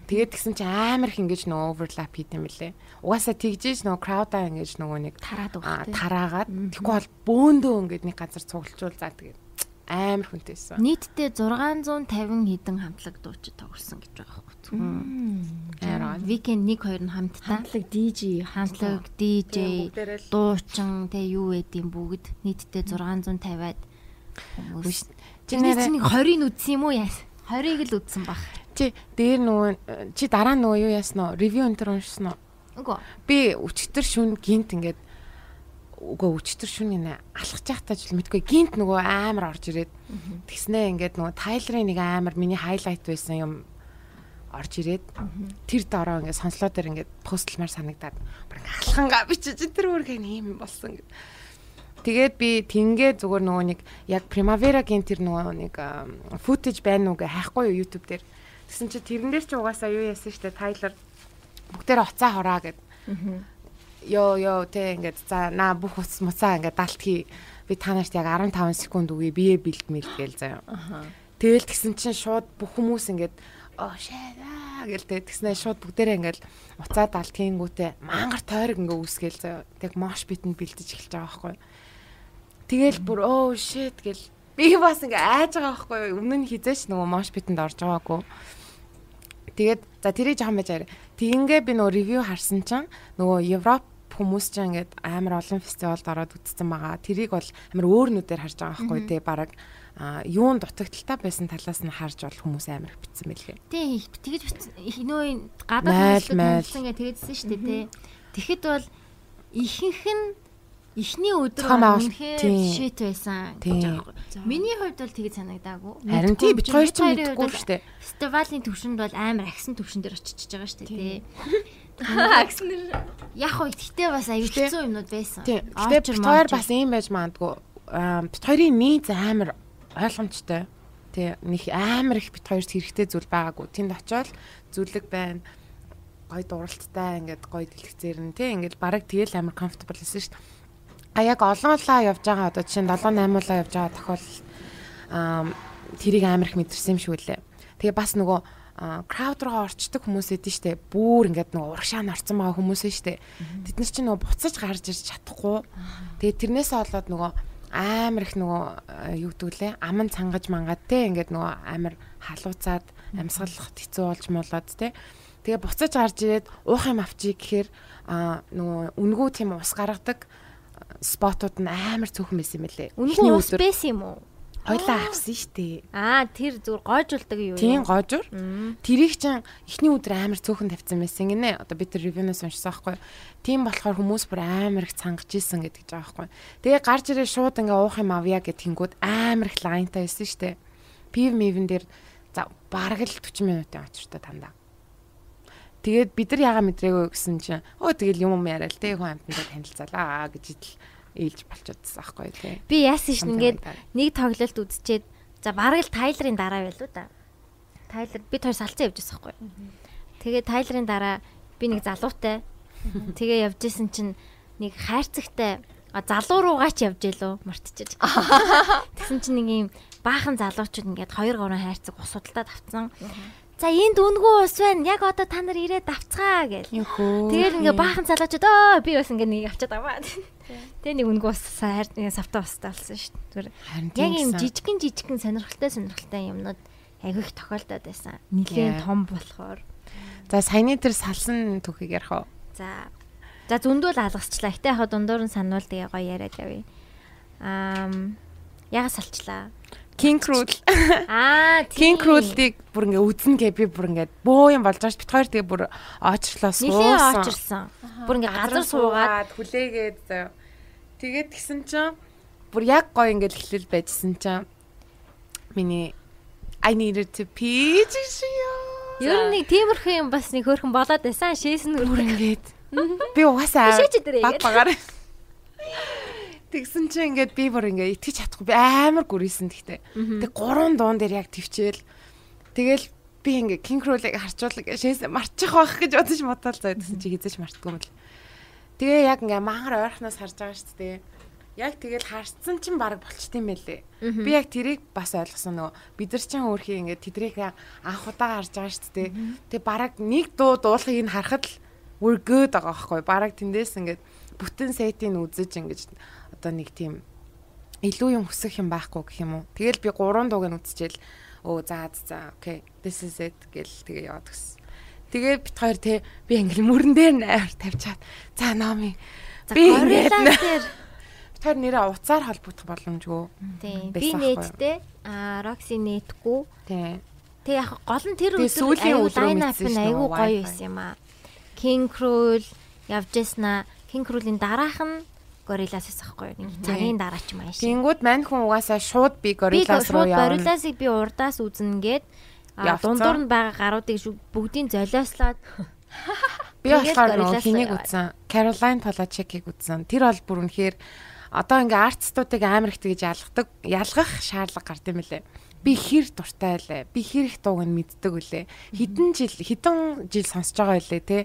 тэгээд 0.07 0.31
гисэн 0.31 0.55
чи 0.55 0.63
амар 0.63 1.11
их 1.11 1.19
ингэж 1.19 1.51
нөгөө 1.51 1.67
overlap 1.75 2.15
хийдэм 2.15 2.47
билээ. 2.47 2.71
Угаасаа 3.03 3.35
тэгжээж 3.35 3.83
нөгөө 3.83 3.99
crowd-аа 3.99 4.47
ингэж 4.47 4.79
нөгөө 4.79 4.99
нэг 5.11 5.15
тараад 5.19 5.59
тараагаад 5.91 6.47
тэгэхгүй 6.71 6.93
бол 6.95 7.11
бөөндөө 7.27 7.75
ингээд 7.83 8.03
нэг 8.07 8.15
газар 8.15 8.43
цуглуулжуул 8.47 8.95
за 8.95 9.11
тэгээд 9.11 9.35
амар 9.87 10.27
хүнтэйсэн. 10.27 10.77
нийтдээ 10.83 11.31
650 11.31 12.11
хэдэн 12.11 12.77
хамтлаг 12.83 13.15
дуучид 13.23 13.55
тоглосон 13.55 14.03
гэж 14.03 14.11
байгаа 14.19 14.43
байхгүй 14.43 14.55
зөвхөн. 14.67 15.47
Арай. 15.81 16.19
Викенд 16.27 16.63
1 16.67 16.75
2 16.75 17.07
нь 17.07 17.11
хамтдаа 17.15 17.47
хамтлаг 17.63 17.83
DJ 17.87 18.21
хамтлаг 18.43 19.03
DJ 19.15 19.55
дуучин 20.27 21.07
тэг 21.07 21.23
юу 21.31 21.55
гэдгийг 21.55 21.87
бүгд 21.87 22.25
нийтдээ 22.43 22.83
650-аад 22.83 23.79
хүмүүс. 24.75 25.07
чи 25.47 25.55
Чиний 25.55 25.71
нэрээ- 25.71 25.87
чинь 25.87 26.03
20-ыг 26.03 26.41
үдсэн 26.51 26.73
юм 26.75 26.83
уу 26.83 26.91
яа? 26.91 27.07
20-ыг 27.47 27.79
л 27.87 27.95
үдсэн 28.03 28.23
баг. 28.27 28.37
чи 28.75 28.91
дээр 29.15 29.39
нөгөө 29.39 29.71
чи 30.19 30.27
дараа 30.27 30.53
нөгөө 30.59 30.77
юу 30.83 30.91
яасан 30.91 31.31
нь 31.31 31.37
ревю 31.39 31.63
энэ 31.63 31.79
төр 31.79 31.89
уншсан 31.95 32.35
уу? 32.35 32.37
Үгүй. 32.77 32.97
би 33.25 33.37
өчтөр 33.57 34.03
шүн 34.05 34.35
гинт 34.37 34.75
ингээд 34.75 34.99
үгүй 36.15 36.29
өчтөр 36.39 36.69
шүн 36.69 36.89
гинэ 36.95 37.19
алхаж 37.35 37.65
явахтаа 37.67 37.95
ч 37.99 38.07
л 38.11 38.17
мэдгүй. 38.17 38.41
Гинт 38.43 38.79
нөгөө 38.79 38.99
амар 39.03 39.51
орж 39.51 39.71
ирээд. 39.71 39.91
Тэгснээ 40.47 40.91
ингээд 40.95 41.15
нөгөө 41.19 41.33
тайлрын 41.35 41.87
нэг 41.91 41.99
амар 41.99 42.35
миний 42.39 42.55
хайлайт 42.55 43.03
байсан 43.03 43.35
юм 43.35 43.53
орж 44.55 44.71
ирээд. 44.79 45.03
Тэр 45.67 45.83
дороо 45.85 46.23
ингээд 46.23 46.39
сонслоо 46.39 46.71
дээр 46.71 46.89
ингээд 46.95 47.11
постлмаар 47.27 47.71
санагдаад 47.71 48.15
ингээд 48.15 48.73
алхангаа 48.87 49.23
бичиж 49.27 49.59
тэр 49.59 49.91
үргэн 49.91 50.23
ийм 50.23 50.55
юм 50.55 50.59
болсон 50.63 50.95
гэд. 50.95 51.09
Тэгээд 52.07 52.35
би 52.39 52.63
тингээ 52.63 53.19
зүгээр 53.19 53.43
нөгөө 53.43 53.65
нэг 53.75 53.79
яг 54.07 54.23
Primavera-гийн 54.31 55.03
тэр 55.03 55.19
нөгөө 55.19 55.53
нэг 55.67 55.75
футэж 56.39 56.79
байна 56.79 57.11
уу 57.11 57.19
гэ 57.19 57.27
хайхгүй 57.27 57.75
юу 57.75 57.83
YouTube 57.83 58.07
дээр. 58.07 58.23
Тэгсэн 58.71 58.87
чи 58.87 58.99
тэрэн 59.03 59.31
дээр 59.35 59.43
чи 59.43 59.55
угаасаа 59.59 59.91
юу 59.91 60.07
яасан 60.07 60.31
штэ 60.31 60.55
Тайлер? 60.55 60.95
Бүгдээр 61.75 61.99
уцаа 61.99 62.31
хороо 62.31 62.59
гэд 62.63 62.79
ёо 64.07 64.39
ёо 64.39 64.65
тэ 64.65 64.95
ингээд 64.95 65.17
за 65.27 65.51
наа 65.51 65.75
бүх 65.75 65.99
уц 65.99 66.23
муцаа 66.23 66.57
ингээд 66.57 66.79
далт 66.79 67.01
хий 67.01 67.27
би 67.67 67.75
та 67.75 67.93
нарт 67.93 68.15
яг 68.15 68.27
15 68.27 68.73
секунд 68.73 69.11
үгүй 69.11 69.31
бие 69.35 69.55
бэлдмэл 69.59 70.07
гээл 70.15 70.39
заяа. 70.39 70.63
Тэгэл 71.37 71.67
тэгсэн 71.67 71.93
чинь 71.99 72.15
шууд 72.15 72.47
бүх 72.57 72.79
хүмүүс 72.79 73.11
ингээд 73.11 73.35
оо 73.77 73.93
шаа 73.93 74.87
гэл 74.87 75.05
тэ 75.05 75.21
тэгснэ 75.21 75.53
шууд 75.53 75.83
бүгдээрээ 75.83 76.17
ингээд 76.17 76.39
уцаа 76.79 77.05
далт 77.11 77.35
хийнгүүтээ 77.35 77.99
мангар 78.01 78.41
тойрог 78.41 78.79
ингээд 78.79 79.03
үсгээл 79.03 79.37
заяа. 79.37 79.67
Тэг 79.83 79.99
мош 79.99 80.23
битэнд 80.23 80.55
бэлдэж 80.55 80.87
эхэлж 80.95 81.11
байгаа 81.11 81.27
байхгүй. 81.27 81.55
Тэгэл 82.71 82.99
бүр 83.03 83.19
оо 83.21 83.51
shit 83.53 83.99
гэл 83.99 84.23
би 84.55 84.73
бас 84.79 85.03
ингээд 85.03 85.21
айж 85.21 85.51
байгаа 85.59 85.75
байхгүй. 85.75 85.99
Өмнө 86.15 86.35
нь 86.41 86.49
хизээч 86.49 86.87
нөгөө 86.89 87.07
мош 87.07 87.29
битэнд 87.35 87.59
орж 87.59 87.77
байгаагүй. 87.77 88.23
Тэгээд 89.57 89.81
за 90.01 90.09
тэрийг 90.13 90.37
жоохон 90.39 90.57
байж 90.57 90.69
арай. 90.71 90.89
Тэгингээ 91.17 91.61
би 91.65 91.73
нөгөө 91.73 91.93
ревю 91.93 92.21
харсан 92.25 92.61
чинь 92.61 92.89
нөгөө 93.17 93.57
Европ 93.57 93.85
хүмүүс 94.17 94.45
ч 94.49 94.65
ингээд 94.65 94.91
амар 95.05 95.37
олон 95.37 95.61
фестивалд 95.61 96.05
ороод 96.09 96.33
үзсэн 96.33 96.65
байгаа. 96.65 96.97
Тэрийг 96.97 97.31
бол 97.31 97.49
амар 97.77 97.85
өөр 97.85 98.09
нүдээр 98.17 98.41
харж 98.41 98.57
байгаа 98.57 98.73
байхгүй 98.81 98.99
тий 99.05 99.21
бараг 99.21 99.51
юун 100.25 100.57
дутагдaltaй 100.57 101.17
байсан 101.21 101.45
талаас 101.45 101.81
нь 101.85 101.93
харж 101.93 102.25
бол 102.25 102.41
хүмүүс 102.41 102.65
амар 102.73 102.93
их 102.93 103.01
битсэн 103.01 103.29
мэлээ. 103.29 103.57
Тий 103.69 104.01
тэгэж 104.25 104.41
нөө 105.05 105.25
гадаад 105.69 106.25
майл. 106.33 106.65
хүмүүс 106.65 106.77
ингээд 106.81 107.01
тэгэдсэн 107.01 107.35
шүү 107.37 107.49
дээ 107.53 107.61
тий. 107.61 107.83
Тэгэхэд 108.33 108.61
бол 108.65 108.85
ихэнх 109.53 110.03
нь 110.05 110.25
эхний 110.97 111.33
өдөр 111.33 111.65
үнэхээр 111.69 112.41
тий. 112.41 112.73
шит 112.73 112.97
байсан 113.01 113.57
гэж 113.61 113.85
байгаа 113.85 114.01
байхгүй. 114.01 114.45
Миний 114.49 114.75
хувьд 114.81 114.97
бол 114.97 115.13
тэгэж 115.13 115.33
санагдаагүй. 115.37 115.93
Харин 116.09 116.37
тий 116.37 116.51
бид 116.57 116.67
хоёр 116.73 116.89
ч 116.89 116.97
хувьд 116.97 117.53
шүү 117.53 117.69
дээ. 117.69 117.81
Фестивалийн 118.01 118.63
төвшөнд 118.65 118.97
бол 118.97 119.13
амар 119.13 119.45
агсан 119.45 119.77
төвшөн 119.77 120.01
дээр 120.01 120.17
очиж 120.17 120.49
байгаа 120.49 120.69
шүү 120.69 120.79
дээ 120.85 120.97
тий. 120.97 121.17
Акснер 121.97 122.93
Яг 123.37 123.53
хөө 123.53 123.69
гэхдээ 123.69 124.09
бас 124.09 124.29
аюул 124.33 124.49
хэцүү 124.49 124.81
юмнууд 124.89 125.09
байсан. 125.13 125.45
Бид 125.45 126.25
хоёр 126.25 126.49
бас 126.49 126.69
ийм 126.73 126.89
байж 126.89 127.13
маандгүй. 127.13 127.53
Аа 127.93 128.25
бид 128.25 128.41
хоёрын 128.41 128.73
нийт 128.73 129.13
амар 129.13 129.53
ойлгомжтой. 129.93 130.65
Тий. 131.13 131.37
Них 131.45 131.69
амар 131.69 132.17
их 132.17 132.33
бид 132.33 132.45
хоёрт 132.49 132.73
хэрэгтэй 132.73 133.05
зүйл 133.05 133.29
байгаагүй. 133.29 133.69
Тэнд 133.69 133.93
очиод 133.93 134.33
зүлэг 134.73 135.05
байна. 135.05 135.45
Гой 136.33 136.41
дуралттай 136.49 137.21
ингээд 137.21 137.45
гой 137.45 137.69
дэлгэцээр 137.69 138.17
нь 138.25 138.33
тий 138.33 138.57
ингээд 138.57 138.81
бараг 138.81 139.05
тэгэл 139.05 139.37
амар 139.37 139.53
comfortable 139.53 140.01
байсан 140.01 140.17
шүү 140.17 140.33
дээ. 140.33 140.57
А 141.13 141.21
яг 141.21 141.41
олоолаа 141.45 142.09
явж 142.09 142.25
байгаа 142.25 142.49
одоо 142.49 142.65
жишээ 142.65 142.83
нь 142.85 142.89
7 142.89 143.21
8 143.21 143.37
улаа 143.37 143.61
явж 143.61 143.73
байгаа 143.73 143.93
тохиолдол 143.93 144.41
аа 145.13 145.45
тэрийг 146.01 146.25
амар 146.25 146.49
их 146.49 146.57
мэдэрсэн 146.57 146.97
юм 146.97 147.01
шиг 147.01 147.13
үлээ. 147.21 147.41
Тэгээ 147.77 147.93
бас 147.93 148.17
нөгөө 148.17 148.39
crowd 148.77 149.41
руу 149.41 149.65
орчдөг 149.65 150.05
хүмүүс 150.05 150.37
эдэн 150.37 150.53
штэ. 150.53 150.77
Бүр 150.77 151.33
ингээд 151.33 151.57
нөгөө 151.57 151.73
урагшаа 151.73 152.05
нь 152.05 152.13
орцсон 152.13 152.37
байгаа 152.37 152.57
хүмүүс 152.61 152.83
штэ. 152.93 153.17
Тэд 153.65 153.77
нар 153.81 153.89
чинь 153.89 154.05
нөгөө 154.05 154.21
буцаж 154.21 154.53
гарч 154.61 154.85
ирж 154.93 155.01
чадахгүй. 155.09 155.65
Тэгээ 156.21 156.37
тэрнээс 156.45 156.71
болоод 156.77 157.07
нөгөө 157.09 157.31
амар 157.73 158.23
их 158.23 158.33
нөгөө 158.37 159.17
юу 159.17 159.31
гэдгүүлээ 159.33 159.81
аман 159.81 160.13
цангаж 160.13 160.45
мангад 160.53 160.81
те. 160.85 161.09
Ингээд 161.09 161.33
нөгөө 161.33 161.53
амар 161.65 161.97
халууцаад 162.21 162.85
амьсгалах 163.17 163.73
хэцүү 163.73 164.05
болж 164.05 164.25
молоод 164.29 164.67
те. 164.77 164.93
Тэгээ 165.41 165.57
буцаж 165.57 165.91
гарч 165.97 166.17
ирээд 166.21 166.45
уух 166.69 166.85
юм 166.85 167.01
авчий 167.01 167.33
гэхээр 167.33 167.67
нөгөө 168.53 168.93
үнгүү 168.93 169.27
тийм 169.33 169.57
ус 169.57 169.73
гаргадаг 169.73 170.29
спотууд 171.01 171.59
нь 171.59 171.67
амар 171.67 172.11
цөөхөн 172.11 172.37
байсан 172.39 172.61
юм 172.61 172.67
лээ 172.67 172.89
Үнэхээр 172.95 173.35
ус 173.35 173.51
байсан 173.57 173.89
юм 173.95 174.01
уу? 174.05 174.17
Хоёлаа 174.67 174.99
авсан 175.07 175.31
штэ 175.33 175.87
Аа 175.95 176.27
тэр 176.27 176.59
зүгээр 176.59 176.83
гоожулдаг 176.83 177.39
юу 177.39 177.55
Тийм 177.55 177.87
гоожур. 177.87 178.27
Тэрийг 178.83 179.15
чинь 179.15 179.47
эхний 179.63 179.87
өдөр 179.87 180.13
амар 180.13 180.39
цөөхөн 180.43 180.75
тавьсан 180.75 180.99
байсан 180.99 181.31
гинэ. 181.31 181.55
Одоо 181.63 181.75
би 181.79 181.87
тэр 181.87 182.03
ревюнаас 182.03 182.43
уншсан 182.43 182.75
байхгүй. 182.75 182.99
Тийм 183.47 183.63
болохоор 183.63 183.95
хүмүүс 183.95 184.27
бүр 184.27 184.43
амар 184.43 184.83
их 184.83 184.93
цангаж 184.99 185.31
исэн 185.31 185.63
гэдэг 185.63 185.87
жаа 185.87 186.03
байхгүй. 186.03 186.27
Тэгээ 186.67 186.83
гарч 186.83 187.05
ирээ 187.15 187.27
шууд 187.31 187.55
ингээ 187.63 187.79
уух 187.79 187.95
юм 187.95 188.11
авъя 188.11 188.43
гэд 188.43 188.59
тэнгүүд 188.59 188.93
амар 188.99 189.47
их 189.47 189.63
лайнтай 189.63 190.03
байсан 190.03 190.27
штэ. 190.27 190.59
Пив 191.15 191.31
мивэн 191.31 191.65
дээр 191.71 191.85
за 192.35 192.51
бараг 192.67 193.07
л 193.07 193.15
40 193.23 193.47
минутын 193.47 193.87
очиртой 193.87 194.19
тандаа. 194.19 194.51
Тэгээд 195.87 196.11
бид 196.19 196.35
нар 196.35 196.41
яга 196.43 196.61
мэдрээгүй 196.67 197.07
гэсэн 197.15 197.39
чинь 197.39 197.63
өө 197.79 197.95
тэгэл 197.95 198.27
юм 198.27 198.35
юм 198.35 198.43
яриа 198.43 198.67
л 198.67 198.75
те 198.75 198.99
хүн 198.99 199.15
амтнаа 199.15 199.45
танилцалаа 199.47 200.27
гэж 200.27 200.45
идэл 200.51 200.75
ээлж 201.17 201.43
болчиходсон 201.49 202.01
аахгүй 202.05 202.29
тий. 202.31 202.61
Би 202.69 202.85
яасан 202.85 203.15
ш 203.17 203.25
ингээд 203.25 203.59
нэг 203.97 204.13
тоглолт 204.13 204.57
үзчихэд 204.57 205.03
за 205.41 205.51
бараг 205.51 205.81
л 205.83 205.91
Тайлерын 205.91 206.37
дараа 206.37 206.69
байлуу 206.69 206.89
да. 206.93 207.09
Тайлер 207.89 208.21
бид 208.29 208.43
хоёр 208.45 208.57
салцсан 208.57 208.87
явж 208.87 208.97
байсан 209.01 209.15
аахгүй. 209.17 209.33
Тэгээ 210.21 210.43
Тайлерын 210.45 210.87
дараа 210.87 211.15
би 211.57 211.65
нэг 211.67 211.81
залуутай. 211.81 212.45
Тэгээ 213.17 213.49
явж 213.49 213.61
исэн 213.65 213.89
чинь 213.89 214.13
нэг 214.61 214.77
хайрцагтай 214.77 215.65
залуу 215.93 216.39
руугаа 216.45 216.69
ч 216.69 216.85
явж 216.85 217.01
илүү 217.09 217.41
мартчихэж. 217.41 217.97
Тэгсэн 219.01 219.19
чинь 219.23 219.37
нэг 219.41 219.47
юм 219.49 219.67
баахан 220.05 220.37
залуучууд 220.37 220.93
ингээд 220.93 221.11
2 221.11 221.33
3 221.33 221.57
хайрцаг 221.57 221.95
ус 221.97 222.11
судалтаа 222.13 222.45
тавцсан. 222.45 222.93
За 223.57 223.73
энд 223.73 223.97
үнгүү 223.97 224.45
ус 224.45 224.53
байна. 224.61 224.85
Яг 224.85 225.01
одоо 225.01 225.25
та 225.25 225.41
нар 225.41 225.57
ирээд 225.57 225.89
авцгаа 225.89 226.45
гэл. 226.45 226.69
Тэгэл 226.69 227.57
ингээ 227.65 227.73
баахан 227.73 228.05
залуучууд 228.05 228.45
өө 228.45 228.85
би 228.85 228.93
бас 228.93 229.09
ингээ 229.09 229.25
нэг 229.25 229.49
авчаад 229.49 229.73
аваа. 229.73 229.97
Тэгээ 230.85 230.97
нэг 231.01 231.07
үнгүү 231.09 231.31
ус 231.33 231.41
хайр 231.57 231.89
савтаа 232.13 232.45
устай 232.45 232.69
болсон 232.69 233.01
шүү 233.01 233.17
дээ. 233.33 233.49
Яг 233.97 234.13
юм 234.13 234.29
жижигэн 234.37 234.77
жижигэн 234.77 235.17
сонирхолтой 235.17 235.73
сонирхолтой 235.73 236.21
юмнууд 236.29 236.59
айгүй 237.01 237.21
их 237.25 237.33
тохиолдоод 237.33 237.81
байсан. 237.81 238.21
Нилийн 238.29 238.77
том 238.77 239.09
болохоор. 239.09 239.65
За 240.29 240.45
саяны 240.45 240.77
тэр 240.77 240.93
салсан 240.93 241.57
түүхийг 241.65 241.97
ярих 241.97 242.13
уу? 242.13 242.29
За. 242.53 242.93
За 243.49 243.57
зөндөл 243.57 243.97
алгасчлаа. 243.97 244.53
Гэтэ 244.53 244.69
яг 244.77 244.85
дундуур 244.85 245.25
нь 245.25 245.33
сануул 245.33 245.65
тэгээ 245.65 245.89
гоё 245.89 246.05
яриад 246.05 246.37
явъя. 246.37 246.61
Аа 247.41 247.89
яга 248.69 248.89
салчлаа. 248.91 249.49
King 249.97 250.21
Cruel. 250.21 250.45
Аа, 251.09 251.65
King 251.73 251.97
Cruel-ийг 251.97 252.61
бүр 252.69 252.85
ингээ 252.85 253.01
үзнэ 253.01 253.35
гэ 253.41 253.49
би 253.57 253.65
бүр 253.65 253.89
ингээ 253.89 254.07
бөө 254.21 254.53
юм 254.53 254.61
болж 254.61 254.77
байгаа 254.77 254.93
ш. 254.93 255.01
Бит 255.01 255.09
хоёр 255.09 255.25
тэгээ 255.25 255.49
бүр 255.49 255.61
очрлоо 255.99 256.53
суусан. 256.53 256.69
Нилээ 256.69 256.97
очирсан. 257.17 257.63
Бүр 258.05 258.15
ингээ 258.21 258.33
газар 258.37 258.61
суугаад 258.61 259.29
хүлээгээд 259.33 259.99
тэгээд 261.01 261.29
гисэн 261.33 261.65
чинь 261.65 261.97
бүр 262.53 262.63
яг 262.69 262.93
гоё 262.93 263.09
ингээ 263.09 263.33
эхлэл 263.33 263.65
байжсэн 263.73 264.13
чинь 264.21 264.45
миний 265.57 265.97
I 266.61 266.77
needed 266.77 267.09
to 267.17 267.25
pee 267.25 267.81
шүү. 267.89 269.01
Ер 269.01 269.29
нь 269.29 269.33
нэг 269.33 269.49
тиймэрхүү 269.49 269.93
юм 269.97 270.09
бас 270.13 270.29
нэг 270.29 270.45
хөөрхөн 270.45 270.73
болоод 270.73 271.01
байсан. 271.01 271.33
Шээсэн 271.33 271.73
бүр 271.73 272.01
ингээд 272.05 272.45
би 273.17 273.21
угаасаа 273.25 273.81
баг 274.21 274.37
багаар 274.45 274.69
Тэгсэн 276.47 276.87
чинь 276.87 277.11
ингээд 277.11 277.35
би 277.35 277.51
бүр 277.51 277.75
ингээд 277.75 277.99
итгэж 277.99 278.15
чадахгүй 278.23 278.47
би 278.47 278.55
амар 278.55 279.03
гүрийсэн 279.03 279.51
гэхдээ. 279.51 279.79
Тэг 280.23 280.31
гурван 280.31 280.79
дуун 280.79 280.95
дээр 280.95 281.19
яг 281.19 281.27
твчээл. 281.27 281.83
Тэгэл 282.55 282.87
би 283.19 283.31
ингээд 283.43 283.67
кинкролыг 283.67 284.15
харчуулаг 284.15 284.65
шээс 284.79 285.03
марчих 285.11 285.51
байх 285.51 285.75
гэж 285.75 285.91
бодож 285.99 286.21
бодоол 286.23 286.59
заа 286.63 286.79
гэсэн 286.79 287.03
чи 287.03 287.11
хизэж 287.11 287.35
мартгүй 287.43 287.67
юм 287.67 287.79
л. 287.83 287.91
Тэгээ 288.79 289.11
яг 289.11 289.19
ингээд 289.27 289.43
мангар 289.43 289.75
ойрхоноос 289.91 290.15
харж 290.15 290.35
байгаа 290.39 290.55
шүү 290.55 290.77
дээ. 290.79 290.97
Яг 291.59 291.73
тэгэл 291.83 292.07
харцсан 292.07 292.55
чинь 292.63 292.79
баг 292.79 293.03
болчт 293.03 293.33
юм 293.35 293.51
байлээ. 293.51 293.83
Би 293.99 294.31
яг 294.31 294.47
тэрийг 294.47 294.81
бас 294.95 295.11
ойлгосон 295.17 295.59
нөгөө 295.59 295.99
бид 295.99 296.09
нар 296.15 296.23
чинь 296.23 296.47
өөрхий 296.47 296.77
ингээд 296.79 297.03
тэдрийг 297.03 297.35
анх 297.41 298.07
удаа 298.07 298.39
харж 298.39 298.53
байгаа 298.55 298.71
шүү 298.71 298.93
дээ. 298.95 299.09
Тэгээ 299.51 299.67
бараг 299.67 299.93
нэг 299.99 300.31
дуу 300.37 300.55
дуулахыг 300.55 301.01
нь 301.03 301.11
харахад 301.11 301.43
л 301.49 301.59
we're 301.99 302.21
good 302.21 302.53
байгаа 302.53 302.71
байхгүй. 302.77 303.01
Бараг 303.01 303.33
тэндээс 303.35 303.73
ингээд 303.81 304.01
бүтэн 304.37 304.71
сетийг 304.71 305.17
үзэж 305.17 305.51
ингээд 305.57 305.91
одоо 306.47 306.55
нэг 306.55 306.71
тийм 306.71 307.03
илүү 307.83 308.15
юм 308.15 308.23
хүсэх 308.23 308.63
юм 308.63 308.71
байхгүй 308.71 309.03
гэх 309.03 309.19
юм 309.19 309.31
уу. 309.35 309.43
Тэгэл 309.51 309.83
би 309.83 309.91
3 309.91 310.31
дууг 310.31 310.47
нь 310.47 310.55
үзчихэл 310.55 310.95
өө 311.43 311.67
за 311.67 311.91
за 311.91 312.31
окей 312.39 312.63
this 312.79 313.03
is 313.03 313.19
it 313.19 313.35
гэл 313.51 313.67
тэгээ 313.67 314.07
яваад 314.07 314.31
гисэн. 314.31 314.63
Тэгээ 315.11 315.35
бит 315.43 315.57
хоёр 315.59 315.77
те 315.77 315.93
би 316.23 316.39
ингээл 316.39 316.63
мөрөн 316.63 316.93
дээр 316.95 317.15
найр 317.19 317.51
тавьчаад 317.59 317.99
за 318.39 318.55
номи 318.55 318.95
ингээд 319.51 320.07
дээр 320.07 320.63
бит 321.35 321.43
хоёр 321.43 321.57
нэрээ 321.59 321.91
уцаар 321.91 322.23
холбогдох 322.23 322.65
боломжгүй. 322.71 323.23
Тийм 323.59 323.91
би 323.91 324.09
нэттэй 324.15 324.79
а 325.03 325.43
Roxy 325.43 325.75
нэтгүй. 325.75 326.47
Тийм. 326.63 327.03
Тэг 327.43 327.55
яг 327.59 327.71
гол 327.83 328.05
нь 328.07 328.15
тэр 328.15 328.39
өдөр 328.39 328.79
аюу 328.87 329.11
лайнап 329.11 329.59
нь 329.59 329.75
аюу 329.83 330.07
гоё 330.07 330.47
байсан 330.47 330.71
юм 330.71 330.77
аа. 330.79 330.95
King 331.59 331.91
Cruel 331.91 332.43
явж 332.87 333.11
яснаа. 333.11 333.67
King 333.91 334.07
Cruel-ийн 334.07 334.39
дараах 334.39 334.79
нь 334.81 335.03
гориллаас 335.47 335.87
байхгүй 335.87 336.27
юу? 336.35 336.43
Нэг 336.43 336.51
цагийн 336.61 336.99
дараа 336.99 337.23
ч 337.23 337.31
маш. 337.33 337.63
Тэнгүүд 337.63 338.03
мань 338.03 338.27
хүн 338.27 338.43
угаасаа 338.43 338.83
шууд 338.83 339.23
би 339.23 339.33
гориллаас 339.33 339.87
руу 339.89 340.03
явна. 340.03 340.35
Горилласыг 340.35 340.75
би 340.75 340.91
урдаас 340.91 341.39
үзнэ 341.39 341.79
гээд 341.79 342.03
дундуур 342.83 343.17
нь 343.23 343.31
байгаа 343.31 343.55
гаруудыг 343.55 343.97
бүгдийг 344.35 344.67
золиослоод 344.67 345.39
би 346.63 346.69
болохоор 346.75 347.39
хэнийг 347.39 347.71
үзсэн? 347.71 348.11
Caroline 348.27 348.83
Polachek-ийг 348.83 349.47
үзсэн. 349.47 349.87
Тэр 349.87 350.03
бол 350.05 350.21
бүр 350.27 350.37
үнэхээр 350.45 350.75
одоо 351.31 351.57
ингээ 351.63 351.79
артистуудыг 351.79 352.41
амар 352.43 352.75
их 352.75 352.83
тэгж 352.83 353.07
ялгадаг, 353.07 353.47
ялгах 353.63 354.11
шаардлага 354.19 354.67
гард 354.67 354.85
юм 354.91 354.99
лээ 354.99 355.23
би 355.63 355.73
хэр 355.75 356.09
дуртай 356.13 356.57
байлаа. 356.57 356.85
Би 356.93 357.01
хэр 357.03 357.25
их 357.27 357.37
дууг 357.41 357.65
нь 357.65 357.75
мэддэг 357.75 358.13
үлээ. 358.13 358.45
Хэдэн 358.75 359.09
жил 359.17 359.33
хэдэн 359.33 360.07
жил 360.07 360.27
сонсож 360.27 360.57
байгаа 360.57 360.79
үлээ 360.79 361.01
те. 361.03 361.19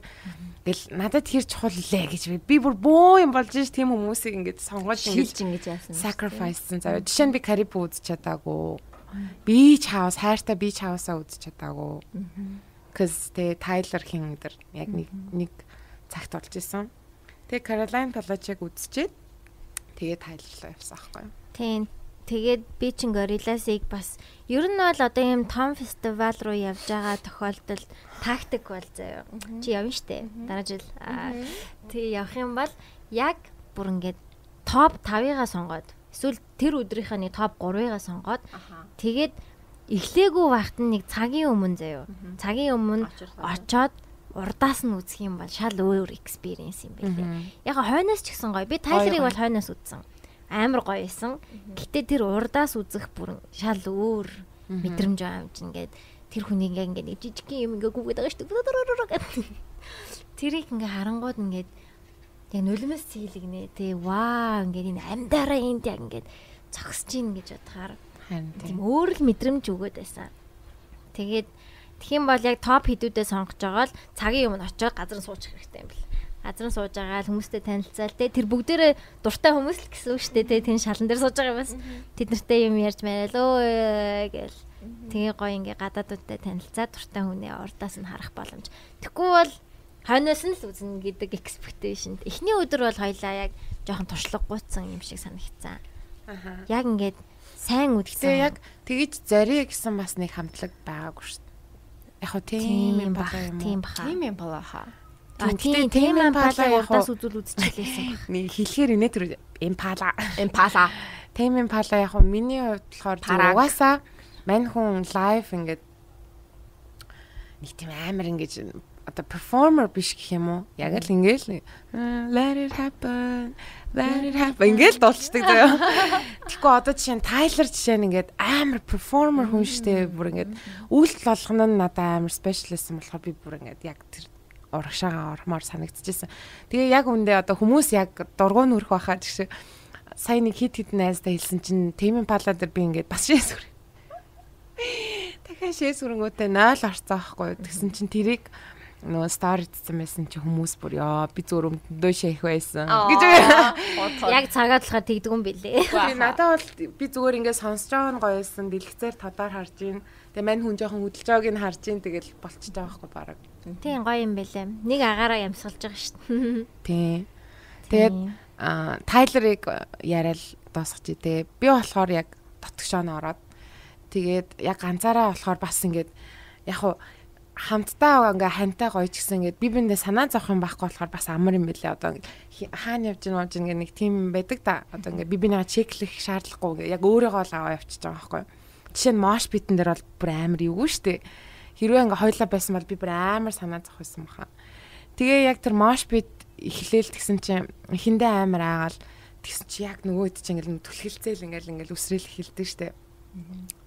Гэл 0.65 0.83
надад 0.95 1.27
хэр 1.29 1.45
чухал 1.45 1.75
лээ 1.75 2.07
гэж 2.11 2.23
би 2.47 2.57
бүр 2.59 2.75
бөө 2.75 3.27
юм 3.27 3.33
болж 3.35 3.53
ш 3.53 3.71
тийм 3.71 3.93
хүмүүсийг 3.93 4.35
ингээд 4.43 4.61
сонгож 4.63 5.07
ингэж 5.11 5.39
ингэж 5.43 5.65
яасан. 5.69 5.95
Sacrifice-сэн 5.95 6.81
заяа. 6.83 7.03
Жишээ 7.03 7.27
нь 7.29 7.35
би 7.35 7.41
Карибу 7.43 7.87
үзэж 7.87 8.15
чадаагүй. 8.15 8.79
Beach 9.45 9.91
House 9.93 10.19
хайртай 10.19 10.57
Beach 10.57 10.81
House-аа 10.81 11.21
үзэж 11.21 11.53
чадаагүй. 11.53 12.01
Cause 12.95 13.33
тэ 13.35 13.59
Тайлер 13.59 14.03
хин 14.03 14.39
өдр 14.39 14.55
яг 14.73 14.89
нэг 14.89 15.09
нэг 15.33 15.53
цагт 16.09 16.33
болж 16.33 16.53
исэн. 16.55 16.89
Тэгээ 17.51 17.67
Caroline 17.67 18.13
Palachek 18.15 18.63
үзчихэд 18.63 19.13
тэгээ 19.99 20.19
Тайлерлоо 20.19 20.71
явсан 20.73 20.97
аахгүй? 20.97 21.27
Тийм 21.53 21.89
Тэгээд 22.27 22.63
би 22.79 22.89
чин 22.95 23.13
горилласыг 23.13 23.83
бас 23.91 24.17
ер 24.47 24.65
нь 24.71 24.79
бол 24.79 25.01
одоо 25.01 25.25
ийм 25.25 25.43
том 25.45 25.75
фестивал 25.75 26.37
руу 26.39 26.55
явж 26.55 26.87
байгаа 26.87 27.19
тохиолдолд 27.19 27.89
тактик 28.23 28.71
бол 28.71 28.87
заяа. 28.95 29.27
Чи 29.59 29.75
явна 29.75 29.91
штэ. 29.91 30.31
Дараа 30.47 30.63
жил 30.63 30.87
тэг 31.91 32.05
явах 32.15 32.37
юм 32.39 32.55
бол 32.55 32.73
яг 33.11 33.37
бүр 33.75 33.99
ингээд 33.99 34.19
топ 34.63 35.03
5-ыгаа 35.03 35.49
сонгоод 35.51 35.89
эсвэл 36.15 36.39
тэр 36.63 36.79
өдрийнхөө 36.87 37.19
нэг 37.19 37.35
топ 37.35 37.59
3-ыгаа 37.59 37.99
сонгоод 37.99 38.43
тэгээд 39.03 39.35
эхлээгүй 39.91 40.47
байхад 40.47 40.79
нэг 40.79 41.03
цагийн 41.11 41.51
өмнө 41.51 41.77
заяа. 41.77 42.07
Цагийн 42.39 42.79
өмнө 42.79 43.11
очоод 43.43 43.93
урдаас 44.33 44.87
нь 44.87 44.95
үзэх 44.95 45.27
юм 45.27 45.37
бол 45.43 45.51
шал 45.51 45.75
өөр 45.75 46.15
экспириенс 46.15 46.87
юм 46.87 46.95
байна. 46.97 47.43
Яг 47.67 47.77
хойноос 47.77 48.23
ч 48.23 48.33
гэсэн 48.33 48.55
гоё. 48.55 48.65
Би 48.65 48.79
тайлрыг 48.79 49.21
бол 49.21 49.35
хойноос 49.37 49.69
үзсэн 49.69 50.01
амар 50.53 50.85
гоё 50.85 51.03
исэн. 51.09 51.41
Гэтэ 51.73 52.05
тэр 52.05 52.29
урдаас 52.29 52.77
үзэх 52.77 53.09
бүр 53.17 53.41
шал 53.51 53.81
өөр 53.89 54.29
мэдрэмж 54.69 55.21
аамж 55.25 55.57
ингээд 55.65 55.93
тэр 56.29 56.43
хүний 56.45 56.69
ингээ 56.69 56.89
ингээ 56.93 57.05
нэг 57.09 57.19
жижигхэн 57.21 57.65
юм 57.65 57.73
ингээ 57.81 57.93
гүгээд 57.93 58.19
байгаа 58.21 58.33
шүү 58.33 58.45
дээ. 58.45 59.49
Тэрийг 60.37 60.69
ингээ 60.73 60.93
харангууд 60.93 61.39
ингээд 61.41 61.71
яг 62.53 62.63
нулимс 62.63 63.05
цэглэгнэ. 63.09 63.73
Тий 63.77 63.93
ваа 63.97 64.65
ингээд 64.65 64.97
энэ 64.97 65.03
амьдараа 65.13 65.61
энд 65.61 65.85
яг 65.89 66.01
ингээд 66.01 66.27
зогсож 66.73 67.11
ийн 67.17 67.37
гэж 67.37 67.57
бодохоор. 67.57 67.93
Тийм. 68.33 68.81
өөр 68.81 69.09
л 69.21 69.27
мэдрэмж 69.29 69.65
өгöd 69.69 69.97
байсан. 70.01 70.33
Тэгээд 71.13 71.49
тэгхийн 72.01 72.25
бол 72.25 72.41
яг 72.41 72.65
топ 72.65 72.89
хідүүдэд 72.89 73.29
сонгож 73.29 73.61
байгаа 73.61 73.87
л 73.93 73.97
цагийн 74.17 74.49
өмнө 74.49 74.69
очиод 74.73 74.97
газар 74.97 75.21
нь 75.21 75.27
суучих 75.27 75.53
хэрэгтэй 75.53 75.85
юм 75.85 75.89
бэл 75.93 76.12
нь 76.43 76.75
сууж 76.75 76.93
байгаа 76.99 77.23
хүмүүстэй 77.23 77.63
танилцаал 77.63 78.15
те. 78.19 78.27
Тэр 78.27 78.47
бүгдээрээ 78.51 79.23
дуртай 79.23 79.53
хүмүүс 79.55 79.79
л 79.79 79.91
гэсэн 79.95 80.11
үг 80.11 80.23
шүү 80.23 80.35
дээ 80.43 80.51
те. 80.51 80.67
Тэн 80.67 80.83
шалан 80.83 81.07
дээр 81.07 81.23
сууж 81.23 81.37
байгаа 81.39 81.57
бас 81.63 81.73
тэд 82.19 82.29
нартэй 82.35 82.67
юм 82.67 82.77
ярьж 82.83 83.01
мараал 83.07 83.37
өө 83.39 84.35
гэл 84.35 84.59
тэгээ 85.15 85.35
гоё 85.39 85.55
ингээ 85.63 85.79
гадаадуудтай 85.79 86.39
танилцаа 86.43 86.91
дуртай 86.91 87.23
хүнээ 87.23 87.55
урдаас 87.55 87.95
нь 88.03 88.11
харах 88.11 88.35
боломж 88.35 88.67
тэггүй 88.99 89.29
бол 89.31 89.53
хойноос 90.03 90.43
нь 90.43 90.59
л 90.59 90.67
үзнэ 90.67 90.99
гэдэг 91.07 91.31
expectation. 91.39 92.19
Эхний 92.27 92.59
өдөр 92.59 92.91
бол 92.91 92.99
хоёлаа 92.99 93.47
яг 93.47 93.53
жоохон 93.87 94.11
туршлагагүйцсан 94.11 94.91
юм 94.91 95.03
шиг 95.07 95.23
санагцсан. 95.23 95.79
Ааа 96.27 96.67
яг 96.67 96.85
ингээд 96.91 97.19
сайн 97.55 97.95
тэгээ 98.03 98.43
яг 98.43 98.59
тэгэж 98.91 99.23
зориг 99.31 99.71
гэсэн 99.71 99.95
бас 99.95 100.19
нэг 100.19 100.35
хамтлаг 100.35 100.75
байгаагүй 100.83 101.23
шүү 101.23 101.39
дээ. 101.39 101.55
Яг 102.27 102.31
хөө 102.35 102.43
тийм 102.51 102.99
юм 102.99 103.15
баха. 103.15 103.39
Тийм 103.63 104.19
юм 104.27 104.35
баха 104.35 105.02
тийм 105.59 105.91
тийм 105.91 106.17
импала 106.19 106.65
удаас 106.79 107.09
үзүүл 107.11 107.41
үзчихлээсэн. 107.43 108.07
Нэг 108.33 108.47
хэлэхээр 108.53 108.95
инээ 108.97 109.11
тэр 109.13 109.25
импала. 109.61 110.15
Импала. 110.39 110.91
Тийм 111.35 111.59
импала 111.59 111.97
яг 112.03 112.13
хөө 112.13 112.25
миний 112.25 112.63
хувьд 112.63 112.87
болохоор 113.23 113.53
угаасаа 113.57 114.01
мань 114.47 114.67
хүн 114.71 115.07
лайв 115.15 115.47
ингээд 115.55 115.83
нэг 117.63 117.71
тийм 117.79 117.91
амар 117.91 118.27
ингэж 118.27 118.75
одоо 119.07 119.25
performer 119.27 119.89
биш 119.91 120.15
гэх 120.15 120.39
юм 120.39 120.47
уу? 120.49 120.61
Яг 120.79 120.95
л 120.95 121.11
ингээл 121.11 121.63
let 122.31 122.57
it 122.57 122.73
happen. 122.73 123.55
Let 123.95 124.23
it 124.23 124.35
happen. 124.35 124.63
Ингээл 124.63 124.99
дуулцдаг 125.03 125.43
заяа. 125.43 125.75
Тэгэхгүй 126.47 126.71
одоо 126.71 126.95
жишээ 126.95 127.17
нь 127.19 127.27
Tyler 127.27 127.67
жишээ 127.67 127.97
нь 127.99 128.07
ингээд 128.09 128.31
амар 128.39 128.81
performer 128.83 129.51
хүн 129.51 129.67
штэ 129.67 130.07
бүр 130.07 130.31
ингээд 130.33 130.53
үйлдэл 130.91 131.27
болгоно 131.27 131.65
нь 131.67 131.79
надад 131.83 132.23
амар 132.23 132.33
specialist 132.33 132.95
юм 132.95 133.03
болохоор 133.03 133.23
би 133.27 133.33
бүр 133.35 133.59
ингээд 133.59 133.83
яг 133.83 133.99
тэр 134.15 134.31
урагшаага 134.73 135.37
ормоор 135.37 135.63
санагдчихсэн. 135.63 136.29
Тэгээ 136.73 136.89
яг 136.91 137.07
үндэ 137.07 137.39
одоо 137.45 137.57
хүмүүс 137.57 137.93
яг 137.93 138.27
дургуун 138.41 138.73
нүрх 138.73 138.89
байхаа 138.91 139.21
гэж 139.21 139.47
сая 140.17 140.41
нэг 140.41 140.57
хит 140.57 140.77
хит 140.77 140.93
найзтай 140.93 141.37
хэлсэн 141.37 141.61
чинь 141.61 141.93
Тэмэн 141.93 142.27
пала 142.27 142.53
дээр 142.53 142.73
би 142.73 142.83
ингээд 142.89 143.09
бас 143.09 143.29
шээс 143.29 143.57
үр. 143.57 143.65
Дахиад 145.45 145.77
шээс 145.77 146.03
үрэнгүүтээ 146.05 146.49
0 146.49 146.89
орцоо 146.89 147.19
байхгүй. 147.21 147.57
Тэгсэн 147.61 147.91
чинь 147.93 148.11
тэрийг 148.13 148.49
нөгөө 149.03 149.31
стори 149.35 149.67
дсэн 149.67 149.99
байсан 149.99 150.27
чи 150.31 150.39
хүмүүс 150.39 150.79
бүр 150.79 150.95
яа 151.03 151.27
би 151.27 151.43
зүгээр 151.43 151.75
өмдөндөө 151.75 152.13
шээх 152.15 152.43
байсан 152.47 152.87
гэж 152.87 153.23
яг 154.31 154.47
цагаад 154.55 154.87
болохоор 154.87 155.07
тэгдэг 155.11 155.33
юм 155.33 155.43
бэлээ. 155.43 155.91
Би 155.91 156.15
надад 156.15 156.63
бол 156.63 156.95
би 156.95 157.07
зүгээр 157.11 157.39
ингээд 157.43 157.59
сонсож 157.59 157.91
байгаа 157.91 158.15
нь 158.15 158.23
гоёсэн 158.23 158.71
дэлгэцээр 158.71 159.17
тодоор 159.19 159.53
харж 159.59 159.77
ийн. 159.83 159.99
Тэгээ 160.39 160.47
мань 160.47 160.63
хүн 160.63 160.79
жоохон 160.79 161.03
хөдөлж 161.03 161.27
байгааг 161.27 161.51
нь 161.51 161.63
харж 161.67 161.83
ийн 161.91 161.99
тэгэл 161.99 162.31
болчихж 162.39 162.75
байгаа 162.79 162.95
байхгүй 162.95 163.11
бараг. 163.11 163.39
Тийм 163.83 164.03
гоё 164.03 164.23
юм 164.23 164.35
бэлээ. 164.35 164.67
Нэг 164.83 165.01
агаараа 165.01 165.39
ямсгалж 165.47 165.79
байгаа 165.79 166.01
шүү 166.01 166.19
дээ. 166.19 166.67
Тийм. 166.87 167.27
Тэгээд 167.91 168.17
Тайлерыг 169.07 169.63
яриад 170.03 170.43
дуусгах 170.75 171.03
чи 171.03 171.15
тээ. 171.15 171.47
Би 171.61 171.67
болохоор 171.71 172.11
яг 172.11 172.29
дотгошоо 172.63 173.03
ороод 173.03 173.41
тэгээд 174.13 174.61
яг 174.63 174.79
ганцаараа 174.79 175.33
болохоор 175.33 175.59
бас 175.59 175.83
ингээд 175.85 176.11
яг 176.67 176.77
хуу 176.79 176.95
хамтдаа 177.57 178.33
ингээ 178.33 178.53
хантай 178.59 178.89
гоё 178.89 179.09
ч 179.09 179.21
гэсэн 179.21 179.45
ингээд 179.45 179.61
би 179.61 179.69
биндээ 179.69 180.01
санаа 180.01 180.29
зовх 180.29 180.49
юм 180.49 180.61
байхгүй 180.61 180.89
болохоор 180.89 181.11
бас 181.13 181.27
амар 181.29 181.57
юм 181.57 181.69
билээ 181.69 181.97
одоо 181.97 182.17
хаана 182.73 183.13
явж 183.13 183.21
гин 183.25 183.37
явж 183.37 183.53
гин 183.57 183.79
нэг 183.79 183.93
тим 183.93 184.33
байдаг 184.33 184.61
та 184.65 184.85
одоо 184.93 185.13
ингээ 185.13 185.29
би 185.29 185.37
бинийгаа 185.37 185.69
чеклэх 185.69 186.13
шаардлагагүй 186.17 186.89
ингээ 186.89 186.95
яг 186.97 187.03
өөрийгөө 187.05 187.45
л 187.45 187.57
аваа 187.57 187.77
явчихж 187.77 188.03
байгаа 188.09 188.17
байхгүй 188.21 188.43
жишээ 188.97 189.13
нь 189.13 189.21
мош 189.21 189.45
битэн 189.53 189.77
дээр 189.77 189.91
бол 189.93 190.05
бүр 190.17 190.31
амар 190.33 190.63
эвгүй 190.65 190.89
штэ 190.89 191.15
хэрвээ 191.79 192.05
ингээ 192.09 192.21
хойлоо 192.21 192.49
байсан 192.49 192.73
бол 192.77 192.89
би 192.89 192.97
бүр 192.97 193.13
амар 193.13 193.55
санаа 193.55 193.81
зовх 193.85 194.01
байсан 194.03 194.27
баха 194.27 194.49
тэгээ 195.17 195.49
яг 195.49 195.59
тэр 195.63 195.75
мош 195.77 196.09
бит 196.09 196.29
эхлээл 196.59 197.13
тэгсэн 197.13 197.39
чинь 197.41 197.69
эхэндээ 197.93 198.33
амар 198.49 198.63
аагаал 198.63 198.99
тэгсэн 199.45 199.67
чи 199.69 199.79
яг 199.87 200.05
нөгөөд 200.05 200.37
чинь 200.41 200.61
ингээл 200.61 200.85
түлхэлцээл 200.85 201.47
ингээл 201.47 201.73
ингээл 201.73 201.97
үсрээл 201.97 202.29
эхэлдэг 202.29 202.67
штэ 202.69 202.89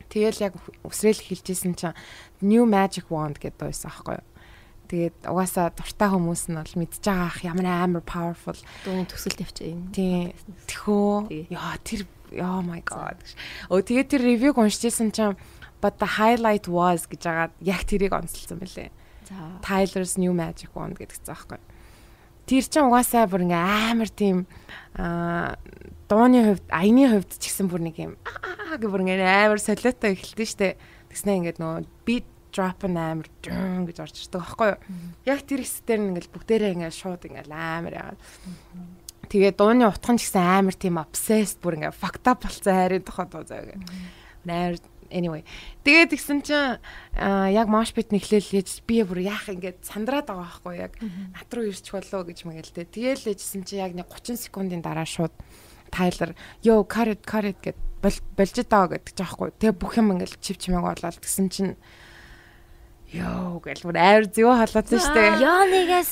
Тэгэл 0.09 0.47
яг 0.47 0.53
өсрэл 0.87 1.19
хэлжсэн 1.19 1.75
чинь 1.75 1.97
New 2.39 2.63
Magic 2.63 3.11
Wand 3.11 3.35
гэдэг 3.35 3.59
байсан 3.59 3.91
аахгүй 3.91 4.15
юу. 4.15 4.27
Тэгээд 4.87 5.17
угаасаа 5.27 5.73
дуртай 5.75 6.09
хүмүүс 6.13 6.43
нь 6.53 6.55
бол 6.55 6.75
мэдж 6.79 7.03
байгаа 7.03 7.27
ах 7.27 7.39
ямар 7.43 7.67
амар 7.67 8.05
powerful 8.05 8.55
дууны 8.85 9.09
төсөл 9.11 9.35
тавьчих 9.35 9.75
юм. 9.75 9.91
Тийм. 9.91 10.31
Тэхөө. 10.71 11.51
Яа 11.51 11.75
тэр 11.83 12.07
oh 12.37 12.61
my 12.63 12.79
god. 12.85 13.19
Өө 13.67 13.81
тэгээд 13.81 14.07
тэр 14.13 14.21
ревюг 14.23 14.55
уншижсэн 14.55 15.11
чинь 15.11 15.35
but 15.81 15.99
the 15.99 16.17
highlight 16.19 16.67
was 16.67 17.07
гэж 17.07 17.21
байгаа 17.25 17.49
яг 17.61 17.81
тэрийг 17.83 18.13
онцлсан 18.13 18.59
байлээ. 18.59 18.89
За. 19.25 19.35
Tyler's 19.61 20.17
New 20.17 20.33
Magic 20.33 20.69
Wand 20.75 20.97
гэдэг 20.97 21.25
заа 21.25 21.35
аахгүй. 21.35 21.57
Юу 21.57 21.75
тэр 22.45 22.65
чин 22.69 22.85
угаасаа 22.85 23.25
бүр 23.25 23.49
ингээ 23.49 23.65
амар 23.89 24.09
тийм 24.13 24.45
аа 24.93 25.57
дууны 26.05 26.53
хувьд 26.53 26.65
аяны 26.69 27.05
хувьд 27.09 27.31
ч 27.41 27.49
гэсэн 27.49 27.65
бүр 27.65 27.81
нэг 27.89 27.97
юм 27.97 28.13
аа 28.21 28.77
гэх 28.77 28.93
бүр 28.93 29.01
ингээ 29.01 29.49
амар 29.49 29.57
солиотой 29.57 30.13
эхэлдэж 30.13 30.49
штэ. 30.53 30.77
Тэгснэ 31.09 31.31
ингээд 31.41 31.57
нөгөө 31.57 31.89
бит 32.05 32.29
drop 32.53 32.85
нь 32.85 33.01
амар 33.01 33.25
гэж 33.25 33.97
орж 33.97 34.15
ирдэг 34.29 34.41
байхгүй 34.45 34.69
юу? 34.77 34.79
Яг 35.25 35.41
тэр 35.41 35.65
хэсгээр 35.65 35.99
нь 36.05 36.09
ингээл 36.13 36.33
бүгдээрээ 36.37 36.73
ингээ 36.77 36.93
шууд 36.93 37.25
ингээл 37.25 37.49
амар 37.49 37.93
яагаад. 37.97 38.21
Тэгээ 39.25 39.53
дууны 39.57 39.89
утхан 39.89 40.21
ч 40.21 40.29
гэсэн 40.29 40.45
амар 40.45 40.77
тийм 40.77 41.01
obsessed 41.01 41.57
бүр 41.65 41.81
ингээ 41.81 41.97
fucked 41.97 42.29
up 42.29 42.45
болцсон 42.45 42.77
хайрын 42.77 43.01
тухай 43.01 43.25
дуу 43.25 43.41
заяа 43.41 43.73
амар 44.45 44.77
anyway. 45.15 45.47
Тэгээд 45.87 46.11
тэгсэн 46.11 46.39
чинь 46.43 46.77
яг 47.15 47.67
мош 47.71 47.95
бит 47.95 48.11
нэхлээл 48.11 48.59
ээж 48.59 48.83
би 48.83 49.07
бүр 49.07 49.23
яах 49.23 49.47
ингээд 49.47 49.87
сандраад 49.87 50.27
байгаа 50.27 50.43
байхгүй 50.43 50.75
яг 50.75 50.93
нат 50.99 51.49
руу 51.55 51.71
ирчих 51.71 51.95
болоо 51.95 52.27
гэж 52.27 52.43
мэгэл 52.43 52.75
тэ. 52.75 52.91
Тэгээл 52.91 53.31
ээжсэн 53.31 53.63
чинь 53.63 53.79
яг 53.79 53.95
нэг 53.95 54.11
30 54.11 54.51
секундын 54.51 54.83
дараа 54.83 55.07
шууд 55.07 55.31
Тайлер 55.87 56.35
ёо 56.67 56.83
карет 56.83 57.23
карет 57.23 57.55
гэд 57.63 57.79
болж 58.03 58.55
даа 58.67 58.91
гэдэг 58.91 59.15
жаахгүй. 59.15 59.55
Тэгээ 59.55 59.79
бүх 59.79 59.95
юм 59.95 60.11
ингээд 60.19 60.43
чив 60.43 60.59
чимээг 60.59 60.83
болоод 60.83 61.23
тэгсэн 61.23 61.47
чинь 61.47 61.73
ёо 63.15 63.63
гэл 63.63 63.87
бүр 63.87 63.95
амар 63.95 64.27
зөө 64.27 64.53
халаацсан 64.59 64.99
штэ. 64.99 65.39
Ёо 65.39 65.63
нэгээс 65.71 66.11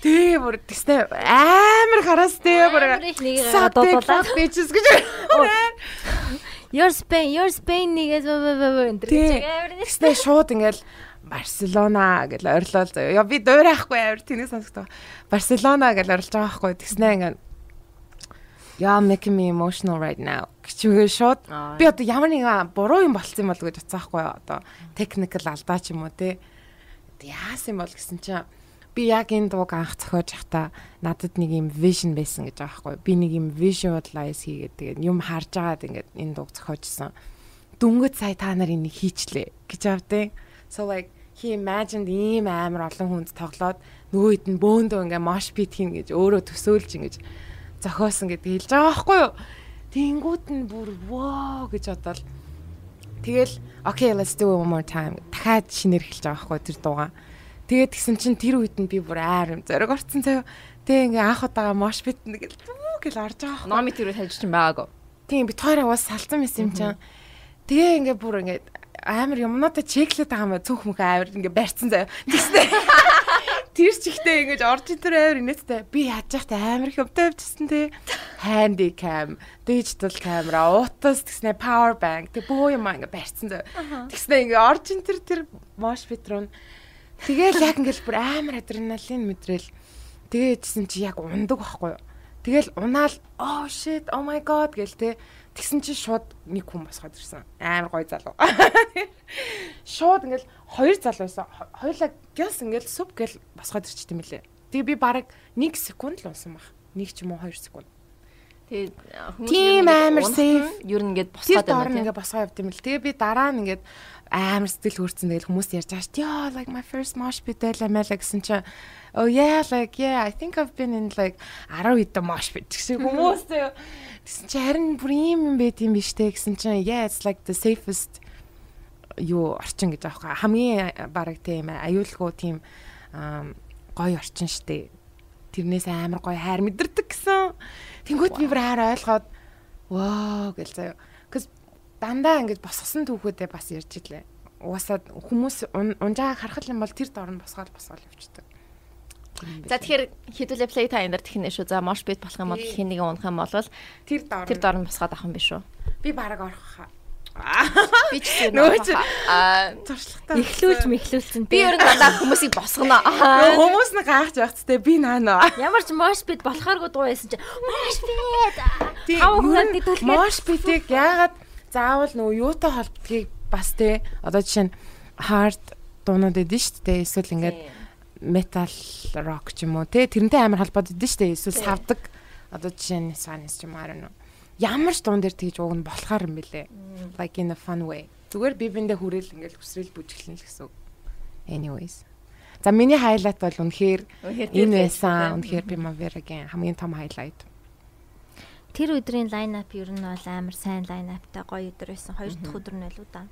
Тий 0.00 0.36
бүр 0.40 0.56
тэгснэ 0.64 1.12
амар 1.12 2.00
хараас 2.04 2.40
тий 2.40 2.64
бүр 2.72 3.04
нэг 3.04 3.20
дуудуулаад 3.20 4.28
бичс 4.36 4.72
гэж. 4.72 4.86
Your 6.74 6.90
Spain, 6.90 7.30
your 7.30 7.46
Spain 7.54 7.94
нэгээс 7.94 8.26
энэ 8.26 9.06
Тэгснэ 9.06 10.10
шууд 10.18 10.50
ингээл 10.58 10.82
Барселона 11.22 12.26
гэж 12.26 12.42
ойрлол 12.42 12.90
заяа. 12.90 13.14
Яа 13.14 13.22
би 13.22 13.38
дуурайхгүй 13.38 13.94
авир 13.94 14.26
тэнийг 14.26 14.50
сонсдог. 14.50 14.90
Барселона 15.30 15.94
гэж 15.94 16.10
ойрлож 16.10 16.34
байгаа 16.34 16.50
байхгүй. 16.50 16.74
Тэгснэ 16.74 17.06
ингээд 17.14 17.38
Яа 18.82 18.98
making 18.98 19.38
me 19.38 19.54
emotional 19.54 20.02
right 20.02 20.18
now. 20.18 20.50
Гэвч 20.66 21.14
шууд 21.14 21.46
би 21.78 21.86
одоо 21.86 22.02
ямар 22.02 22.26
нэг 22.26 22.42
буруу 22.74 23.06
юм 23.06 23.14
болцсон 23.14 23.46
юм 23.46 23.54
бол 23.54 23.62
гэж 23.62 23.86
утсаахгүй 23.86 24.26
одоо 24.26 24.66
technical 24.98 25.46
алдаа 25.46 25.78
ч 25.78 25.94
юм 25.94 26.02
уу 26.02 26.10
те. 26.10 26.42
Яасан 27.22 27.78
юм 27.78 27.86
бол 27.86 27.94
гэсэн 27.94 28.18
чинь 28.18 28.42
би 28.94 29.10
яг 29.10 29.34
энэ 29.34 29.50
дууг 29.50 29.74
анх 29.74 29.98
зохиож 29.98 30.30
явахдаа 30.32 30.70
надад 31.02 31.34
нэг 31.36 31.50
юм 31.50 31.68
vision 31.68 32.14
байсан 32.14 32.46
гэж 32.46 32.62
байгаа 32.62 32.94
байхгүй. 32.94 33.04
Би 33.04 33.12
нэг 33.18 33.30
юм 33.34 33.46
visualize 33.50 34.46
хийгээд 34.46 34.74
тэгээд 34.78 34.98
юм 35.02 35.18
харж 35.18 35.52
агаад 35.58 35.82
ингээд 35.84 36.08
энэ 36.14 36.34
дууг 36.34 36.50
зохиожсэн 36.54 37.10
дүнгэд 37.82 38.14
сая 38.14 38.34
та 38.38 38.54
нар 38.54 38.70
энийг 38.70 38.94
хийчлээ 38.94 39.50
гэж 39.66 39.82
авдیں۔ 39.90 40.30
so 40.70 40.86
like 40.86 41.10
he 41.34 41.52
imagined 41.52 42.08
ийм 42.08 42.46
амар 42.46 42.90
олон 42.90 43.08
хүнд 43.10 43.30
тоглоод 43.34 43.78
нөгөөд 44.14 44.44
нь 44.50 44.58
бөөндөө 44.62 45.00
ингээ 45.06 45.22
mosh 45.22 45.50
pit 45.54 45.74
хийн 45.74 45.94
гэж 45.94 46.14
өөрөө 46.14 46.42
төсөөлж 46.50 46.90
ингэж 46.94 47.14
зохиосон 47.82 48.30
гэдэг 48.30 48.50
хэлж 48.54 48.70
байгаа 48.70 48.90
байхгүй 48.90 49.18
юу? 49.22 49.32
Тэнгүүд 49.94 50.44
нь 50.54 50.64
бүр 50.70 50.88
воо 51.10 51.66
гэж 51.70 51.84
бодоод 51.90 52.20
тэгэл 53.26 53.54
okay 53.86 54.10
let's 54.14 54.34
do 54.38 54.50
it 54.50 54.58
one 54.62 54.70
more 54.70 54.86
time. 54.86 55.18
Дахиад 55.34 55.66
шинээр 55.70 56.02
эхэлж 56.06 56.24
байгаа 56.26 56.38
байхгүй 56.38 56.58
тэр 56.62 56.78
дуугаа 56.82 57.10
Тэгээд 57.64 57.92
гисэн 57.96 58.16
чинь 58.20 58.36
тэр 58.36 58.60
үед 58.60 58.76
нь 58.76 58.90
би 58.90 59.00
бүр 59.00 59.24
аар 59.24 59.56
юм 59.56 59.62
зориг 59.64 59.88
орцсон 59.88 60.20
цаа. 60.20 60.44
Тэгээ 60.84 61.16
ингээ 61.16 61.24
анх 61.24 61.48
удаага 61.48 61.72
мош 61.72 62.04
бит 62.04 62.20
нэг 62.28 62.52
л 62.52 62.58
бүү 62.60 63.00
гэл 63.00 63.24
орж 63.24 63.40
байгаа. 63.40 63.68
Номи 63.72 63.88
тэр 63.88 64.12
үед 64.12 64.20
хайж 64.20 64.36
чинь 64.36 64.52
байгаагүй. 64.52 64.88
Тийм 65.32 65.48
би 65.48 65.56
тойроо 65.56 65.88
бас 65.88 66.04
салцсан 66.04 66.44
байсан 66.44 66.68
юм 66.68 66.72
чинь. 66.76 67.00
Тэгээ 67.64 67.96
ингээ 68.04 68.16
бүр 68.20 68.44
ингээ 68.44 68.60
амар 69.04 69.40
юмнуудаа 69.40 69.80
чеклээд 69.80 70.28
байгаа 70.28 70.60
юм 70.60 70.60
цүнх 70.60 70.84
мөх 70.84 71.00
амар 71.00 71.32
ингээ 71.32 71.56
барьцсан 71.56 71.88
заяа. 71.88 72.12
Тэгснэ. 72.28 72.68
Тэр 73.74 73.90
чихтэй 73.90 74.44
ингэж 74.44 74.62
орж 74.62 74.86
ин 74.92 75.00
тэр 75.00 75.14
амар 75.18 75.40
инээдтэй. 75.40 75.80
Би 75.88 76.06
яаж 76.12 76.30
яхтай 76.30 76.60
амар 76.60 76.92
их 76.92 77.00
өвдөө 77.00 77.32
авчихсан 77.32 77.66
те. 77.66 77.90
Handy 78.44 78.92
cam, 78.94 79.34
digital 79.66 80.14
camera, 80.14 80.68
утас 80.84 81.24
тэгснэ 81.26 81.58
power 81.58 81.98
bank 81.98 82.30
тэг 82.30 82.46
бөө 82.46 82.78
юм 82.78 82.86
ингээ 82.86 83.10
барьцсан 83.10 83.50
заяа. 83.50 83.66
Тэгснэ 84.12 84.46
ингээ 84.46 84.62
орж 84.62 84.94
ин 84.94 85.02
тэр 85.02 85.18
тэр 85.24 85.40
мош 85.74 86.06
бит 86.06 86.22
руу 87.24 87.28
Тэгэл 87.28 87.64
яг 87.64 87.80
ингээл 87.80 88.04
бүр 88.04 88.16
амар 88.20 88.60
адреналин 88.60 89.24
мэдрэл 89.24 89.68
тэгээдсэн 90.28 90.84
чи 90.84 91.08
яг 91.08 91.16
ундаг 91.16 91.56
байхгүй 91.56 91.96
юу. 91.96 92.02
Тэгэл 92.44 92.68
унаал 92.76 93.16
oh 93.40 93.64
shit 93.64 94.04
oh 94.12 94.20
my 94.20 94.44
god 94.44 94.76
гэл 94.76 94.92
те 94.92 95.16
тэгсэн 95.56 95.80
чи 95.80 95.96
шууд 95.96 96.36
нэг 96.44 96.68
хүн 96.68 96.84
босгоод 96.84 97.16
ирсэн. 97.16 97.48
Амар 97.56 97.88
гоё 97.88 98.04
залуу. 98.04 98.36
Шууд 99.88 100.28
ингээл 100.28 100.44
хоёр 100.68 100.96
залуу 101.00 101.24
байсан. 101.24 101.48
Хоёлаа 101.80 102.12
гялс 102.36 102.60
ингээл 102.60 102.84
сүп 102.84 103.16
гэл 103.16 103.40
босгоод 103.56 103.88
ирчихсэн 103.88 104.20
юм 104.20 104.20
лээ. 104.20 104.44
Тэгээ 104.74 104.90
би 104.92 104.94
бараг 105.00 105.32
1 105.56 105.72
секунд 105.80 106.20
л 106.20 106.28
унсан 106.28 106.60
баг. 106.60 106.68
1 106.92 107.08
ч 107.08 107.24
юм 107.24 107.32
уу 107.32 107.40
2 107.40 107.56
секунд. 107.56 107.88
Тэгээд 108.68 108.96
тийм 109.48 109.88
амар 109.88 110.24
сейф 110.28 110.66
ер 110.84 111.00
нь 111.04 111.16
ингээд 111.16 111.30
босгоод 111.32 111.68
байна 111.68 111.84
тийм. 111.88 112.00
ингээд 112.00 112.18
босгоо 112.20 112.44
явд 112.44 112.60
юм 112.60 112.68
л. 112.72 112.80
Тэгээ 112.80 113.00
би 113.04 113.12
дараа 113.12 113.52
нь 113.52 113.60
ингээд 113.64 113.82
амар 114.34 114.66
сэтгэл 114.66 115.06
хөөрцөн. 115.06 115.30
Тэгэл 115.30 115.46
хүмүүс 115.46 115.68
ярьж 115.78 115.90
байгаа 115.94 116.06
шүү. 116.10 116.18
Яа 116.26 116.50
like 116.50 116.66
my 116.66 116.82
first 116.82 117.14
mosh 117.14 117.38
pit 117.46 117.62
байлаа 117.62 117.86
мэлэ 117.86 118.18
гэсэн 118.18 118.42
чинь 118.42 118.66
oh 119.14 119.30
yeah 119.30 119.62
like 119.70 119.94
yeah 120.02 120.26
I 120.26 120.34
think 120.34 120.58
I've 120.58 120.74
been 120.74 120.90
in 120.90 121.14
like 121.14 121.38
10 121.70 121.86
хэдэн 121.86 122.26
mosh 122.26 122.50
pit 122.50 122.66
гэсэн 122.66 122.98
хүмүүс 122.98 123.46
тэгсэн 124.26 124.46
чинь 124.50 124.66
харин 124.66 124.86
бүр 124.98 125.12
юм 125.14 125.40
юм 125.54 125.56
байт 125.56 125.78
юм 125.78 125.94
биш 125.94 126.10
те 126.18 126.34
гэсэн 126.34 126.58
чинь 126.58 126.82
yeah 126.82 127.06
it's 127.06 127.22
like 127.22 127.46
the 127.46 127.54
safest 127.54 128.18
юу 129.22 129.54
орчин 129.54 129.94
гэж 129.94 130.10
аахгүй. 130.10 130.34
Хамгийн 130.42 130.90
бараг 131.14 131.38
тийм 131.38 131.70
аюулгүй 131.70 132.30
тийм 132.34 132.56
гоё 133.94 134.18
орчин 134.18 134.50
штэ 134.50 134.90
тэрнээс 135.54 135.86
амар 135.86 136.18
гоё 136.18 136.34
хайр 136.34 136.66
мэдэрдэг 136.66 137.06
гэсэн. 137.06 137.54
Тэнгуут 138.02 138.34
би 138.42 138.50
бүр 138.50 138.58
хайр 138.58 138.98
ойлгоод 138.98 139.26
воо 139.94 140.50
гэл 140.58 140.74
заяа 140.74 140.98
дандаа 142.04 142.44
ингэж 142.44 142.60
босгосон 142.60 143.08
түүхүүдээ 143.08 143.48
бас 143.48 143.72
ярьж 143.72 143.88
ирлээ. 144.04 144.22
Угаасаа 144.60 145.00
хүмүүс 145.08 145.72
унжаага 146.04 146.36
харах 146.36 146.68
юм 146.68 146.84
бол 146.84 146.92
тэр 146.92 147.08
дорн 147.08 147.40
босгоод 147.40 147.72
босгоод 147.72 148.04
явчихдаг. 148.04 148.44
За 149.68 149.76
тэгэхээр 149.80 150.02
хэдүүлээ 150.30 150.68
play 150.70 150.86
time 150.86 151.10
дээр 151.10 151.24
технэ 151.24 151.48
шүү. 151.50 151.66
За 151.72 151.80
mosh 151.80 152.04
pit 152.06 152.20
болох 152.20 152.38
юм 152.38 152.52
бол 152.54 152.60
хин 152.60 152.88
нэг 152.92 153.00
унах 153.02 153.24
юм 153.24 153.40
бол 153.40 153.48
тэр 153.50 154.20
дорн 154.28 154.46
тэр 154.46 154.58
дорн 154.60 154.84
босгоод 154.86 155.12
авах 155.16 155.24
юм 155.26 155.32
биш 155.34 155.48
үү? 155.56 155.62
Би 156.04 156.12
бараг 156.12 156.40
орох 156.44 156.64
хаа. 156.78 156.88
Би 158.14 158.22
ч 158.22 158.30
тийм 158.30 158.54
Нөгөө 158.54 158.78
чи- 158.86 158.94
аа 158.94 159.74
туршлагатай. 159.82 160.38
Эхлүүлж 160.38 160.86
мэхлүүлсэн. 160.86 161.42
би 161.50 161.58
ер 161.66 161.74
нь 161.74 161.82
дандаа 161.82 162.14
хүмүүсийг 162.22 162.54
босгоно. 162.54 163.02
хүмүүс 163.58 163.90
нэг 163.98 164.06
гайхаж 164.06 164.36
байхцтэй 164.38 164.78
би 164.78 165.02
наанаа. 165.02 165.50
ямар 165.58 165.82
ч 165.82 165.90
мош 165.90 166.22
бит 166.22 166.46
болохооргүй 166.46 166.94
дуу 166.94 167.10
байсан 167.10 167.34
чи 167.34 167.36
мош 167.42 167.96
бит. 168.06 168.54
Тийм, 169.10 169.18
Хав 169.18 169.42
хүн 169.42 169.66
нь 169.66 169.74
дидүүлгээд 169.82 170.06
Мош 170.06 170.36
битийг 170.46 170.86
яагаад 170.86 171.34
заавал 171.74 172.14
нөгөө 172.14 172.38
юутай 172.38 172.70
холбодгийг 172.70 173.28
бас 173.50 173.74
те 173.74 174.00
одоо 174.22 174.40
жишээ 174.40 174.70
нь 174.70 174.74
hard 175.18 175.64
дуунууд 176.06 176.38
эдэн 176.38 176.60
шүү 176.62 176.82
дээ. 176.86 177.02
Эсвэл 177.02 177.34
ингээд 177.34 177.58
metal 178.22 178.72
rock 179.18 179.50
ч 179.52 179.66
юм 179.66 179.82
уу 179.82 179.86
те 179.90 180.06
тэрнтэй 180.06 180.38
амар 180.38 180.62
холбоод 180.62 180.94
эдэн 180.94 181.10
шүү 181.10 181.20
дээ. 181.26 181.34
Эсвэл 181.34 181.58
савдаг 181.58 182.00
одоо 182.54 182.70
жишээ 182.70 183.00
нь 183.02 183.18
Swanis 183.18 183.58
ч 183.58 183.66
юм 183.66 183.74
уу 183.74 183.82
харин 183.82 184.06
ямар 184.58 184.94
ч 184.94 185.02
дуун 185.02 185.18
дээр 185.18 185.34
тэгж 185.34 185.58
ууг 185.58 185.74
нь 185.74 185.86
болохоор 185.86 186.30
юм 186.30 186.34
бэлээ. 186.38 186.66
Like 187.18 187.42
in 187.42 187.50
a 187.50 187.58
fun 187.58 187.86
way. 187.90 188.06
Зүгээр 188.30 188.54
би 188.54 188.66
биндээ 188.70 188.98
хүрээл 188.98 189.34
ингээд 189.34 189.58
хүсрэл 189.58 189.94
бүжиглэн 189.94 190.38
л 190.38 190.44
гэсэн 190.46 190.66
үг. 190.70 190.74
Anyways. 191.50 192.06
За 192.62 192.70
миний 192.70 192.98
highlight 192.98 193.42
бол 193.42 193.58
үнэхээр 193.66 194.02
энэ 194.54 194.76
байсан. 194.86 195.42
Үнэхээр 195.42 195.66
би 195.66 195.76
Mavera-гийн 195.78 196.50
хамгийн 196.54 196.78
том 196.78 196.94
highlight. 196.94 197.36
Тэр 198.74 198.98
өдрийн 198.98 199.30
лайн 199.30 199.54
ап 199.56 199.70
ер 199.72 199.88
нь 199.94 200.02
бол 200.02 200.26
амар 200.26 200.54
сайн 200.54 200.84
лайн 200.90 201.14
аптай 201.14 201.46
гоё 201.46 201.70
өдөр 201.70 201.94
байсан. 201.94 202.18
Хоёр 202.18 202.34
дахь 202.34 202.58
өдөр 202.58 202.74
нь 202.74 202.84
байлуу 202.84 203.06
да. 203.14 203.22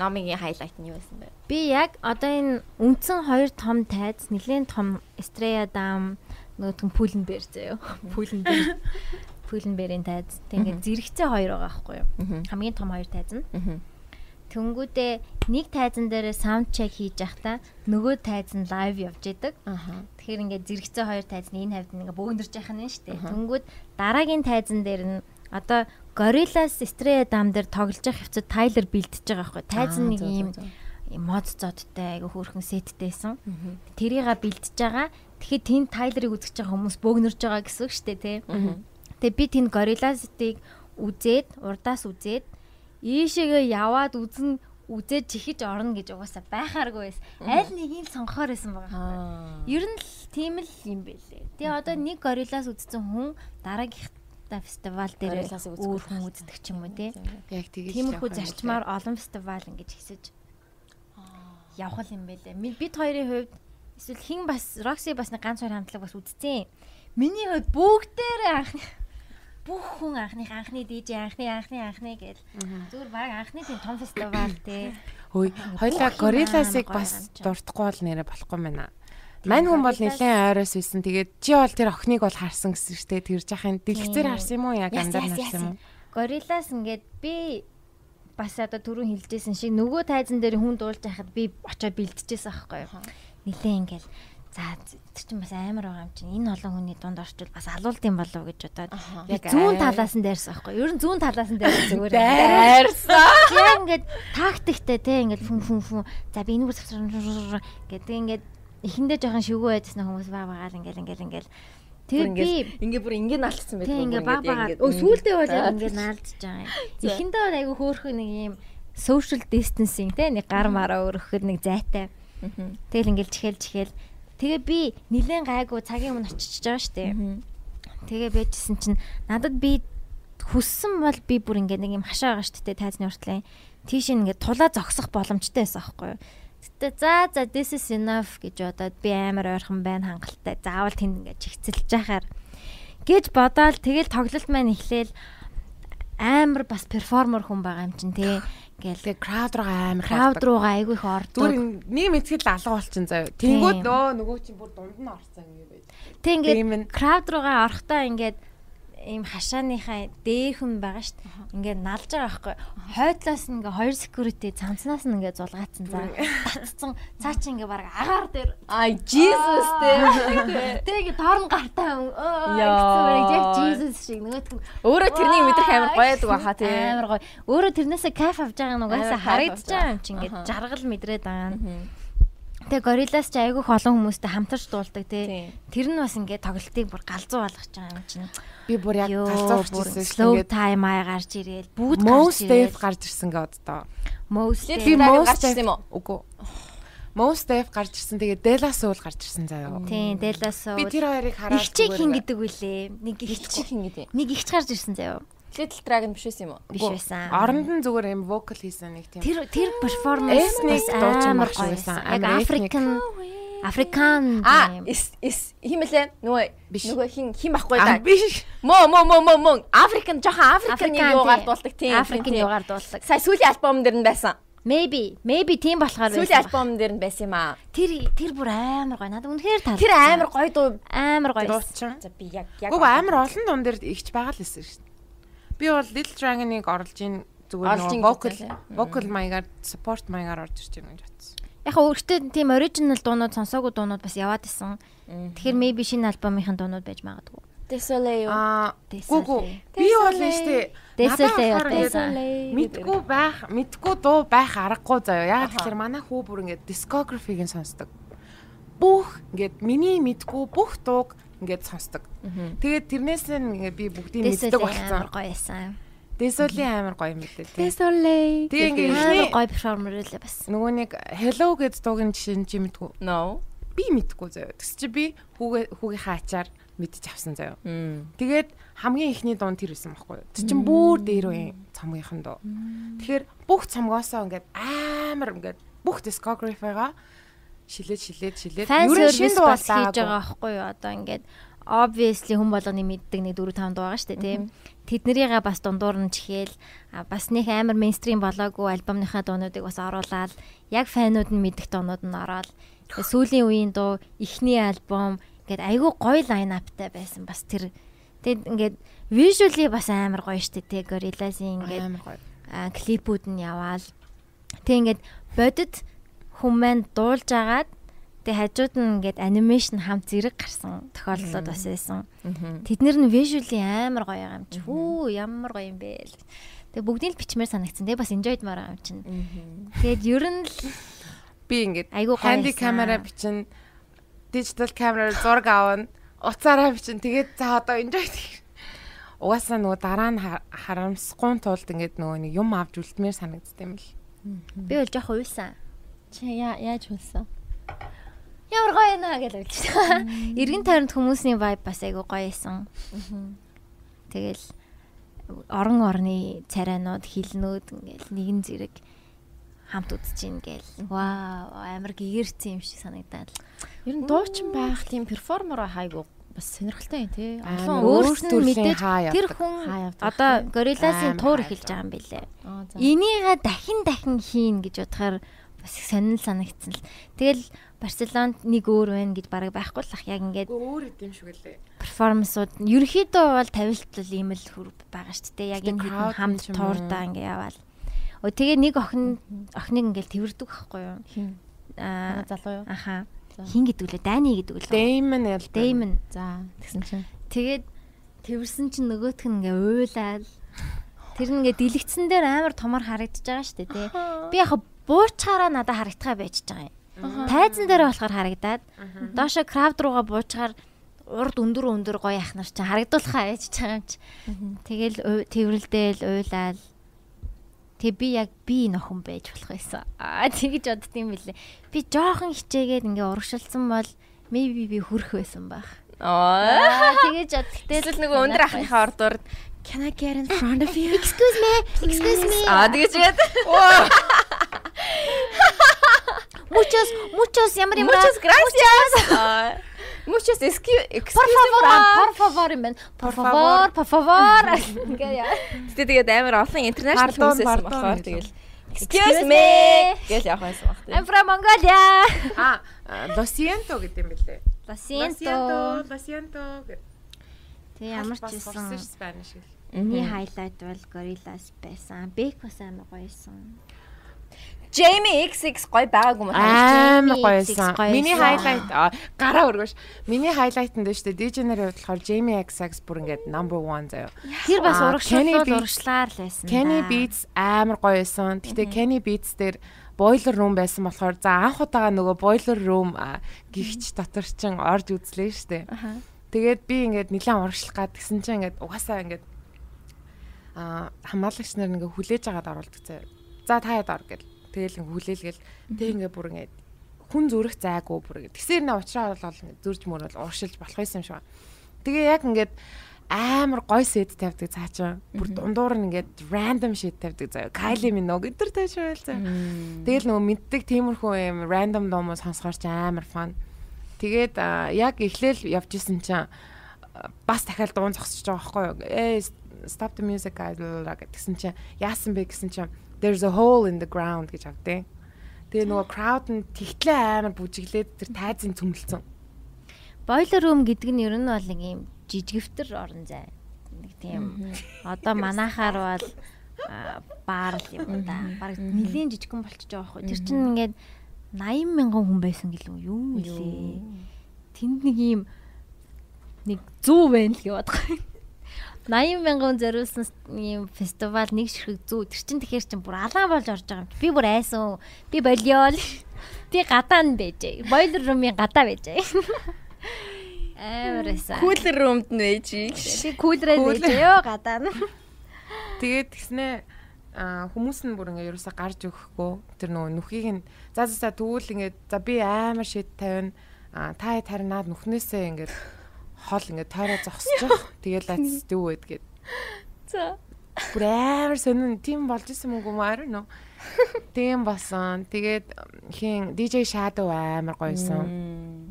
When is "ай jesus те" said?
168.68-169.92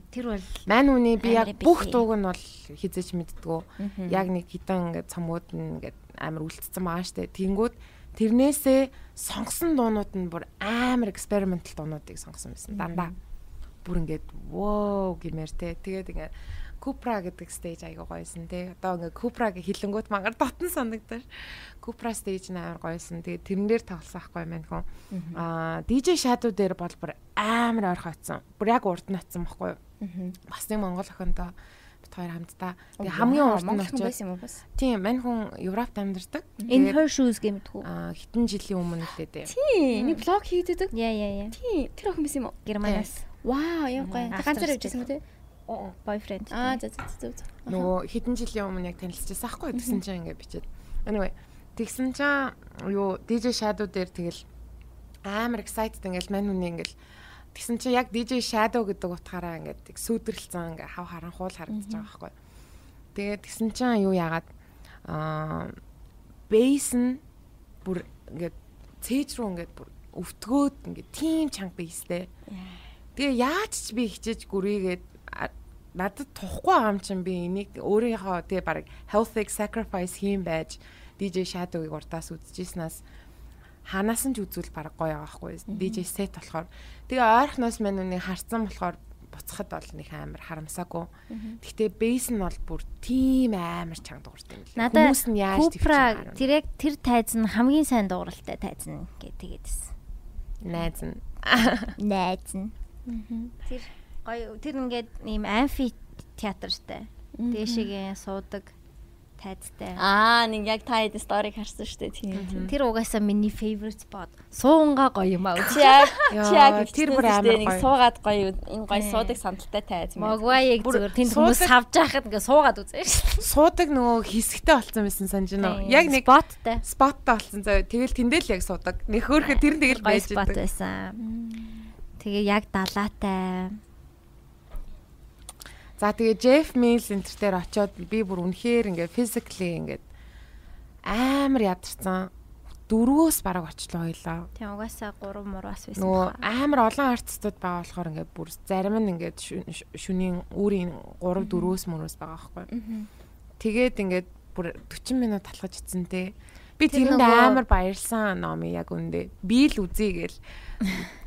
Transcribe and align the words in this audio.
Тэр 0.10 0.26
бол 0.34 0.46
Мань 0.66 0.90
үний 0.90 1.18
би 1.22 1.38
яг 1.38 1.54
бүх 1.62 1.86
дууг 1.86 2.18
нь 2.18 2.26
бол 2.26 2.42
хизэж 2.74 3.14
мэддгүү. 3.14 4.10
Яг 4.10 4.34
нэг 4.34 4.50
хитэн 4.50 4.90
ингээд 4.90 5.14
цамууд 5.14 5.54
нь 5.54 5.78
ингээд 5.78 5.98
амар 6.18 6.50
үлдсэн 6.50 6.82
байгаа 6.82 7.06
штэ. 7.06 7.30
Тэнгүүд 7.30 7.78
тэрнээсээ 8.18 8.90
сонгосон 9.14 9.78
дуунууд 9.78 10.12
нь 10.18 10.34
бүр 10.34 10.50
амар 10.58 11.14
экспериментал 11.14 11.86
дуунуудыг 11.86 12.18
сонгосон 12.18 12.58
байсан. 12.58 12.74
Дандаа. 12.74 13.14
Бүр 13.86 14.02
ингээд 14.02 14.26
воо 14.50 15.14
гэмээр 15.22 15.52
те. 15.54 15.78
Тэгээд 15.78 16.10
ингээд 16.10 16.34
Купра 16.80 17.20
гэдэг 17.22 17.52
стейж 17.52 17.84
айгаа 17.84 18.08
гоёсэн 18.08 18.48
те. 18.48 18.74
Одоо 18.80 18.96
ингээд 18.98 19.16
Купрагийн 19.20 19.66
хилэнгүүд 19.68 20.08
мангар 20.10 20.36
дотн 20.36 20.72
санагдаж. 20.72 21.24
Купра 21.84 22.16
стейж 22.16 22.50
нь 22.50 22.58
амар 22.58 22.80
гоёсэн. 22.80 23.22
Тэгээд 23.24 23.44
тэрэн 23.44 23.68
дээр 23.68 23.84
тоглосон 23.84 24.20
ахгүй 24.24 24.44
мань 24.48 24.66
хүн. 24.66 24.84
Аа 25.36 25.84
DJ 25.84 26.16
Shadow 26.16 26.52
дээр 26.56 26.74
бол 26.80 26.96
бүр 27.00 27.20
амар 27.36 27.94
ойрхон 27.94 28.16
очсон. 28.16 28.40
Бүр 28.56 28.68
яг 28.72 28.84
урд 28.88 29.08
нь 29.12 29.20
очсон 29.20 29.44
байхгүй 29.44 29.76
юу? 29.76 29.80
бас 30.48 30.64
нэг 30.72 30.80
монгол 30.80 31.04
охинтой 31.04 31.52
бит 32.00 32.16
хоёр 32.16 32.32
хамтдаа. 32.32 32.74
Тэгээ 32.96 33.12
хамгийн 33.20 33.44
урд 33.52 33.68
нь 33.68 33.80
очиод 33.84 34.08
байсан 34.08 34.24
юм 34.24 34.32
уу 34.32 34.40
бас? 34.40 34.64
тийм 34.80 35.04
мань 35.04 35.20
хүн 35.20 35.52
Европт 35.60 36.00
амьдардаг. 36.00 36.48
In 36.64 36.88
her 36.88 37.12
shoes 37.12 37.44
гэмтгүү. 37.44 37.84
аа 37.84 38.16
хитэн 38.16 38.48
жилийн 38.48 38.80
өмнө 38.80 39.04
лээ. 39.20 39.44
Тий, 39.52 40.00
нэг 40.08 40.24
блог 40.24 40.48
хийдэг. 40.48 40.96
Яа 40.96 41.12
яа 41.12 41.44
яа. 41.44 41.52
Тий, 41.52 41.92
тэр 41.92 42.16
охин 42.16 42.24
байсан 42.24 42.40
юм 42.40 42.48
уу? 42.48 42.56
Германаас 42.64 43.28
Вау, 43.44 43.88
яа 43.88 44.04
гоё. 44.08 44.32
Ганцаар 44.32 44.76
явжсэн 44.76 45.04
тий? 45.08 45.20
Boyfriend. 46.06 46.50
Аа, 46.50 46.80
за 46.82 46.90
за 46.90 47.06
за 47.20 47.30
за. 47.32 47.46
Нөгөө 47.70 48.10
хитэн 48.10 48.34
жилийн 48.34 48.70
өмнө 48.70 48.90
яг 48.90 48.98
танилцчихсан 48.98 49.46
аахгүй 49.46 49.78
тэгсэн 49.78 50.02
чинь 50.02 50.26
ингээд 50.26 50.42
бичээд. 50.42 50.66
Anyway 51.06 51.32
тэгсэн 51.80 52.12
чинь 52.12 52.92
юу 52.92 53.16
DJ 53.24 53.56
Shadow 53.56 53.88
дээр 53.88 54.12
тэгэл 54.12 54.44
амар 55.24 55.64
excited 55.64 56.04
ингээл 56.04 56.28
мань 56.28 56.52
хүний 56.52 56.76
ингээл 56.76 56.96
тэгсэн 57.56 57.80
чинь 57.80 57.96
яг 57.96 58.12
DJ 58.12 58.44
Shadow 58.44 58.84
гэдэг 58.84 59.08
утгаараа 59.08 59.64
ингээд 59.64 59.88
их 59.88 59.96
сүйдэрлцэн 59.96 60.76
ингээ 60.76 60.92
хав 60.92 61.08
харанхуул 61.08 61.56
харагдаж 61.56 61.88
байгаа 61.88 62.04
байхгүй. 62.04 62.34
Тэгээд 63.16 63.44
тэгсэн 63.48 63.70
чинь 63.72 64.04
юу 64.04 64.12
яагаад 64.12 64.48
аа 65.08 65.72
бейс 66.52 66.92
нь 66.92 67.24
бүр 67.88 68.04
ингээд 68.28 68.58
цээж 69.00 69.30
рүү 69.40 69.48
ингээд 69.56 69.72
бүр 69.72 69.88
өвтгөөд 70.20 70.76
ингээд 70.84 71.10
тийм 71.16 71.48
чанга 71.48 71.80
бейстэй. 71.80 72.28
Тэгээ 73.16 73.40
яаж 73.40 73.72
ч 73.72 73.96
би 73.96 74.04
хичээж 74.12 74.52
гүрийгээд 74.52 75.04
надад 75.96 76.30
тухгүй 76.38 76.74
байгаа 76.74 76.92
юм 76.94 77.00
чинь 77.02 77.24
би 77.26 77.34
энийг 77.46 77.72
өөрийнхөө 77.78 78.46
тэгээ 78.46 78.66
баг 78.66 78.86
healthy 79.10 79.46
sacrifice 79.50 80.22
хийм 80.22 80.46
байж 80.46 80.78
DJ 81.20 81.44
Shadow-ыг 81.46 81.92
урдаас 81.92 82.32
үзчихснаас 82.32 83.02
ханаас 83.90 84.24
нь 84.30 84.36
ч 84.38 84.46
үзүүл 84.46 84.70
баг 84.70 84.94
гоё 84.96 85.18
байгаа 85.18 85.26
байхгүй 85.26 85.54
DJ 85.66 86.06
set 86.06 86.38
болохоор 86.38 86.70
тэгээ 87.10 87.26
ойрхоноос 87.26 87.82
мань 87.82 88.02
үнийг 88.06 88.24
харцсан 88.24 88.70
болохоор 88.70 88.98
буцахад 89.30 89.70
бол 89.70 89.90
нэг 89.94 90.10
амар 90.10 90.42
харамсаагүй. 90.42 91.06
Гэхдээ 91.62 91.90
бейс 92.02 92.34
нь 92.34 92.42
бол 92.42 92.58
бүр 92.66 92.82
тийм 93.02 93.54
амар 93.54 94.02
чанга 94.02 94.30
дуурд 94.30 94.50
юм 94.50 94.66
лээ. 94.66 94.90
Хүмүүс 94.90 95.24
нь 95.30 95.38
яаж 95.38 95.70
тэгчих 95.70 96.34
тэр 96.34 96.50
яг 96.62 96.66
тэр 96.82 96.96
тайз 96.98 97.38
нь 97.38 97.46
хамгийн 97.46 97.86
сайн 97.86 98.10
дууралтай 98.10 98.58
тайз 98.58 98.90
нь 98.90 99.06
гэж 99.22 99.34
тэгээдсэн. 99.38 99.94
найз 100.66 101.00
нь 101.06 101.18
Найз 102.12 102.52
нь. 102.56 102.72
Тэр 103.70 103.82
гоё 104.30 104.62
тэр 104.62 104.76
ингээд 104.86 105.10
ийм 105.26 105.44
амфи 105.50 105.94
театртай. 106.38 107.10
Дээшээгээ 107.40 108.14
суудаг 108.14 108.70
тайзтай. 109.40 109.96
Аа, 109.96 110.44
нэг 110.52 110.68
яг 110.68 110.84
та 110.84 111.00
хэд 111.00 111.16
сториг 111.24 111.56
харсан 111.56 111.88
шүү 111.88 112.12
дээ. 112.12 112.12
Тийм. 112.12 112.68
Тэр 112.68 112.92
угаасаа 112.92 113.24
миний 113.24 113.48
favorite 113.48 114.04
spot. 114.04 114.28
Суунгаа 114.52 115.10
гоё 115.16 115.40
юм 115.40 115.48
аа. 115.48 115.56
Чи 115.72 115.80
яг 115.80 116.12
чи 116.28 116.54
яг 116.54 116.92
тэр 116.92 117.16
бүр 117.16 117.24
амар 117.24 117.40
амар 117.40 117.60
нэг 117.64 117.70
гоё. 117.72 117.80
суугаад 117.80 118.18
гоё 118.20 118.52
энэ 118.68 118.86
гоё 118.86 119.04
суудаг 119.08 119.38
сандалтай 119.40 119.84
тайз 119.88 120.20
мэн. 120.20 120.28
Могваа 120.28 120.60
яг 120.60 120.84
зүгээр 120.84 121.16
тэнд 121.16 121.32
хүмүүс 121.32 121.60
савж 121.64 121.92
байхад 121.96 122.28
ингээ 122.28 122.44
суугаад 122.44 122.78
үзээ 122.84 123.04
шүү. 123.08 123.40
суудаг 123.40 123.88
нөгөө 123.88 124.20
хэсэгтэй 124.28 124.76
болсон 124.76 125.04
байсан 125.08 125.28
санаж 125.32 125.52
байна 125.56 125.70
уу? 125.80 125.88
Яг 125.88 126.06
нэг 126.12 126.24
споттай. 126.28 126.76
споттой 126.84 127.36
болсон 127.40 127.62
заяа. 127.64 127.88
Тэгэл 127.88 128.18
тэндэл 128.20 128.52
яг 128.52 128.62
суудаг. 128.68 129.00
Нэг 129.08 129.24
хөөхө 129.24 129.56
тэр 129.56 129.80
нь 129.80 129.84
тэгэл 129.88 130.04
гоё 130.04 130.20
байж 130.20 130.28
спот 130.28 130.52
идэг. 130.52 130.60
байсан. 130.68 131.16
Тэгээ 132.20 132.44
яг 132.44 132.68
далаатай. 132.76 133.72
За 136.00 136.16
тэгээ 136.16 136.40
Jeff 136.40 136.80
Mills 136.80 137.12
энтер 137.12 137.36
дээр 137.36 137.60
очиод 137.60 137.92
би 138.00 138.24
бүр 138.24 138.40
үнэхээр 138.48 138.96
ингээ 138.96 139.12
physically 139.12 139.76
ингээ 139.84 140.00
амар 141.04 141.76
ядарсан. 141.76 142.32
Дөрвөөс 142.88 143.44
бараг 143.44 143.68
очлоо 143.68 144.08
хоёлаа. 144.08 144.48
Тийм 144.56 144.80
угаасаа 144.80 145.12
3 145.20 145.44
мураас 145.44 145.86
байсан. 145.86 146.00
Нөгөө 146.00 146.40
амар 146.40 146.80
олон 146.88 147.08
артистууд 147.20 147.58
байгаа 147.60 147.84
болохоор 147.84 148.10
ингээ 148.16 148.28
бүр 148.32 148.50
зарим 148.64 148.96
нь 148.96 149.12
ингээ 149.12 149.36
шүнийн 149.94 150.48
үүрийн 150.56 150.92
3 151.20 151.52
4-өөс 151.52 151.84
мөрөөс 151.92 152.16
байгаа 152.16 152.48
байхгүй. 152.48 152.66
Тэгээд 153.60 153.96
ингээ 154.00 154.24
бүр 154.56 154.74
40 154.88 155.20
минут 155.20 155.44
талхаж 155.46 155.84
ицсэн 155.84 156.08
те. 156.08 156.32
Би 156.80 156.88
Тэр 156.88 157.12
тэрэнд 157.12 157.28
амар 157.28 157.68
баярлсан 157.68 158.40
номи 158.40 158.72
яг 158.72 158.88
үндэ. 158.90 159.36
Би 159.44 159.68
л 159.68 159.84
үзье 159.84 160.16
гээл. 160.16 160.40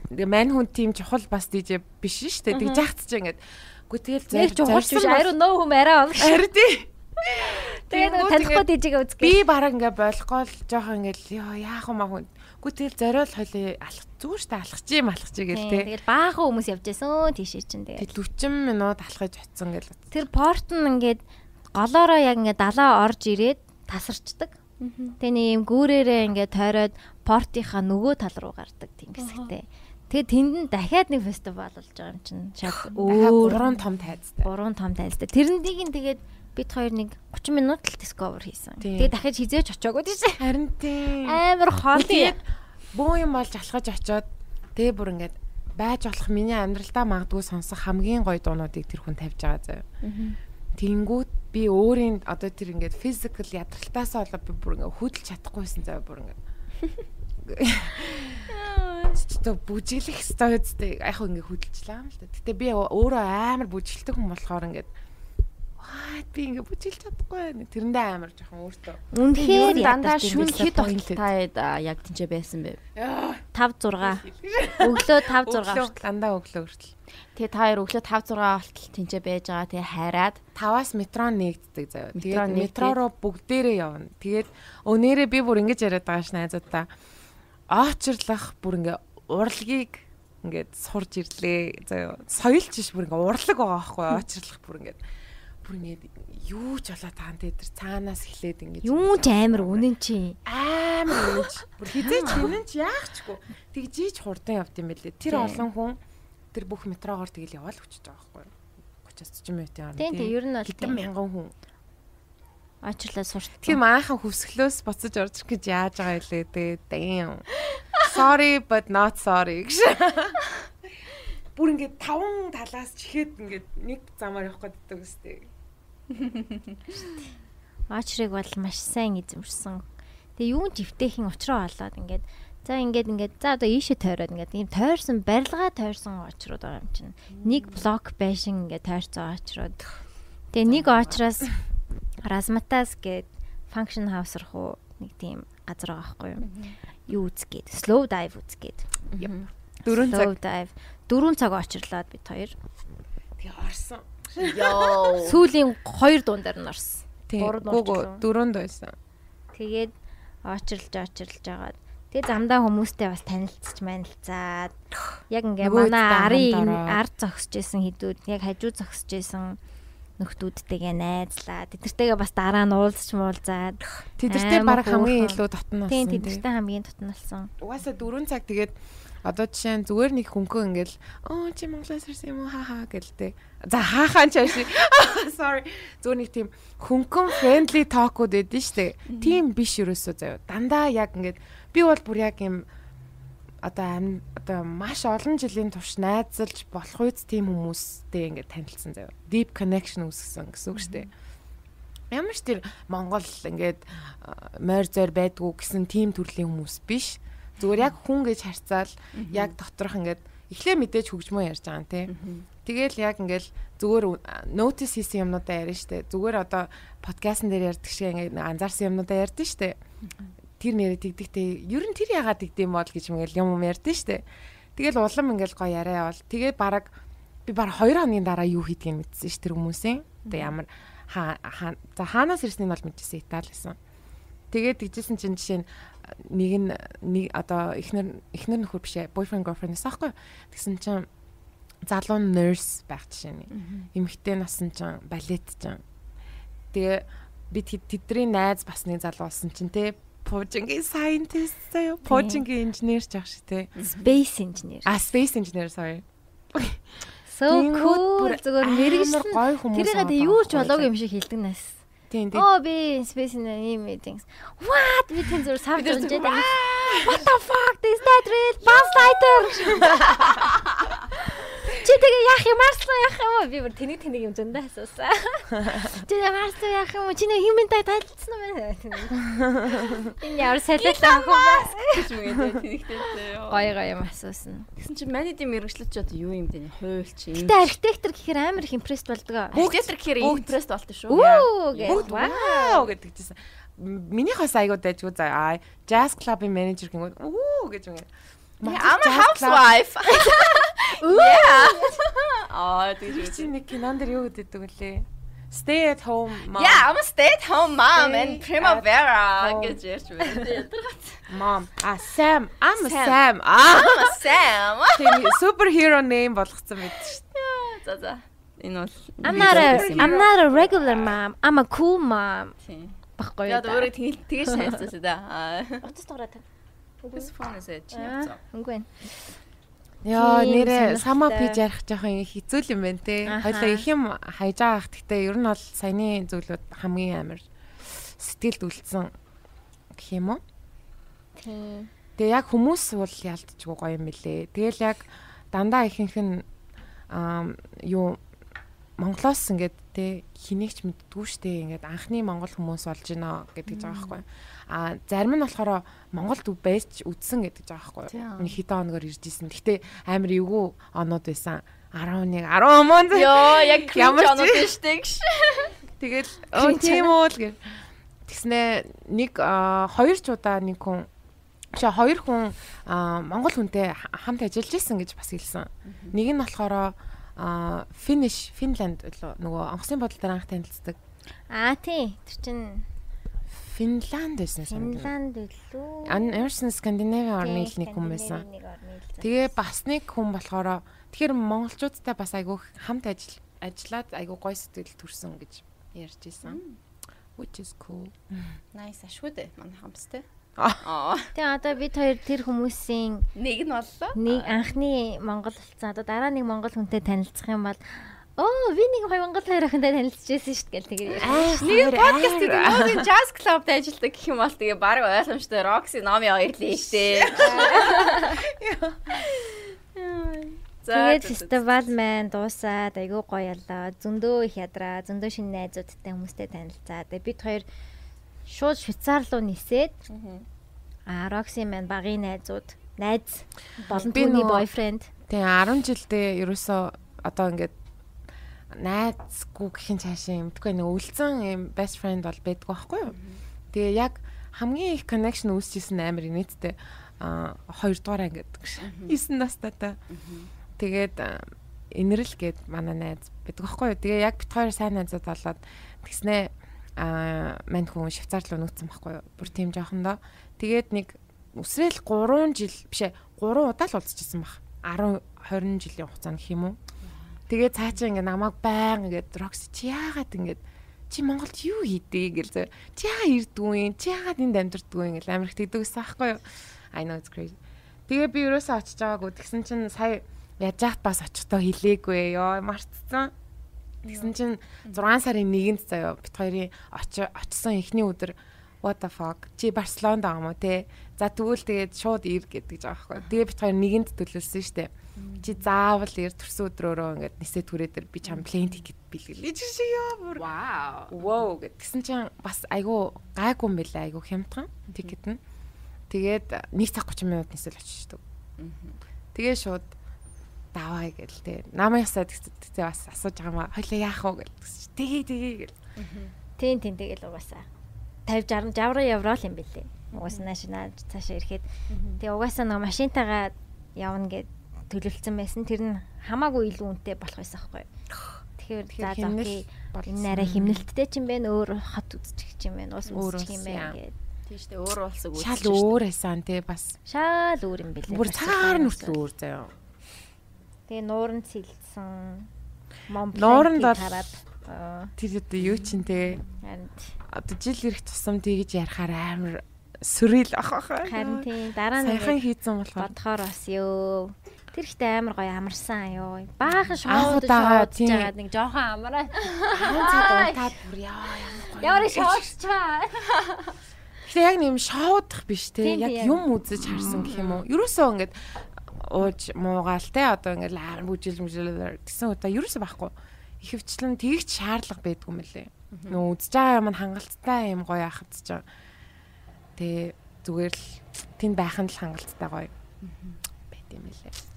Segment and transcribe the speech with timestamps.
[0.09, 2.59] Тэгээ мань хүн тийм чухал бас DJ биш шүү дээ.
[2.59, 3.39] Тэгж яхад чи ингээд
[3.93, 5.05] үгүй тэгэл ухаж биш.
[5.05, 6.17] Ариу нөө хүм арай он.
[6.17, 6.73] Ари тий.
[7.93, 9.21] Тэгээ нэг Тэнгүүд танихгүй дижигээ үзгээ.
[9.21, 12.27] Би бараг ингээ болохгүй л жоохон ингээл ёо яах юм аа хүн.
[12.65, 15.79] Үгүй тэгэл зориул хойлоо алах зүгээр штэ алах чи юм алах чи гээл те.
[15.85, 18.01] Тэгэл баахан хүмүүс явж байсан тийшээ чинь тэгээ.
[18.01, 19.93] Тэг 40 минут алхаж очсон гэл.
[20.09, 21.21] Тэр порт нь ингээд
[21.77, 24.51] голоороо яг ингээд далаа орж ирээд тасарчдаг.
[25.21, 26.95] Тэгээ нэг юм гүүрээрээ ингээд тойроод
[27.29, 29.63] портынхаа нөгөө тал руу гардаг тийм хэсэгтэй.
[30.13, 32.53] Тэгээ тэнд нь дахиад нэг фестивал болж байгаа юм чинь.
[32.93, 34.45] Өөр гурван том тайзтай.
[34.45, 35.25] гурван том тайлтай.
[35.25, 36.21] Тэрнийг нь тэгээд
[36.53, 38.77] бид хоёр нэг 30 минут л discover хийсэн.
[38.77, 39.01] Тийм.
[39.01, 40.29] Тэгээд дахиж хизээж очиагүй тийш.
[40.37, 41.33] Харин тийм.
[41.33, 42.05] Амар хол.
[42.05, 42.37] Тэгээд
[42.93, 44.29] бөө юм болж алхаж очоод
[44.77, 45.35] тэгээ бүр ингээд
[45.81, 49.89] байж болох миний амьдралдаа магадгүй сонсох хамгийн гоё дуунуудыг тэр хүн тавьж байгаа заяа.
[50.77, 56.05] Тэнгүүд би өөрийн одоо тэр ингээд physical ядралтаас болоо би бүр ингээд хөдөлж чадахгүйсэн заяа
[56.05, 56.41] бүр ингээд.
[59.43, 62.31] Тэ бүжиглэх хэвээр үстэй яг хөө ингээд хөдөлчлээ юм л да.
[62.31, 64.89] Гэтэ би өөрөө амар бүжгэлдэг хүн болохоор ингээд
[65.83, 67.67] What би ингээд бүжиглж чадахгүй.
[67.75, 68.97] Тэрэндээ амар жоохон өөртөө.
[69.19, 70.79] Үнэхээр дандаа шүн хэд
[71.59, 72.79] а, яг тэнцээ байсан бэ?
[72.95, 73.35] Яа.
[73.51, 74.31] 5 6.
[74.89, 76.05] Өглөө 5 6 хүртэл.
[76.07, 76.95] дандаа өглөө хүртэл.
[77.35, 79.71] Тэгээ та хоёр өглөө 5 6 болтол тэнцээ байж байгаа.
[79.75, 82.15] Тэгээ хараад таваас метро нээгддэг заяа.
[82.15, 84.09] Тэгээд метро руу бүгдээрээ явна.
[84.23, 84.49] Тэгээд
[84.87, 86.87] өнөөрөө би бүр ингэж яриад байгаа ш найзуудаа.
[87.73, 88.99] Очрлах бүр ингээ
[89.33, 89.97] урлагийг
[90.45, 91.89] ингээд сурж ирлээ.
[91.89, 92.21] Заяа.
[92.29, 94.97] Соёлч биш бүр ингээ урлаг байгаа байхгүй очрлах бүр ингээ
[95.65, 95.97] бүр ингээ
[96.53, 100.37] юу ч болоо таан дээр цаанаас эхлээд ингэж Юу ч амар үнэн чи.
[100.45, 101.53] амар үнэж.
[101.81, 103.37] Бүр хизээч үнэн ч яахчгүй.
[103.73, 105.15] Тэгжиж хурдан явд юм бэлээ.
[105.17, 105.93] Тэр олон хүн
[106.53, 108.53] тэр бүх метрогоор тэгэл яваал хүчиж байгаа байхгүй.
[109.17, 110.01] 30-40 минутын хооронд.
[110.03, 111.49] Тийм тийм ер нь бол хэдэн мянган хүн.
[112.83, 113.47] Аачлаа сурч.
[113.63, 116.73] Тэгэхээр манайхан хүсглөөс буцаж орж ирэх гэж яаж байгаа илээ дээ.
[116.91, 117.39] Damn.
[118.11, 119.79] Sorry but not sorry гэж.
[121.55, 125.47] Бүр ингээд таван талаас чихээд ингээд нэг замаар явах гэдэг үстэй.
[127.87, 129.79] Аачрыг бол маш сайн эзэмшсэн.
[130.43, 132.25] Тэгээ юун живтэйхэн уучраа болоод ингээд
[132.67, 136.91] за ингээд ингээд за одоо ийшээ тойроод ингээд ийм тойрсон барилгаа тойрсон очрууд байгаа юм
[136.91, 137.15] чинь.
[137.47, 139.79] Нэг блок байшин ингээд тойрцоо очрууд.
[140.51, 141.47] Тэгээ нэг очроос
[142.25, 143.27] Разматас гээд
[143.73, 146.43] function house руу нэг тийм газар байгаа байхгүй юу?
[147.11, 148.79] Юу үзгээд slow dive үзгээд.
[149.83, 150.71] Дөрөв цаг dive.
[151.11, 152.51] Дөрөв цаг очрлоод бид хоёр.
[153.39, 154.01] Тэгээ орсон.
[154.39, 155.19] Йоо.
[155.31, 157.09] Сүүлийн хоёр дундаар нь орсон.
[157.33, 158.95] Гүг дөрөнд байсан.
[159.57, 159.93] Тэгээд
[160.43, 161.79] очрлж очрлж агаад
[162.11, 164.75] тэгээ замдаа хүмүүстэй бас танилцж манилцаад
[165.31, 169.57] яг ингээ манай арын ард зогсож исэн хідүүд яг хажуу зогсож исэн
[170.23, 171.67] нөхдүүдтэйгээ найзлаа.
[171.69, 173.77] Тэдэртэйгээ бас дараа нь уулзч муулзаад
[174.17, 175.91] тэдэртэй баг хамгийн илүү дотн болсон.
[175.91, 177.43] Тийм тэдэртэй хамгийн дотн болсон.
[177.59, 178.73] Угаасаа 4 цаг тэгээд
[179.23, 180.95] Одоо жишээ нь зүгээр нэг хөнгөн ингээл
[181.31, 183.39] оо чи Монголоос ирсэн юм уу хаа хаа гэлтэй.
[183.63, 184.67] За хаахаа ч ашиг.
[185.39, 185.63] Sorry.
[186.03, 186.49] Зүгээр нэг тийм
[186.83, 188.99] хөнгөн friendly talk-уд өгдөн штэ.
[189.23, 190.43] Тийм биш ерөөсөө заяа.
[190.51, 191.39] Дандаа яг ингээд
[191.71, 192.67] би бол бүр яг юм
[193.63, 199.15] одоо одоо маш олон жилийн турш найзалж болох үед тийм хүмүүстэй ингээд танилцсан заяа.
[199.31, 201.07] Deep connection үүсгэсэн гэсэн үг штэ.
[202.11, 202.59] Ямар ч тэр
[202.91, 203.81] Монгол ингээд
[204.59, 207.23] морь зойр байдгүй гэсэн тийм төрлийн хүмүүс биш
[207.63, 208.91] Зүгээр яг хүн гэж харьцаал
[209.31, 210.19] яг доторх ингээд
[210.51, 212.05] эхлээ мэдээж хөгжмөө ярьж байгаа юм тий.
[212.67, 213.49] Тэгэл яг ингээл
[213.79, 214.05] зүгээр
[214.51, 216.03] notice хийсэн юмнуудаа ярина штэ.
[216.11, 216.67] Зүгээр одоо
[217.07, 219.79] подкастн дээр ярьдаг шиг ингээд анзаарсан юмнуудаа ярьдэн штэ.
[220.63, 224.23] Тэр нэрээ тэгдэгтэй ер нь тэр ягаад тэгдэм бол гэж ингээл юм юм ярьдэн штэ.
[224.79, 226.95] Тэгэл улам ингээл гоё яриа бол тэгээ бараг
[227.43, 230.07] би баг 2 хоногийн дараа юу хийдгийг мэдсэн ш тэр хүмүүсийн.
[230.31, 230.67] Одоо ямар
[231.11, 231.37] хаа
[231.99, 233.75] за хаанаас ирснийг бол мэдчихсэн Итали гэсэн.
[234.55, 235.67] Тэгээд тэгжсэн чинь жишээ нь
[236.31, 236.71] нэг нь
[237.03, 240.13] нэг одоо эхнэр эхнэр нөхөр биш ээ boyfriend girlfriend-ээс аахгүй
[240.53, 241.07] тэгсэн чинь
[241.89, 243.45] залуу nurse байх жишээ нь
[243.97, 245.81] эмэгтэй насан чинь балет чинь
[246.77, 247.07] тэгээ
[247.53, 253.19] би тэдний найз бас нэг залуу болсон чинь те Пожингийн scientist заяа пожингийн инженер ч
[253.19, 256.03] ах шиг те space engineer а space engineer sorry
[257.33, 261.61] So cool зүгээр мэрэгжил гой хүмүүс тэрийг юу ч болоогүй юм шиг хэлдэг нас
[262.13, 262.45] Тийм тийм.
[262.45, 264.23] Оо би space in ийм meetings.
[264.61, 265.09] What?
[265.09, 266.21] Би тэн зүр савж унжээд.
[266.21, 267.75] What the fuck?
[267.81, 269.39] This that real bus lighter.
[271.83, 273.47] Чи тэгээ яах юм арслаа яах юм бэ?
[273.51, 275.11] Би бүр тэнийг тэнийг юм зөндөө асуусан.
[276.09, 277.11] Чи марс яах юм?
[277.11, 280.15] Чи нэг хэмэнтэй тайлцсан юм байна.
[280.23, 281.83] Энэ ямар солиотой хүн бэ?
[281.99, 282.51] гэж мэгтэй
[282.87, 283.35] тэнэгтэй.
[283.51, 284.63] Гой гой юм асуусан.
[284.79, 286.71] Тэгсэн чи манайдын мэрэгчлүүд ч одоо юу юм бэ?
[286.79, 287.51] Хуйлч юм.
[287.51, 289.51] Гэтэ архитектор гэхээр амар их импресд болдог.
[289.51, 291.11] Архитектор гэхээр импресд болтой шүү.
[291.11, 292.07] Үу гэж.
[292.15, 293.37] Вау гэдэг чийсэн.
[293.83, 297.99] Минийхээс айгуу дайггүй за jazz club-ийн менежер гингүүд үу гэж юм.
[298.63, 299.97] I'm a housewife.
[301.03, 301.67] Yeah.
[302.53, 305.03] Аа тэгж чи нэг кинон дэр юу гэдэг вүлээ?
[305.51, 306.63] Stay at home mom.
[306.63, 310.71] Yeah, I'm a stay at home mom in Primavera гэж ярьж байна.
[311.41, 311.67] Mom.
[311.83, 312.49] А Sam.
[312.63, 313.43] I'm a Sam.
[313.43, 314.79] I'm a Sam.
[314.97, 317.85] Тийм superhero name болгоцсон мэт шүү дээ.
[317.85, 318.13] За за.
[318.63, 318.95] Энэ бол
[319.27, 319.69] I'm not a
[319.99, 321.35] I'm not a regular mom.
[321.43, 322.55] I'm a cool mom.
[322.65, 322.95] Тийм.
[323.19, 323.51] Баггүй.
[323.51, 323.93] Яг өөрөө
[324.31, 325.19] тэгж хайцсан да.
[325.83, 326.41] Утас дуурайтай.
[327.11, 328.31] This phone is a чиний.
[328.55, 328.85] Үгүй ээ.
[330.07, 333.27] Яа нэрээ сама пиж ярих жоохон хэцүү юм байна те.
[333.27, 334.91] Хоёлаа их юм хайж байгаа х.
[334.91, 337.41] Гэхдээ ер нь бол саяны зүйлүүд хамгийн амар
[338.23, 339.11] сэтгэлд үлдсэн
[339.99, 340.41] гэх юм уу?
[341.43, 341.91] Тийм.
[342.19, 344.47] Тэгээ яг хүмүүс бол ялдчихгүй гоё юм билэ.
[344.55, 344.99] Тэгэл яг
[345.51, 346.43] дандаа ихэнх нь
[347.11, 347.51] аа
[347.83, 348.19] юу
[348.99, 354.23] Монголоос ингээд те хинэгч мэддгүү штэ ингээд анхны монгол хүмүүс болж гинэ гэдэг жбайгаа байхгүй.
[354.73, 355.85] А зарим нь болохоор
[356.17, 358.09] Монголд байж үдсэн гэдэг байхгүй.
[358.41, 359.53] Нэг хэдэн хоногор ирж исэн.
[359.53, 361.61] Гэтэ амар эвгүй оноод байсан.
[361.93, 363.07] 11 10 мөн.
[363.13, 365.21] Йоо яг ямар оноод штэ гэж.
[366.01, 367.55] Тэгэл оо тийм үү л гэр.
[368.33, 371.05] Тэгснэ нэг хоёр ч удаа нэг хүн
[371.77, 372.53] Шэ хоёр хүн
[373.29, 375.69] Монгол хүнтэй хамт ажиллаж исэн гэж бас хэлсэн.
[376.17, 376.97] Нэг нь болохоор
[377.93, 380.97] Finland лөө нөгөө онгоцны бодолтой анх танилцдаг.
[381.49, 382.17] Аа тий.
[382.29, 382.59] Тэр чин
[383.83, 385.03] Финланд байсан санагдав.
[385.03, 386.07] Финланд үлээ.
[386.07, 388.47] Америкийн Скандинавийн орны нэг хүн байсан.
[389.19, 394.95] Тэгээ бас нэг хүн болохоор тэгэхээр монголчуудтай бас айгүй хамт ажил ажиллаад айгүй гой сэтгэл
[394.95, 395.53] төрсөн гэж
[395.99, 396.79] ярьж исэн.
[397.35, 398.07] Which is cool.
[398.71, 400.23] Nice ашгүй дээ манай хамс те.
[400.55, 401.17] Аа.
[401.35, 404.11] Тэгээ одоо бид хоёр тэр хүмүүсийн Нэг нь боллоо.
[404.15, 405.91] нэг анхны Монгол болсон.
[405.91, 407.79] Одоо дараа нэг Монгол хүнтэй танилцах юм бол
[408.37, 411.21] Оо, би нэг хоёр Монгол хоёр охинтой танилцчихсэн шүү дээ гэл тэгээд
[411.69, 416.33] Нэг подкаст гэдэг нөөгийн jazz club-д ажилладаг гэх юм бол тэгээ баг ойлгомжтой Roxy Nomi
[416.33, 417.29] хоёр л штэ.
[420.89, 423.93] Тэгээд фестивал маань дуусаад айгүй гоё ялаа.
[424.01, 427.05] Зөндөө их ядраа, зөндөө шинэ найзуудтай хүмүүстэй танилцаа.
[427.13, 427.63] Тэгээд бид хоёр
[428.49, 429.93] шууд Швейцар руу нисээд
[431.05, 432.65] аа Roxy маань багын найзууд,
[432.97, 433.45] найз
[433.93, 435.05] болон түүний boyfriend.
[435.29, 436.83] Тэгээ 10 жилдээ ерөөсөө
[437.29, 437.82] одоо ингээд
[438.79, 440.51] найзгүй гэхин цаашаа юм.
[440.55, 443.13] Тэгэхгүй нэг үлдсэн юм best friend бол байдгүй байхгүй юу?
[443.73, 444.21] Тэгээ яг
[444.57, 446.75] хамгийн их connection үүсчихсэн амар нийтдээ
[447.23, 448.83] а хоёрдугаар ангид гэж.
[449.07, 449.95] 9 настайтай.
[450.79, 451.41] Тэгээд а,
[451.95, 454.03] инэрл гээд манай найз байдаг байхгүй юу?
[454.03, 455.61] Тэгээ яг бит хоёр сайн найзууд болоод
[456.03, 456.51] тэгснээ
[456.97, 459.25] а мань хүн Швейцар руу нүүцсэн байхгүй юу?
[459.39, 460.19] Бүр тийм жоохондоо.
[460.59, 461.15] Тэгээд нэг
[461.57, 464.59] үсрээл 3 жил биш ээ 3 удаа л уулзчихсан баг.
[464.83, 466.75] 10 20 жилийн хугацаанд гэх юм уу?
[467.53, 470.61] Тэгээд цаачаа ингээ намайг баян ингээд Roxy чи яагаад ингээд
[471.13, 472.67] чи Монголд юу хийдэг гэл зөө.
[472.97, 473.93] Чи яагаад ирдгүй?
[474.01, 476.41] Чи яагаад энд гэл амар их тэгдэгсэн байхгүй юу?
[476.97, 477.61] I know it's crazy.
[478.09, 479.37] Тэгээ би ерөөсөө очиж байгаагүй.
[479.37, 480.25] Тэгсэн чинь сая
[480.65, 483.37] яаж яахт бас очихдоо хэлээгүй ёо мартцсан.
[484.01, 484.57] Тэгсэн чинь
[484.89, 488.33] 6 сарын 1-нд заяа бит хоёрын очсон эхний өдөр
[488.81, 490.89] what the fuck чи Барселонд байгаа юм уу те
[491.21, 494.91] за тэгвэл тэгээд шууд ир гэдэг жаа байхгүй тэгээ бит хоёр нэгэнд төлөвлөсөн штэ
[495.43, 499.67] чи заавал ир төрсөн өдрөөрөө ингээд нисээ түрээ дээр би чам плейн тикет бэлгэлээ чи
[499.67, 501.11] шиг яа бүр Вау.
[501.11, 505.43] Wow гэдгсэн чинь бас айгу гайгүй юм бэлээ айгу хямдхан тикет нь.
[506.15, 508.23] Тэгээд 1 цаг 30 минут нисэл очиж штеп.
[509.35, 509.87] Тэгээ шууд
[510.73, 511.65] даваа гэл тэ.
[511.73, 513.73] Намайг ясаад тэгтээ бас асууж байгаа маа.
[513.75, 514.57] Хойлоо яах вэ гэл.
[514.97, 515.77] Тэгээ тэгээ гэл.
[516.57, 517.65] Тийм тийм тэгэл угаасаа
[518.29, 519.87] 50 60 60 евро л юм бэлээ.
[520.17, 521.65] Угаасаа нааш наа цаашаа ирэхэд
[522.21, 523.53] тэгээ угаасаа нэг машинтайгаа
[523.97, 524.49] явна гэд
[524.93, 525.65] төлөвлөсөн байсан.
[525.65, 525.97] Тэр нь
[526.29, 527.85] хамаагүй илүү үнэтэй болох байсан байхгүй.
[528.61, 529.65] Тэгэхээр за болсон.
[530.07, 533.65] Энэ арай химнэлттэй ч юм бэ өөр хот үзчих ч юм бэ уус үзчих юм
[533.65, 533.75] бэ
[534.13, 534.17] гэд.
[534.47, 536.85] Тийм штэ өөр улсыг Шал өөр байсан тий бас.
[537.09, 538.17] Шаал өөр юм бэлээ.
[538.17, 539.67] Бүр цагаар нүртэл өөр заяа.
[540.87, 541.49] Тэгээ нууранд.
[543.09, 544.31] Монблан Нууранд хараад
[544.69, 546.39] аа, Тэр одоо юу чин тий.
[546.63, 546.89] харин
[547.33, 549.55] Одоо жил ирэх тусам тэгж ярахаар амар
[550.03, 551.09] сүрэл ахаа.
[551.09, 554.31] харин тийм дараа нь ингээд хийцэн болохоор бодохоор бас ёо.
[554.73, 556.49] Тэр ихтэй амар гоё амарсан ёо.
[556.57, 559.29] Баахан шоуд шоуд жагаад нэг жоохон амараа.
[559.29, 561.85] Цаг унтаад бүр яа ямар.
[561.85, 563.05] Ямар шоуччаа.
[564.33, 565.93] Тэгээ яг нэм шоудах биш те.
[566.01, 567.69] Яг юм үзэж харсан гэх юм уу?
[567.69, 568.33] Ерөөсөө ингээд
[569.13, 571.69] ууж муугаал те одоо ингээд лаар бүжил мүжил
[572.09, 573.13] гэсэн удаа ерөөсөө байхгүй.
[573.61, 575.69] Ихэвчлэн тэгж шаардлага байдгүй лээ.
[576.09, 578.57] Нөө үзэж байгаа юм хангалттай юм гоё ахад ч.
[579.77, 580.17] Тэгээ
[580.49, 580.87] зүгээр л
[581.37, 582.73] тэнд байх нь л хангалттай гоё.
[583.69, 584.52] Байт юм лээ.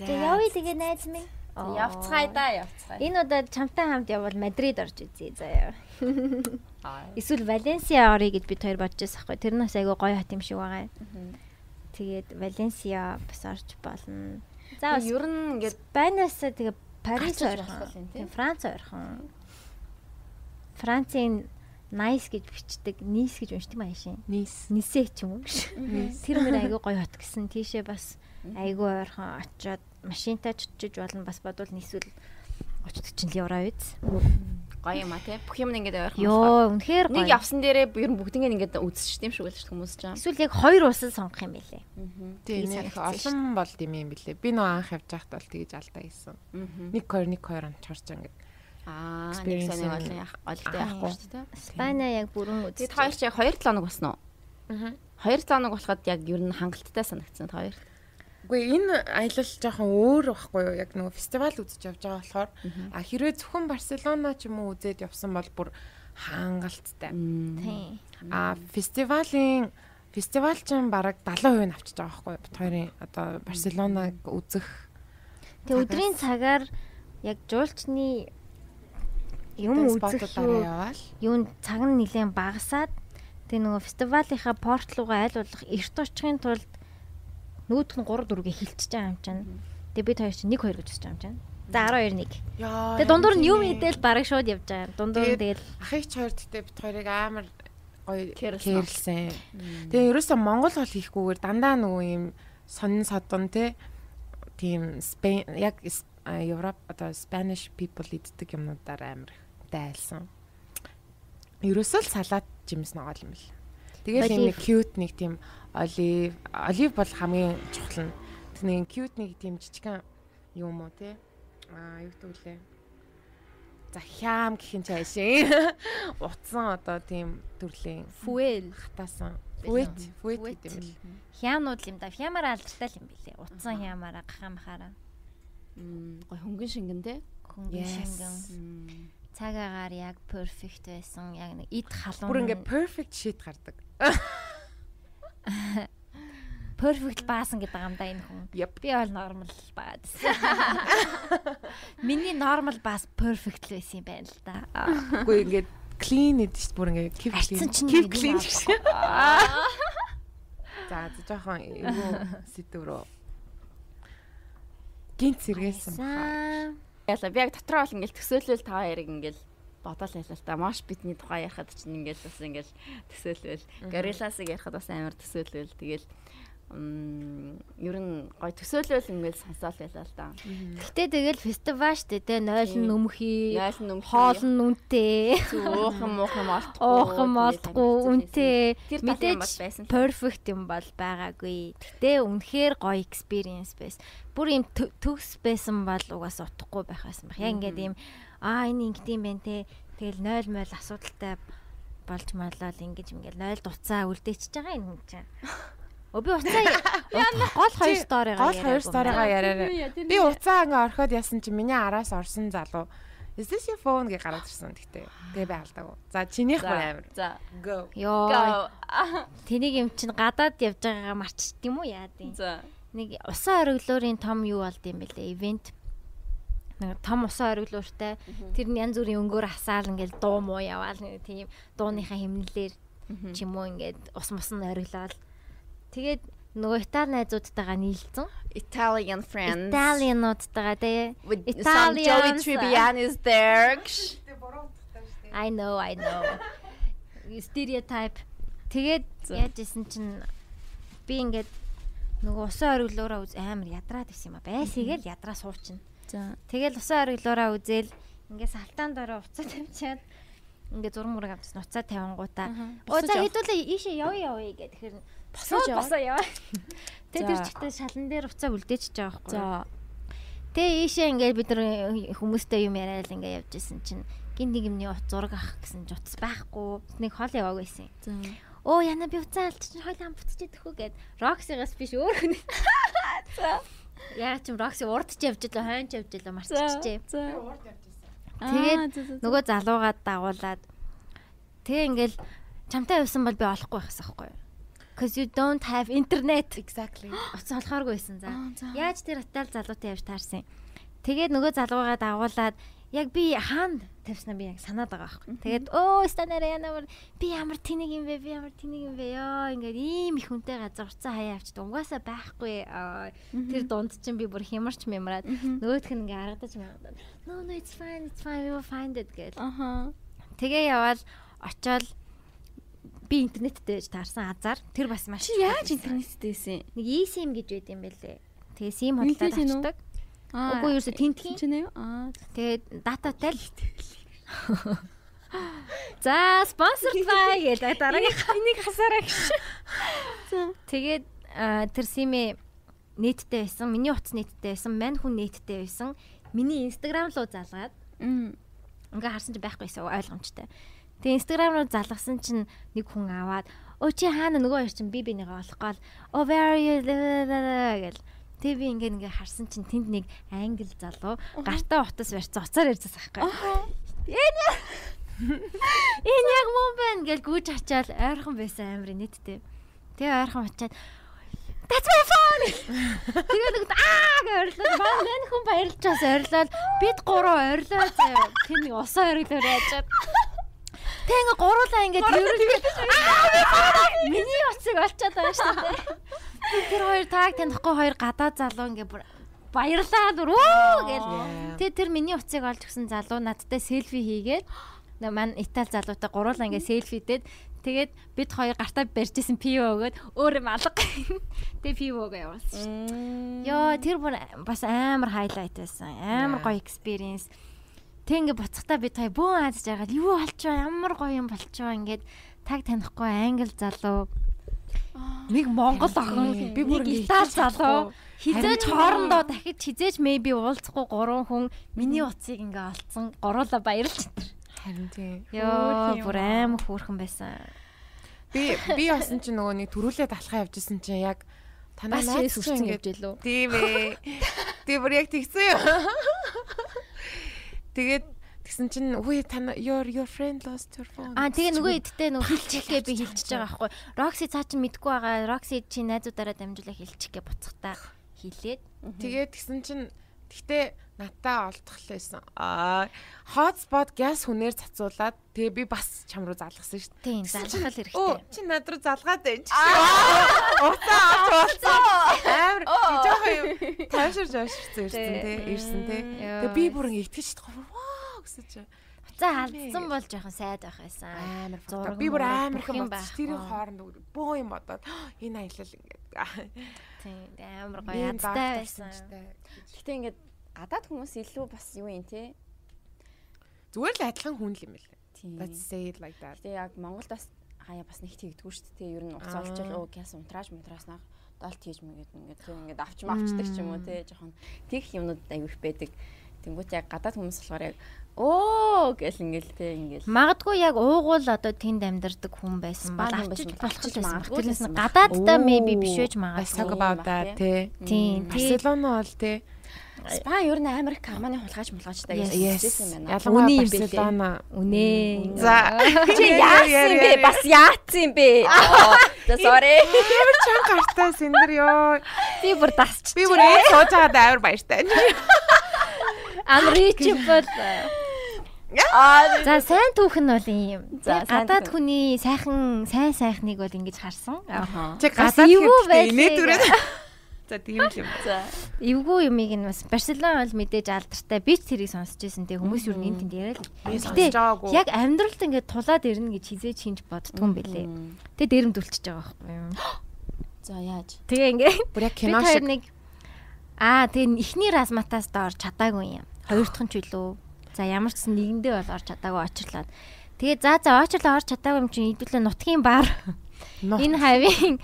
[0.00, 1.28] Тэгээ явъя тэгээ найз минь.
[1.56, 2.98] Явцгаая да явцгаая.
[3.04, 5.74] Энэ удаа чамтай хамт явбал Мадрид орж үзье заяа.
[6.82, 7.04] Аа.
[7.16, 9.36] Эсвэл Валенсиа орё гэж бид хоёр бодож байсан хгүй.
[9.36, 10.88] Тэр нь бас айгүй гоё хот юм шиг байгаа.
[11.92, 14.40] Тэгээд Валенсиа бас орж болно.
[14.80, 16.74] За бас ер нь ингээд Банаас тэгээ
[17.04, 18.08] Парис ойрхон.
[18.32, 19.28] Франц ойрхон.
[20.80, 21.44] Францын
[21.90, 24.22] Nice гэж бичдэг, Nice гэж уншдаг маяг шин.
[24.30, 24.70] Нийс.
[24.70, 25.44] Нисе ч юм уу.
[25.44, 27.50] Тэр мөр айгүй гоё хот гэсэн.
[27.50, 28.14] Тийшээ бас
[28.54, 32.06] айгүй ойрхон очиод машинтай ч очиж болно бас бодвол нийсвэл
[32.86, 33.82] 30 40 евро үйц.
[34.80, 35.36] гоё юм а тий.
[35.44, 36.24] Бүх юм ингээд ойрхон.
[36.24, 37.36] Йоо, үнэхээр Нэг гоё.
[37.36, 40.16] явсан дээрээ ер нь бүгднийг ингээд үзчих тийм шүү гэлж хүмүүс ч юм.
[40.16, 41.84] Эсвэл яг хоёр усаа сонгох юм байлээ.
[42.48, 44.40] Тийм Тэгээ нэг олон бол юм бэлээ.
[44.40, 46.36] Би нөө анх явж байхад бол тэгж алдаа хийсэн.
[46.96, 48.36] 1 2 1 2 он чорч ингээд.
[48.88, 51.44] Аа, нэг сони олон яах олтой яахгүй шүү дээ.
[51.60, 52.80] Спайна яг бүрэн үз.
[52.80, 54.18] Тэгээд хоёр ч яг 2 7 хоног болсон уу?
[54.72, 54.96] Аа.
[55.28, 57.76] 2 7 хоног болоход яг ер нь хангалттай санагдсан та хоёр.
[58.50, 60.74] Үгүй энэ аялал жоохон өөр байхгүй юу?
[60.74, 62.50] Яг нөгөө фестивал үзэж явж байгаа болохоор
[62.90, 65.70] а хэрвээ зөвхөн Барселона ч юм уу үзээд явсан бол бүр
[66.18, 67.14] хангалттай.
[67.14, 68.02] Тийм.
[68.26, 69.70] А фестивалийн
[70.10, 72.42] фестивал ч бараг 70% нь авчиж байгаа байхгүй юу?
[72.42, 74.66] Бит хоёрын одоо Барселонаг үзэх
[75.70, 76.66] Тэгээ өдрийн цагаар
[77.22, 78.34] яг жуулчны
[79.54, 80.26] юм үзэх
[81.22, 82.90] юун цаг нь нэлээд багасаад
[83.46, 86.70] тэгээ нөгөө фестивалынхаа порт руугаа аль болох эрт очихын тулд
[87.70, 89.42] нүүдх нь 3 4-гээ хилчиж байгаа юм чинь.
[89.94, 91.38] Тэгээ бид хоёр чинь 1 2 гэж үзэж байгаа юм чинь.
[91.70, 92.58] За 12 1.
[92.58, 92.98] Яа.
[92.98, 94.90] Тэгээ дундуур нь юм идэл бараг шууд явж байгаа.
[94.98, 97.46] Дундуур нь тэгэл Ахыг ч хоёр гэтээ бит хоёрыг амар
[98.10, 99.30] гоё Кэрлсэн.
[99.94, 102.24] Тэгээ ерөөсөө Монгол бол хийхгүйгээр дандаа нөгөө юм
[102.66, 103.78] сонин содон те
[104.58, 105.78] тийм Спейн яг
[106.26, 109.32] Европ одоо Spanish people иддэг юмнуудаар амар
[109.70, 110.26] дайлсан.
[111.62, 113.59] Ерөөсөө л салат жимс ногоол юм бэл.
[114.18, 115.32] Тэгээд юм нэг cute нэг тийм
[115.70, 118.14] олив олив бол хамгийн чухал нь.
[118.58, 120.02] Тэг нэг cute нэг тийм жижигхан
[120.58, 121.14] юм уу те.
[121.70, 122.58] Аа юу үлээ.
[123.92, 125.50] За хям гэх юм цааш шин.
[126.22, 129.34] Утсан одоо тийм төрлийн фуэл хатаасан.
[129.66, 129.92] Фуэт,
[130.22, 130.94] фуэт гэдэг юм л.
[131.36, 132.08] Хямнууд юм да.
[132.08, 133.36] Хямаар алдартай юм билээ.
[133.36, 134.92] Утсан хямаараа гахамхаараа.
[135.76, 137.14] Мм гой хөнгөн шингэн те.
[137.44, 139.10] Хөнгөн шингэн.
[139.34, 141.34] Цагаагаар яг perfect байсан.
[141.34, 142.30] Яг нэг ид халуун.
[142.30, 143.76] Бүр ингээ perfect shit гардаг.
[146.80, 148.48] Perfect баасан гэдэг юм да энэ хүн.
[148.52, 150.00] Би бол normal баад.
[152.08, 154.64] Миний normal баас perfect л байсан юм байна л да.
[155.20, 155.68] Үгүй ингээд
[156.00, 157.68] clean гэдэг чинь бүр ингээ keep clean.
[157.68, 158.72] Keep clean гэсэн.
[160.88, 162.10] За жоохон эвгүй
[162.56, 163.04] сэдв рүү.
[165.20, 166.72] Гинт сэргээсэн баха.
[167.04, 169.40] Яла би яг дотроо бол ингээл төсөөлөл та хоёрыг ингээл
[169.82, 170.56] бодоол байлаа л та.
[170.56, 172.72] Маш бидний тухай ярихад чинь ингээл бас ингээл
[173.10, 173.64] төсөөлөл.
[173.88, 175.72] Горилласыг ярихад бас амар төсөөлөл.
[175.80, 176.06] Тэгэл
[176.70, 180.26] ер нь гой төсөөлөл ингээл сонсоол байлаа л да.
[180.78, 187.30] Гэтэ тэгэл фестивал штэ те 0 нүмхий, 0 нүмхий, хоол нүнтэй, уухан муухан молтгүй, уухан
[187.34, 188.78] молтгүй, үнтэй.
[189.02, 191.74] Мэдээж perfect юм бол байгаагүй.
[191.74, 194.06] Гэтэ үнэхээр гоё experience байсан.
[194.38, 197.42] Бүр юм төгс байсан бол угаас утахгүй байх байсан байх.
[197.42, 197.94] Яг ингээд юм
[198.40, 199.56] аа энэ ингэдэм байх те.
[200.00, 201.36] Тэгэл 0 мол асуудалтай
[202.08, 205.28] болж малал ингэж ингээл 0 дуцаа үлдээчихэж байгаа юм чинь.
[206.10, 206.62] Өө би уцаа
[207.54, 209.92] гол хоёр сторигаа гол хоёр сторигаа яриараа.
[209.94, 212.88] Би уцаа ингээ орхиод ясан чи миний араас орсон залуу
[213.40, 215.96] Is this your phone гэж гараад ирсэн гэхдээ тэгээ би алдаагүй.
[216.12, 217.06] За чинийх бүр амар.
[217.16, 217.88] За go.
[217.96, 218.68] Йоо.
[219.48, 222.34] Тэнийг юм чинь гадаад явж байгаагаа марчт юм уу яа дий.
[222.36, 222.60] За.
[222.92, 225.72] Нэг усан ориглуурын том юу болд юм бэлээ ивент.
[226.80, 228.16] Нэг том усан ориглууртай
[228.56, 232.72] тэр нь янз бүрийн өнгөөр хасаал ингээл дуу муу яваал нэг тийм дууныхаа химнэлээр
[233.34, 235.12] ч юм уу ингээд ус мус нь ориглол
[235.90, 236.22] Тэгээд
[236.54, 238.26] нөгөө Итали найзуудтайгаа нийлцэн.
[238.54, 239.70] Italian friends.
[239.74, 241.14] Italianуудтайгаа тий.
[241.46, 243.82] Italian Joey Tribbiani is there.
[245.34, 246.22] I know, I know.
[247.50, 248.18] Stereotype.
[248.70, 250.22] Тэгээд яаж исэн чинь
[251.10, 251.50] би ингээд
[252.22, 254.46] нөгөө усан үз амар ядраад исэн юм а.
[254.46, 255.82] Байсыгээл ядраа суучна.
[256.10, 256.34] За.
[256.50, 257.86] Тэгэл усан ориглоороо үзэл
[258.34, 260.02] ингээд салтаан дороо уцаа тавьчаад
[260.74, 262.50] ингээд зураг мураг авчихсан уцаа тавингуудаа.
[262.90, 264.94] Оо за хэдүүлээ ийшээ явъя явъя гэх тэгэхээр
[265.30, 266.26] босоо босоо яваа.
[267.14, 269.38] Тэгээ тэр чигтээ шалан дээр уцаа үлдээчихэж байгаа байхгүй.
[269.38, 269.66] За.
[270.50, 271.62] Тэгээ ийшээ ингээд бид нар
[272.18, 274.02] хүмүүстэй юм яриад ингээд явж исэн чинь
[274.34, 276.82] гин нэг юмний зураг авах гэсэн ч утас байхгүй.
[276.98, 277.86] Нэг хол яваагүйсэн.
[278.02, 278.18] За.
[278.66, 282.34] Оо яна би уцаа алдчих хойлоо ам буцчихэд өхөө гэд Роксигаас биш өөр хүн.
[283.38, 283.62] За.
[284.16, 286.98] Яа ч юм Рокси урдч явж илээ хойнч явж илээ марцчихжээ.
[287.38, 287.90] Урд явж
[288.40, 290.60] Тэгээд нөгөө залуугаад дагуулад
[291.68, 292.16] тэгээ ингээл
[292.72, 294.38] чамтай явсан бол би олохгүй байхсан байхгүй юу?
[294.96, 296.56] Cause you don't have internet.
[296.56, 297.12] Exactly.
[297.36, 298.32] Уцаа олохооргүй байсан за.
[298.72, 300.48] Яаж тэр атал залуутай явж таарсан.
[301.04, 302.56] Тэгээд нөгөө залуугаа дагуулад
[302.92, 305.38] яг би хаана тавьснаа би яг санаад байгаа байхгүй.
[305.42, 306.86] Тэгээд өө станараа ямар
[307.20, 308.18] би ямар тэнэг юм бэ?
[308.18, 309.06] Би ямар тэнэг юм бэ?
[309.14, 312.66] Ёо ингээд ийм их хүнтэй газар уцаа хаяа авчид угаасаа байхгүй.
[313.30, 316.98] Тэр дунд чинь би бүр хямарч мэмраад нөгөөх нь ингээд харагдаж маягаад.
[317.30, 319.38] No no it's fine it's fine we will find it гэл.
[319.38, 319.94] Аха.
[320.42, 320.98] Тэгээ яваал
[321.38, 321.86] очоод
[323.10, 328.18] би интернеттэй таарсан азар тэр бас маш яаж интернетттэйсэн нэг eSIM гэж байд юм бэлээ
[328.54, 329.76] тэгээ SIM худалдаад авчдаг
[330.30, 333.42] үгүй ерөөсө тентхийн ч нэ аа тэгээ дататай л
[336.02, 339.14] За спонсорлаа гэдэг дараагийнх энийг хасаараа гэж.
[340.70, 341.04] Тэгээд
[341.74, 342.34] тэр симээ
[342.98, 343.70] нэттэй байсан.
[343.70, 344.74] Миний утас нэттэй байсан.
[344.74, 345.94] Мань хүн нэттэй байсан.
[346.32, 347.74] Миний инстаграм руу залгаад.
[348.00, 350.46] Ингээ харсан чи байхгүйсэн ойлгомжтой.
[351.04, 353.46] Тэгээ инстаграм руу залгасан чинь нэг хүн аваад
[353.78, 355.80] өө чи хаана нөгөө хоёр чинь би бинийгээ олохгүй л
[356.12, 358.00] oh where are you гэл.
[358.40, 361.14] Тэгээ би ингээ ингээ харсан чинь тэнд нэг англ залуу
[361.44, 363.22] гартаа утас барьцсан уцаар ярьсан байхгүй.
[364.08, 364.46] Энэ
[365.20, 369.44] Энэ яг мөн байна гэж гүйж ачаал ойрхон байсан амир нийттэй.
[370.00, 370.72] Тэгээ ойрхон очиад
[371.70, 372.44] That's my phone.
[373.30, 374.74] Тэгээ нэг аа гэж ойрлоо.
[374.80, 376.44] Манай нэн хүн баярлчаас ойрлоо.
[376.82, 378.26] Бид гурав ойрлоо заяа.
[378.48, 379.86] Тэр нэг усаа ойрлоо яачаад.
[381.10, 382.40] Тэгээ ингээ гуруулаа ингээ тэрүүл.
[382.70, 386.62] Аа миний уцыг олчаад байгаа шүү дээ.
[386.70, 389.02] Тэр хоёр тааг танихгүй хоёр гадаа залуу ингээ бүр
[389.50, 391.08] баярлаа дүр өө гэл.
[391.58, 394.46] Тэгээ тэр миний уцыг олж өгсөн залуу надтай селфи хийгээд
[395.10, 397.26] маань Итали залуутай гуруулаа ингээ селфидээд
[397.66, 400.78] тэгээд бид хоёр гартаа барьжсэн пиво өгөөд өөр юм алга.
[401.66, 403.42] Тэгээ пивого явуулсан.
[403.42, 404.14] Йоо тэр бүр
[404.46, 405.90] бас амар хайлайт байсан.
[405.98, 407.26] Амар гоё experience.
[408.10, 409.86] Тэг ингээ буцахтаа бид хоёр бүүн аадж байгаа.
[409.86, 412.02] Юу болчихоо ямар гоё юм болчихоо ингээд
[412.42, 414.10] таг танихгүй англи залуу
[415.30, 421.54] нэг монгол охин би бүр итали залуу хизээж хоорондоо дахиж хизээж maybe уулзахгүй гурван хүн
[421.78, 424.26] миний утсыг ингээ олцсон гуруула баярлж тэр.
[424.58, 425.22] Харин тий.
[425.30, 427.38] Йоо бүр аим хөөрхөн байсан.
[428.34, 431.22] Би би басан чи нөгөө нэг төрүүлээд алхаа явжсэн чи яг
[431.78, 433.14] танаа найз үрцэн явж илүү.
[433.22, 434.02] Тийм ээ.
[434.66, 435.62] Би бүр яг тэгсэн юм.
[437.74, 438.04] Тэгээд
[438.40, 441.12] Тэгсэн чинь үгүй тань your your friend lost your phone.
[441.12, 443.70] Аа тэгээ нөгөө эдтэй нөгөө хилчихгээ би хилчиж байгаа байхгүй.
[444.00, 445.28] Roxy цаа чинь мэдгүй байгаа.
[445.28, 447.76] Roxy чи найзуудаараа дамжуулаа хилчихгээ буцахтаа
[448.16, 448.60] хилээд.
[448.96, 449.84] Тэгээд тэгсэн чинь
[451.00, 452.20] Гэхдээ надаа олдохлээсэн.
[452.36, 452.88] Аа
[453.32, 457.04] hotspot gas хүнээр цацуулаад тэгээ би бас чам руу залгасан шүү дээ.
[457.04, 458.20] Тийм, залгах хэрэгтэй.
[458.28, 459.52] Чи над руу залгаад байна чи.
[460.60, 461.80] Утаа авч болсон.
[462.28, 463.48] Амар жоохон юм.
[463.88, 465.36] Тайширж авширсан ирсэн тий.
[465.54, 466.02] Ирсэн тий.
[466.20, 467.64] Тэгээ би бүр ингэ итгэж чадахгүй.
[467.72, 468.60] Вау гэсэн чи.
[469.20, 471.12] За алдсан бол жоохон сайд байх байсан.
[471.12, 471.96] Амар зураг.
[471.96, 473.08] Би бүр амар их юм байна.
[473.16, 473.80] Тэрийн хооронд
[474.16, 474.84] бөө юм бодоод
[475.24, 476.02] энэ аялал ингээд.
[477.04, 477.16] Тийм
[477.64, 478.88] амар гоё ядтай байсан.
[479.76, 480.18] Гэтэ ингээд
[480.60, 482.36] гадаад хүмүүс илүү бас юу юм те.
[483.72, 484.86] Зүгээр л адилхан хүн л юм л.
[485.40, 486.40] Let's say it like that.
[486.40, 487.28] Гэтэ яг Монголд бас
[487.64, 488.96] хаяа бас нэг тэгдэггүй шүү дээ.
[489.00, 491.00] Ер нь уц олчвол оо гяс унтрааж мунтраснаа
[491.40, 494.04] долт хийж мэгээд ингээд тэг ингээд авч мавчдаг ч юм уу те.
[494.04, 494.32] Жохон
[494.68, 495.90] тэгх юмнууд аягүй их байдаг.
[496.44, 497.76] Тэнгүүт яг гадаад хүмүүс болохоор яг
[498.16, 498.96] оо!
[498.96, 500.08] гэл ингээл те ингээл.
[500.08, 505.36] Магадгүй яг уугуул одоо тэнд амьдардаг хүн байсан бол авчиж болох ч магадгүй тэрнээс гадаадтай
[505.36, 507.04] maybe биш байж магадгүй.
[507.04, 507.68] that те.
[507.84, 509.44] Тийм Барселона бол те
[510.08, 513.20] Спа ер нь Америк Германы хулгайч мулгайчтай гэсэн юм байна.
[513.20, 514.30] Ялангуяа Барселона.
[514.50, 515.36] Үнэ.
[515.36, 515.76] За
[516.16, 517.10] чи яасан бэ?
[517.20, 518.28] Бас яатсан бэ?
[519.28, 519.76] За sorry.
[519.84, 522.00] Ямар чанга гартаа сэндэр ёо.
[522.42, 523.14] Би бүр дасч.
[523.14, 524.88] Би бүр ээ сууж байгаад амар баяртай.
[526.48, 527.46] Unreachable.
[528.94, 530.82] Аа за сайн түүх нь бол юм.
[531.02, 534.42] За гадаад хүний сайхан сайн сайхныг бол ингэж харсан.
[535.02, 536.58] Чи гадаад хэвчээ инээ түрээ.
[537.50, 538.06] За тийм л юм.
[538.22, 538.46] За
[538.78, 541.42] эвгүй юмыг нь бас Барселона бол мэдээж алдартай.
[541.42, 542.46] Би ч тэрийг сонсч байсан.
[542.46, 543.66] Тэг хүмүүс юу нэг тэнд яриа л.
[543.90, 544.30] Гэтэ
[544.70, 547.86] яг амьдралд ингэж тулаад ирнэ гэж хизээж хийж боддгүй юм бэлээ.
[548.38, 549.74] Тэг дээрэмдүүлчихэж байгаа байхгүй юу?
[550.70, 551.18] За яаж?
[551.26, 552.82] Тэгээ ингээ бүр яг кино шиг нэг
[553.82, 556.26] Аа тэгээ эхний разматаас доор чадаагүй юм.
[556.46, 557.34] Хоёр дахь нь ч үлээ.
[557.74, 559.88] За ямар ч нэгэндээ бол орч чадаагүй очрлаад.
[560.38, 563.10] Тэгээ за за очрлоо орч чадаагүй юм чинь идэвлээ нутгийн бар.
[563.82, 564.76] Энэ хавийн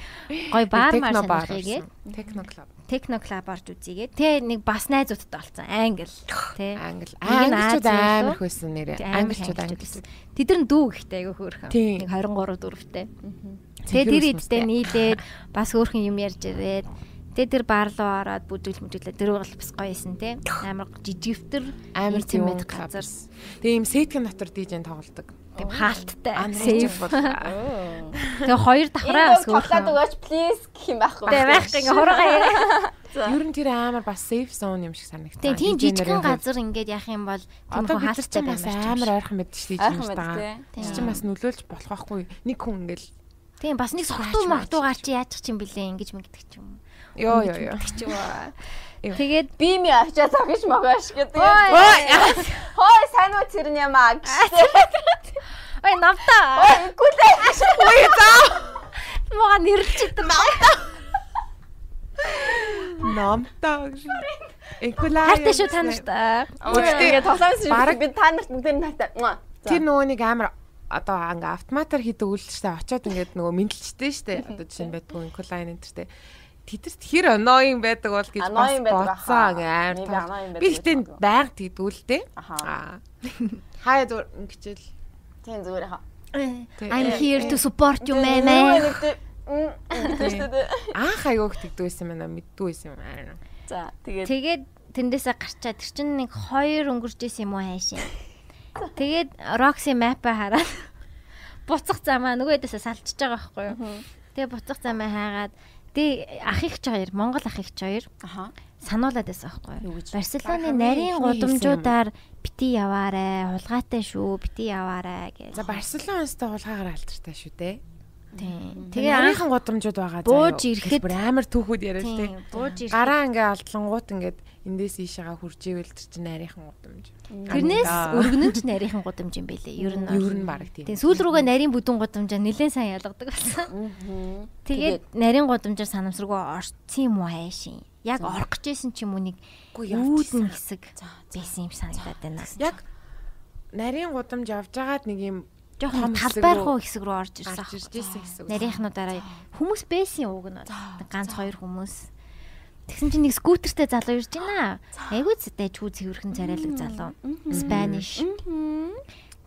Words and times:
гой 0.52 0.64
бар 0.66 0.92
мар 1.00 1.14
санахыгээд 1.14 1.84
техно 2.14 2.42
клуб. 2.44 2.68
Техно 2.86 3.18
клуб 3.20 3.46
орж 3.48 3.66
үзьегээд. 3.72 4.12
Тэ 4.14 4.40
нэг 4.40 4.62
бас 4.64 4.88
найзуудтай 4.88 5.40
болсон. 5.40 5.66
Англи. 5.66 6.08
Тэ. 6.56 6.76
Англи. 6.78 7.14
Англичууд 7.20 7.86
амар 7.86 8.36
хөөсөн 8.38 8.72
нэрээ. 8.72 8.98
Англичууд 9.02 9.58
англи. 9.58 9.86
Тэд 10.36 10.48
нар 10.54 10.64
дүү 10.64 10.84
ихтэй 10.94 11.18
айгүй 11.26 11.34
хөөрхөн. 11.34 11.70
Нэг 11.72 12.08
23 12.08 12.56
4-тэй. 12.62 13.06
Тэгээ 13.86 14.06
тэр 14.06 14.24
идтэй 14.32 14.62
нийлээд 14.64 15.20
бас 15.52 15.74
хөөрхөн 15.74 16.06
юм 16.06 16.16
ярьж 16.22 16.42
ирээд 16.46 16.86
Тэгээ 17.36 17.52
тэр 17.52 17.64
бар 17.68 17.92
руу 17.92 18.08
ороод 18.24 18.48
бүдүүл 18.48 18.80
мүдүүлээ. 18.88 19.12
Тэр 19.12 19.36
бол 19.36 19.44
бас 19.44 19.70
гоё 19.76 19.92
исэн 19.92 20.16
те. 20.16 20.40
Амар 20.64 20.88
жижигвтер 21.04 21.68
амар 21.92 22.24
тийм 22.24 22.48
газар. 22.64 23.04
Тэгээ 23.60 23.76
юм 23.76 23.84
сеткэн 23.84 24.24
дотор 24.24 24.48
дижэн 24.48 24.80
тоглодог. 24.80 25.36
Тийм 25.56 25.70
хаалттай. 25.72 26.36
Сейф 26.52 27.00
бол. 27.00 27.10
Тэгээ 27.10 28.60
хоёр 28.60 28.88
давхраа 28.92 29.28
бас. 29.32 29.44
Тоглоод 29.48 29.88
өгөөч 29.90 30.12
please 30.20 30.62
гэх 30.76 30.86
юм 30.92 30.98
байхгүй. 31.00 31.28
Тэгээ 31.32 31.48
байх 31.48 31.66
ингээ 31.72 31.96
хураагаа 31.96 32.28
яриа. 32.28 32.60
Ер 33.16 33.42
нь 33.48 33.54
тэр 33.56 33.68
амар 33.72 34.04
бас 34.04 34.20
safe 34.20 34.52
zone 34.52 34.84
юм 34.84 34.92
шиг 34.92 35.08
санагдсан. 35.08 35.56
Тийм 35.56 35.80
жижигхэн 35.80 36.20
газар 36.20 36.60
ингээд 36.60 36.92
яах 36.92 37.08
юм 37.08 37.24
бол 37.24 37.40
тийм 37.40 37.86
хаалттай 37.88 38.42
баймаар 38.44 38.84
амар 38.92 39.10
ойрхон 39.16 39.36
мэд 39.40 39.50
шүү 39.56 39.80
дээ 39.80 39.96
юм 39.96 40.04
байна. 40.12 40.60
Тэр 40.76 40.84
чинь 40.92 41.08
бас 41.08 41.20
нөлөөлж 41.24 41.60
болох 41.64 41.88
байхгүй. 41.88 42.28
Нэг 42.44 42.58
хүн 42.60 42.84
ингээл 42.84 43.08
Тийм 43.56 43.80
бас 43.80 43.96
нэг 43.96 44.04
согтуу 44.04 44.44
мохтуугаар 44.52 45.00
чи 45.00 45.16
яачих 45.16 45.40
юм 45.48 45.56
бэлээ 45.56 45.96
ингэж 45.96 46.12
мэгдэг 46.12 46.44
ч 46.44 46.60
юм. 46.60 46.76
Йоо 47.16 47.40
ёо 47.40 47.72
ёо. 47.72 48.12
Тэгээд 49.14 49.48
би 49.60 49.78
ми 49.78 49.90
ачаа 49.94 50.26
цогш 50.26 50.66
могош 50.66 51.14
гэдэг. 51.14 51.38
Хой 52.74 53.02
сайн 53.14 53.32
уу 53.38 53.46
тэрний 53.46 53.86
маа 53.86 54.18
гэсэн. 54.18 54.50
Ой 55.86 55.94
навта. 56.02 56.38
Ой 56.66 56.74
гүлээ. 56.98 57.34
Ой 57.86 58.00
заа. 58.18 58.42
Мага 59.36 59.56
нэрлчихэд 59.62 60.18
навта. 60.26 60.70
Намта 63.14 63.70
гэж. 63.86 64.02
Экулаа. 64.80 65.30
Хайртай 65.30 65.54
шүү 65.54 65.68
та 65.70 65.82
нартай. 65.86 66.46
Үгүй 66.66 67.22
тоглоомс 67.22 67.66
баг 67.70 67.98
би 68.00 68.08
та 68.10 68.32
нарт 68.34 68.50
бүгдээр 68.50 68.76
нь 68.76 68.86
хайртай. 68.90 69.10
Тэр 69.66 69.82
нөгөө 69.86 70.04
нэг 70.10 70.20
амар 70.26 70.50
одоо 70.90 71.18
ингээ 71.34 71.54
автоматар 71.54 72.02
хийдэг 72.02 72.28
үйлчлээ 72.28 72.74
очиод 72.82 73.06
ингээд 73.06 73.32
нөгөө 73.38 73.52
мэдлэлчтэй 73.56 74.12
штэ. 74.12 74.34
Одоо 74.46 74.64
жишээ 74.66 74.86
нь 74.86 74.94
байдгүй 74.94 75.30
Экулайн 75.30 75.74
энэ 75.74 75.82
төртэй 75.82 76.06
тэдэрт 76.66 77.02
хэр 77.02 77.38
оноин 77.38 77.78
байдаг 77.80 78.10
бол 78.10 78.26
гэж 78.26 78.42
бас 78.50 78.74
бодсон 78.82 79.62
амар. 79.62 80.58
Би 80.58 80.66
ихтэй 80.74 81.06
байг 81.22 81.54
тэгдүүлтэй. 81.54 82.26
Аа. 82.34 82.98
Хаяа 83.86 84.06
зүр 84.10 84.26
ингэчэл. 84.34 84.82
Тийм 85.46 85.62
зүгээр 85.62 85.86
хаа. 85.86 86.02
I'm 86.34 87.10
here 87.16 87.46
to 87.48 87.56
support 87.56 88.02
you 88.10 88.18
мэмэ. 88.18 88.82
Анх 89.46 91.22
аяг 91.22 91.54
тэгдүүлсэн 91.54 92.10
байна 92.10 92.26
мэддгүй 92.26 92.74
байсан 92.74 92.92
юм 92.92 93.00
аа. 93.00 93.38
За 93.70 93.94
тэгээд 94.02 94.26
тэгээд 94.26 94.62
тэндээсээ 94.90 95.34
гарчаад 95.38 95.78
тэр 95.78 95.90
чинь 95.94 96.18
нэг 96.18 96.34
хоёр 96.34 96.90
өнгөрч 96.90 97.30
исэн 97.30 97.46
юм 97.46 97.54
уу 97.54 97.62
хайшин. 97.62 98.02
Тэгээд 98.98 99.30
Roxy 99.56 99.94
map-а 99.94 100.34
хараад 100.34 100.70
буцах 101.68 102.02
замаа 102.02 102.34
нөгөө 102.34 102.58
хэдээсээ 102.58 102.82
салчиж 102.82 103.16
байгаа 103.16 103.38
байхгүй 103.38 103.64
юу. 103.70 104.02
Тэгээ 104.34 104.50
буцах 104.50 104.78
замаа 104.82 105.08
хаагаад 105.08 105.52
Тэгээ 105.96 106.44
ах 106.44 106.60
их 106.60 106.76
ч 106.76 106.92
хоёр, 106.92 107.08
Монгол 107.16 107.40
ах 107.40 107.56
их 107.56 107.72
ч 107.72 107.80
хоёр. 107.88 108.04
Аха. 108.20 108.52
Сануулад 108.84 109.24
байсан 109.24 109.48
байхгүй 109.48 109.88
юу? 109.88 109.96
Барселоны 110.12 110.70
нарийн 110.76 111.16
гудамжуудаар 111.24 112.12
бити 112.44 112.76
яваарэ, 112.76 113.56
хулгайтай 113.56 114.04
шүү, 114.04 114.36
бити 114.36 114.68
яваарэ 114.68 115.32
гэж. 115.32 115.56
За 115.56 115.64
Барселонаас 115.64 116.36
та 116.36 116.52
хулгайгаар 116.52 116.92
алдартай 116.92 117.32
шүү 117.32 117.52
дээ. 117.56 117.76
Тийм. 118.36 118.92
Тэгээ 118.92 119.16
анхын 119.16 119.48
гудамжууд 119.48 119.96
байгаа 119.96 120.20
заа. 120.20 120.28
Бууж 120.28 120.60
ирэхэд 120.68 121.00
бүр 121.00 121.16
амар 121.16 121.48
түүхүүд 121.48 121.82
яриа 121.88 122.04
л 122.04 122.16
тий. 122.20 122.28
Бууж 122.52 122.76
ирэхэд 122.84 122.92
Гараа 122.92 123.24
ингээ 123.24 123.46
алдлангууд 123.56 124.06
ингээд 124.12 124.38
эндээс 124.66 124.98
ийшээгаа 124.98 125.38
хурж 125.38 125.62
ивэл 125.70 125.86
тэр 125.94 126.06
чинь 126.10 126.26
нарийнхан 126.26 126.66
гудамж. 126.66 127.06
тэрнээс 127.46 127.92
өргөнөн 128.18 128.50
ч 128.50 128.58
нарийнхан 128.66 129.02
гудамж 129.06 129.34
юм 129.38 129.46
бэлээ. 129.46 129.78
Ер 129.78 129.94
нь 129.94 130.10
Ер 130.10 130.34
нь 130.34 130.42
баг 130.42 130.66
тийм. 130.74 130.90
Тийм 130.90 130.98
сүүл 130.98 131.22
рүүгээ 131.22 131.46
нарийн 131.46 131.70
бүдүүн 131.70 132.02
гудамжаа 132.02 132.42
нэлээд 132.42 132.74
сайн 132.74 132.98
ялгадаг 132.98 133.30
болсон. 133.30 133.94
Тэгээд 134.66 135.14
нарийн 135.14 135.46
гудамжаар 135.46 135.86
санамсаргүй 135.86 136.34
орцсон 136.34 137.02
юм 137.06 137.22
уу 137.22 137.30
хайшин. 137.30 137.86
Яг 138.02 138.26
орох 138.26 138.58
гэжсэн 138.58 138.90
ч 138.90 139.06
юм 139.06 139.14
уу 139.14 139.22
нэг 139.22 139.38
үүдэн 139.78 140.50
хэсэг 140.50 140.82
байсан 141.30 141.70
юм 141.70 141.74
санагдаад 141.74 142.18
байна. 142.18 142.42
Яг 142.58 142.82
нарийн 143.70 144.10
гудамж 144.10 144.50
явж 144.50 144.74
байгаад 144.74 145.06
нэг 145.06 145.18
юм 145.22 145.38
жоохон 145.78 146.16
талбайрхуу 146.16 146.80
рүү 146.80 146.82
хэсэг 146.82 147.02
рүү 147.04 147.16
орж 147.20 147.34
ирсэн. 147.44 148.48
Нарийнхнуудаараа 148.48 149.20
хүмүүс 149.60 149.84
байсан 149.86 150.26
уг 150.32 150.48
нь 150.48 150.58
бол. 150.58 150.72
ганц 151.12 151.30
хоёр 151.36 151.56
хүмүүс. 151.60 152.15
Тэгсэн 152.86 153.10
чинь 153.10 153.24
нэг 153.26 153.34
скутертэй 153.34 153.86
залуу 153.90 154.16
ирж 154.22 154.30
байна. 154.38 154.78
Айгуу 155.10 155.34
зэтэй 155.34 155.68
чүү 155.74 155.90
цэвэрхэн 155.90 156.32
царайлаг 156.38 156.72
залуу. 156.78 157.10
Spanish. 157.50 158.22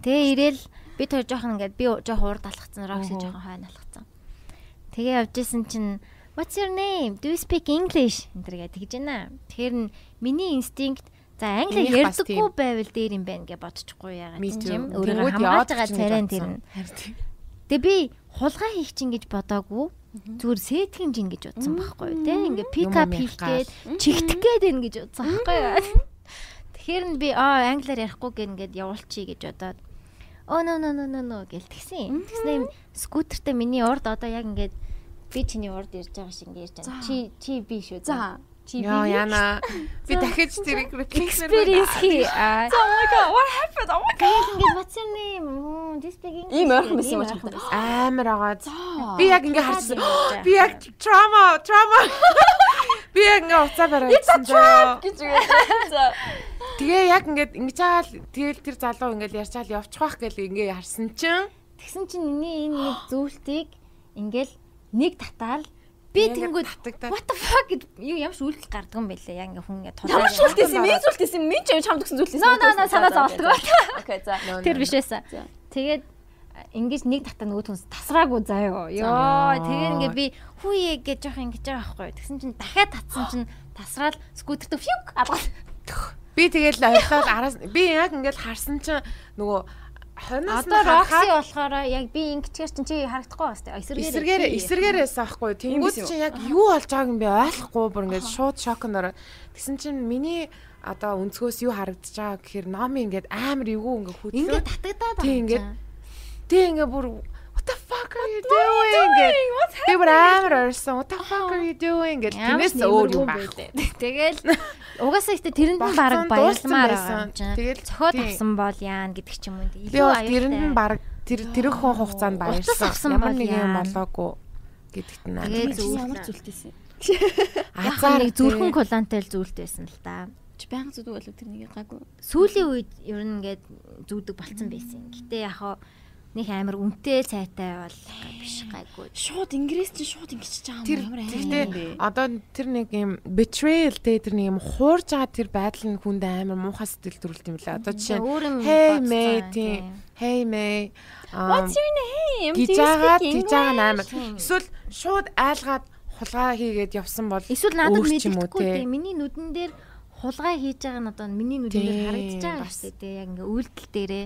Тэгээ 0.04 0.26
ирээл 0.36 0.62
би 1.00 1.04
тэр 1.08 1.24
жоохон 1.24 1.56
ингээд 1.56 1.76
би 1.80 1.86
жоохон 2.04 2.30
урд 2.36 2.44
алхацсан, 2.48 2.84
Roxy 2.88 3.16
жоохон 3.16 3.40
хойно 3.44 3.68
алхацсан. 3.72 4.04
Тэгээ 4.96 5.16
явж 5.24 5.34
исэн 5.40 5.64
чинь 5.68 6.00
What's 6.40 6.56
your 6.56 6.72
name? 6.72 7.20
Do 7.20 7.28
you 7.32 7.40
speak 7.40 7.68
English? 7.68 8.28
энэ 8.36 8.72
тэгж 8.72 8.92
байна. 8.96 9.28
Тэгэхээр 9.52 9.74
н- 9.76 9.92
миний 10.24 10.56
инстинкт 10.56 11.04
за 11.40 11.64
англи 11.64 11.84
ярьдаггүй 11.92 12.48
байвал 12.56 12.92
дээр 12.96 13.12
юм 13.20 13.24
байна 13.28 13.44
гэж 13.44 13.60
бодчихгүй 13.60 14.20
яагаад 14.24 14.40
тийм 14.64 14.88
Өөрийгөө 14.96 15.32
хамгаалж 15.36 15.68
байгаа 15.68 15.88
бодсон. 16.24 16.32
тэр 16.32 16.44
нь. 16.48 16.60
Тэгээ 17.68 17.84
би 17.84 17.96
хулгай 18.40 18.72
хийх 18.80 18.92
чинь 18.96 19.12
гэж 19.12 19.28
бодоагүй. 19.28 19.92
Зүгээр 20.10 20.58
сэтгэн 20.58 21.12
жин 21.14 21.30
гэж 21.30 21.54
бодсон 21.54 21.74
байхгүй 21.78 22.08
юу? 22.10 22.26
Тэ 22.26 22.34
ингээ 22.50 22.68
пик 22.74 22.96
ап 22.98 23.14
хийх 23.14 23.38
гээд 23.38 23.70
чихдэх 24.02 24.42
гээд 24.42 24.64
байна 24.66 24.82
гэж 24.82 24.96
бодсон 25.06 25.26
байхгүй 25.38 25.58
юу? 25.62 25.78
Тэгэхээр 26.74 27.06
нь 27.14 27.20
би 27.22 27.30
аа 27.30 27.70
англиар 27.70 28.10
ярихгүй 28.10 28.32
гээд 28.34 28.50
ингээд 28.58 28.74
явуулчихъя 28.74 29.30
гэж 29.30 29.42
бодоод 29.54 29.78
оо 30.50 30.66
no 30.66 30.82
no 30.82 30.90
no 30.90 31.06
no 31.06 31.22
no 31.22 31.46
гэл 31.46 31.62
тэгсэн. 31.62 32.26
Тэгснэ 32.26 32.74
скутертэй 32.98 33.54
миний 33.54 33.86
урд 33.86 34.10
одоо 34.10 34.26
яг 34.26 34.50
ингээд 34.50 34.74
би 35.30 35.40
чиний 35.46 35.70
урд 35.70 35.94
ирж 35.94 36.10
байгаа 36.10 36.34
шиг 36.34 36.50
ингээд 36.50 36.74
ирж 36.74 36.90
байна. 36.90 37.06
Чи 37.06 37.30
чи 37.38 37.62
би 37.62 37.78
шүү. 37.78 38.02
За. 38.02 38.42
Чи 38.69 38.81
би. 38.81 38.89
Яа 38.89 39.05
яна. 39.05 39.61
Би 40.09 40.17
дахиж 40.17 40.57
тэрийг 40.65 40.89
experience 40.97 41.93
хий. 42.01 42.25
Аа. 42.25 42.65
Oh 42.73 42.87
my 42.89 43.07
god, 43.13 43.29
what 43.37 43.49
happened? 43.61 43.91
Oh 43.93 44.01
my 44.01 44.15
god. 44.17 44.25
Тэгээд 44.25 44.49
ингээд 44.57 44.77
what's 44.81 44.97
your 44.97 45.09
name? 45.13 45.45
Мм, 45.45 46.01
this 46.01 46.17
big 46.17 46.33
English. 46.33 46.57
Ийм 46.57 46.71
ойрхон 46.73 46.97
байсан 46.97 47.13
юм 47.13 47.21
Ийм 47.21 47.21
уу 47.21 47.29
ойрхон 47.29 47.51
байсан. 47.53 47.73
амар 48.09 48.29
байгаа. 48.33 48.57
За. 48.65 48.73
Би 49.21 49.25
яг 49.29 49.43
ингээ 49.45 49.65
харсан. 49.69 49.99
Харсан. 50.01 50.43
Би 50.49 50.53
яг 50.57 50.73
trauma, 50.97 51.45
trauma. 51.61 51.99
Би 53.15 53.21
яг 53.21 53.43
ингээ 53.45 53.61
уцаа 53.69 53.87
бариад 53.93 54.17
ирсэн 54.17 54.43
зөө. 54.49 55.01
гэж 55.05 55.17
үгээд. 55.21 55.51
За. 55.93 56.03
Тэгээ 56.81 57.03
яг 57.13 57.25
ингээд 57.29 57.53
ингэж 57.61 57.79
аа 57.85 58.01
л 58.01 58.11
тэгэл 58.33 58.61
тэр 58.65 58.77
залуу 58.81 59.13
ингээд 59.13 59.39
ярьчаал 59.45 59.69
явчих 59.77 60.01
واخ 60.01 60.17
гэл 60.17 60.41
ингээ 60.41 60.73
харсан 60.73 61.13
чинь 61.13 61.53
Тэгсэн 61.79 62.05
чинь 62.09 62.25
миний 62.25 62.65
энэ 62.73 62.81
нэг 62.81 62.97
зүйлтийг 63.13 63.69
ингээл 64.17 64.53
нэг 64.97 65.13
татаал 65.21 65.69
би 66.14 66.26
тэнгүүд 66.34 66.66
what 67.06 67.26
the 67.30 67.36
fuck 67.38 67.66
гэд 67.70 67.84
юу 68.02 68.34
ч 68.34 68.42
үйлдэл 68.42 68.70
гардаг 68.70 68.98
юм 68.98 69.08
бэлээ. 69.10 69.38
Яг 69.38 69.50
ингээ 69.54 69.66
хүн 69.66 69.78
ингээ 69.86 70.10
Ямар 70.10 70.34
шүлтээсэн, 70.34 70.82
ми 70.82 70.94
зүлтээсэн, 70.98 71.42
ми 71.46 71.58
ч 71.62 71.70
чамд 71.86 72.02
өгсөн 72.02 72.18
зүлтээсэн. 72.18 72.42
No, 72.42 72.58
no, 72.58 72.74
no, 72.74 72.84
санаа 72.90 73.14
зовлтгоо. 73.14 73.54
Окей, 74.02 74.20
за. 74.26 74.42
Тэр 74.66 74.82
биш 74.82 74.90
байсан. 74.90 75.22
Тэгээд 75.70 76.02
ингэж 76.74 77.06
нэг 77.06 77.30
татаа 77.30 77.46
нөгөө 77.46 77.72
хүнс 77.72 77.86
тасраагүй 77.94 78.42
заяо. 78.42 78.90
Йоо, 78.90 79.62
тэгээд 79.62 79.94
ингээ 80.02 80.14
би 80.18 80.26
хүүе 80.66 80.94
гэж 81.06 81.18
жоох 81.30 81.38
ингэж 81.38 81.64
байгаа 81.66 81.86
байхгүй. 81.94 82.18
Тэгсэн 82.18 82.38
чинь 82.42 82.58
дахиад 82.58 82.90
татсан 82.90 83.26
чинь 83.30 83.48
тасраал 83.78 84.18
скутертэй 84.34 84.82
фюк 84.82 85.14
алгал. 85.14 85.46
би 86.36 86.50
тэгэл 86.50 86.80
ойлголоо 86.80 87.26
араас 87.26 87.56
би 87.58 87.84
яг 87.94 88.14
ингээд 88.14 88.38
харсан 88.38 88.80
чинь 88.80 89.04
нөгөө 89.38 89.60
хоноос 90.28 90.66
Одоо 90.68 90.82
Рокси 90.84 91.28
болохоор 91.32 91.74
яг 91.88 92.06
би 92.12 92.22
ингэчээр 92.36 92.72
чинь 92.76 92.88
чи 92.88 92.96
харагдахгүй 93.08 93.48
бас 93.48 93.62
тэ. 93.64 93.76
эсэргээр 93.80 94.44
эсэргээрээс 94.60 95.16
аахгүй. 95.20 95.52
Тэнгууд 95.56 95.96
чинь 95.96 96.24
яг 96.24 96.36
юу 96.44 96.72
болж 96.74 96.86
байгааг 96.90 97.10
нь 97.16 97.22
би 97.22 97.28
ойлгохгүй 97.28 97.86
бүр 97.94 98.06
ингээд 98.12 98.28
шууд 98.28 98.58
шокнд 98.60 98.96
ороод 99.00 99.18
тэгсэн 99.56 99.76
чинь 99.80 100.00
миний 100.04 100.52
одоо 100.84 101.20
өнцгөөс 101.24 101.58
юу 101.68 101.74
харагдаж 101.76 102.16
байгаа 102.16 102.40
гэхээр 102.40 102.68
номи 102.68 103.00
ингээд 103.08 103.28
амар 103.32 103.68
эвгүй 103.68 103.94
ингээд 104.00 104.20
хөдлөө 104.20 104.40
ингээ 104.40 104.64
татагдаад 104.64 105.18
Тий, 105.20 105.28
байгаа. 105.28 105.42
ингээд 105.44 105.66
Тэг 106.50 106.62
ингээ 106.72 106.88
бүр 106.90 107.06
the 107.70 107.78
fuck 107.90 108.12
are 108.18 108.30
you 108.34 108.42
doing. 108.50 109.12
Би 109.88 109.94
бүр 110.02 110.10
амар 110.10 110.54
орсон. 110.66 111.00
What 111.00 111.10
the 111.14 111.20
fuck 111.22 111.54
are 111.54 111.64
you 111.64 111.76
doing 111.78 112.18
гэдэг. 112.26 112.42
Тэрнээс 112.42 112.76
өөр 112.82 113.08
юм 113.14 113.30
байхгүй. 113.30 113.68
Тэгэл 114.02 114.40
угаасаа 115.06 115.34
ихтэй 115.38 115.54
тэрэнд 115.54 115.80
нь 115.80 115.94
баг 115.96 116.28
байсан. 116.30 116.70
байгаа. 116.74 117.30
Тэгэл 117.56 117.82
цохиод 117.86 118.14
тий. 118.18 118.26
авсан 118.26 118.50
бол 118.58 118.78
яана 118.82 119.14
гэдэг 119.14 119.36
ч 119.38 119.46
юм 119.50 119.62
уу. 119.62 119.70
Би 119.70 120.00
бол 120.02 120.18
тэрэнд 120.18 120.58
нь 120.58 120.74
баг 120.74 121.00
тэр 121.30 121.40
тэрх 121.54 121.78
хугацаанд 121.78 122.42
авсан 122.42 123.14
Ямар 123.14 123.34
нэг 123.38 123.50
юм 123.54 123.74
болоогүй 123.78 124.32
гэдэгт 124.94 125.26
нь. 125.30 125.38
Тэгээд 125.46 125.74
Чи 125.74 125.82
зүгээр. 125.86 126.02
ямар 126.02 126.22
зүлтээсэн? 126.26 126.72
Ахаа 127.78 128.18
нэг 128.20 128.30
зүрхэн 128.36 128.72
колонтой 128.74 129.20
л 129.24 129.30
зүйлтэйсэн 129.30 129.86
л 129.88 130.00
та. 130.04 130.28
Чи 130.60 130.68
байнга 130.68 130.92
зүдэг 130.92 131.14
болов 131.16 131.36
тэр 131.38 131.48
нэг 131.48 131.72
гаагүй. 131.72 132.04
Сүүлийн 132.20 132.68
үед 132.68 132.90
ер 133.08 133.24
нь 133.24 133.40
ингээд 133.40 133.64
зүүдэг 134.10 134.36
болцсон 134.36 134.68
байсан. 134.68 135.02
Гэтэ 135.14 135.48
яг 135.48 135.56
хаа 135.56 135.80
нэг 136.38 136.46
амар 136.54 136.78
үнэтэй 136.78 137.26
цайтай 137.26 137.74
бол 137.90 137.98
биш 138.38 138.62
гайгүй. 138.70 139.10
Шууд 139.18 139.50
ингээс 139.50 139.92
чи 139.98 140.06
шууд 140.06 140.30
ингэж 140.30 140.54
Тэр 140.86 141.02
ямар 141.02 141.26
гэхдээ 141.26 141.66
хайр. 141.74 141.98
одоо 141.98 142.26
тэр 142.54 142.68
нэг 142.70 142.88
юм 142.94 143.18
betrayal 143.26 143.98
те 143.98 144.22
тэр 144.22 144.38
нэг 144.38 144.46
юм 144.54 144.60
хуурж 144.62 145.10
байгаа 145.10 145.34
тэр 145.34 145.50
байдал 145.50 145.90
нь 145.90 145.98
хүнд 145.98 146.22
амар 146.22 146.54
муухай 146.54 146.86
сэтгэл 146.86 147.18
төрүүлт 147.18 147.50
юм 147.50 147.58
лээ. 147.58 147.82
Одоо 147.82 147.94
жишээ 147.98 148.22
юм 148.22 148.62
Hey 148.62 149.02
May 149.02 149.42
тийм. 149.50 149.82
Hey 150.22 150.40
May. 150.46 150.94
What's 151.34 151.74
your 151.74 151.92
name? 151.98 152.54
Гэж 152.54 152.78
speak 152.78 153.22
тэгж 153.26 153.50
байгаа 153.50 153.74
English? 153.74 154.14
амар. 154.14 154.38
Эсвэл 154.38 154.68
шууд 154.94 155.28
айлгаад 155.34 155.86
хулгай 156.22 156.54
хийгээд 156.62 156.94
явсан 156.94 157.26
бол 157.34 157.42
Эсвэл 157.50 157.74
надад 157.74 158.06
мэддэхгүй 158.06 158.62
те. 158.62 158.78
тийм. 158.86 158.90
Миний 158.94 159.18
нүдэн 159.18 159.50
дээр 159.50 159.74
хулгай 160.22 160.62
хийж 160.62 160.78
байгаа 160.86 161.02
нь 161.02 161.10
одоо 161.10 161.26
миний 161.26 161.58
нүдэн 161.58 161.82
дээр 161.90 162.06
харагдаж 162.06 162.44
байгаа 162.44 162.70
шүү 162.70 162.94
дээ. 163.02 163.18
Яг 163.18 163.28
ингээ 163.34 163.48
үйлдэл 163.50 163.90
дээрээ 163.98 164.26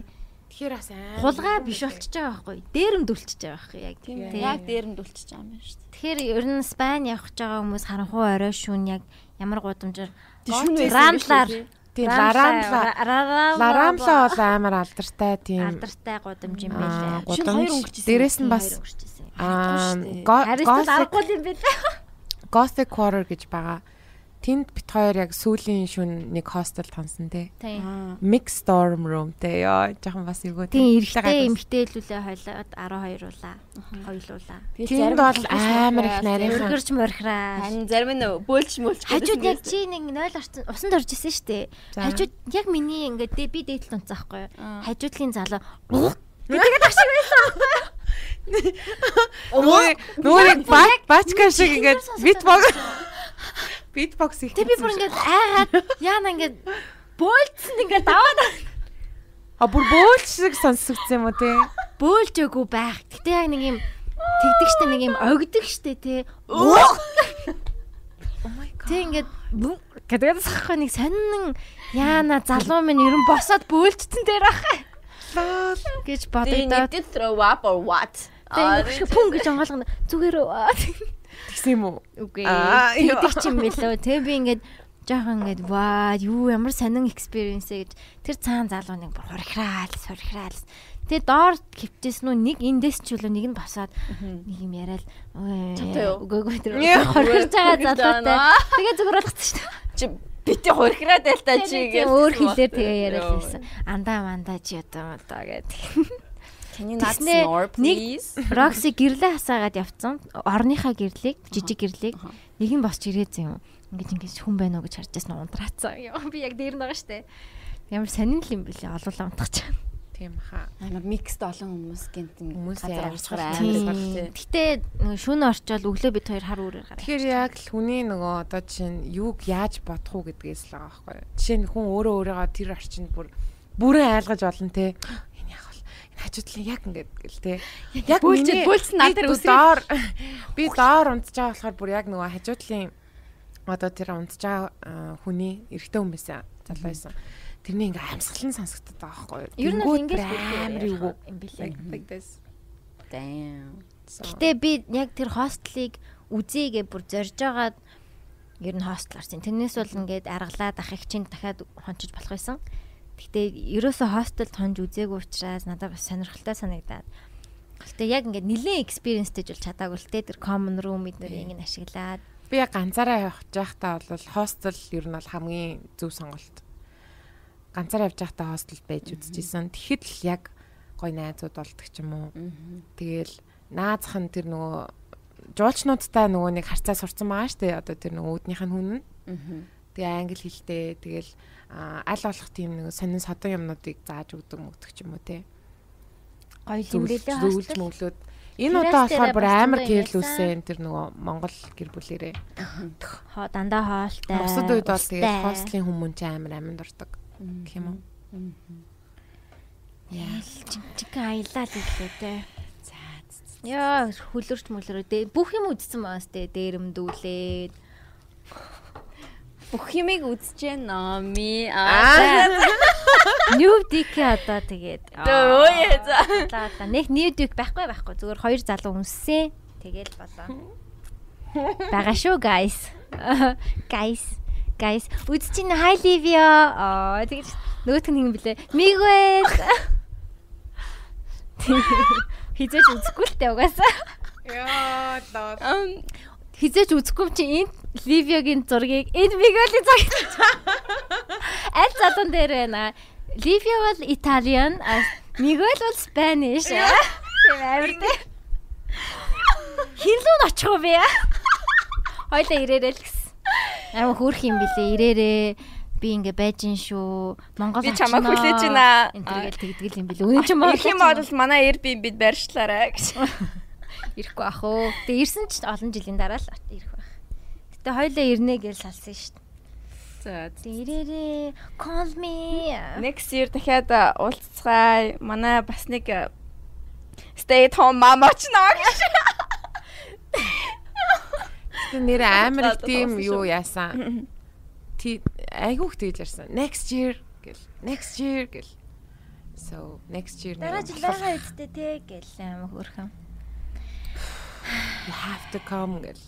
тэгэхээр 0.54 0.74
бас 0.78 0.90
амар. 0.94 1.18
хулгай 1.20 1.58
биш 1.66 1.80
болчихж 1.82 2.14
байгаа 2.14 2.32
байхгүй. 2.38 2.58
Дээрэмдүүлчихэж 2.78 3.42
байгаа 3.42 3.58
байхгүй 3.58 3.82
яг. 3.82 3.98
Тийм 4.06 4.18
Тий. 4.30 4.42
яг 4.46 4.60
дээрэнд 4.70 5.00
үлчиж 5.02 5.28
байгаа 5.34 5.42
юм 5.42 5.50
байна 5.50 5.66
шүү 5.66 5.78
дээ. 5.82 5.92
Тэгэхээр 5.94 6.20
ер 6.38 6.46
нь 6.46 6.62
Спань 6.62 7.06
явах 7.10 7.26
гэж 7.34 7.38
байгаа 7.42 7.60
хүмүүс 7.66 7.84
харанхуй 7.90 8.26
орой 8.38 8.54
шүүн 8.54 8.84
яг 8.88 9.02
ямар 9.42 9.60
гудамжаар 9.66 10.12
рамлаар 10.94 11.50
тийм 11.94 12.10
ларамла 12.10 13.58
ларамла 13.58 14.30
бол 14.30 14.40
амар 14.42 14.74
алдартай 14.82 15.38
тийм 15.42 15.62
алдартай 15.68 16.18
гудамж 16.22 16.60
юм 16.64 16.74
аа, 16.78 16.82
байлаа. 16.82 17.36
Шүн 17.38 17.48
хоёр 17.54 17.72
өнгөрчихсэн. 17.74 18.08
Дээрээс 18.10 18.38
нь 18.42 18.50
бас 18.50 18.66
аа 19.38 19.96
го- 20.26 20.46
Аристот 20.54 20.86
gothic 20.86 20.94
аргагүй 20.94 21.24
юм 21.34 21.44
байлаа. 21.44 21.78
gothic 22.54 22.90
horror 22.98 23.26
гэж 23.26 23.42
байгаа. 23.50 23.82
Тэнд 24.44 24.76
бит 24.76 24.91
хоёр 24.91 25.15
яг 25.24 25.32
сүүлийн 25.32 25.88
шүн 25.88 26.36
нэг 26.36 26.44
хостел 26.52 26.84
тонсон 26.91 27.32
те. 27.32 27.48
Mix 28.20 28.60
storm 28.60 29.07
room 29.07 29.32
те. 29.40 29.64
Яа, 29.64 29.95
жоохон 30.03 30.28
бас 30.28 30.44
эвгүй. 30.44 30.68
Тийм 30.68 30.99
эрэгтэй 30.99 31.48
эмэгтэйлүүлээ 31.48 32.22
хойлоод 32.28 32.70
12 32.76 33.24
уулаа. 33.24 33.56
Хоёулуулаа. 34.03 34.60
Тэнд 34.76 35.15
бол 35.15 35.40
амар 35.48 36.06
их 36.11 36.20
нарийнхан. 36.28 36.68
Өргөрч 36.68 36.91
морхраа. 36.91 37.64
Харин 37.64 37.88
зарим 37.88 38.11
нь 38.20 38.28
бөөлж 38.44 38.74
мөлж 38.84 39.07
Хажууд 39.07 39.48
яг 39.48 39.64
чи 39.64 39.88
нэг 39.88 40.11
0 40.11 40.36
орцсон 40.36 40.68
усанд 40.68 40.91
орж 40.99 41.07
исэн. 41.15 41.72
За. 41.95 42.03
Хажууд 42.03 42.36
яг 42.52 42.68
миний 42.68 43.07
ингээд 43.07 43.40
би 43.48 43.64
дээдл 43.64 43.95
унцсан 43.95 44.11
байхгүй 44.11 44.44
юу? 44.44 44.52
Хажуудлын 44.84 45.32
залуу 45.32 45.64
Нөгөө 49.56 49.88
нөгөө 50.20 50.68
бат 50.68 51.07
бачка 51.07 51.48
шиг 51.48 51.80
ингээд 51.80 52.03
битбокс 52.20 52.76
битбокс 53.94 54.44
их. 54.44 54.53
Тэг 54.57 54.68
би 54.68 54.78
бүр 54.82 54.94
ингээд 54.98 55.14
айгаад 55.14 55.72
яана 56.02 56.34
ингээд 56.34 56.57
бөөлдсөн 57.22 57.84
ингээд 57.86 58.06
даваад 58.10 58.40
а 59.61 59.70
бүр 59.70 59.86
бөөлч 59.88 60.28
шиг 60.28 60.57
сонсогдсон 60.57 61.22
юм 61.22 61.28
уу 61.30 61.36
те. 61.38 61.49
бөөлж 62.02 62.36
өгөө 62.49 62.65
байх. 62.68 62.99
Гэтэ 63.14 63.30
яг 63.32 63.48
нэг 63.53 63.61
юм 63.61 63.78
тэгдэг 63.80 64.70
штэ 64.74 64.86
нэг 64.90 65.02
юм 65.07 65.15
огдөг 65.15 65.65
штэ 65.65 65.94
те. 66.02 66.15
Oh 68.44 68.52
my 68.60 68.68
god. 68.76 68.88
Тэг 68.91 68.99
ингээд 69.07 69.30
гэдэг 70.11 70.44
сахгүй 70.44 70.76
нэг 70.84 70.91
сонин 70.91 71.56
яана 71.95 72.44
залуу 72.44 72.84
минь 72.84 72.99
ерөн 72.99 73.24
босоод 73.24 73.64
бөөлжсөн 73.72 74.28
дээр 74.28 74.44
ах 74.44 74.60
Лол. 75.34 75.80
гэж 76.03 76.28
you 76.28 76.32
бодогдоод 76.34 76.91
need 76.91 76.99
to 76.99 77.02
throw 77.07 77.40
up 77.40 77.64
or 77.64 77.80
what? 77.80 78.28
тэг 78.52 78.84
ингээд 78.99 79.15
пүн 79.15 79.28
гэж 79.32 79.45
онгоолгоно 79.48 79.86
зүгээр 80.11 80.36
үү 80.44 80.49
Тэгсэн 81.54 81.72
юм 81.78 81.84
уу? 81.86 81.98
үгүй 82.18 82.44
тэгдэг 82.44 83.34
ч 83.38 83.44
юм 83.46 83.58
билүү 83.62 83.94
тэг 84.02 84.26
би 84.26 84.34
ингээд 84.42 84.62
жоохон 85.06 85.46
ингээд 85.46 85.62
ваа 85.70 86.18
юу 86.18 86.50
ямар 86.50 86.74
сонин 86.74 87.06
экспириенс 87.06 87.70
гэж 87.70 87.94
тэр 88.26 88.36
цаан 88.42 88.72
залуу 88.72 88.98
нэг 88.98 89.14
бүр 89.14 89.28
хурхраал 89.30 89.94
сурхраал 89.94 90.58
Тэгээ 91.04 91.28
доор 91.28 91.60
хөвчээс 91.60 92.24
нүү 92.24 92.36
нэг 92.40 92.58
эндээс 92.64 93.04
ч 93.04 93.20
үлээ 93.20 93.28
нэг 93.28 93.46
нь 93.52 93.58
босоод 93.60 93.92
нэг 94.24 94.56
юм 94.56 94.72
яриад 94.72 95.04
үгүй 95.36 96.64
тэр 96.64 96.80
хорхирж 97.12 97.52
байгаа 97.52 97.92
залуутай. 97.92 98.40
Тэгээ 98.72 98.96
зүгээр 98.96 99.18
болгоцсон 99.20 99.44
шүү 99.44 99.60
дээ. 99.60 100.00
Чи 100.00 100.06
бити 100.48 100.70
хорхираад 100.72 101.24
байл 101.28 101.44
та 101.44 101.60
чи 101.68 101.78
гэж 101.92 102.08
өөр 102.08 102.34
хэлээр 102.40 102.72
тэгээ 102.72 103.00
яриад 103.12 103.28
байсан. 103.36 103.62
Андаа 103.84 104.20
мандаа 104.24 104.60
чи 104.64 104.80
одоо 104.80 105.20
одоо 105.20 105.42
гэдэг. 105.44 105.72
Snore 106.74 107.70
please? 107.70 108.34
Roxy 108.50 108.91
гэрлээ 108.91 109.38
хасаагаад 109.38 109.76
явцсан. 109.78 110.18
Орныхаа 110.34 110.98
гэрлийг, 110.98 111.38
жижиг 111.54 111.80
гэрлийг 111.80 112.16
нэг 112.58 112.72
нь 112.74 112.84
босч 112.84 113.10
ирээд 113.10 113.34
юм. 113.41 113.62
Ингээд 113.94 114.18
ингээд 114.18 114.41
хүн 114.41 114.58
байна 114.58 114.82
уу 114.82 114.86
гэж 114.90 115.06
харж 115.06 115.14
ясна 115.22 115.38
унтраацсан. 115.38 116.02
Би 116.34 116.41
яг 116.41 116.58
дээр 116.58 116.76
нь 116.76 116.82
байгаа 116.82 116.98
штэ. 116.98 117.30
Ямар 117.94 118.10
сонин 118.10 118.41
л 118.41 118.54
юм 118.54 118.66
бэлээ 118.66 118.90
олуулаа 118.90 119.30
унтах 119.30 119.54
чам. 119.54 119.78
Тийм 120.14 120.38
хаа. 120.38 120.70
Амар 120.82 121.06
микст 121.06 121.41
олон 121.41 121.74
хүмүүс 121.74 122.04
гэнт 122.14 122.38
хүмүүс 122.41 122.82
амар 122.86 123.18
амар. 123.18 124.30
Гэтэ 124.34 124.62
шүүн 125.18 125.41
орчоод 125.41 125.86
өглөө 125.90 126.12
бид 126.14 126.30
хоёр 126.30 126.45
хар 126.45 126.62
үрээр 126.62 126.86
гараа. 126.86 127.02
Тэгэхээр 127.02 127.24
яг 127.34 127.54
л 127.58 127.70
хүний 127.74 128.02
нөгөө 128.06 128.34
одоо 128.45 128.62
чинь 128.62 129.10
юуг 129.10 129.41
яаж 129.50 129.82
бодох 129.82 130.22
уу 130.22 130.26
гэдгээс 130.30 130.70
л 130.70 130.78
байгаа 130.78 130.90
байхгүй. 130.90 131.18
Жишээ 131.38 131.58
нь 131.66 131.70
хүн 131.70 131.86
өөрөө 131.90 132.14
өөрийгөө 132.30 132.50
тэр 132.54 132.70
орчинд 132.78 133.10
бүр 133.10 133.28
бүрэн 133.78 134.14
айлгаж 134.22 134.41
болно 134.45 134.70
те 134.70 134.94
хажуудлын 136.18 136.65
яг 136.65 136.81
ингээд 136.85 137.11
гэл 137.22 137.40
те. 137.41 137.53
Яг 138.07 138.22
бүлчэд 138.22 138.68
бүлцэн 138.68 138.98
надад. 138.99 139.30
Доор 139.44 139.80
би 140.56 140.64
доор 140.69 141.07
унтж 141.14 141.34
байгаа 141.34 141.53
болохоор 141.53 141.76
бүр 141.77 141.90
яг 141.94 142.06
нөгөө 142.10 142.30
хажуудлын 142.38 142.91
одоо 143.65 143.90
тэр 143.90 144.10
унтж 144.14 144.41
байгаа 144.41 145.18
хүний 145.23 145.64
эрэгтэй 145.72 145.99
хүн 146.02 146.11
байсан 146.11 146.44
залуу 146.68 146.88
байсан. 146.91 147.14
Тэрний 147.64 147.88
ингээ 147.91 148.11
амьсгалан 148.11 148.53
сонсогдод 148.53 148.98
байгаа 148.99 149.23
байхгүй 149.23 149.40
юу? 149.48 149.52
Ер 149.56 149.73
нь 149.80 149.84
ингээд 150.03 150.23
амар 150.27 150.84
юу 150.84 151.11
юм 151.27 151.38
билээ. 151.40 151.72
Like 151.88 152.07
this. 152.11 152.44
Damn. 153.07 153.88
Гэтэ 154.03 154.60
би 154.60 154.72
яг 154.91 155.15
тэр 155.15 155.31
хостлыг 155.31 155.95
үзээгээ 156.27 156.84
бүр 156.91 157.03
зорж 157.07 157.40
байгаад 157.40 157.77
ер 158.60 158.76
нь 158.76 158.84
хостл 158.84 159.15
гарсан. 159.15 159.40
Тэрнээс 159.40 159.80
бол 159.80 159.98
ингээд 160.03 160.27
аргалаад 160.27 160.76
ах 160.76 160.91
их 160.91 161.07
чинь 161.07 161.23
дахиад 161.23 161.64
хончиж 161.80 162.11
болох 162.11 162.35
байсан. 162.35 162.60
Гэтэ 163.18 163.41
ерөөсө 163.77 164.10
хостелд 164.10 164.53
хонж 164.57 164.81
үзээгүй 164.81 165.19
учраас 165.22 165.69
надад 165.69 165.94
бас 165.94 166.06
сонирхолтой 166.10 166.56
санагдаад. 166.57 167.06
Гэтэ 167.84 168.03
яг 168.10 168.23
ингээд 168.26 168.48
нэлээд 168.48 168.84
экспириенстэй 168.88 169.44
жил 169.44 169.61
чадаагүй 169.61 169.99
л 169.99 170.10
те 170.10 170.23
тэр 170.23 170.40
common 170.40 170.81
room 170.81 171.06
эднэр 171.06 171.53
ингэ 171.53 171.61
ашиглаад. 171.61 172.22
Би 172.49 172.57
яг 172.57 172.73
ганцаараа 172.73 173.30
явж 173.34 173.52
байхдаа 173.53 174.02
бол 174.07 174.26
хостел 174.34 174.80
ер 174.95 175.06
нь 175.06 175.15
бол 175.18 175.30
хамгийн 175.30 175.84
зөв 175.99 176.15
сонголт. 176.15 176.64
Ганцаараа 177.76 178.10
явж 178.10 178.19
байхдаа 178.23 178.48
хостелд 178.56 178.85
байж 178.88 179.06
үзчихсэн. 179.14 179.69
Тэгэхэд 179.69 180.03
л 180.07 180.18
яг 180.26 180.44
гой 180.98 181.11
найзууд 181.11 181.53
болдог 181.53 181.88
ч 181.91 181.99
юм 181.99 182.11
уу. 182.15 182.27
Тэгэл 182.95 183.35
наазах 183.69 184.15
нь 184.22 184.31
тэр 184.31 184.48
нөгөө 184.48 185.03
жуулчнуудтай 185.57 186.31
нөгөө 186.31 186.52
нэг 186.56 186.65
харцаа 186.72 186.95
сурцсан 186.95 187.27
байгаа 187.27 187.52
штэ 187.52 187.68
одоо 187.76 187.95
тэр 187.99 188.15
нөгөө 188.15 188.34
үүднийх 188.48 188.64
нь 188.64 188.72
хүн 188.72 188.88
нь. 188.95 189.03
Тэгээ 189.94 190.18
англи 190.23 190.40
хэлтэй 190.40 190.95
тэгэл 191.03 191.30
аль 191.74 192.24
болох 192.24 192.50
тийм 192.54 192.78
нэг 192.78 192.94
сонин 192.94 193.20
содон 193.20 193.58
юмнуудыг 193.58 193.98
зааж 194.06 194.38
өгдөг 194.38 194.60
мөгдөг 194.62 194.91
ч 194.94 195.02
юм 195.02 195.18
уу 195.18 195.24
те. 195.26 195.41
Гоё 196.66 196.86
юм 196.86 197.06
бэлээ 197.10 197.41
хостел 197.41 197.82
мөглөөд 197.82 198.18
энэ 198.62 198.78
удаа 198.78 199.10
болохоор 199.10 199.34
бүр 199.34 199.48
амар 199.50 199.82
кэрлүүсэн 199.82 200.62
тэр 200.62 200.78
нөгөө 200.86 201.06
Монгол 201.18 201.58
гэр 201.74 201.90
бүлэрээ. 201.90 202.34
Хоо 203.34 203.48
дандаа 203.50 203.82
хоолтой. 203.82 204.38
Бусад 204.38 204.70
үед 204.70 204.86
бол 204.86 205.02
тэгээд 205.02 205.41
хостлийн 205.41 205.86
хүмүүс 205.90 206.14
ч 206.14 206.22
амар 206.30 206.54
аминд 206.62 206.86
ордог 206.86 207.10
гэх 207.66 207.76
юм 207.82 207.86
уу. 207.90 208.00
Яа 210.14 210.38
чимчиг 210.70 211.14
аялал 211.18 211.74
ирлээ 211.74 212.12
те. 212.22 212.34
За. 212.86 213.02
Яа 213.66 214.14
хөлөрч 214.14 214.70
мөлөрөө 214.70 215.34
бүх 215.34 215.58
юм 215.58 215.74
үдсэн 215.74 216.06
маас 216.06 216.30
те 216.30 216.45
дээрэмдүүлээд 216.45 217.74
бүх 219.74 219.90
юмыг 219.98 220.22
үзэж 220.22 220.78
байна 220.78 221.18
ми 221.18 221.66
аа. 221.66 222.45
New 223.58 223.82
Dick 223.90 224.14
одоо 224.22 224.62
тэгээд. 224.62 225.18
Өөе 225.18 225.98
за. 226.06 226.86
нэг 226.86 227.10
New 227.10 227.34
Dick 227.34 227.58
байхгүй 227.58 227.90
байхгүй. 227.90 228.14
Зүгээр 228.22 228.38
хоёр 228.38 228.62
залуу 228.62 229.02
үнссэн 229.02 229.50
тэгэл 229.82 230.14
болоо. 230.14 230.78
Бага 231.90 232.14
шүү 232.14 232.38
guys. 232.38 232.94
Guys 233.94 234.38
guys. 234.78 235.10
Үзэж 235.26 235.58
чинь 235.58 235.74
hi 235.74 235.98
Livia 236.06 236.45
аа 236.78 237.26
тэгэж 237.26 237.50
нөгөөх 237.90 238.08
нь 238.14 238.22
юм 238.22 238.30
блэ 238.38 238.54
Miguel. 238.78 239.50
Хизээч 242.58 242.88
үзэхгүй 242.94 243.26
л 243.26 243.38
дээ 243.41 243.54
угаасаа. 243.58 243.94
Яа 244.45 245.18
даа 245.34 245.58
хизээч 246.60 246.90
үзэхгүй 246.94 247.30
чи 247.34 247.44
энэ 247.64 247.72
Ливиагийн 248.06 248.62
зургийг 248.66 249.14
энэ 249.14 249.36
Миголийн 249.38 249.86
зургийг 249.86 250.14
аль 251.74 251.96
залуун 252.00 252.30
дээр 252.34 252.52
байна. 252.54 252.94
Ливиа 253.38 253.78
бол 253.86 254.02
Италиан, 254.06 254.74
Мигол 255.40 255.66
бол 255.82 255.98
Spanish. 255.98 256.70
Тийм 256.70 257.62
амар 257.62 257.90
тий. 257.90 258.18
Хинлүү 259.98 260.36
нь 260.38 260.46
очих 260.46 260.70
уу 260.70 260.78
би? 260.78 260.94
Хойлоо 262.30 262.58
ирээрэй 262.62 262.94
л 262.94 263.02
гэсэн. 263.02 263.34
Амар 263.98 264.16
хөөрх 264.18 264.42
юм 264.46 264.62
билээ. 264.62 264.94
Ирээрээ 264.94 265.42
би 265.98 266.08
ингээ 266.22 266.38
байж 266.38 266.70
ин 266.70 266.78
шүү. 266.78 267.34
Монгол 267.58 267.82
би 267.82 267.98
чамаа 267.98 268.22
хүлээж 268.22 268.62
байна. 268.62 269.10
Энэ 269.18 269.26
төргээл 269.26 269.58
тэгдгэл 269.58 270.00
юм 270.06 270.08
билээ. 270.14 270.28
Үнэн 270.30 270.46
ч 270.46 270.54
их 270.54 270.86
юм 270.86 271.02
бол 271.02 271.30
манай 271.34 271.66
Airbnb 271.74 272.06
байршлаарай 272.14 272.94
гэж 272.94 273.18
ирэхгүй 274.18 274.45
ах 274.45 274.61
уу. 274.64 274.91
Тэгээ 275.10 275.23
ирсэн 275.26 275.45
ч 275.49 275.65
олон 275.65 275.90
жилийн 275.94 276.18
дараа 276.18 276.38
л 276.38 276.49
ирэх 276.69 276.91
байх. 276.94 277.11
Гэтэ 277.73 277.90
хоёлаа 277.94 278.26
ирнэ 278.30 278.56
гэж 278.61 278.77
салсан 278.85 279.15
шүү 279.18 279.34
дээ. 279.34 279.44
За 280.23 280.53
ирээрээ 280.64 281.53
call 281.81 282.14
me. 282.15 282.72
Next 283.02 283.34
year 283.34 283.49
дахиад 283.49 283.91
уулзцгаая. 284.15 285.18
Манай 285.19 285.61
бас 285.65 285.90
нэг 285.90 286.07
stay 287.35 287.65
at 287.68 287.76
home 287.76 287.99
mama 287.99 288.30
ч 288.38 288.48
наа 288.53 288.72
гэж. 288.77 288.99
Тэ 291.91 291.99
нэр 291.99 292.22
амар 292.23 292.65
их 292.73 292.81
тийм 292.85 293.19
юу 293.19 293.44
яасан. 293.44 294.30
Ти 294.98 295.19
айгүйх 295.52 295.98
тэгж 295.99 296.23
ярьсан. 296.23 296.48
Next 296.53 296.94
year 296.94 297.19
гэл. 297.44 297.60
Next 297.84 298.22
year 298.22 298.48
гэл. 298.48 298.72
So 299.60 299.99
next 300.10 300.41
year 300.45 300.56
дараа 300.57 300.81
жил 300.81 300.98
байгаа 301.03 301.35
үедтэй 301.35 301.69
те 301.69 302.02
гэл 302.07 302.31
амар 302.41 302.72
хөөрхөн 302.73 303.23
you 305.07 305.14
have 305.14 305.44
to 305.52 305.60
come 305.68 305.99
гэл 306.02 306.22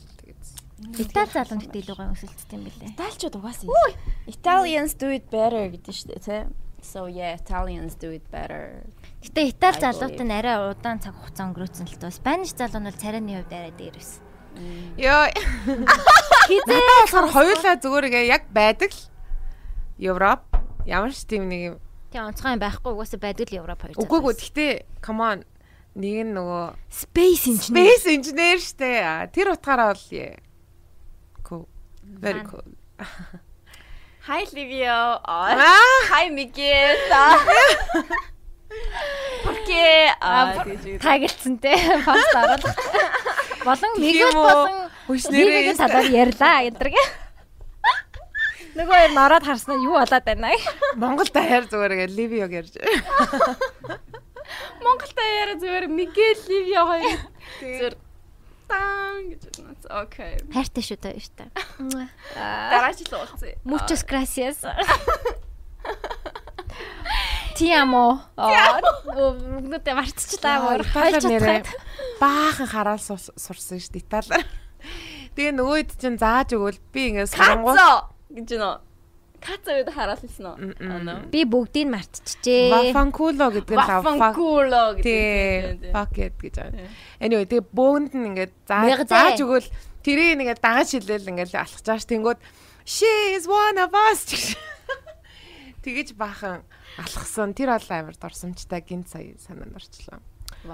Итали 0.76 1.32
залуу 1.32 1.60
гэдэг 1.64 1.88
илүү 1.88 1.96
гоё 1.96 2.12
өсөлттэй 2.12 2.60
юм 2.60 2.68
билээ. 2.68 2.92
Италичууд 3.00 3.36
угаасаа 3.40 3.96
Italians 4.28 4.92
do 5.00 5.08
it 5.08 5.32
better 5.32 5.72
гэдэг 5.72 5.94
шүү 5.96 6.08
дээ 6.12 6.20
тий. 6.20 6.42
So 6.84 7.08
yeah, 7.08 7.40
Italians 7.40 7.96
do 7.96 8.12
it 8.12 8.28
better. 8.28 8.84
Гэтэ 9.24 9.56
Итали 9.56 9.80
залуутай 9.80 10.28
нь 10.28 10.36
арай 10.36 10.60
удаан 10.68 11.00
цаг 11.00 11.16
хугацаа 11.16 11.48
өнгөрөөсөн 11.48 11.88
л 11.88 11.96
тоо. 11.96 12.12
Спаниш 12.12 12.52
залуу 12.60 12.84
нь 12.84 12.88
бол 12.92 13.00
царайны 13.00 13.40
хувьд 13.40 13.56
арай 13.56 13.72
дээр 13.72 13.96
байсан. 13.96 14.20
Йоо. 15.00 15.32
Хизээ 16.52 16.82
болохоор 17.08 17.28
хоёулаа 17.32 17.76
зүгээр 17.80 18.08
ингээ 18.12 18.32
яг 18.36 18.44
байдаг 18.52 18.92
л. 18.92 19.08
Европ 19.96 20.44
ямар 20.84 21.16
ч 21.16 21.24
тийм 21.24 21.48
нэг 21.48 21.62
юм. 21.72 21.76
Тэгээ 22.12 22.36
онцгой 22.36 22.60
байхгүй 22.60 22.92
угаасаа 22.92 23.20
байдаг 23.24 23.48
л 23.48 23.60
Европ 23.64 23.80
хоёр. 23.80 23.96
Үгүй 23.96 24.20
ээ 24.20 24.36
гэхдээ 24.44 24.72
come 25.00 25.24
on 25.24 25.40
нэг 25.96 26.28
нь 26.28 26.34
нөгөө 26.36 26.76
space 26.92 27.48
engineer. 27.52 27.88
Space 27.88 28.06
engineer 28.12 28.58
штэ. 28.60 29.32
Тэр 29.32 29.56
утгаараа 29.56 29.96
бол 29.96 30.06
cool. 31.48 31.66
Very 32.04 32.44
cool. 32.44 32.68
Hi 34.28 34.44
Livio. 34.52 35.22
Hi 35.24 36.30
Miguel. 36.30 36.98
Porque 39.46 40.12
тагэлцсэн 41.00 41.60
те. 41.60 41.76
Пост 42.04 42.36
оруулах. 42.36 42.76
Болон 43.64 43.92
Miguel 44.02 44.34
болон 44.34 44.90
Livio-гийн 45.08 45.78
талаар 45.78 46.10
ярьлаа 46.10 46.66
гэдэрэг. 46.66 46.96
Нөгөө 48.76 49.06
юм 49.08 49.16
ороод 49.22 49.46
харснаа 49.48 49.78
юу 49.80 49.96
болоод 49.96 50.26
байна. 50.26 50.52
Монгол 51.00 51.30
даяар 51.32 51.70
зүгээр 51.70 52.10
Livio 52.12 52.50
ярьж. 52.50 52.76
Монголтай 54.84 55.30
яриа 55.42 55.58
зүгээр 55.62 55.86
Мигел 55.90 56.40
Ливиа 56.50 56.84
хоёр 56.90 57.20
зүгээр 57.62 57.96
тан 58.70 59.22
гэж 59.30 59.42
байна. 59.56 59.76
Окей. 60.02 60.34
Хайртай 60.54 60.84
шүү 60.84 60.98
та 61.00 61.10
юу 61.14 61.30
та. 61.38 61.46
Дараа 62.36 62.94
жил 62.94 63.14
уулзъя. 63.14 63.56
Muchas 63.64 64.02
gracias. 64.04 64.62
Amo. 67.80 68.20
Нүдэ 68.36 69.92
марцчлаа 69.96 70.58
бүр. 70.66 70.84
Италиар 70.84 71.24
нэрээ 71.24 71.64
баахан 72.20 72.68
хараал 72.68 73.00
сурсан 73.00 73.80
шүү 73.80 73.94
дээ 73.96 74.04
Италиар. 74.04 74.44
Тэгээ 75.36 75.56
нөгөөд 75.56 75.90
чинь 76.00 76.20
зааж 76.20 76.56
өгвөл 76.56 76.80
би 76.92 77.12
ингээд 77.12 77.32
сурангуул 77.32 77.80
гэж 78.32 78.50
нөө 78.60 78.76
Каца 79.42 79.76
үед 79.76 79.90
хараал 79.92 80.22
хэлсэн 80.22 80.46
үү? 80.46 81.32
Би 81.32 81.46
бүгдийг 81.46 81.88
мартчихжээ. 81.92 82.94
Вафанкуло 82.94 83.48
гэдэг 83.52 83.76
нь 83.76 83.80
Вафанкуло 83.80 84.84
гэдэг. 85.00 85.96
It 85.96 86.36
гэж 86.40 86.56
байна. 86.60 86.88
Anyway, 87.20 87.46
тэгээ 87.50 87.66
бөөнд 87.72 88.12
нь 88.16 88.28
ингээд 88.34 88.54
зааж 88.68 89.40
өгөөл 89.42 89.70
тэрийг 90.06 90.40
ингээд 90.40 90.62
дагаж 90.62 90.90
хилээл 90.94 91.32
ингээд 91.34 91.56
алхаж 91.58 91.84
байгаа 91.84 92.02
ш. 92.02 92.10
Тэнгүүд 92.10 92.40
she 92.86 93.10
is 93.34 93.50
one 93.50 93.78
of 93.82 93.92
us. 93.92 94.54
Тэгэж 95.84 96.14
баахан 96.18 96.62
алхсан. 97.02 97.54
Тэр 97.58 97.74
бол 97.74 97.90
амар 97.90 98.16
дурсамжтай 98.16 98.82
гинт 98.86 99.10
сая 99.10 99.34
санаанд 99.42 99.76
орчлоо. 99.76 100.22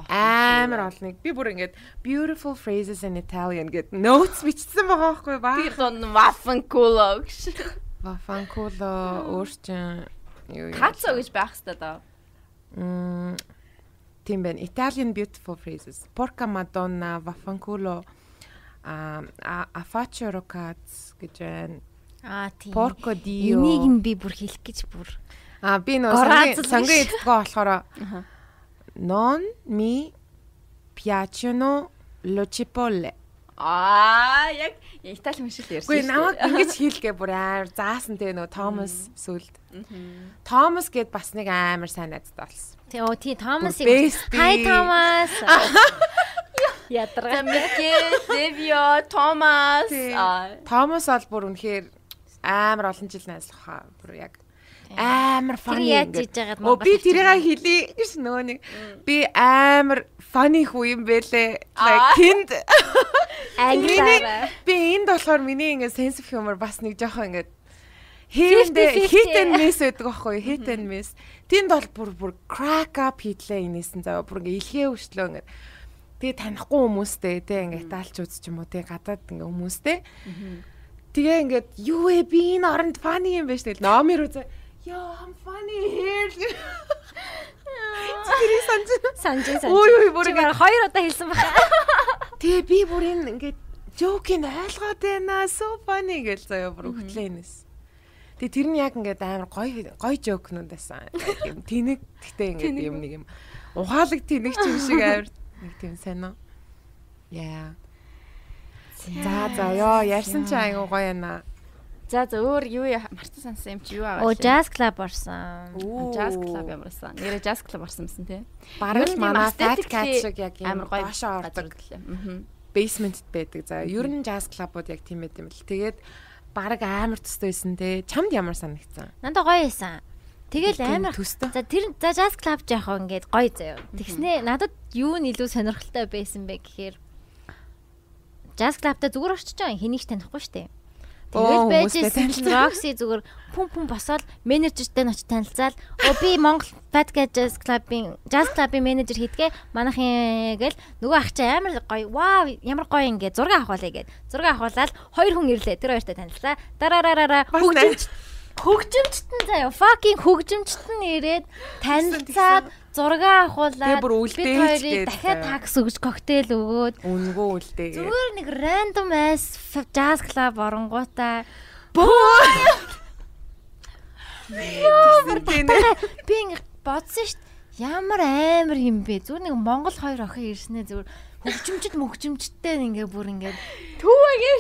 Амар 0.08 0.88
олныг 0.88 1.20
би 1.20 1.32
бүр 1.36 1.52
ингээд 1.52 1.76
beautiful 2.04 2.56
phrases 2.56 3.04
in 3.04 3.20
Italian 3.20 3.68
гэд 3.68 3.92
notes 3.92 4.44
бичсэн 4.44 4.88
байгаа 4.88 5.20
байхгүй 5.20 5.38
ба. 5.44 5.56
Тэр 5.60 5.76
дон 5.76 6.12
Вафанкуло 6.16 7.24
гэж. 7.28 7.56
Вафанкуло 8.04 9.30
өөрчн 9.30 10.10
юу 10.50 10.74
юу. 10.74 10.78
Кацо 10.78 11.14
гэж 11.14 11.30
байх 11.32 11.54
хэвээр 11.54 11.78
даа. 11.78 12.02
Мм 12.76 13.38
тийм 14.26 14.44
байна. 14.44 14.60
Italian 14.60 15.14
beautiful 15.14 15.56
phrases. 15.56 16.08
Porca 16.16 16.46
Madonna, 16.48 17.20
Vaffanculo, 17.20 18.04
а 18.84 19.68
Afaccio 19.74 20.32
Cats 20.48 21.14
гэж 21.22 21.36
байна. 21.40 21.80
Аа 22.24 22.50
тийм. 22.58 22.74
Porco 22.74 23.14
Dio. 23.14 23.62
Энийг 23.62 23.86
нь 23.86 24.02
би 24.02 24.16
бүр 24.16 24.34
хэлэх 24.34 24.62
гэж 24.62 24.86
бүр. 24.90 25.08
Аа 25.62 25.80
би 25.80 25.98
нөө 26.02 26.62
сангийн 26.66 27.06
эдгөө 27.06 27.26
болохоор 27.26 27.86
Non 28.96 29.42
mi 29.66 30.12
piacciono 30.94 31.92
lo 32.24 32.46
cipolle. 32.46 33.21
Аа 33.62 34.50
яг 34.58 34.74
Итали 35.02 35.42
мишэл 35.46 35.70
ярьсан. 35.70 35.90
Үгүй 35.90 36.02
намайг 36.06 36.38
ингэж 36.46 36.72
хийлгээ 36.78 37.14
бүр 37.18 37.34
амар 37.34 37.70
заасан 37.74 38.18
тэгээ 38.22 38.38
нөгөө 38.38 38.54
Томас 38.54 39.10
сүлд. 39.18 39.54
Томас 40.46 40.90
гэд 40.94 41.10
бас 41.10 41.34
нэг 41.34 41.50
амар 41.50 41.90
сайн 41.90 42.14
найзтай 42.14 42.38
болсон. 42.38 42.78
Тий, 42.90 43.02
оо 43.02 43.14
тий 43.18 43.34
Томасыг. 43.34 43.86
Хай 44.30 44.62
Томас. 44.62 45.34
Ядраа. 46.90 47.42
Микел, 47.42 48.14
Левио, 48.30 49.02
Томас. 49.10 49.90
Томас 50.70 51.10
бол 51.10 51.26
бүр 51.34 51.50
үнэхээр 51.50 51.86
амар 52.46 52.94
олон 52.94 53.10
жил 53.10 53.26
найзлах. 53.26 53.90
Бүр 54.06 54.22
яг 54.22 54.38
амар 54.98 55.58
funny 55.58 55.92
яаж 55.92 56.12
хийж 56.16 56.36
байгаад 56.36 56.60
Оо 56.62 56.76
би 56.76 56.98
тэрийг 57.00 57.44
хэлий 57.44 57.82
гэж 57.96 58.12
нөгөө 58.20 58.44
нэг 58.48 58.58
би 59.08 59.24
амар 59.32 60.06
funny 60.32 60.64
хүү 60.64 60.96
юм 60.96 61.04
бэлээ. 61.04 61.60
Тэнд 62.16 62.50
англиараа. 63.60 64.48
Би 64.64 64.96
энд 64.96 65.12
болохоор 65.12 65.44
миний 65.44 65.76
ингээд 65.76 65.92
sense 65.92 66.24
of 66.24 66.28
humor 66.32 66.56
бас 66.56 66.80
нэг 66.80 66.96
жоохон 66.96 67.36
ингээд 67.36 67.52
Хэрэндээ 68.32 69.12
hit 69.12 69.36
and 69.36 69.60
miss 69.60 69.84
гэдэг 69.84 70.08
байхгүй 70.08 70.40
hit 70.40 70.64
and 70.72 70.88
miss. 70.88 71.12
Тэнд 71.52 71.68
бол 71.68 71.88
бүр 71.92 72.10
бүр 72.16 72.32
crack 72.48 72.96
up 72.96 73.20
хийлээ 73.20 73.68
инээсэн 73.68 74.08
заа 74.08 74.24
бүр 74.24 74.40
ингээ 74.40 74.56
илгээ 74.64 74.88
өшлөө 74.88 75.28
ингээ. 75.28 75.48
Тэгээ 76.24 76.40
танихгүй 76.40 76.80
хүмүүстэй 76.80 77.44
те 77.44 77.68
ингээ 77.68 77.92
италчууд 77.92 78.32
ч 78.32 78.48
юм 78.48 78.64
уу 78.64 78.72
те 78.72 78.88
гадаад 78.88 79.20
ингээ 79.28 79.52
хүмүүстэй. 79.52 79.98
Тэгээ 81.12 81.38
ингээд 81.44 81.68
юу 81.84 82.08
вэ 82.08 82.24
би 82.24 82.56
энэ 82.56 82.72
оронд 82.72 82.98
funny 83.04 83.36
юм 83.36 83.52
шүү 83.52 83.76
дээ. 83.76 83.84
Номер 83.84 84.32
үзээ 84.32 84.48
Yo, 84.84 84.98
I'm 84.98 85.34
funny 85.46 85.90
here. 85.94 86.30
Тэрийг 88.26 88.64
санаж 88.66 88.90
санаж 89.16 89.46
санаж. 89.46 89.70
Ой 89.70 89.90
ой 89.94 90.10
бүр 90.10 90.34
ингээд 90.34 90.58
хоёр 90.58 90.90
удаа 90.90 91.04
хэлсэн 91.06 91.30
байна. 91.30 91.54
Тэгээ 92.42 92.64
би 92.66 92.80
бүр 92.90 93.04
энэ 93.06 93.30
ингээд 93.38 93.58
joke-ийг 93.94 94.42
ойлгоод 94.42 94.98
байна. 95.06 95.46
So 95.46 95.78
funny 95.86 96.26
гэж 96.26 96.50
заяа 96.50 96.74
бүр 96.74 96.98
хөтлөө 96.98 97.30
энэс. 97.30 97.70
Тэгээ 98.42 98.54
тэр 98.58 98.68
нь 98.74 98.82
яг 98.82 98.98
ингээд 98.98 99.22
амар 99.22 99.46
гоё 99.54 99.94
гоё 100.02 100.18
joke-нууд 100.18 100.74
байсан. 100.74 101.14
Юм 101.46 101.62
тэнэг 101.62 102.02
гэхдээ 102.02 102.50
ингээд 102.58 102.78
юм 102.82 102.98
нэг 103.06 103.12
юм 103.22 103.26
ухаалаг 103.78 104.26
тэнэг 104.26 104.58
ч 104.58 104.66
юм 104.66 104.80
шиг 104.82 104.98
амар 104.98 105.30
нэг 105.62 105.74
тийм 105.78 105.94
сайн 105.94 106.26
уу? 106.26 106.36
Яа. 107.30 107.78
За 108.98 109.46
за 109.54 109.78
ёо 109.78 110.02
ярьсан 110.02 110.50
чи 110.50 110.58
айгуу 110.58 110.90
гоё 110.90 111.14
яана. 111.14 111.46
За 112.12 112.28
за 112.28 112.44
өөр 112.44 112.68
юу 112.68 112.84
мартсан 113.16 113.56
сансан 113.56 113.80
юм 113.80 113.82
чи 113.88 113.96
юу 113.96 114.04
аваа? 114.04 114.28
Оо 114.28 114.36
jazz 114.36 114.68
club 114.68 115.00
орсон. 115.00 115.72
Jazz 116.12 116.36
club 116.36 116.68
ямарсан. 116.68 117.16
Нэрээ 117.16 117.40
jazz 117.40 117.64
club 117.64 117.88
орсон 117.88 118.04
юмсан 118.12 118.28
тий. 118.28 118.44
Бараг 118.84 119.08
л 119.08 119.16
манай 119.16 119.48
fat 119.56 119.80
cat 119.88 120.20
шиг 120.20 120.36
яг 120.36 120.60
юм 120.60 120.84
доошоо 120.92 121.40
ордог. 121.40 121.72
Basement 122.76 123.16
байдаг. 123.32 123.64
За 123.64 123.88
ер 123.88 124.12
нь 124.12 124.28
jazz 124.28 124.52
club-ууд 124.52 124.92
яг 124.92 125.08
тийм 125.08 125.24
байт 125.24 125.40
юм 125.40 125.48
л. 125.48 125.56
Тэгээд 125.56 126.04
бараг 126.52 126.84
амар 126.84 127.24
төстэй 127.24 127.56
байсан 127.56 127.80
тий. 127.80 128.04
Чамд 128.04 128.36
ямар 128.36 128.60
санагдсан? 128.60 129.16
Надад 129.24 129.48
гоё 129.48 129.72
байсан. 129.72 130.04
Тэгэл 130.52 130.84
амар. 130.84 131.16
За 131.16 131.64
тэр 131.64 131.96
за 131.96 132.12
jazz 132.12 132.36
club 132.36 132.60
яах 132.68 132.92
вэ 132.92 133.08
ингээд 133.08 133.26
гоё 133.32 133.48
заяа. 133.56 133.80
Тэгснээ 133.96 134.44
надад 134.44 134.76
юу 134.92 135.16
нь 135.16 135.32
илүү 135.32 135.48
сонирхолтой 135.48 136.12
байсан 136.12 136.44
бэ 136.44 136.60
гэхээр 136.60 136.96
jazz 138.60 138.76
club-та 138.84 139.08
зүгээр 139.08 139.32
очиж 139.40 139.56
байгаа 139.56 139.80
хэнийг 139.80 140.04
ч 140.04 140.12
танихгүй 140.12 140.44
дээ 140.52 140.68
Тэгэл 141.32 141.72
байж 141.72 141.96
Roxy 142.44 142.92
зүгээр 143.00 143.24
пүм 143.56 143.68
пүм 143.72 143.86
босоод 143.88 144.24
менежертэй 144.44 145.08
нь 145.08 145.12
очиж 145.12 145.28
танилцаал. 145.32 145.76
Оо 146.04 146.14
би 146.20 146.36
Монгол 146.36 146.68
Podcast 146.92 147.32
Jazz 147.32 147.56
Club-ийн 147.56 148.20
Jazz 148.28 148.52
Club-ийн 148.52 148.84
менежер 148.84 149.16
хийдгээ 149.16 149.52
манайхын 149.72 150.60
гэл 150.60 150.76
нөгөө 151.00 151.18
ах 151.20 151.32
чи 151.32 151.48
амар 151.48 151.80
гоё. 151.88 152.12
Вау, 152.12 152.52
ямар 152.60 152.88
гоё 152.92 153.08
ингээ 153.08 153.32
зураг 153.32 153.64
авахулаа 153.64 153.92
гэд. 153.96 154.12
Зураг 154.28 154.60
авахуулаад 154.60 154.92
хоёр 155.16 155.34
хүн 155.40 155.52
ирлээ. 155.56 155.80
Тэр 155.80 155.96
хоёртой 155.96 156.16
танилцлаа. 156.20 156.56
Дараараараа 156.80 157.48
хөгжимч 157.48 158.12
хөгжимчтэн 158.60 159.42
заяа 159.48 159.72
fucking 159.72 160.20
хөгжимчтэн 160.20 161.00
ирээд 161.16 161.46
танилцаад 161.80 162.68
зураг 162.92 163.24
авахуулаад 163.24 164.02
бүр 164.04 164.14
үлдээ 164.20 165.08
дахиад 165.08 165.42
такс 165.48 165.76
өгж 165.80 165.96
коктейл 166.04 166.52
өгөөд. 166.52 166.96
Үнгөө 167.08 167.50
үлдээ 167.56 167.90
зүгээр 167.96 168.32
нэг 168.36 168.48
random 168.52 169.10
ass 169.16 169.56
jazz 169.96 170.20
club 170.20 170.60
оронгуудаа. 170.60 171.48
Бөө 171.96 173.00
би 174.52 176.36
ингэ 176.36 176.60
бодсон 176.84 177.26
дээ 177.26 177.52
ямар 177.80 178.22
амар 178.22 178.78
юм 178.78 179.04
бэ? 179.08 179.24
Зүгээр 179.24 179.48
нэг 179.48 179.56
монгол 179.56 179.96
хоёр 179.96 180.28
охин 180.28 180.52
ирснээр 180.52 180.88
зүгээр. 180.92 181.10
Хөгжимчд 181.42 181.96
мөгжимчдтэй 181.98 182.78
ингээ 182.78 183.08
бүр 183.10 183.32
ингээ. 183.34 183.56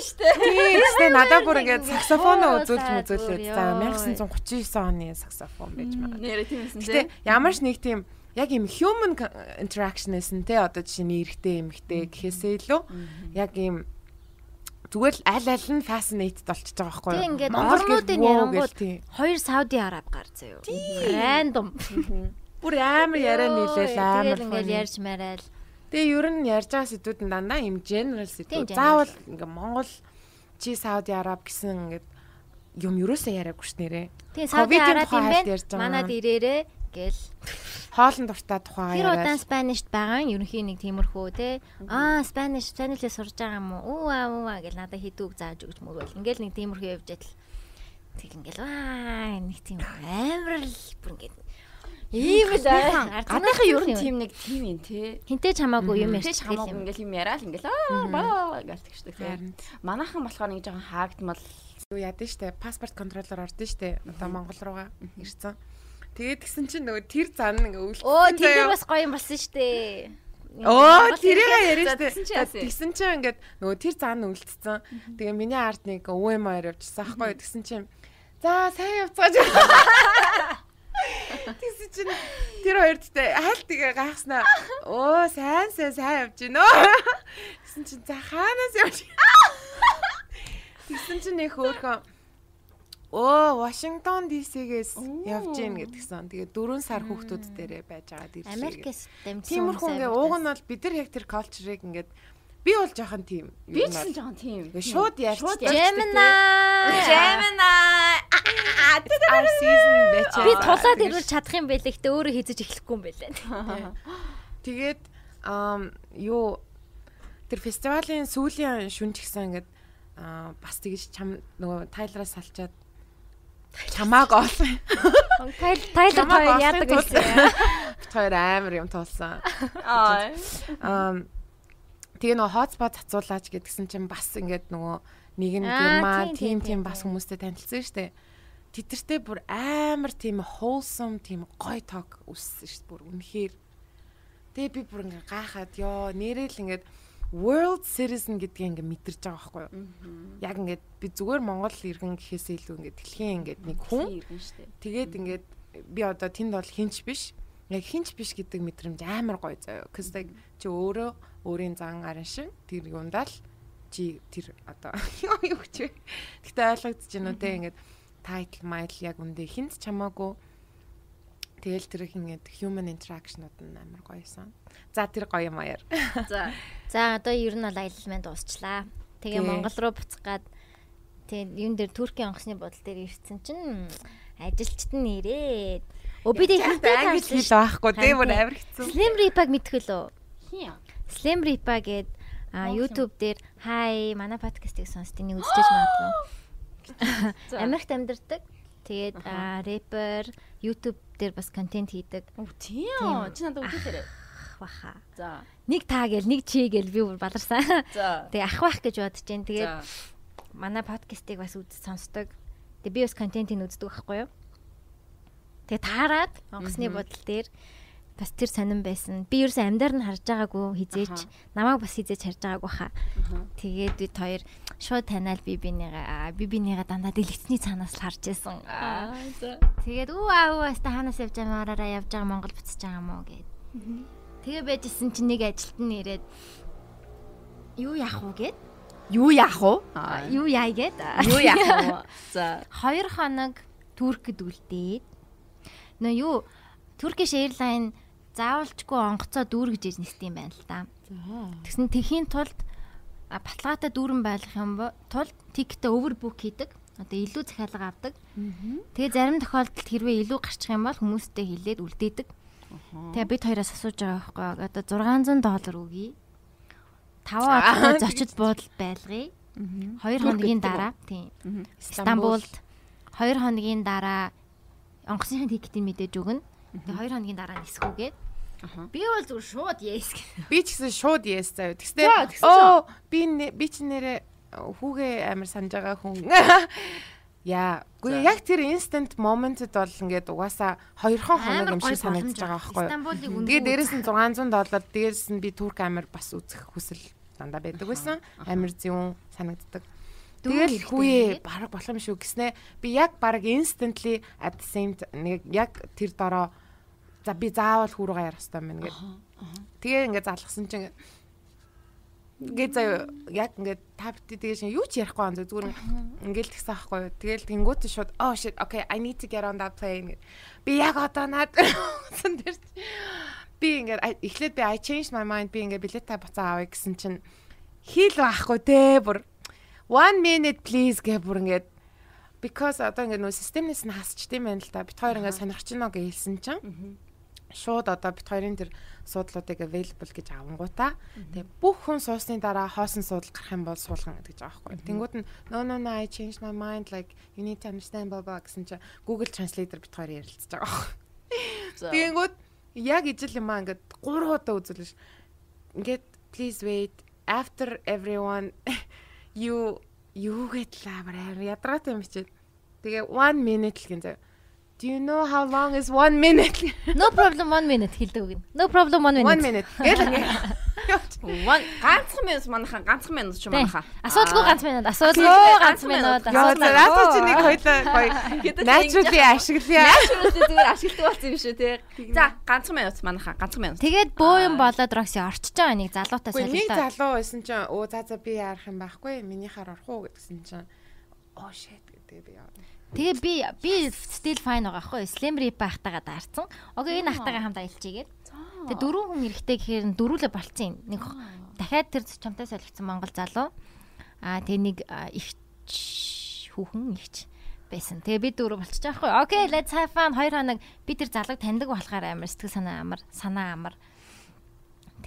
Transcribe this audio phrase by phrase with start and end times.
[0.01, 0.25] Штэ.
[0.39, 3.63] Тийм штэ надад бүр ингээ саксофон үзүүлж мүзүүлээд за
[4.17, 6.17] 1939 оны саксофон байж байгаа.
[6.17, 7.05] Нэрэ тиймсэн тий.
[7.27, 9.15] Ямар ч нэг тийм яг юм human
[9.59, 12.81] interaction эсэн те одоо жишээ нь эрэгтэй эмэгтэй гэхээсээ илүү
[13.35, 13.83] яг юм
[14.91, 17.21] зүгээр л аль аль нь fascinated болчихж байгаа байхгүй юу?
[17.23, 18.73] Тийм ингээд орнуудын ярангууд
[19.15, 20.59] хоёр Сауди Араб гар заяа.
[20.63, 21.67] Random.
[22.59, 24.23] Бүр амар яриа нийлээл амар.
[24.35, 25.45] Тэгээд ингээд ярьж мараал.
[25.95, 28.75] Тэгээ ер нь ярьж байгаа сэдвүүд нь дандаа юм general сэдвүүд.
[28.75, 29.91] Заавал ингээ Монгол
[30.59, 32.05] чи Сауди Араб гэсэн ингээд
[32.83, 34.07] юм юусаа яриаггүй ш нэрээ.
[34.35, 35.55] Тэгээ Сауди Араб юм байна.
[35.79, 36.59] Манад ирээрээ
[36.91, 37.19] гэл
[37.95, 38.99] хоолн дуртай тухай яриад.
[38.99, 41.49] Тэр удаан Spanish-т байгаа нь ерөнхийн нэг тиймэрхүү те.
[41.87, 44.11] Аа Spanish Spanish-ээр сурж байгаа юм уу?
[44.11, 46.19] Үа үа гэл надад хідүүг зааж өгч мөгөөл.
[46.19, 47.35] Ингээл нэг тиймэрхүү явж идэл.
[48.19, 51.35] Тэг ингээл аа нэг тийм амар л бүр ингээд
[52.11, 55.23] Ийм л гадныхаа ер нь тийм нэг тийм юм те.
[55.23, 59.39] Хинтэй ч хамаагүй юм ярьж хамаагүй ингээл юм яриа л ингээл аа баа гэлтэгчдэг те.
[59.79, 61.39] Манайхан болохоор нэг жоохон хаагдмал
[61.87, 65.55] юу яд нь штэ паспорт контроллоор ордон штэ одоо Монгол руугаа ирсэн.
[66.11, 68.03] Тэгээд тэгсэн чинь нөгөө тэр зан ингээ өвлөсөн.
[68.03, 70.11] Оо тэр бас гоё юм болсон шүү дээ.
[70.67, 72.67] Оо тэрийг яриа шүү дээ.
[72.67, 74.83] Тэгсэн чинь ингээд нөгөө тэр зан өвлөцсөн.
[75.15, 77.39] Тэгээ миний ард нэг өвөө маяр явчихсан аахгүй.
[77.39, 77.87] Тэгсэн чинь
[78.43, 79.39] за сайн явцгааж.
[81.47, 82.11] Тэгсэн чинь
[82.67, 84.43] тэр хоёрттай хаалт тэгээ гайхснаа.
[84.83, 86.67] Оо сайн сайн сайн явж гинөө.
[87.63, 88.97] Тэгсэн чинь за хаанаас явж.
[90.91, 92.03] Тэгсэн чинь нэг хөөхөн
[93.11, 94.95] өө Вашингтон DC-гээс
[95.27, 96.31] явж гин гэдгсэн.
[96.31, 98.55] Тэгээ 4 сар хүүхдүүд дээрээ байж байгаа дэрчээ.
[98.55, 99.51] Америкээс дамжсан.
[99.51, 102.09] Тиймэрхүү ингээ ууг нь бол бид нар яг тэр culture-ыг ингээд
[102.63, 103.51] би бол жоохон тийм.
[103.67, 104.63] Би ч гэсэн жоохон тийм.
[104.79, 105.43] Шууд ярьж.
[105.59, 106.31] Gemini.
[107.03, 107.73] Gemini.
[109.27, 110.33] Our season байж.
[110.47, 111.91] Би тулаад ирвэл чадах юм байлээ.
[111.91, 113.91] Гэтэ өөрөө хийж эхлэхгүй юм байлаа.
[114.65, 115.01] Тэгээд
[115.43, 116.63] ам юу
[117.51, 119.67] тэр фестивалийн сүүлийн шүнж гисэн ингээд
[120.15, 122.71] аа бас тэгж чам нөгөө тайлраас салчаад
[123.91, 124.55] чамааг ол.
[125.59, 127.23] Тайл тайлар хоёр яадаг гэсэн.
[128.11, 129.39] Хоёр амар юм туулсан.
[129.83, 130.31] Аа.
[132.21, 134.97] Тэгээ нөгөө хотспот цацуулаач гэдгсэн чинь бас ингээд нөгөө
[135.41, 138.11] нэг нь герман тим тим бас хүмүүстэй танилцсан шүү дээ.
[138.71, 142.89] Тэтэртэй бүр амар тийм wholesome тийм гой ток үссэн шүү дээ.
[142.91, 143.53] Бүр үнэхээр.
[144.53, 146.83] Тэгээ би бүр ингээд гайхаад ёо нэрэл ингээд
[147.31, 149.87] world citizen гэдгийг ингээ мэдэрч байгаа байхгүй юу.
[150.43, 154.19] Яг ингээд би зүгээр Монгол иргэн гэхээс илүү ингээд дэлхийн ингээд нэг хүн.
[154.83, 155.45] Тэгээд ингээд
[155.95, 157.31] би одоо тэнд бол хинч биш.
[157.71, 159.87] Яг хинч биш гэдэг мэдрэмж амар гоё заяа.
[159.95, 160.27] Cause like
[160.59, 161.15] чи өөрөө
[161.47, 163.35] өөрийн зан гарын шиг тэр юундаа л
[163.95, 164.91] чи тэр одоо
[165.23, 165.89] юу гэж вэ?
[166.51, 167.77] Гэтэ ойлгогдож байна үү те ингээд
[168.27, 170.35] title mile яг үндэ хинт чамаагүй
[171.61, 174.49] Тэгэл тэр их ингээд human interaction-ууд нь амар гоёсан.
[174.97, 175.81] За тэр гоё юм аяар.
[176.25, 176.49] За.
[176.89, 178.89] За одоо ер нь бол аялал маань дуусчлаа.
[179.21, 180.43] Тэгээ Монгол руу буцах гад
[181.29, 183.85] тэгээ юун дээр Туркийн онгоцны бодол дээр ирсэн чинь
[184.41, 185.85] ажилчт нь ирээд
[186.25, 188.85] Өө би хинтэй англи хэл байхгүй тийм бүр амар хэцүү.
[188.93, 190.05] Slim Ripa мэдгүй лөө.
[190.49, 190.73] Хин.
[191.09, 192.09] Slim Ripa гээд
[192.53, 196.11] а YouTube дээр хай манай подкастыг сонсдгийг үзчихэж магадгүй.
[197.65, 198.41] Америкт амьдардаг
[198.87, 202.25] Тэгээд рэпер YouTube дээр бас контент хийдэг.
[202.37, 203.29] Оо тийм.
[203.33, 204.05] Чи надад үзүүлээрэй.
[204.61, 204.93] Баха.
[205.17, 205.41] За.
[205.65, 207.61] Нэг таа гэл нэг чи гэл би бүр баларсан.
[207.93, 209.45] Тэгээ ах байх гэж бодож जैन.
[209.45, 209.73] Тэгээд
[210.53, 212.29] манай подкастыг бас үз сонсдог.
[212.85, 214.29] Тэгээ би бас контентийг үздэг байхгүй юу?
[215.69, 217.47] Тэгээ таарад онгоцны бодол дээр
[218.21, 219.25] бас тэр сонирн байсан.
[219.25, 221.25] Би ерөөс амьдаар нь харж байгаагүй хизээч.
[221.57, 222.93] Намайг бас хизээч харж байгаагүй хаа.
[223.57, 224.41] Тэгээд бид хоёр
[224.77, 228.61] шууд таниал би бинийгаа би бинийгаа дандаа дэлгэцний цаанаас л харж байсан.
[229.81, 233.25] Тэгээд үү аа үү аста ханаас явж байгаа мараараа явж байгаа Монгол буцаж байгаа мó
[233.25, 233.47] гэд.
[234.45, 236.23] Тэгээ байжсэн чинь нэг ажилт нь ирээд
[237.81, 238.57] юу яах вэ гэд.
[239.09, 239.73] Юу яах вэ?
[240.29, 240.93] Юу яа гэд.
[241.25, 242.05] Юу яах вэ?
[242.29, 242.61] За.
[242.69, 243.65] Хоёр хоног
[243.97, 245.03] Туркэд үлдээд
[246.01, 246.35] нөө юу
[247.01, 247.93] Turkish Airlines
[248.41, 250.89] заавалчгүй онгоцоо дүүргэж иж нэст юм байна л да.
[251.61, 252.57] Тэгсэн тэхийн тулд
[253.29, 254.71] баталгаатай дүүрэн байлгах юм
[255.13, 256.69] тулд тикетээ overbook хийдэг.
[256.97, 258.13] Одоо илүү захиалга авдаг.
[258.97, 262.27] Тэгээ зарим тохиолдолд хэрвээ илүү гарчих юм бол хүмүүстэй хилээд үлдээдэг.
[263.15, 266.13] Тэгээ бид хоёроос асууж байгаа байхгүй одоо 600 доллар өгье.
[267.25, 269.29] 5 удаа зочид буудал байлгая.
[269.55, 271.31] 2 хоногийн дараа тийм.
[271.79, 272.53] Стамбулд
[273.15, 274.31] 2 хоногийн дараа
[275.07, 276.41] онгоцны тикетийг мэдээж өгнө.
[276.71, 278.15] Тэгээ 2 хоногийн дараа нисгүүгээд
[278.93, 280.13] Би бол зүгээр шууд yes.
[280.49, 281.77] Би ч гэсэн шууд yes заяа.
[281.77, 282.05] Тэгстэй.
[282.45, 284.21] Оо би би ч нэрээ
[284.53, 286.21] хүүгээ амар санаж байгаа хүн.
[287.41, 292.61] Яа, үгүй яг тэр instant moment-д бол ингээд угаасаа хоёрхон хоног юм шиг санагдаж байгаа
[292.61, 293.41] байхгүй юу.
[293.49, 297.01] Тэгээд дээрэс нь 600 доллар, дээрэс нь би турк амар бас үзэх хүсэл
[297.41, 298.21] дандаа байдаг байсан.
[298.45, 299.81] Амар зүүн санагддаг.
[300.45, 302.53] Тэгэл хүүе бараг болох юм шүү гэснэ.
[302.77, 306.53] Би яг бараг instantly at the same нэг яг тэр дороо
[307.25, 308.97] за би заавал хүүргээ ярих хэрэгтэй байна гэд.
[309.81, 310.89] Тэгээ ингээд залгсан чинь
[312.41, 315.69] ингээд заа яг ингээд та бити тэгээ шин юу ч ярихгүй анзаа зүгээр
[316.25, 316.99] ингээд тэгсэн аахгүй.
[317.05, 317.13] Юу.
[317.21, 320.17] Тэгэл тэнгуут шууд oh shit okay I need to get on that plane.
[320.65, 321.53] Би яг одоо наад
[322.17, 322.57] сан дээр
[323.61, 325.53] би ингээд эхлээд би I changed my mind.
[325.53, 327.21] Би ингээд билетаа буцаа авъя гэсэн чинь
[327.85, 329.21] хийл байхгүй те бүр.
[329.85, 331.69] One minute please гэ бүр ингээд.
[332.41, 334.81] Because одоо ингээд нөө системнээс нь хасчт юм байна л та.
[334.81, 336.61] Бит хоёр ингээд сонирхож байна гэж хэлсэн чинь
[337.53, 338.69] шууд одоо бит хоёрын тэр
[339.05, 344.19] суудлуудыг available гэж авангуудаа тэгээ бүх хүн суусны дараа хоосон суудал гарах юм бол суулган
[344.23, 344.87] гэж байгаа байхгүй.
[344.87, 348.21] Тэнгүүд нь no no no I changed my mind like you need to understand blah
[348.21, 351.91] blah гэсэн чинь Google Translator бит хоёр ярилцж байгаа байхгүй.
[351.91, 352.33] Тэнгүүд
[352.75, 354.91] яг ижил юм аа ингээд 3 удаа үзүүлж
[355.75, 356.95] ингээд please wait
[357.27, 358.53] after everyone
[359.43, 359.81] you
[360.15, 362.27] юу гэтлээ амар ядраатай юм чид.
[362.83, 364.30] Тэгээ 1 minute л гин заяа
[364.81, 366.57] Do you know how long is 1 minute?
[366.95, 368.41] No problem 1 minute хэлдэг үг.
[368.57, 369.29] No problem 1 minute.
[369.29, 369.67] 1 minute.
[369.77, 370.01] Гэл.
[371.45, 373.85] One ганцхан минут манайхан ганцхан минут ч манайхаа.
[374.01, 374.85] Асуудалгүй ганц минут.
[374.89, 376.25] Асуудалгүй ганц минут.
[376.25, 378.09] Асуудалгүй чи нэг хоёлаа гоё.
[378.73, 379.85] Naturally ашиглая.
[379.85, 381.69] Naturally зүгээр ашигладаг болсон юм шүү те.
[382.17, 383.77] За ганцхан минут манайхаа ганцхан минут.
[383.85, 386.57] Тэгээд бөөм болоод Рокси орчиж байгаа нэг залуутай солилцоо.
[386.57, 389.21] Нэг залуу байсан чинь өө за за би яарах юм байхгүй.
[389.21, 390.65] Минийхаар орох уу гэдгсэн чинь
[391.37, 392.49] оо shit гэдэг би яа.
[392.91, 395.07] Тэгээ би би still fine байгаа хгүй.
[395.07, 396.51] Slim Rip байхтайгаа даарсан.
[396.75, 398.09] Окей энэ ахтайгаа хамт аялчихгээд.
[398.67, 400.75] Тэгээ дөрвөн хүн эрэхтэй гэхээр дөрүүлээ болцсон.
[400.91, 400.99] Нэг
[401.55, 403.55] дахиад тэр чамтай солигдсон Монгол залуу.
[404.19, 404.77] Аа тэгээ нэг
[405.15, 405.31] их
[406.51, 407.31] хүүхэн ихч
[407.71, 408.03] байсан.
[408.03, 409.07] Тэгээ бид дөрөв болчих жоохгүй.
[409.07, 410.11] Окей, let's have fun.
[410.11, 413.75] Хоёр хоног би тэр залууг таньдаг болохоор амар сэтгэл санаа амар санаа амар.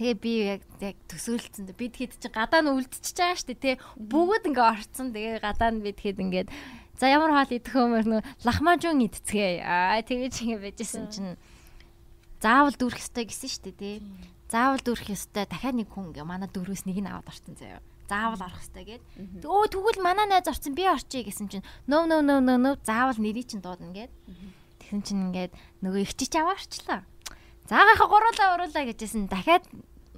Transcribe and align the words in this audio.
Тэгээ 0.00 0.16
би 0.18 0.32
яг 0.56 0.62
яг 0.80 0.96
төсөөлцсөн. 1.06 1.68
Бид 1.76 2.00
хэд 2.00 2.16
чи 2.16 2.28
гадаа 2.32 2.64
нь 2.64 2.72
үлдчихэж 2.72 3.12
байгаа 3.12 3.36
шүү 3.38 3.48
дээ. 3.52 3.76
Тэ 3.76 3.80
бүгд 4.00 4.48
ингээ 4.48 4.66
орцсон. 4.72 5.12
Тэгээ 5.12 5.44
гадаа 5.44 5.70
нь 5.70 5.84
бид 5.84 6.00
хэд 6.00 6.18
ингээд 6.18 6.48
за 6.98 7.10
ямар 7.10 7.30
хоол 7.34 7.52
идэх 7.54 7.74
өмөр 7.74 8.04
нөө 8.06 8.20
лахмажун 8.46 9.04
идцгээ. 9.04 9.62
Аа 9.62 10.02
тэгээ 10.02 10.30
чи 10.30 10.42
ингээ 10.48 10.62
байжсэн 10.62 11.06
чинь 11.10 11.34
заавал 12.38 12.74
дүүрэх 12.74 13.02
ёстой 13.02 13.24
гэсэн 13.26 13.50
шүү 13.50 13.62
дээ. 13.70 13.74
Тэ 13.74 13.90
заавал 14.52 14.82
дүүрэх 14.82 15.10
ёстой. 15.10 15.44
Дахиад 15.48 15.74
нэг 15.74 15.90
хүн 15.90 16.14
ингээ 16.14 16.26
манай 16.26 16.48
дөрвөөс 16.52 16.86
нэг 16.86 16.98
нь 17.02 17.10
аваад 17.10 17.30
орсон 17.30 17.56
заяа 17.58 17.82
заавал 18.08 18.42
орох 18.42 18.60
хэрэгтэй 18.60 18.84
гэд. 18.84 19.02
Өө 19.44 19.64
тэгвэл 19.72 20.04
манай 20.04 20.26
найз 20.28 20.48
орсон 20.48 20.76
би 20.76 20.84
орчих 20.84 21.24
гэсэн 21.24 21.48
чинь 21.48 21.66
нөө 21.88 22.04
нөө 22.04 22.20
нөө 22.20 22.40
нөө 22.44 22.58
нөө 22.60 22.74
заавал 22.84 23.16
нэрий 23.16 23.44
чинь 23.44 23.64
дуудана 23.64 23.96
гэд. 23.96 24.12
Тэгсэн 24.84 25.00
чинь 25.02 25.24
ингээд 25.32 25.52
нөгөө 25.80 26.00
их 26.04 26.12
чич 26.12 26.36
аваарчлаа. 26.36 27.08
Заагийнхаа 27.64 28.08
гуруулаа 28.12 28.48
уруулаа 28.60 28.84
гэжсэн 28.84 29.32
дахиад 29.32 29.64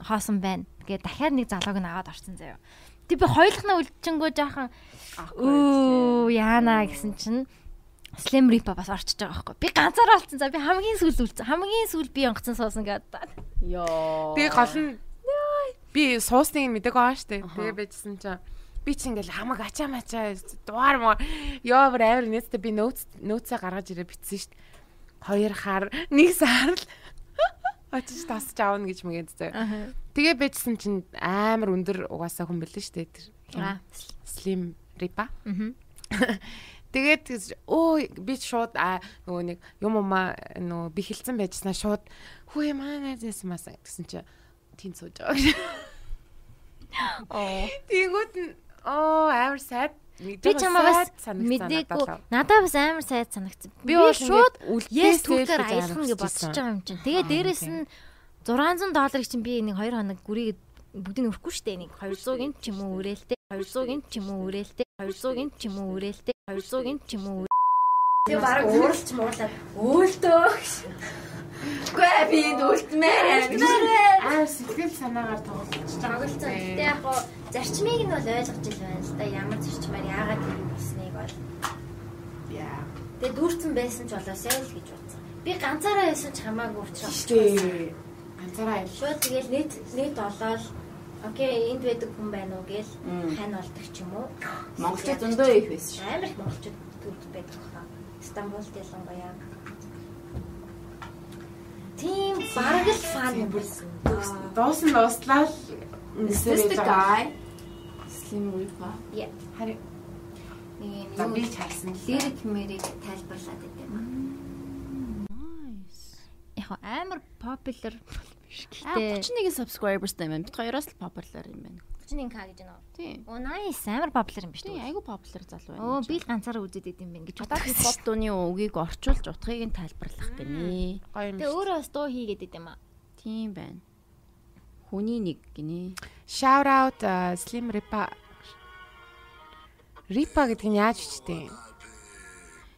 хоосон 0.02 0.42
байна. 0.42 0.66
Тэгээд 0.82 1.06
дахиад 1.06 1.34
нэг 1.38 1.46
залууг 1.46 1.78
нь 1.78 1.86
аваад 1.86 2.10
орсон 2.10 2.34
заяа. 2.34 2.58
Тэг 3.06 3.22
би 3.22 3.26
хоёулахнаа 3.30 3.78
үлдчихэнгөө 3.78 4.30
жаахан 4.34 4.68
өө 5.16 6.32
яана 6.32 6.84
гэсэн 6.86 7.12
чинь 7.16 7.46
Slim 8.16 8.48
Reaper 8.48 8.72
бас 8.76 8.88
орчиж 8.88 9.20
байгаа 9.20 9.44
байхгүй. 9.44 9.56
Би 9.60 9.68
ганцаараа 9.76 10.16
олцсон. 10.16 10.40
За 10.40 10.48
би 10.48 10.56
хамгийн 10.56 10.96
сүүл 10.96 11.20
үлдсэн. 11.20 11.44
Хамгийн 11.44 11.88
сүүл 11.92 12.08
би 12.08 12.24
онгоцсон 12.24 12.56
суусан 12.56 12.84
гэдэг. 12.88 13.28
Йоо. 13.68 14.32
Би 14.32 14.48
гол 14.48 14.72
нь 14.72 14.96
би 15.92 16.16
суусныг 16.20 16.72
мэдэг 16.72 16.96
байгаа 16.96 17.16
штэ. 17.16 17.44
Тэгээ 17.44 17.76
байжсэн 17.76 18.16
чинь 18.16 18.40
би 18.84 18.92
чи 18.96 19.12
ингээл 19.12 19.36
хамаг 19.36 19.60
ачаа 19.60 19.88
мачаа 19.92 20.32
дугаар 20.64 20.96
муу 20.96 21.16
ёо 21.60 21.92
бүр 21.92 22.02
амар 22.04 22.26
нээстэй 22.28 22.60
би 22.60 22.72
нөөц 22.72 23.20
нөөцөө 23.20 23.58
гаргаж 23.60 23.92
ирээ 23.92 24.08
битсэн 24.08 24.48
штэ. 24.48 24.56
Хоёр 25.24 25.52
хар 25.52 25.92
нэг 26.08 26.30
сар 26.32 26.72
л 26.72 26.84
очиж 27.96 28.24
тасч 28.24 28.56
аавна 28.60 28.88
гэж 28.88 29.04
мэгэд 29.04 29.28
зөө. 29.36 29.52
Тэгээ 30.16 30.36
байжсэн 30.40 30.76
чинь 30.80 31.04
амар 31.20 31.72
өндөр 31.72 32.08
угаасаа 32.08 32.48
хүн 32.48 32.60
бэлэн 32.64 32.84
штэ 32.84 33.08
тэр. 33.08 33.26
Slim 34.24 34.76
Ripa. 35.00 35.28
Тэгээд 36.96 37.24
өө 37.68 38.08
би 38.24 38.34
шууд 38.40 38.72
а 38.78 39.02
нөгөө 39.26 39.42
нэг 39.52 39.58
юм 39.84 40.00
ума 40.00 40.32
нөгөө 40.56 40.94
би 40.96 41.02
хилцэн 41.04 41.36
байжснаа 41.36 41.76
шууд 41.76 42.02
хүү 42.54 42.72
маа 42.78 42.96
найзаас 43.02 43.44
маса 43.44 43.76
гэсэн 43.84 44.06
чинь 44.08 44.28
тэн 44.80 44.94
сууж 44.96 45.20
байгаа. 45.20 45.36
Оо. 47.28 47.68
Тэнгүүд 47.90 48.32
оо 48.86 49.28
амар 49.28 49.60
сайд 49.60 49.92
Би 50.16 50.52
чамаас 50.56 51.12
мэдээгүй 51.28 52.06
надад 52.32 52.64
бас 52.64 52.76
амар 52.80 53.04
сайд 53.04 53.28
санагдсан. 53.36 53.68
Би 53.84 53.92
шууд 54.16 54.56
yes 54.88 55.20
түүхээр 55.26 55.60
аялах 55.60 55.92
гэж 55.92 56.16
бодсож 56.16 56.56
байгаа 56.56 56.72
юм 56.72 56.80
чинь. 56.80 57.02
Тэгээ 57.04 57.24
дээрэс 57.28 57.64
нь 57.68 57.84
600 58.48 58.96
долларыг 58.96 59.28
чинь 59.28 59.44
би 59.44 59.60
нэг 59.60 59.76
2 59.76 59.92
хоног 59.92 60.18
гүрийгээ 60.24 60.56
бүгдийг 60.96 61.28
өрөхгүй 61.36 61.52
штэ 61.52 61.76
нэг 61.76 61.90
200-ын 62.00 62.52
ч 62.56 62.72
юм 62.72 62.80
уу 62.80 62.96
өрөөлтэй 63.04 63.36
200-ын 63.52 64.00
ч 64.08 64.12
юм 64.16 64.32
уу 64.32 64.48
өрөөлтэй 64.96 65.36
200-ын 65.36 65.50
ч 65.60 65.68
юм 65.68 65.76
уу 65.76 66.00
өрөөлтэй 66.00 66.34
200-ын 66.48 66.98
ч 67.04 67.10
юм 67.20 67.24
уу 67.28 67.44
Тэгээ 68.24 68.40
баг 68.40 68.64
ууралч 68.64 69.08
муурлаад 69.12 69.52
өөлтөө 69.76 70.44
Үгүй 71.92 72.12
би 72.32 72.38
энд 72.48 72.62
үлдмээр 72.64 73.26
аа 74.24 74.48
сэтгэл 74.48 74.96
санаагаар 74.96 75.42
тоглож 75.44 75.92
байгаа. 76.00 76.00
Тоглолцсон. 76.00 76.48
Гэтэ 76.48 76.80
яг 76.80 77.00
гоо 77.04 77.18
зарчмыг 77.52 78.00
нь 78.08 78.12
бол 78.14 78.24
ойлгож 78.24 78.64
ил 78.72 78.80
байна 78.80 79.04
л 79.04 79.12
да. 79.20 79.24
Ямар 79.36 79.60
зарчмаар 79.60 80.06
яагаад 80.16 80.40
тийм 80.48 80.64
болсныг 80.72 81.12
бол. 81.12 81.34
Яа. 82.56 82.80
Тэгээ 83.20 83.36
дүүрсэн 83.36 83.72
байсан 83.76 84.04
ч 84.08 84.12
болоосай 84.16 84.54
л 84.64 84.74
гэж 84.80 84.86
бодсон. 84.96 85.20
Би 85.44 85.50
ганцаараа 85.60 86.06
байсан 86.08 86.32
ч 86.32 86.38
хамаагүй 86.40 86.82
учраас. 86.88 87.20
Ганцаараа. 88.40 88.88
Шууд 88.96 89.18
тэгэл 89.20 89.52
нийт 89.52 89.72
нийт 89.92 90.16
олоод 90.16 90.64
Окей, 91.24 91.72
энд 91.72 91.82
байдаг 91.82 92.10
хүн 92.16 92.28
байна 92.30 92.58
уу 92.58 92.64
гээл 92.68 92.92
хань 93.38 93.56
болдог 93.56 93.86
ч 93.94 94.04
юм 94.04 94.12
уу. 94.16 94.28
Монголчууд 94.76 95.20
зөндөө 95.22 95.48
их 95.56 95.68
байсан. 95.72 96.04
Амар 96.12 96.28
их 96.28 96.36
монголчууд 96.36 96.76
төрд 97.02 97.22
байдаг 97.32 97.60
хаа. 97.72 97.84
Стамбулд 98.20 98.76
ялангуяа. 98.76 99.32
Тийм 101.96 102.36
бараг 102.54 102.86
л 102.86 103.02
фан 103.12 103.34
юм 103.40 103.50
болсон. 103.50 103.88
Дуусан 104.54 104.90
дууслаа 104.92 105.44
л 105.48 105.54
This 106.16 106.44
the 106.44 106.76
guy 106.76 107.32
Slim 108.08 108.50
Reaper. 108.56 108.92
Yeah. 109.12 109.28
Хари 109.58 109.76
нэг 110.80 111.32
би 111.34 111.42
чарсан 111.44 111.92
лирик 112.06 112.40
мэрийг 112.44 112.80
тайлбарлаад 113.04 113.60
байдаг 113.60 113.84
юм. 113.84 115.26
Nice. 115.28 116.16
Яг 116.56 116.72
амар 116.80 117.20
popular 117.38 117.92
биш 118.48 118.66
гэхдээ 118.70 119.20
31 119.20 119.54
subscribersтай 119.58 120.26
юм 120.26 120.32
байна. 120.34 120.46
Бид 120.46 120.56
хоёроос 120.56 120.86
л 120.90 120.98
popular 120.98 121.44
юм 121.50 121.60
байна. 121.66 121.80
31k 122.06 122.36
гэж 122.54 122.58
байна 122.62 122.74
уу? 122.78 122.82
Тийм. 122.94 123.18
Оо 123.26 123.38
nice 123.42 123.82
амар 123.90 124.10
popular 124.14 124.46
юм 124.46 124.52
биш 124.54 124.62
үү? 124.62 124.78
Айгу 124.78 125.02
popular 125.02 125.42
залуу 125.42 125.74
байна. 125.74 125.82
Оо 125.82 125.98
би 126.06 126.14
л 126.16 126.26
ганцаараа 126.26 126.62
үзээд 126.62 126.86
идэм 126.94 127.10
байх 127.10 127.24
гэж 127.26 127.36
боддог. 127.42 127.66
Бод 127.82 127.98
дууны 128.06 128.28
үгийг 128.30 128.74
орчуулж 128.78 129.24
утгыг 129.26 129.62
нь 129.66 129.74
тайлбарлах 129.74 130.30
гинэ. 130.38 131.02
Гоё 131.10 131.26
юм. 131.34 131.38
Тэгээ 131.42 131.50
өөрөө 131.50 131.76
бас 131.82 131.90
дуу 131.90 132.06
хийгээд 132.06 132.46
идэм 132.46 132.66
аа. 132.70 132.78
Тийм 133.18 133.58
байна. 133.58 133.82
Хүний 134.86 135.18
нэг 135.18 135.42
гинэ. 135.50 135.98
Shout 136.30 136.66
out 136.70 137.02
uh, 137.02 137.34
Slim 137.34 137.74
Ripa. 137.74 138.06
Ripa 140.06 140.46
гэдэг 140.46 140.68
нь 140.70 140.78
яаж 140.78 141.02
бичдэг 141.02 141.50
юм? 141.50 141.54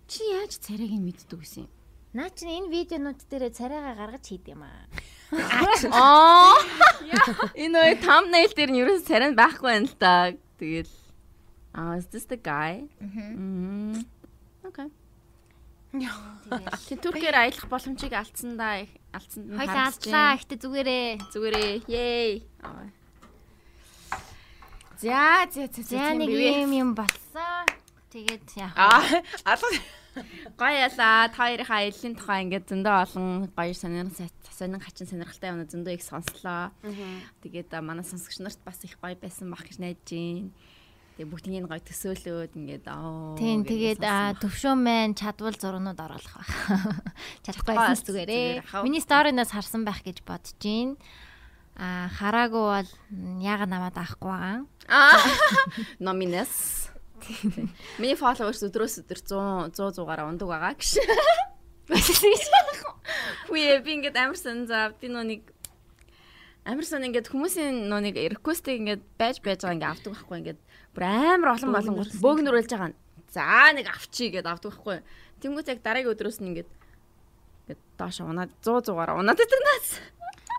Чи 0.09 0.25
яаж 0.33 0.57
царайг 0.57 0.97
нь 0.97 1.05
мэддэг 1.05 1.37
гэсэн 1.37 1.69
юм? 1.69 1.73
Наа 2.17 2.31
чи 2.33 2.49
энэ 2.49 2.73
видеонууд 2.73 3.21
дээр 3.29 3.53
царайгаа 3.53 3.95
гаргаж 3.97 4.25
хийд 4.25 4.49
юм 4.49 4.65
аа. 4.65 4.89
Аа. 5.93 6.57
Энэ 7.63 7.77
үе 7.77 7.95
thumbnail 8.01 8.53
дээр 8.57 8.71
нь 8.73 8.81
ерөөс 8.81 9.05
царай 9.05 9.37
байхгүй 9.37 9.69
байна 9.69 9.89
л 9.89 9.97
та. 10.01 10.33
Тэгэл 10.57 10.89
Ah, 11.79 11.95
is 11.95 12.07
this 12.11 12.25
the 12.27 12.37
guy? 12.37 12.89
Мм. 12.99 14.03
Okay. 14.67 14.89
Тэг 16.89 16.99
Туркээр 17.01 17.37
аялах 17.39 17.69
боломжийг 17.69 18.13
алдсан 18.13 18.57
да 18.59 18.83
алдсанд 19.13 19.53
нь 19.53 19.57
Хоёлаа 19.57 19.89
алдлаа. 19.93 20.37
Гэтэ 20.41 20.57
зүгээрээ. 20.65 21.09
Зүгээрээ. 21.33 21.73
Yay. 21.87 22.43
За 24.99 25.47
за 25.53 25.71
за 25.71 25.83
За 25.87 26.13
нэг 26.19 26.29
юм 26.29 26.73
юм 26.73 26.91
болсон. 26.99 27.65
Тэгээд 28.11 28.49
яах 28.59 28.75
вэ? 28.75 28.81
Аа, 28.81 29.23
алга. 29.45 29.69
Гоё 30.59 30.77
ялаа. 30.89 31.29
Та 31.29 31.37
хоёрын 31.37 31.69
аяллаа 31.69 32.15
тухай 32.17 32.39
ингээд 32.47 32.67
зөндөө 32.71 32.95
олон 33.05 33.27
гоё 33.55 33.75
сонир 33.75 34.09
сонин 34.51 34.81
хачин 34.83 35.07
сонирхолтой 35.07 35.51
юм 35.53 35.63
зөндөө 35.69 35.95
их 35.95 36.03
сонслоо. 36.03 36.73
Тэгээд 37.43 37.71
манай 37.83 38.05
сонсогч 38.05 38.43
нарт 38.43 38.61
бас 38.65 38.83
их 38.83 38.99
гоё 38.99 39.15
байсан 39.15 39.51
бах 39.51 39.63
гэж 39.63 39.79
найдаж 39.79 40.09
байна. 40.11 40.51
Тэгээ 41.19 41.31
бүгднийг 41.35 41.67
гоё 41.67 41.83
төсөөлөөд 41.83 42.53
ингээд 42.55 42.87
аа. 42.87 43.35
Тийм 43.39 43.67
тэгээд 43.67 44.03
төвшөө 44.39 44.75
мэн 44.79 45.19
чадвал 45.19 45.55
зурнууд 45.55 45.99
оруулах 45.99 46.35
байх. 46.39 46.55
Чадахгүй 47.47 47.75
байсан 47.75 48.07
зүгээрээ. 48.07 48.83
Миний 48.87 49.03
сторинаас 49.03 49.51
харсан 49.51 49.83
байх 49.83 50.03
гэж 50.07 50.23
бодож 50.23 50.55
байна. 50.63 50.95
А 51.79 52.11
хараагүй 52.11 52.63
бол 52.63 52.91
яга 53.43 53.67
намайг 53.67 53.95
авахгүй 53.95 54.31
байгаа. 54.31 54.63
Аа. 54.91 55.19
Номинес. 56.03 56.88
Миний 58.01 58.17
followers 58.19 58.63
өдрөөс 58.67 59.03
өдөр 59.05 59.21
100 59.23 59.77
100 59.77 59.99
100-аараа 59.99 60.29
ундаг 60.31 60.49
байгаа 60.49 60.75
гэж. 60.77 61.03
Үе 63.53 63.81
би 63.81 63.91
ингээд 63.97 64.17
амарсан 64.17 64.67
за 64.69 64.93
би 65.01 65.09
нэг 65.09 65.43
амарсан 66.69 67.07
ингээд 67.09 67.33
хүмүүсийн 67.33 67.89
нэг 67.89 68.17
request-ийг 68.37 68.85
ингээд 68.85 69.03
байж 69.17 69.41
байж 69.41 69.65
байгаа 69.65 69.77
ингээд 69.77 69.93
авдаг 69.97 70.13
байхгүй 70.13 70.37
ингээд 70.43 70.61
бүр 70.93 71.05
амар 71.09 71.57
олон 71.57 71.73
болон 71.73 71.97
гут 71.97 72.13
бөөгнөр 72.21 72.59
үлж 72.61 72.73
байгаа. 72.77 72.93
За 73.33 73.73
нэг 73.73 73.89
авчи 73.89 74.29
гэдээ 74.29 74.53
авдаг 74.53 74.77
байхгүй. 74.77 75.01
Тэнгүүт 75.41 75.71
яг 75.73 75.81
дараагийн 75.81 76.13
өдрөөс 76.13 76.39
нь 76.45 76.49
ингээд 76.53 76.71
ингээд 77.65 77.83
доош 77.97 78.21
унаад 78.21 78.53
100 78.61 78.93
100-аараа 78.93 79.17
унаад 79.17 79.41
идэг 79.41 79.63
нас. 79.65 79.87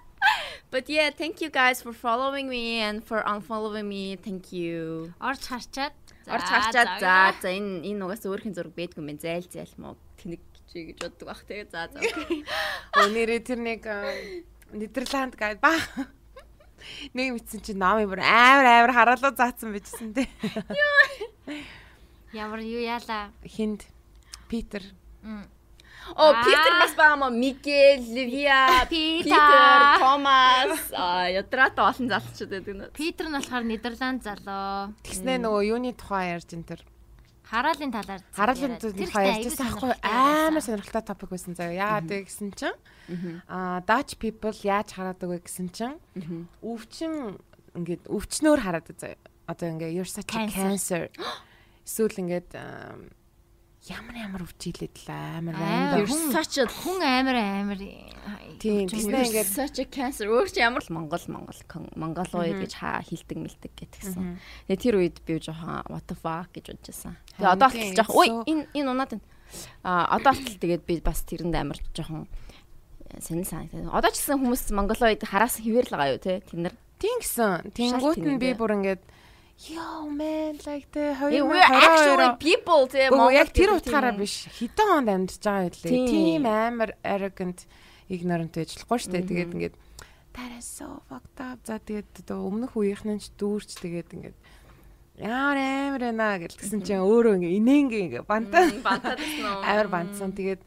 But 0.74 0.90
yeah, 0.90 1.10
thank 1.10 1.42
you 1.42 1.50
guys 1.50 1.82
for 1.82 1.94
following 1.94 2.50
me 2.50 2.82
and 2.82 3.06
for 3.06 3.22
unfollowing 3.26 3.86
me. 3.90 4.18
Thank 4.18 4.54
you. 4.54 5.14
Орж 5.22 5.46
харчаад 5.50 5.98
Орж 6.28 6.48
харчаад 6.50 7.00
за 7.00 7.14
за 7.40 7.50
энэ 7.54 7.88
энэ 7.88 8.04
угаас 8.04 8.26
өөрхийн 8.28 8.56
зураг 8.58 8.76
бэдгүй 8.76 9.04
мэн 9.04 9.20
зайл 9.22 9.48
зайл 9.48 9.72
мó 9.80 9.96
тэнэг 10.20 10.44
чи 10.68 10.92
гэж 10.92 10.98
боддог 11.00 11.28
бах 11.32 11.44
тэгээ 11.48 11.72
за 11.72 11.88
за. 11.94 12.00
Өнөөдөр 13.08 13.40
тэр 13.46 13.60
нэг 13.64 13.82
Нидерланд 14.76 15.40
гайд 15.40 15.64
ба 15.64 15.72
нэг 17.14 17.34
мэдсэн 17.36 17.62
чи 17.64 17.74
намын 17.74 18.10
бүр 18.10 18.22
амар 18.22 18.68
амар 18.68 18.94
хараалуу 18.94 19.34
заацсан 19.36 19.74
байжсэн 19.74 20.14
те. 20.14 20.28
Ямар 22.34 22.62
юу 22.62 22.82
яалаа. 22.84 23.34
Хинд 23.42 23.86
Питер. 24.50 24.84
Оо 26.16 26.34
Питер 26.44 26.74
бас 26.80 26.94
баама 26.96 27.30
Мигел, 27.30 28.02
Ливия, 28.14 28.86
Питер, 28.90 30.00
Томас, 30.00 30.92
а 30.94 31.30
ядраатай 31.30 31.86
олон 31.86 32.08
залуучууд 32.10 32.50
байдаг 32.50 32.76
нь. 32.76 32.84
Питер 32.94 33.30
нь 33.30 33.36
болохоор 33.38 33.64
Нидерланд 33.66 34.24
залуу. 34.24 34.94
Тэгснэ 35.06 35.38
нөгөө 35.44 35.64
юуны 35.70 35.94
тухай 35.94 36.34
ярьж 36.34 36.56
энэ 36.56 36.66
төр. 36.66 36.82
Хараалын 37.50 37.90
талаар 37.90 38.22
хараалын 38.34 38.78
тухай 38.78 39.42
ярьжсэн 39.42 39.66
аахгүй 39.66 39.94
амар 40.06 40.62
сонирхолтой 40.62 41.02
топик 41.02 41.30
байсан 41.34 41.58
заяа. 41.58 42.02
Яагаад 42.02 42.10
вэ 42.10 42.20
гэсэн 42.30 42.50
чинь? 42.54 42.78
Аа 43.50 43.82
Dutch 43.82 44.22
people 44.22 44.54
яаж 44.62 44.94
хараадаг 44.94 45.30
вэ 45.30 45.42
гэсэн 45.42 45.74
чинь? 45.74 45.98
Өвчин 46.62 47.42
ингээд 47.74 48.06
өвчнөөр 48.06 48.62
хараадаг 48.62 48.98
заяа. 49.02 49.18
Одоо 49.50 49.66
ингээ 49.74 49.98
you're 49.98 50.06
such 50.06 50.30
a 50.38 50.46
cancer. 50.46 51.10
Эсвэл 51.90 52.22
ингээд 52.22 52.54
ямар 53.90 54.16
ямар 54.16 54.42
өвчилээд 54.46 54.96
л 55.06 55.10
амар 55.10 55.56
амар 55.58 56.06
such 56.08 56.62
хүн 56.62 57.02
амар 57.02 57.38
амар 57.38 57.80
тийм 58.62 58.86
тийм 58.86 59.10
ингээд 59.10 59.50
such 59.50 59.82
a 59.82 59.86
cancer 59.90 60.30
өөр 60.30 60.48
чи 60.54 60.62
ямар 60.62 60.86
л 60.86 60.94
Монгол 60.94 61.26
Монгол 61.28 61.60
Монголоид 61.98 62.62
гэж 62.62 62.74
хаа 62.78 63.02
хилдэг 63.02 63.38
мэлдэг 63.42 63.74
гэтгсэн. 63.74 64.38
Тэгээ 64.70 64.84
тэр 64.84 64.96
үед 65.02 65.18
би 65.26 65.42
жоохон 65.42 65.82
what 65.90 66.06
the 66.06 66.16
fuck 66.16 66.54
гэж 66.54 66.78
бодчихсан. 66.78 67.18
Тэгээ 67.40 67.54
одоо 67.56 67.70
л 67.74 67.96
жоох 67.98 68.14
ой 68.14 68.28
энэ 68.46 68.64
энэ 68.78 68.90
унаад 68.94 69.12
байна. 69.18 69.26
А 69.82 70.14
одоо 70.14 70.38
л 70.38 70.60
тэгээд 70.62 70.84
би 70.86 71.02
бас 71.02 71.26
тэрэнд 71.26 71.56
амар 71.58 71.80
жоохон 71.96 72.30
сонир 73.18 73.48
санагдав. 73.50 73.90
Одоо 73.90 74.12
ч 74.14 74.22
гэсэн 74.22 74.38
хүмүүс 74.38 74.64
Монголоид 74.70 75.26
хараас 75.26 75.58
хിവэр 75.58 75.90
л 75.90 75.94
байгаа 75.98 76.14
юу 76.14 76.22
те 76.22 76.46
тэд 76.46 76.62
нар. 76.62 76.76
Тийм 77.02 77.18
гэсэн. 77.24 77.74
Тэнгүүт 77.74 78.22
нь 78.22 78.38
би 78.38 78.54
бүр 78.54 78.78
ингээд 78.78 79.02
Yo 79.68 80.08
man 80.08 80.56
like 80.66 80.88
the 80.92 81.12
2022 81.20 82.38
people 82.40 82.88
те 82.88 83.10
Монгол 83.12 83.36
яг 83.36 83.52
тэр 83.52 83.76
утгаараа 83.76 84.16
биш. 84.16 84.48
Хэдэн 84.56 84.88
хонд 84.88 85.10
амьдж 85.12 85.36
байгаа 85.44 85.68
юм 85.68 85.76
лээ. 85.84 86.08
Тийм 86.08 86.44
амар 86.48 86.96
arrogant 87.04 87.68
ignorant 88.08 88.56
байжлахгүй 88.56 88.98
шүү 89.04 89.12
дээ. 89.20 89.28
Тэгээд 89.28 89.56
ингээд 89.60 89.76
so 90.64 91.04
fucked 91.12 91.44
up. 91.44 91.60
За 91.68 91.76
тэгээд 91.76 92.32
өмнөх 92.32 92.72
үеийнхэн 92.80 93.20
ч 93.20 93.36
дүүрч 93.36 93.84
тэгээд 93.84 94.16
ингээд 94.16 94.38
яар 95.28 95.60
амар 95.60 96.04
байна 96.08 96.40
гэл 96.40 96.56
тэгсэн 96.56 96.80
чинь 96.80 97.04
өөрөө 97.04 97.44
ингээ 97.44 97.60
инээнгээ 97.60 98.04
ингээ 98.08 98.24
бантаа. 98.24 98.64
Бантаадсан 98.80 99.44
амар 99.44 99.88
бантсан. 99.92 100.32
Тэгээд 100.40 100.64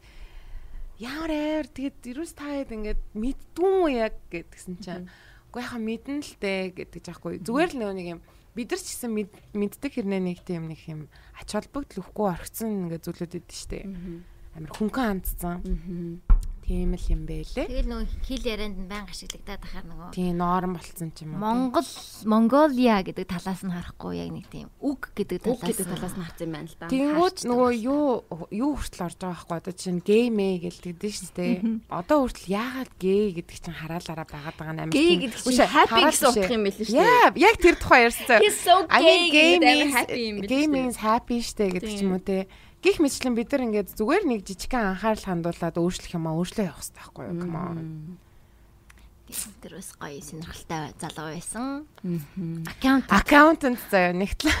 яар 1.01 1.31
амар. 1.33 1.65
Тэгээд 1.65 1.97
ерөөс 2.13 2.33
таад 2.37 2.69
ингээд 2.69 3.01
мэддгүй 3.17 3.97
яг 3.97 4.21
гэдгсэн 4.29 4.77
чинь 4.85 5.09
үгүй 5.49 5.65
яха 5.65 5.81
мэдэн 5.81 6.21
л 6.21 6.33
дээ 6.37 6.77
гэдэг 6.77 7.01
жаахгүй 7.01 7.41
зүгээр 7.41 7.71
л 7.73 7.81
нэг 7.97 8.09
юм 8.17 8.21
бид 8.53 8.69
нар 8.71 8.81
ч 8.81 8.87
гэсэн 8.93 9.11
мэддэг 9.53 9.91
хэрнээ 9.93 10.21
нэг 10.21 10.39
тийм 10.45 10.69
нэг 10.69 10.81
юм 10.85 11.01
ач 11.37 11.53
холбогдол 11.53 12.01
өгөхгүй 12.05 12.27
орхисон 12.29 12.89
ингээ 12.89 13.01
зүйлүүд 13.01 13.37
идэв 13.41 13.57
штэ. 13.57 13.89
Амар 14.57 14.71
хүнхэн 14.73 15.21
хандсан. 15.21 15.57
Тийм 16.63 16.95
л 16.95 17.07
юм 17.11 17.27
байлээ. 17.27 17.67
Тэгэл 17.67 17.89
нөгөө 17.91 18.07
хэл 18.23 18.45
ярианд 18.47 18.77
нь 18.79 18.87
баян 18.87 19.07
ашиглагдаад 19.11 19.63
ахаар 19.67 19.83
нөгөө. 19.83 20.09
Тийм 20.15 20.33
норм 20.39 20.71
болцсон 20.79 21.11
ч 21.11 21.27
юм 21.27 21.35
уу. 21.35 21.43
Монгол 21.43 21.89
Монголиа 22.23 23.03
гэдэг 23.03 23.27
талаас 23.27 23.61
нь 23.67 23.73
харахгүй 23.75 24.23
яг 24.23 24.31
нэг 24.31 24.47
тийм 24.47 24.71
үг 24.79 25.11
гэдэг 25.11 25.43
талаас 25.43 25.59
гэдэг 25.59 25.87
талаас 25.91 26.15
нь 26.15 26.23
харсан 26.23 26.47
юм 26.47 26.53
байна 26.55 26.69
л 26.71 26.77
да. 26.79 26.87
Тэнгүүд 26.87 27.37
нөгөө 27.43 27.71
юу 27.83 28.05
юу 28.47 28.71
хүртэл 28.79 29.05
орж 29.11 29.17
байгаа 29.19 29.35
байхгүй 29.43 29.57
одоо 29.59 29.73
чинь 29.75 29.99
геймэ 29.99 30.47
гэлдэгдэн 30.63 31.11
шүү 31.11 31.31
дээ. 31.35 31.55
Одоо 31.91 32.17
хүртэл 32.23 32.47
яагаад 32.47 32.91
гей 32.95 33.25
гэдэг 33.35 33.57
чинь 33.59 33.79
хараалаараа 33.83 34.27
байгаад 34.31 34.55
байгаа 34.55 34.83
юм. 34.87 34.95
Гей 34.95 35.13
гэдэг 35.19 35.39
чинь 35.43 35.67
happy 35.67 36.01
гэсэн 36.07 36.27
утга 36.31 36.55
юм 36.55 36.63
байл 36.63 36.79
шүү 36.79 36.95
дээ. 36.95 37.43
Яг 37.43 37.55
тэр 37.59 37.75
тухай 37.75 37.99
ярьсан. 38.07 38.87
I 38.87 38.99
mean 39.03 39.23
gay 39.35 39.83
happy 39.91 40.21
юм 40.31 40.35
байл. 40.39 40.47
Gay 40.47 40.65
means 40.71 40.95
happy 40.95 41.43
шүү 41.43 41.57
дээ 41.59 41.69
гэдэг 41.75 41.91
ч 41.91 42.01
юм 42.07 42.15
уу 42.15 42.23
те. 42.23 42.47
Гэх 42.83 42.99
мэтлэн 42.99 43.31
бид 43.31 43.47
нар 43.47 43.63
ингээд 43.63 43.95
зүгээр 43.95 44.23
нэг 44.27 44.39
жижигхэн 44.43 44.91
анхаарал 44.91 45.23
хандуулад 45.23 45.79
өөрчлөх 45.79 46.19
юм 46.19 46.27
аа 46.27 46.35
өөрчлөө 46.35 46.67
явах 46.67 46.83
хэрэгтэй 46.83 46.99
байхгүй 46.99 47.23
юу? 47.31 47.39
Come 47.39 47.55
on. 47.55 47.79
Тэр 49.63 49.79
бас 49.79 49.89
гоё 49.95 50.19
сонирхолтой 50.19 50.91
залуу 50.99 51.27
байсан. 51.31 51.87
Аккаунт 52.67 53.07
аккаунтант 53.07 53.79
заяа 53.87 54.11
нэгтлээ. 54.11 54.51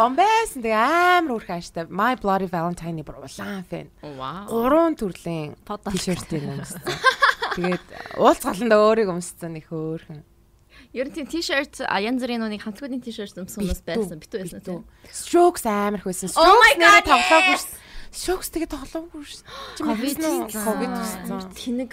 Бомбэс 0.00 0.56
нэг 0.56 0.72
амар 0.72 1.36
үрх 1.36 1.52
ааштай. 1.52 1.84
My 1.86 2.16
Bloody 2.16 2.48
Valentine-ы 2.48 3.04
бүр 3.04 3.22
улаан 3.22 3.62
фэн. 3.68 3.92
Гурван 4.00 4.96
төрлийн 4.96 5.54
тишэртийг 5.68 6.48
өмссөн. 6.48 6.80
Тэгээд 7.60 7.84
уулзгаланда 8.18 8.76
өөрийг 8.80 9.12
өмссөн 9.12 9.60
их 9.60 9.68
хөөрхөн. 9.68 10.24
Ер 10.94 11.10
нь 11.10 11.14
тийм 11.14 11.26
t-shirt 11.26 11.82
янз 11.82 12.22
бүрийн 12.22 12.38
нүг 12.46 12.62
хамтгуудын 12.62 13.02
t-shirt 13.02 13.34
өмсөн 13.34 13.66
хүмүүс 13.66 13.82
байсан. 13.82 14.18
Битүү 14.22 14.38
байсан 14.46 14.62
тийм. 14.62 14.82
Strokes 15.10 15.66
амар 15.66 15.98
их 15.98 16.06
байсан. 16.06 16.30
Strokes 16.30 16.78
нэрээ 16.78 17.02
тоглоогүй 17.10 17.58
ш. 17.58 17.66
Strokes 18.14 18.48
тэгээ 18.54 18.70
тоглоогүй 18.70 19.22
ш. 19.26 19.42
Ковид 19.82 20.22
ковид 20.54 20.94
тэнэг 21.58 21.92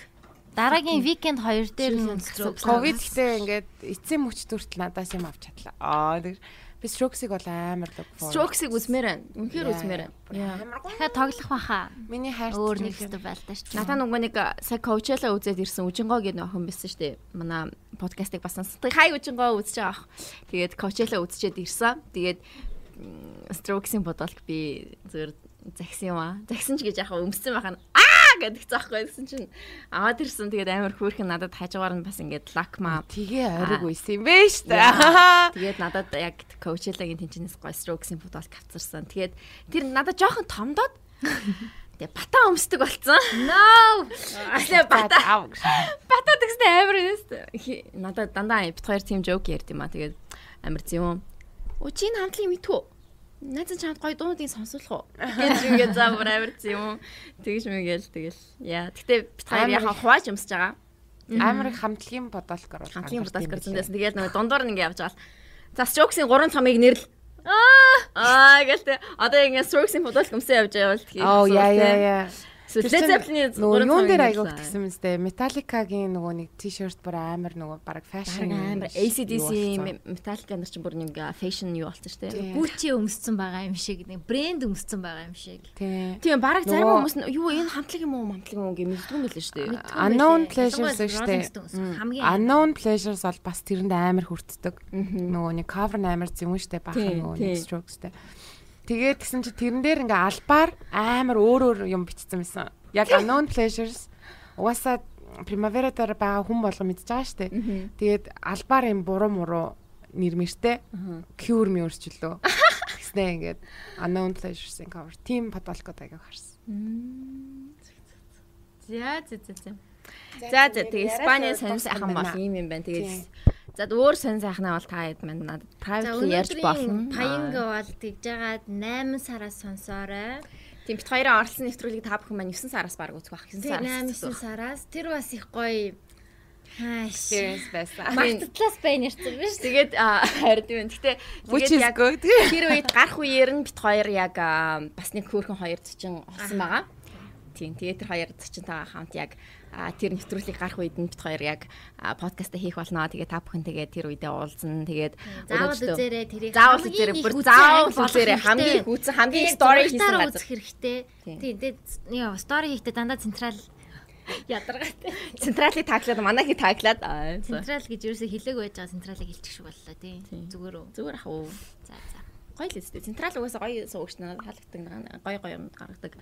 Дараагийн 0.56 1.02
викенд 1.02 1.40
хоёр 1.40 1.68
дээр 1.72 1.96
нь 1.96 2.20
ковид 2.60 3.00
гэхдээ 3.00 3.40
ингээд 3.40 3.70
эцсийн 3.88 4.22
мөч 4.22 4.44
дүртэл 4.52 4.84
надаас 4.84 5.16
юм 5.16 5.24
авч 5.24 5.48
чадлаа. 5.48 5.74
Аа 5.80 6.20
тэр 6.20 6.36
Би 6.82 6.90
Strokes-ыг 6.90 7.30
бол 7.30 7.46
амар 7.46 7.94
л. 7.94 8.06
Strokes-ыг 8.18 8.74
үзмээр 8.74 9.06
байна. 9.06 9.24
Үнэхээр 9.38 9.70
үзмээр 9.70 10.02
байна. 10.10 10.82
Дахиад 10.82 11.14
тоглох 11.14 11.50
баха. 11.54 11.94
Миний 12.10 12.34
хайрт 12.34 12.58
өөр 12.58 12.82
нэг 12.82 12.98
хэвээр 12.98 13.22
байлтаа 13.22 13.54
шүү. 13.54 13.78
Надаа 13.78 14.02
нөгөө 14.02 14.20
нэг 14.26 14.36
сая 14.66 14.82
Coachella 14.82 15.30
үзээд 15.38 15.62
ирсэн 15.62 15.86
Үжингоо 15.86 16.26
гэдэг 16.26 16.42
охин 16.42 16.66
байсан 16.66 16.90
шүү 16.90 17.02
дээ. 17.06 17.14
Манай 17.38 17.70
подкастыг 18.02 18.42
бас 18.42 18.58
сонсдог. 18.58 18.90
Хай 18.90 19.14
Үжингоо 19.14 19.62
үзэж 19.62 19.78
байгаа 19.78 19.94
ах. 19.94 20.10
Тэгээд 20.50 20.74
Coachella 20.74 21.22
үзчихэд 21.22 21.62
ирсэн. 21.62 22.02
Тэгээд 22.18 22.40
Strokes-ийн 23.54 24.02
бодолт 24.02 24.42
би 24.50 24.98
зөвөр 25.06 25.38
загсан 25.78 26.08
юм 26.10 26.18
аа. 26.18 26.42
Загсан 26.50 26.82
ч 26.82 26.90
гэж 26.90 26.98
яхаа 27.06 27.22
өмссөн 27.22 27.54
байхаа 27.54 27.78
гэдэг 28.42 28.66
заахгүй 28.66 29.06
гэсэн 29.06 29.26
чинь 29.30 29.48
аваад 29.94 30.20
ирсэн 30.20 30.50
тэгээд 30.50 30.74
амар 30.74 30.94
хөөрхөн 30.98 31.30
надад 31.30 31.54
хажуугаар 31.54 31.94
нь 31.96 32.06
бас 32.06 32.18
ингээд 32.18 32.58
лакма 32.58 33.06
тгээ 33.06 33.48
ориг 33.62 33.86
үйсэн 33.86 34.18
юм 34.18 34.24
бэ 34.26 34.50
штэ. 34.50 34.74
Тэгээд 35.56 35.78
надад 35.78 36.10
яг 36.18 36.42
коучлагийн 36.58 37.22
тэнчнээс 37.22 37.62
гой 37.62 37.72
строксын 37.78 38.18
футбол 38.18 38.46
кавцарсан. 38.50 39.06
Тэгээд 39.06 39.34
тэр 39.70 39.84
надад 39.86 40.18
жоохон 40.18 40.50
томдоод 40.50 40.94
тэгээ 42.02 42.12
бата 42.18 42.38
өмсдөг 42.50 42.80
болцсон. 42.82 43.22
No. 43.46 44.10
Тэгээ 44.66 44.90
бата. 44.90 45.18
Бата 46.10 46.32
тэгсэн 46.42 46.66
амар 46.66 46.98
нэст. 46.98 47.30
Надад 47.94 48.34
дандаа 48.34 48.66
бит 48.68 48.82
хоёр 48.82 49.06
тим 49.06 49.22
жоок 49.22 49.46
ярьд 49.48 49.70
юм 49.70 49.86
а. 49.86 49.94
Тэгээд 49.94 50.18
амар 50.66 50.82
зэвэн. 50.82 51.22
Оо 51.80 51.90
чи 51.94 52.10
энэ 52.10 52.30
найзан 53.42 53.78
чамд 53.82 54.00
гоё 54.00 54.16
дуунуудыг 54.16 54.50
сонсуулах 54.50 54.92
уу? 54.92 55.04
Гэж 55.18 55.60
ингээд 55.66 55.94
заавар 55.98 56.30
авирц 56.30 56.62
юм 56.70 57.02
тэгэж 57.42 57.66
мэгэл 57.68 58.08
тэгэл. 58.14 58.42
Яа 58.62 58.94
гэтээ 58.94 59.20
бит 59.34 59.48
хоёр 59.50 59.70
яхаа 59.70 59.98
хувааж 59.98 60.26
өмсөж 60.30 60.50
байгаа. 60.54 60.74
амар 61.42 61.68
их 61.74 61.80
хамтлагийн 61.82 62.30
бодолк 62.30 62.72
оруулах 62.72 62.94
хамтлагийн 62.94 63.26
гэсэн 63.26 63.74
дэсэн 63.74 63.94
тэгэл 63.96 64.18
нөгөө 64.20 64.34
дундуур 64.36 64.64
нь 64.68 64.72
ингээд 64.76 64.88
явж 64.94 65.00
байгаа. 65.02 65.20
За 65.74 65.84
strokes-ийн 65.88 66.28
гурван 66.28 66.52
цамыг 66.52 66.78
нэрлэл 66.78 67.08
аа! 68.14 68.62
Гэлтэй. 68.68 69.00
Одоо 69.18 69.40
ингээд 69.48 69.68
strokes-ийн 69.68 70.04
бодолк 70.04 70.30
өмсөө 70.30 70.56
явж 70.62 70.72
байгаа 70.76 70.94
бол 70.94 71.08
тэгээ 71.08 71.26
оо 71.26 71.46
яа 71.48 71.72
яа 71.72 71.98
яа 71.98 72.26
Led 72.80 73.08
Zeppelin-ийн 73.12 73.52
нөгөө 73.60 73.86
юун 73.86 74.08
дээр 74.08 74.24
айгуу 74.30 74.46
гэсэн 74.48 74.80
юм 74.80 74.92
сте 74.94 75.16
Metallica-гийн 75.20 76.14
нөгөө 76.16 76.34
нэг 76.40 76.50
t-shirt 76.56 77.00
бүр 77.04 77.18
амар 77.20 77.54
нөгөө 77.60 77.80
баг 77.84 78.06
fashion 78.08 78.54
амар 78.56 78.88
ACDC 78.94 79.50
Metallica 80.08 80.56
нар 80.56 80.70
чинь 80.72 80.86
бүр 80.86 80.96
нэг 81.00 81.18
fashion 81.36 81.76
юу 81.76 81.92
болсон 81.92 82.08
шүү 82.08 82.22
дээ. 82.32 82.56
Gucci 82.56 82.94
өмссөн 82.96 83.36
байгаа 83.36 83.68
юм 83.68 83.76
шиг 83.76 84.06
нэг 84.08 84.24
брэнд 84.24 84.64
өмссөн 84.68 85.04
байгаа 85.04 85.28
юм 85.28 85.36
шиг. 85.36 85.68
Тийм 85.76 86.40
баг 86.40 86.64
зарим 86.64 86.88
хүмүүс 86.88 87.16
нь 87.20 87.28
юу 87.36 87.52
энэ 87.52 87.72
хамтлаг 87.76 88.02
юм 88.06 88.14
уу 88.16 88.26
хамтлаг 88.32 88.56
юм 88.56 88.64
уу 88.70 88.76
гэж 88.78 88.88
мэддгүй 88.88 89.18
юм 89.20 89.26
л 89.28 89.36
шүү 89.36 89.56
дээ. 89.60 89.70
Unknown 89.92 90.42
pleasures 90.48 90.96
шүү 91.02 91.28
дээ. 91.28 92.24
Unknown 92.24 92.72
pleasures 92.78 93.22
бол 93.28 93.40
бас 93.44 93.60
тэрэнд 93.68 93.92
амар 93.92 94.26
хүртдэг. 94.30 94.76
Нөгөө 94.92 95.52
нэг 95.60 95.68
cover 95.68 96.00
амар 96.00 96.32
зэвэн 96.32 96.60
шүү 96.62 96.72
дээ 96.78 96.84
бахан 96.88 97.20
нөгөө 97.20 97.36
нэг 97.36 97.60
strokes 97.60 98.00
дээ. 98.00 98.16
Тэгээд 98.90 99.22
тэгсэн 99.22 99.42
чи 99.46 99.52
тэрэн 99.54 99.82
дээр 99.86 100.04
ингээ 100.06 100.22
албаар 100.26 100.70
амар 100.92 101.38
өөр 101.38 101.62
өөр 101.62 101.80
юм 101.90 102.06
бичсэн 102.06 102.42
байсан. 102.42 102.74
Яг 102.94 103.14
unknown 103.14 103.48
pleasures 103.48 104.10
угаасаа 104.58 105.02
Primavera 105.48 105.92
дээр 105.96 106.20
байгаа 106.20 106.44
хүн 106.44 106.60
болго 106.60 106.84
мэдж 106.84 107.08
байгаа 107.08 107.24
штэ. 107.24 107.48
Тэгээд 107.96 108.36
албаар 108.44 108.92
юм 108.92 109.02
буруу 109.08 109.32
муруу 109.32 109.68
нэрмэртэй 110.12 110.84
cure 111.40 111.72
мөрчлөө. 111.72 112.44
Тэгснэ 112.44 113.24
ингээд 113.40 113.60
unknown 114.04 114.36
pleasures-ийн 114.36 114.92
cover 114.92 115.16
team 115.24 115.52
подолкод 115.56 115.96
аяга 116.04 116.20
харсан. 116.20 116.60
За 118.88 119.24
за 119.24 119.40
за 119.40 119.54
за. 119.56 119.72
За 120.52 120.68
за 120.74 120.84
тэгээ 120.84 121.08
Испани 121.08 121.56
сонир 121.56 121.80
сайхан 121.80 122.12
бол 122.12 122.36
ийм 122.36 122.60
юм 122.60 122.68
байна. 122.68 122.84
Тэгээд 122.84 123.24
За 123.78 123.88
өөр 123.88 124.16
сонь 124.20 124.44
сайхнаа 124.44 124.76
бол 124.76 124.88
та 124.90 125.08
хэд 125.08 125.24
манд 125.24 125.44
надад 125.48 125.72
privately 125.80 126.36
ярьж 126.36 126.52
болно. 126.60 127.08
Паянг 127.08 127.56
бол 127.56 127.90
тэгж 128.04 128.20
жагаад 128.20 128.64
8 128.68 129.20
сараас 129.20 129.56
сонсоорой. 129.64 130.44
Тийм 130.86 130.98
бит 131.00 131.08
хоёроо 131.08 131.40
орлсон 131.40 131.72
нэвтрүүлгийг 131.72 132.04
та 132.04 132.20
бүхэн 132.20 132.36
маань 132.36 132.52
9 132.52 132.68
сараас 132.68 133.00
баг 133.00 133.16
үзэх 133.16 133.32
байх. 133.32 133.48
9 133.48 133.64
сараас. 133.64 134.12
9 134.12 134.36
сараас. 134.36 134.82
Тэр 134.92 135.08
бас 135.08 135.32
их 135.32 135.48
гоё 135.56 135.96
experience 136.80 137.68
байсан. 137.72 138.16
Магттлаас 138.16 138.78
байна 138.84 139.08
ярьсан 139.12 139.36
биш. 139.40 139.60
Тэгээд 139.60 139.92
харин 139.96 140.88
тэгтээ 140.88 141.16
тэгээд 141.48 141.84
яг 141.84 141.98
тэр 142.22 142.66
үед 142.72 142.88
гарах 142.92 143.18
үеэр 143.20 143.52
нь 143.56 143.64
бит 143.68 143.78
хоёр 143.80 144.08
яг 144.08 144.36
бас 144.96 145.10
нэг 145.12 145.28
хөөрхөн 145.28 145.60
хоёр 145.60 145.80
зочин 145.84 146.24
олсон 146.28 146.58
байгаа. 146.60 146.84
Тийм. 147.62 147.78
Тэгээд 147.78 148.00
тэр 148.02 148.10
хоёр 148.10 148.30
зочинтойгоо 148.34 148.90
хамт 148.90 149.14
яг 149.14 149.38
тэр 150.02 150.18
нэвтрүүлгийг 150.18 150.58
гарах 150.58 150.82
үед 150.82 150.98
нь 150.98 151.06
бит 151.06 151.22
хоёр 151.22 151.42
яг 151.46 151.70
подкаст 152.18 152.58
хийх 152.58 152.82
болно. 152.82 153.06
Тэгээд 153.06 153.30
та 153.30 153.38
бүхэн 153.38 153.62
тэгээд 153.62 153.94
тэр 153.94 154.10
үедээ 154.10 154.34
уулзсан. 154.34 154.90
Тэгээд 154.90 155.14
заавал 155.46 155.78
үзээрэй 155.78 156.26
тэрийг 156.26 156.54
заавал 156.58 156.86
үзээрэй 156.90 157.16
бүр 157.22 157.34
заавал 157.46 157.94
үзээрэй 157.94 158.40
хамгийн 158.42 158.82
хүүцэн 158.82 159.14
хамгийн 159.14 159.54
стори 159.54 159.82
хийсэн 159.86 160.18
газар 160.18 160.42
хэрэгтэй. 160.42 160.98
Тийм. 161.22 161.38
Тэгээд 161.38 161.80
яа 162.10 162.34
стори 162.42 162.74
хийхдээ 162.74 162.98
дандаа 162.98 163.22
централ 163.22 163.60
ядаргаатай. 164.50 165.14
Централыг 165.38 165.86
таглаад 165.86 166.20
манайхыг 166.26 166.58
таглаад 166.58 167.00
централ 167.46 167.86
гэж 167.86 168.02
юусоо 168.10 168.30
хэлээг 168.30 168.58
байж 168.58 168.74
байгаа 168.74 168.94
централыг 168.94 169.28
хэлчих 169.30 169.54
шиг 169.54 169.66
боллоо 169.70 169.96
тий. 170.02 170.18
Зүгээр 170.50 170.76
үү? 170.82 170.86
Зүгээр 170.98 171.18
ах 171.18 171.28
уу. 171.30 171.46
За 171.86 171.94
за. 171.94 172.20
Гоё 172.58 172.70
л 172.70 172.78
үстэй. 172.78 173.02
Централ 173.02 173.34
угаасаа 173.38 173.62
гоё 173.66 173.90
суугч 173.90 174.22
надад 174.22 174.46
хаалгдаг 174.46 174.82
гоё 175.26 175.40
гоё 175.42 175.56
юм 175.58 175.66
гаргадаг. 175.74 176.14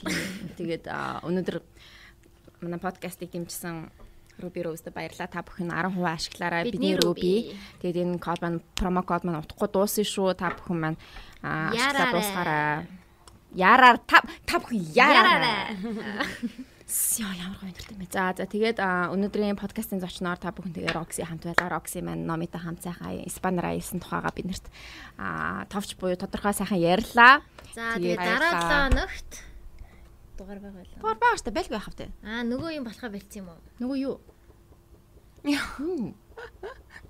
Тийм. 0.00 0.52
Тэгээд 0.56 0.84
өнөөдөр 0.88 1.56
манай 2.64 2.80
подкастыг 2.80 3.30
дэмжсэн 3.32 3.92
Руби 4.40 4.64
Роуст 4.64 4.88
баярлалаа. 4.88 5.28
Та 5.28 5.44
бүхэн 5.44 5.68
10% 5.68 6.00
ашиглаарай. 6.00 6.64
Бидний 6.64 6.96
Руби. 6.96 7.52
Тэгээд 7.84 8.16
энэ 8.16 8.18
код 8.18 8.40
маань 8.40 8.64
промо 8.74 9.04
код 9.04 9.24
маань 9.28 9.44
утгагүй 9.44 9.68
дуусна 9.68 10.04
шүү. 10.04 10.32
Та 10.32 10.56
бүхэн 10.56 10.78
маань 10.80 10.98
ашиглаа 11.44 12.08
дуусгаарай. 12.16 12.88
Яраар 13.52 13.98
та 14.08 14.24
та 14.48 14.56
бүхэн 14.56 14.80
яраарай. 14.96 15.76
Яа 16.90 17.32
ямар 17.38 17.58
гоё 17.60 17.70
нэртэй 17.70 17.96
мэ. 18.00 18.08
За 18.10 18.34
за 18.34 18.48
тэгээд 18.50 18.82
өнөөдрийн 18.82 19.60
подкастын 19.60 20.02
зочноор 20.02 20.40
та 20.40 20.50
бүхэн 20.50 20.74
тэгээ 20.74 20.96
Roxy 20.96 21.22
хамт 21.22 21.46
байлаа. 21.46 21.78
Roxy 21.78 22.02
маань 22.02 22.26
номитой 22.26 22.58
хамт 22.58 22.82
сайхан 22.82 23.22
Испанаар 23.28 23.76
аялсан 23.76 24.00
тухайга 24.02 24.34
биднэрт 24.34 24.66
аа 25.20 25.68
товч 25.70 25.94
буюу 26.00 26.18
тодорхой 26.18 26.50
сайхан 26.50 26.82
ярьлаа. 26.82 27.46
За 27.76 27.94
тэгээд 27.94 28.18
дараа 28.18 28.90
7 28.90 28.96
өнөخت 28.96 29.49
дугаар 30.40 30.60
байгаа 30.64 30.80
л. 30.88 30.96
Дугаар 30.96 31.20
байгаа 31.20 31.36
штэ 31.36 31.52
байлгүй 31.52 31.80
хав 31.84 31.94
тэ. 31.94 32.08
Аа 32.24 32.40
нөгөө 32.48 32.80
юм 32.80 32.88
болохоо 32.88 33.12
бэлдсэн 33.12 33.44
юм 33.44 33.52
уу? 33.52 33.60
Нөгөө 33.84 33.96
юу? 34.00 34.16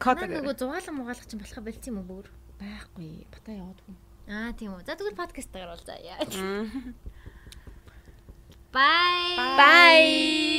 Код 0.02 0.18
нөгөө 0.26 0.54
зугаалan 0.58 0.94
мугаалах 0.98 1.26
чинь 1.30 1.38
болохоо 1.38 1.62
бэлдсэн 1.62 1.94
юм 1.94 2.02
уу 2.02 2.10
бүр? 2.10 2.26
Байхгүй. 2.58 3.30
Бата 3.30 3.54
яваадгүй. 3.54 3.94
Аа 4.26 4.50
тийм 4.58 4.74
үү. 4.74 4.82
За 4.82 4.98
тэгвэл 4.98 5.14
подкастаар 5.14 5.70
бол 5.70 5.82
за 5.86 5.94
яа. 6.02 6.18
Bye. 8.70 9.34
Bye. 9.58 10.50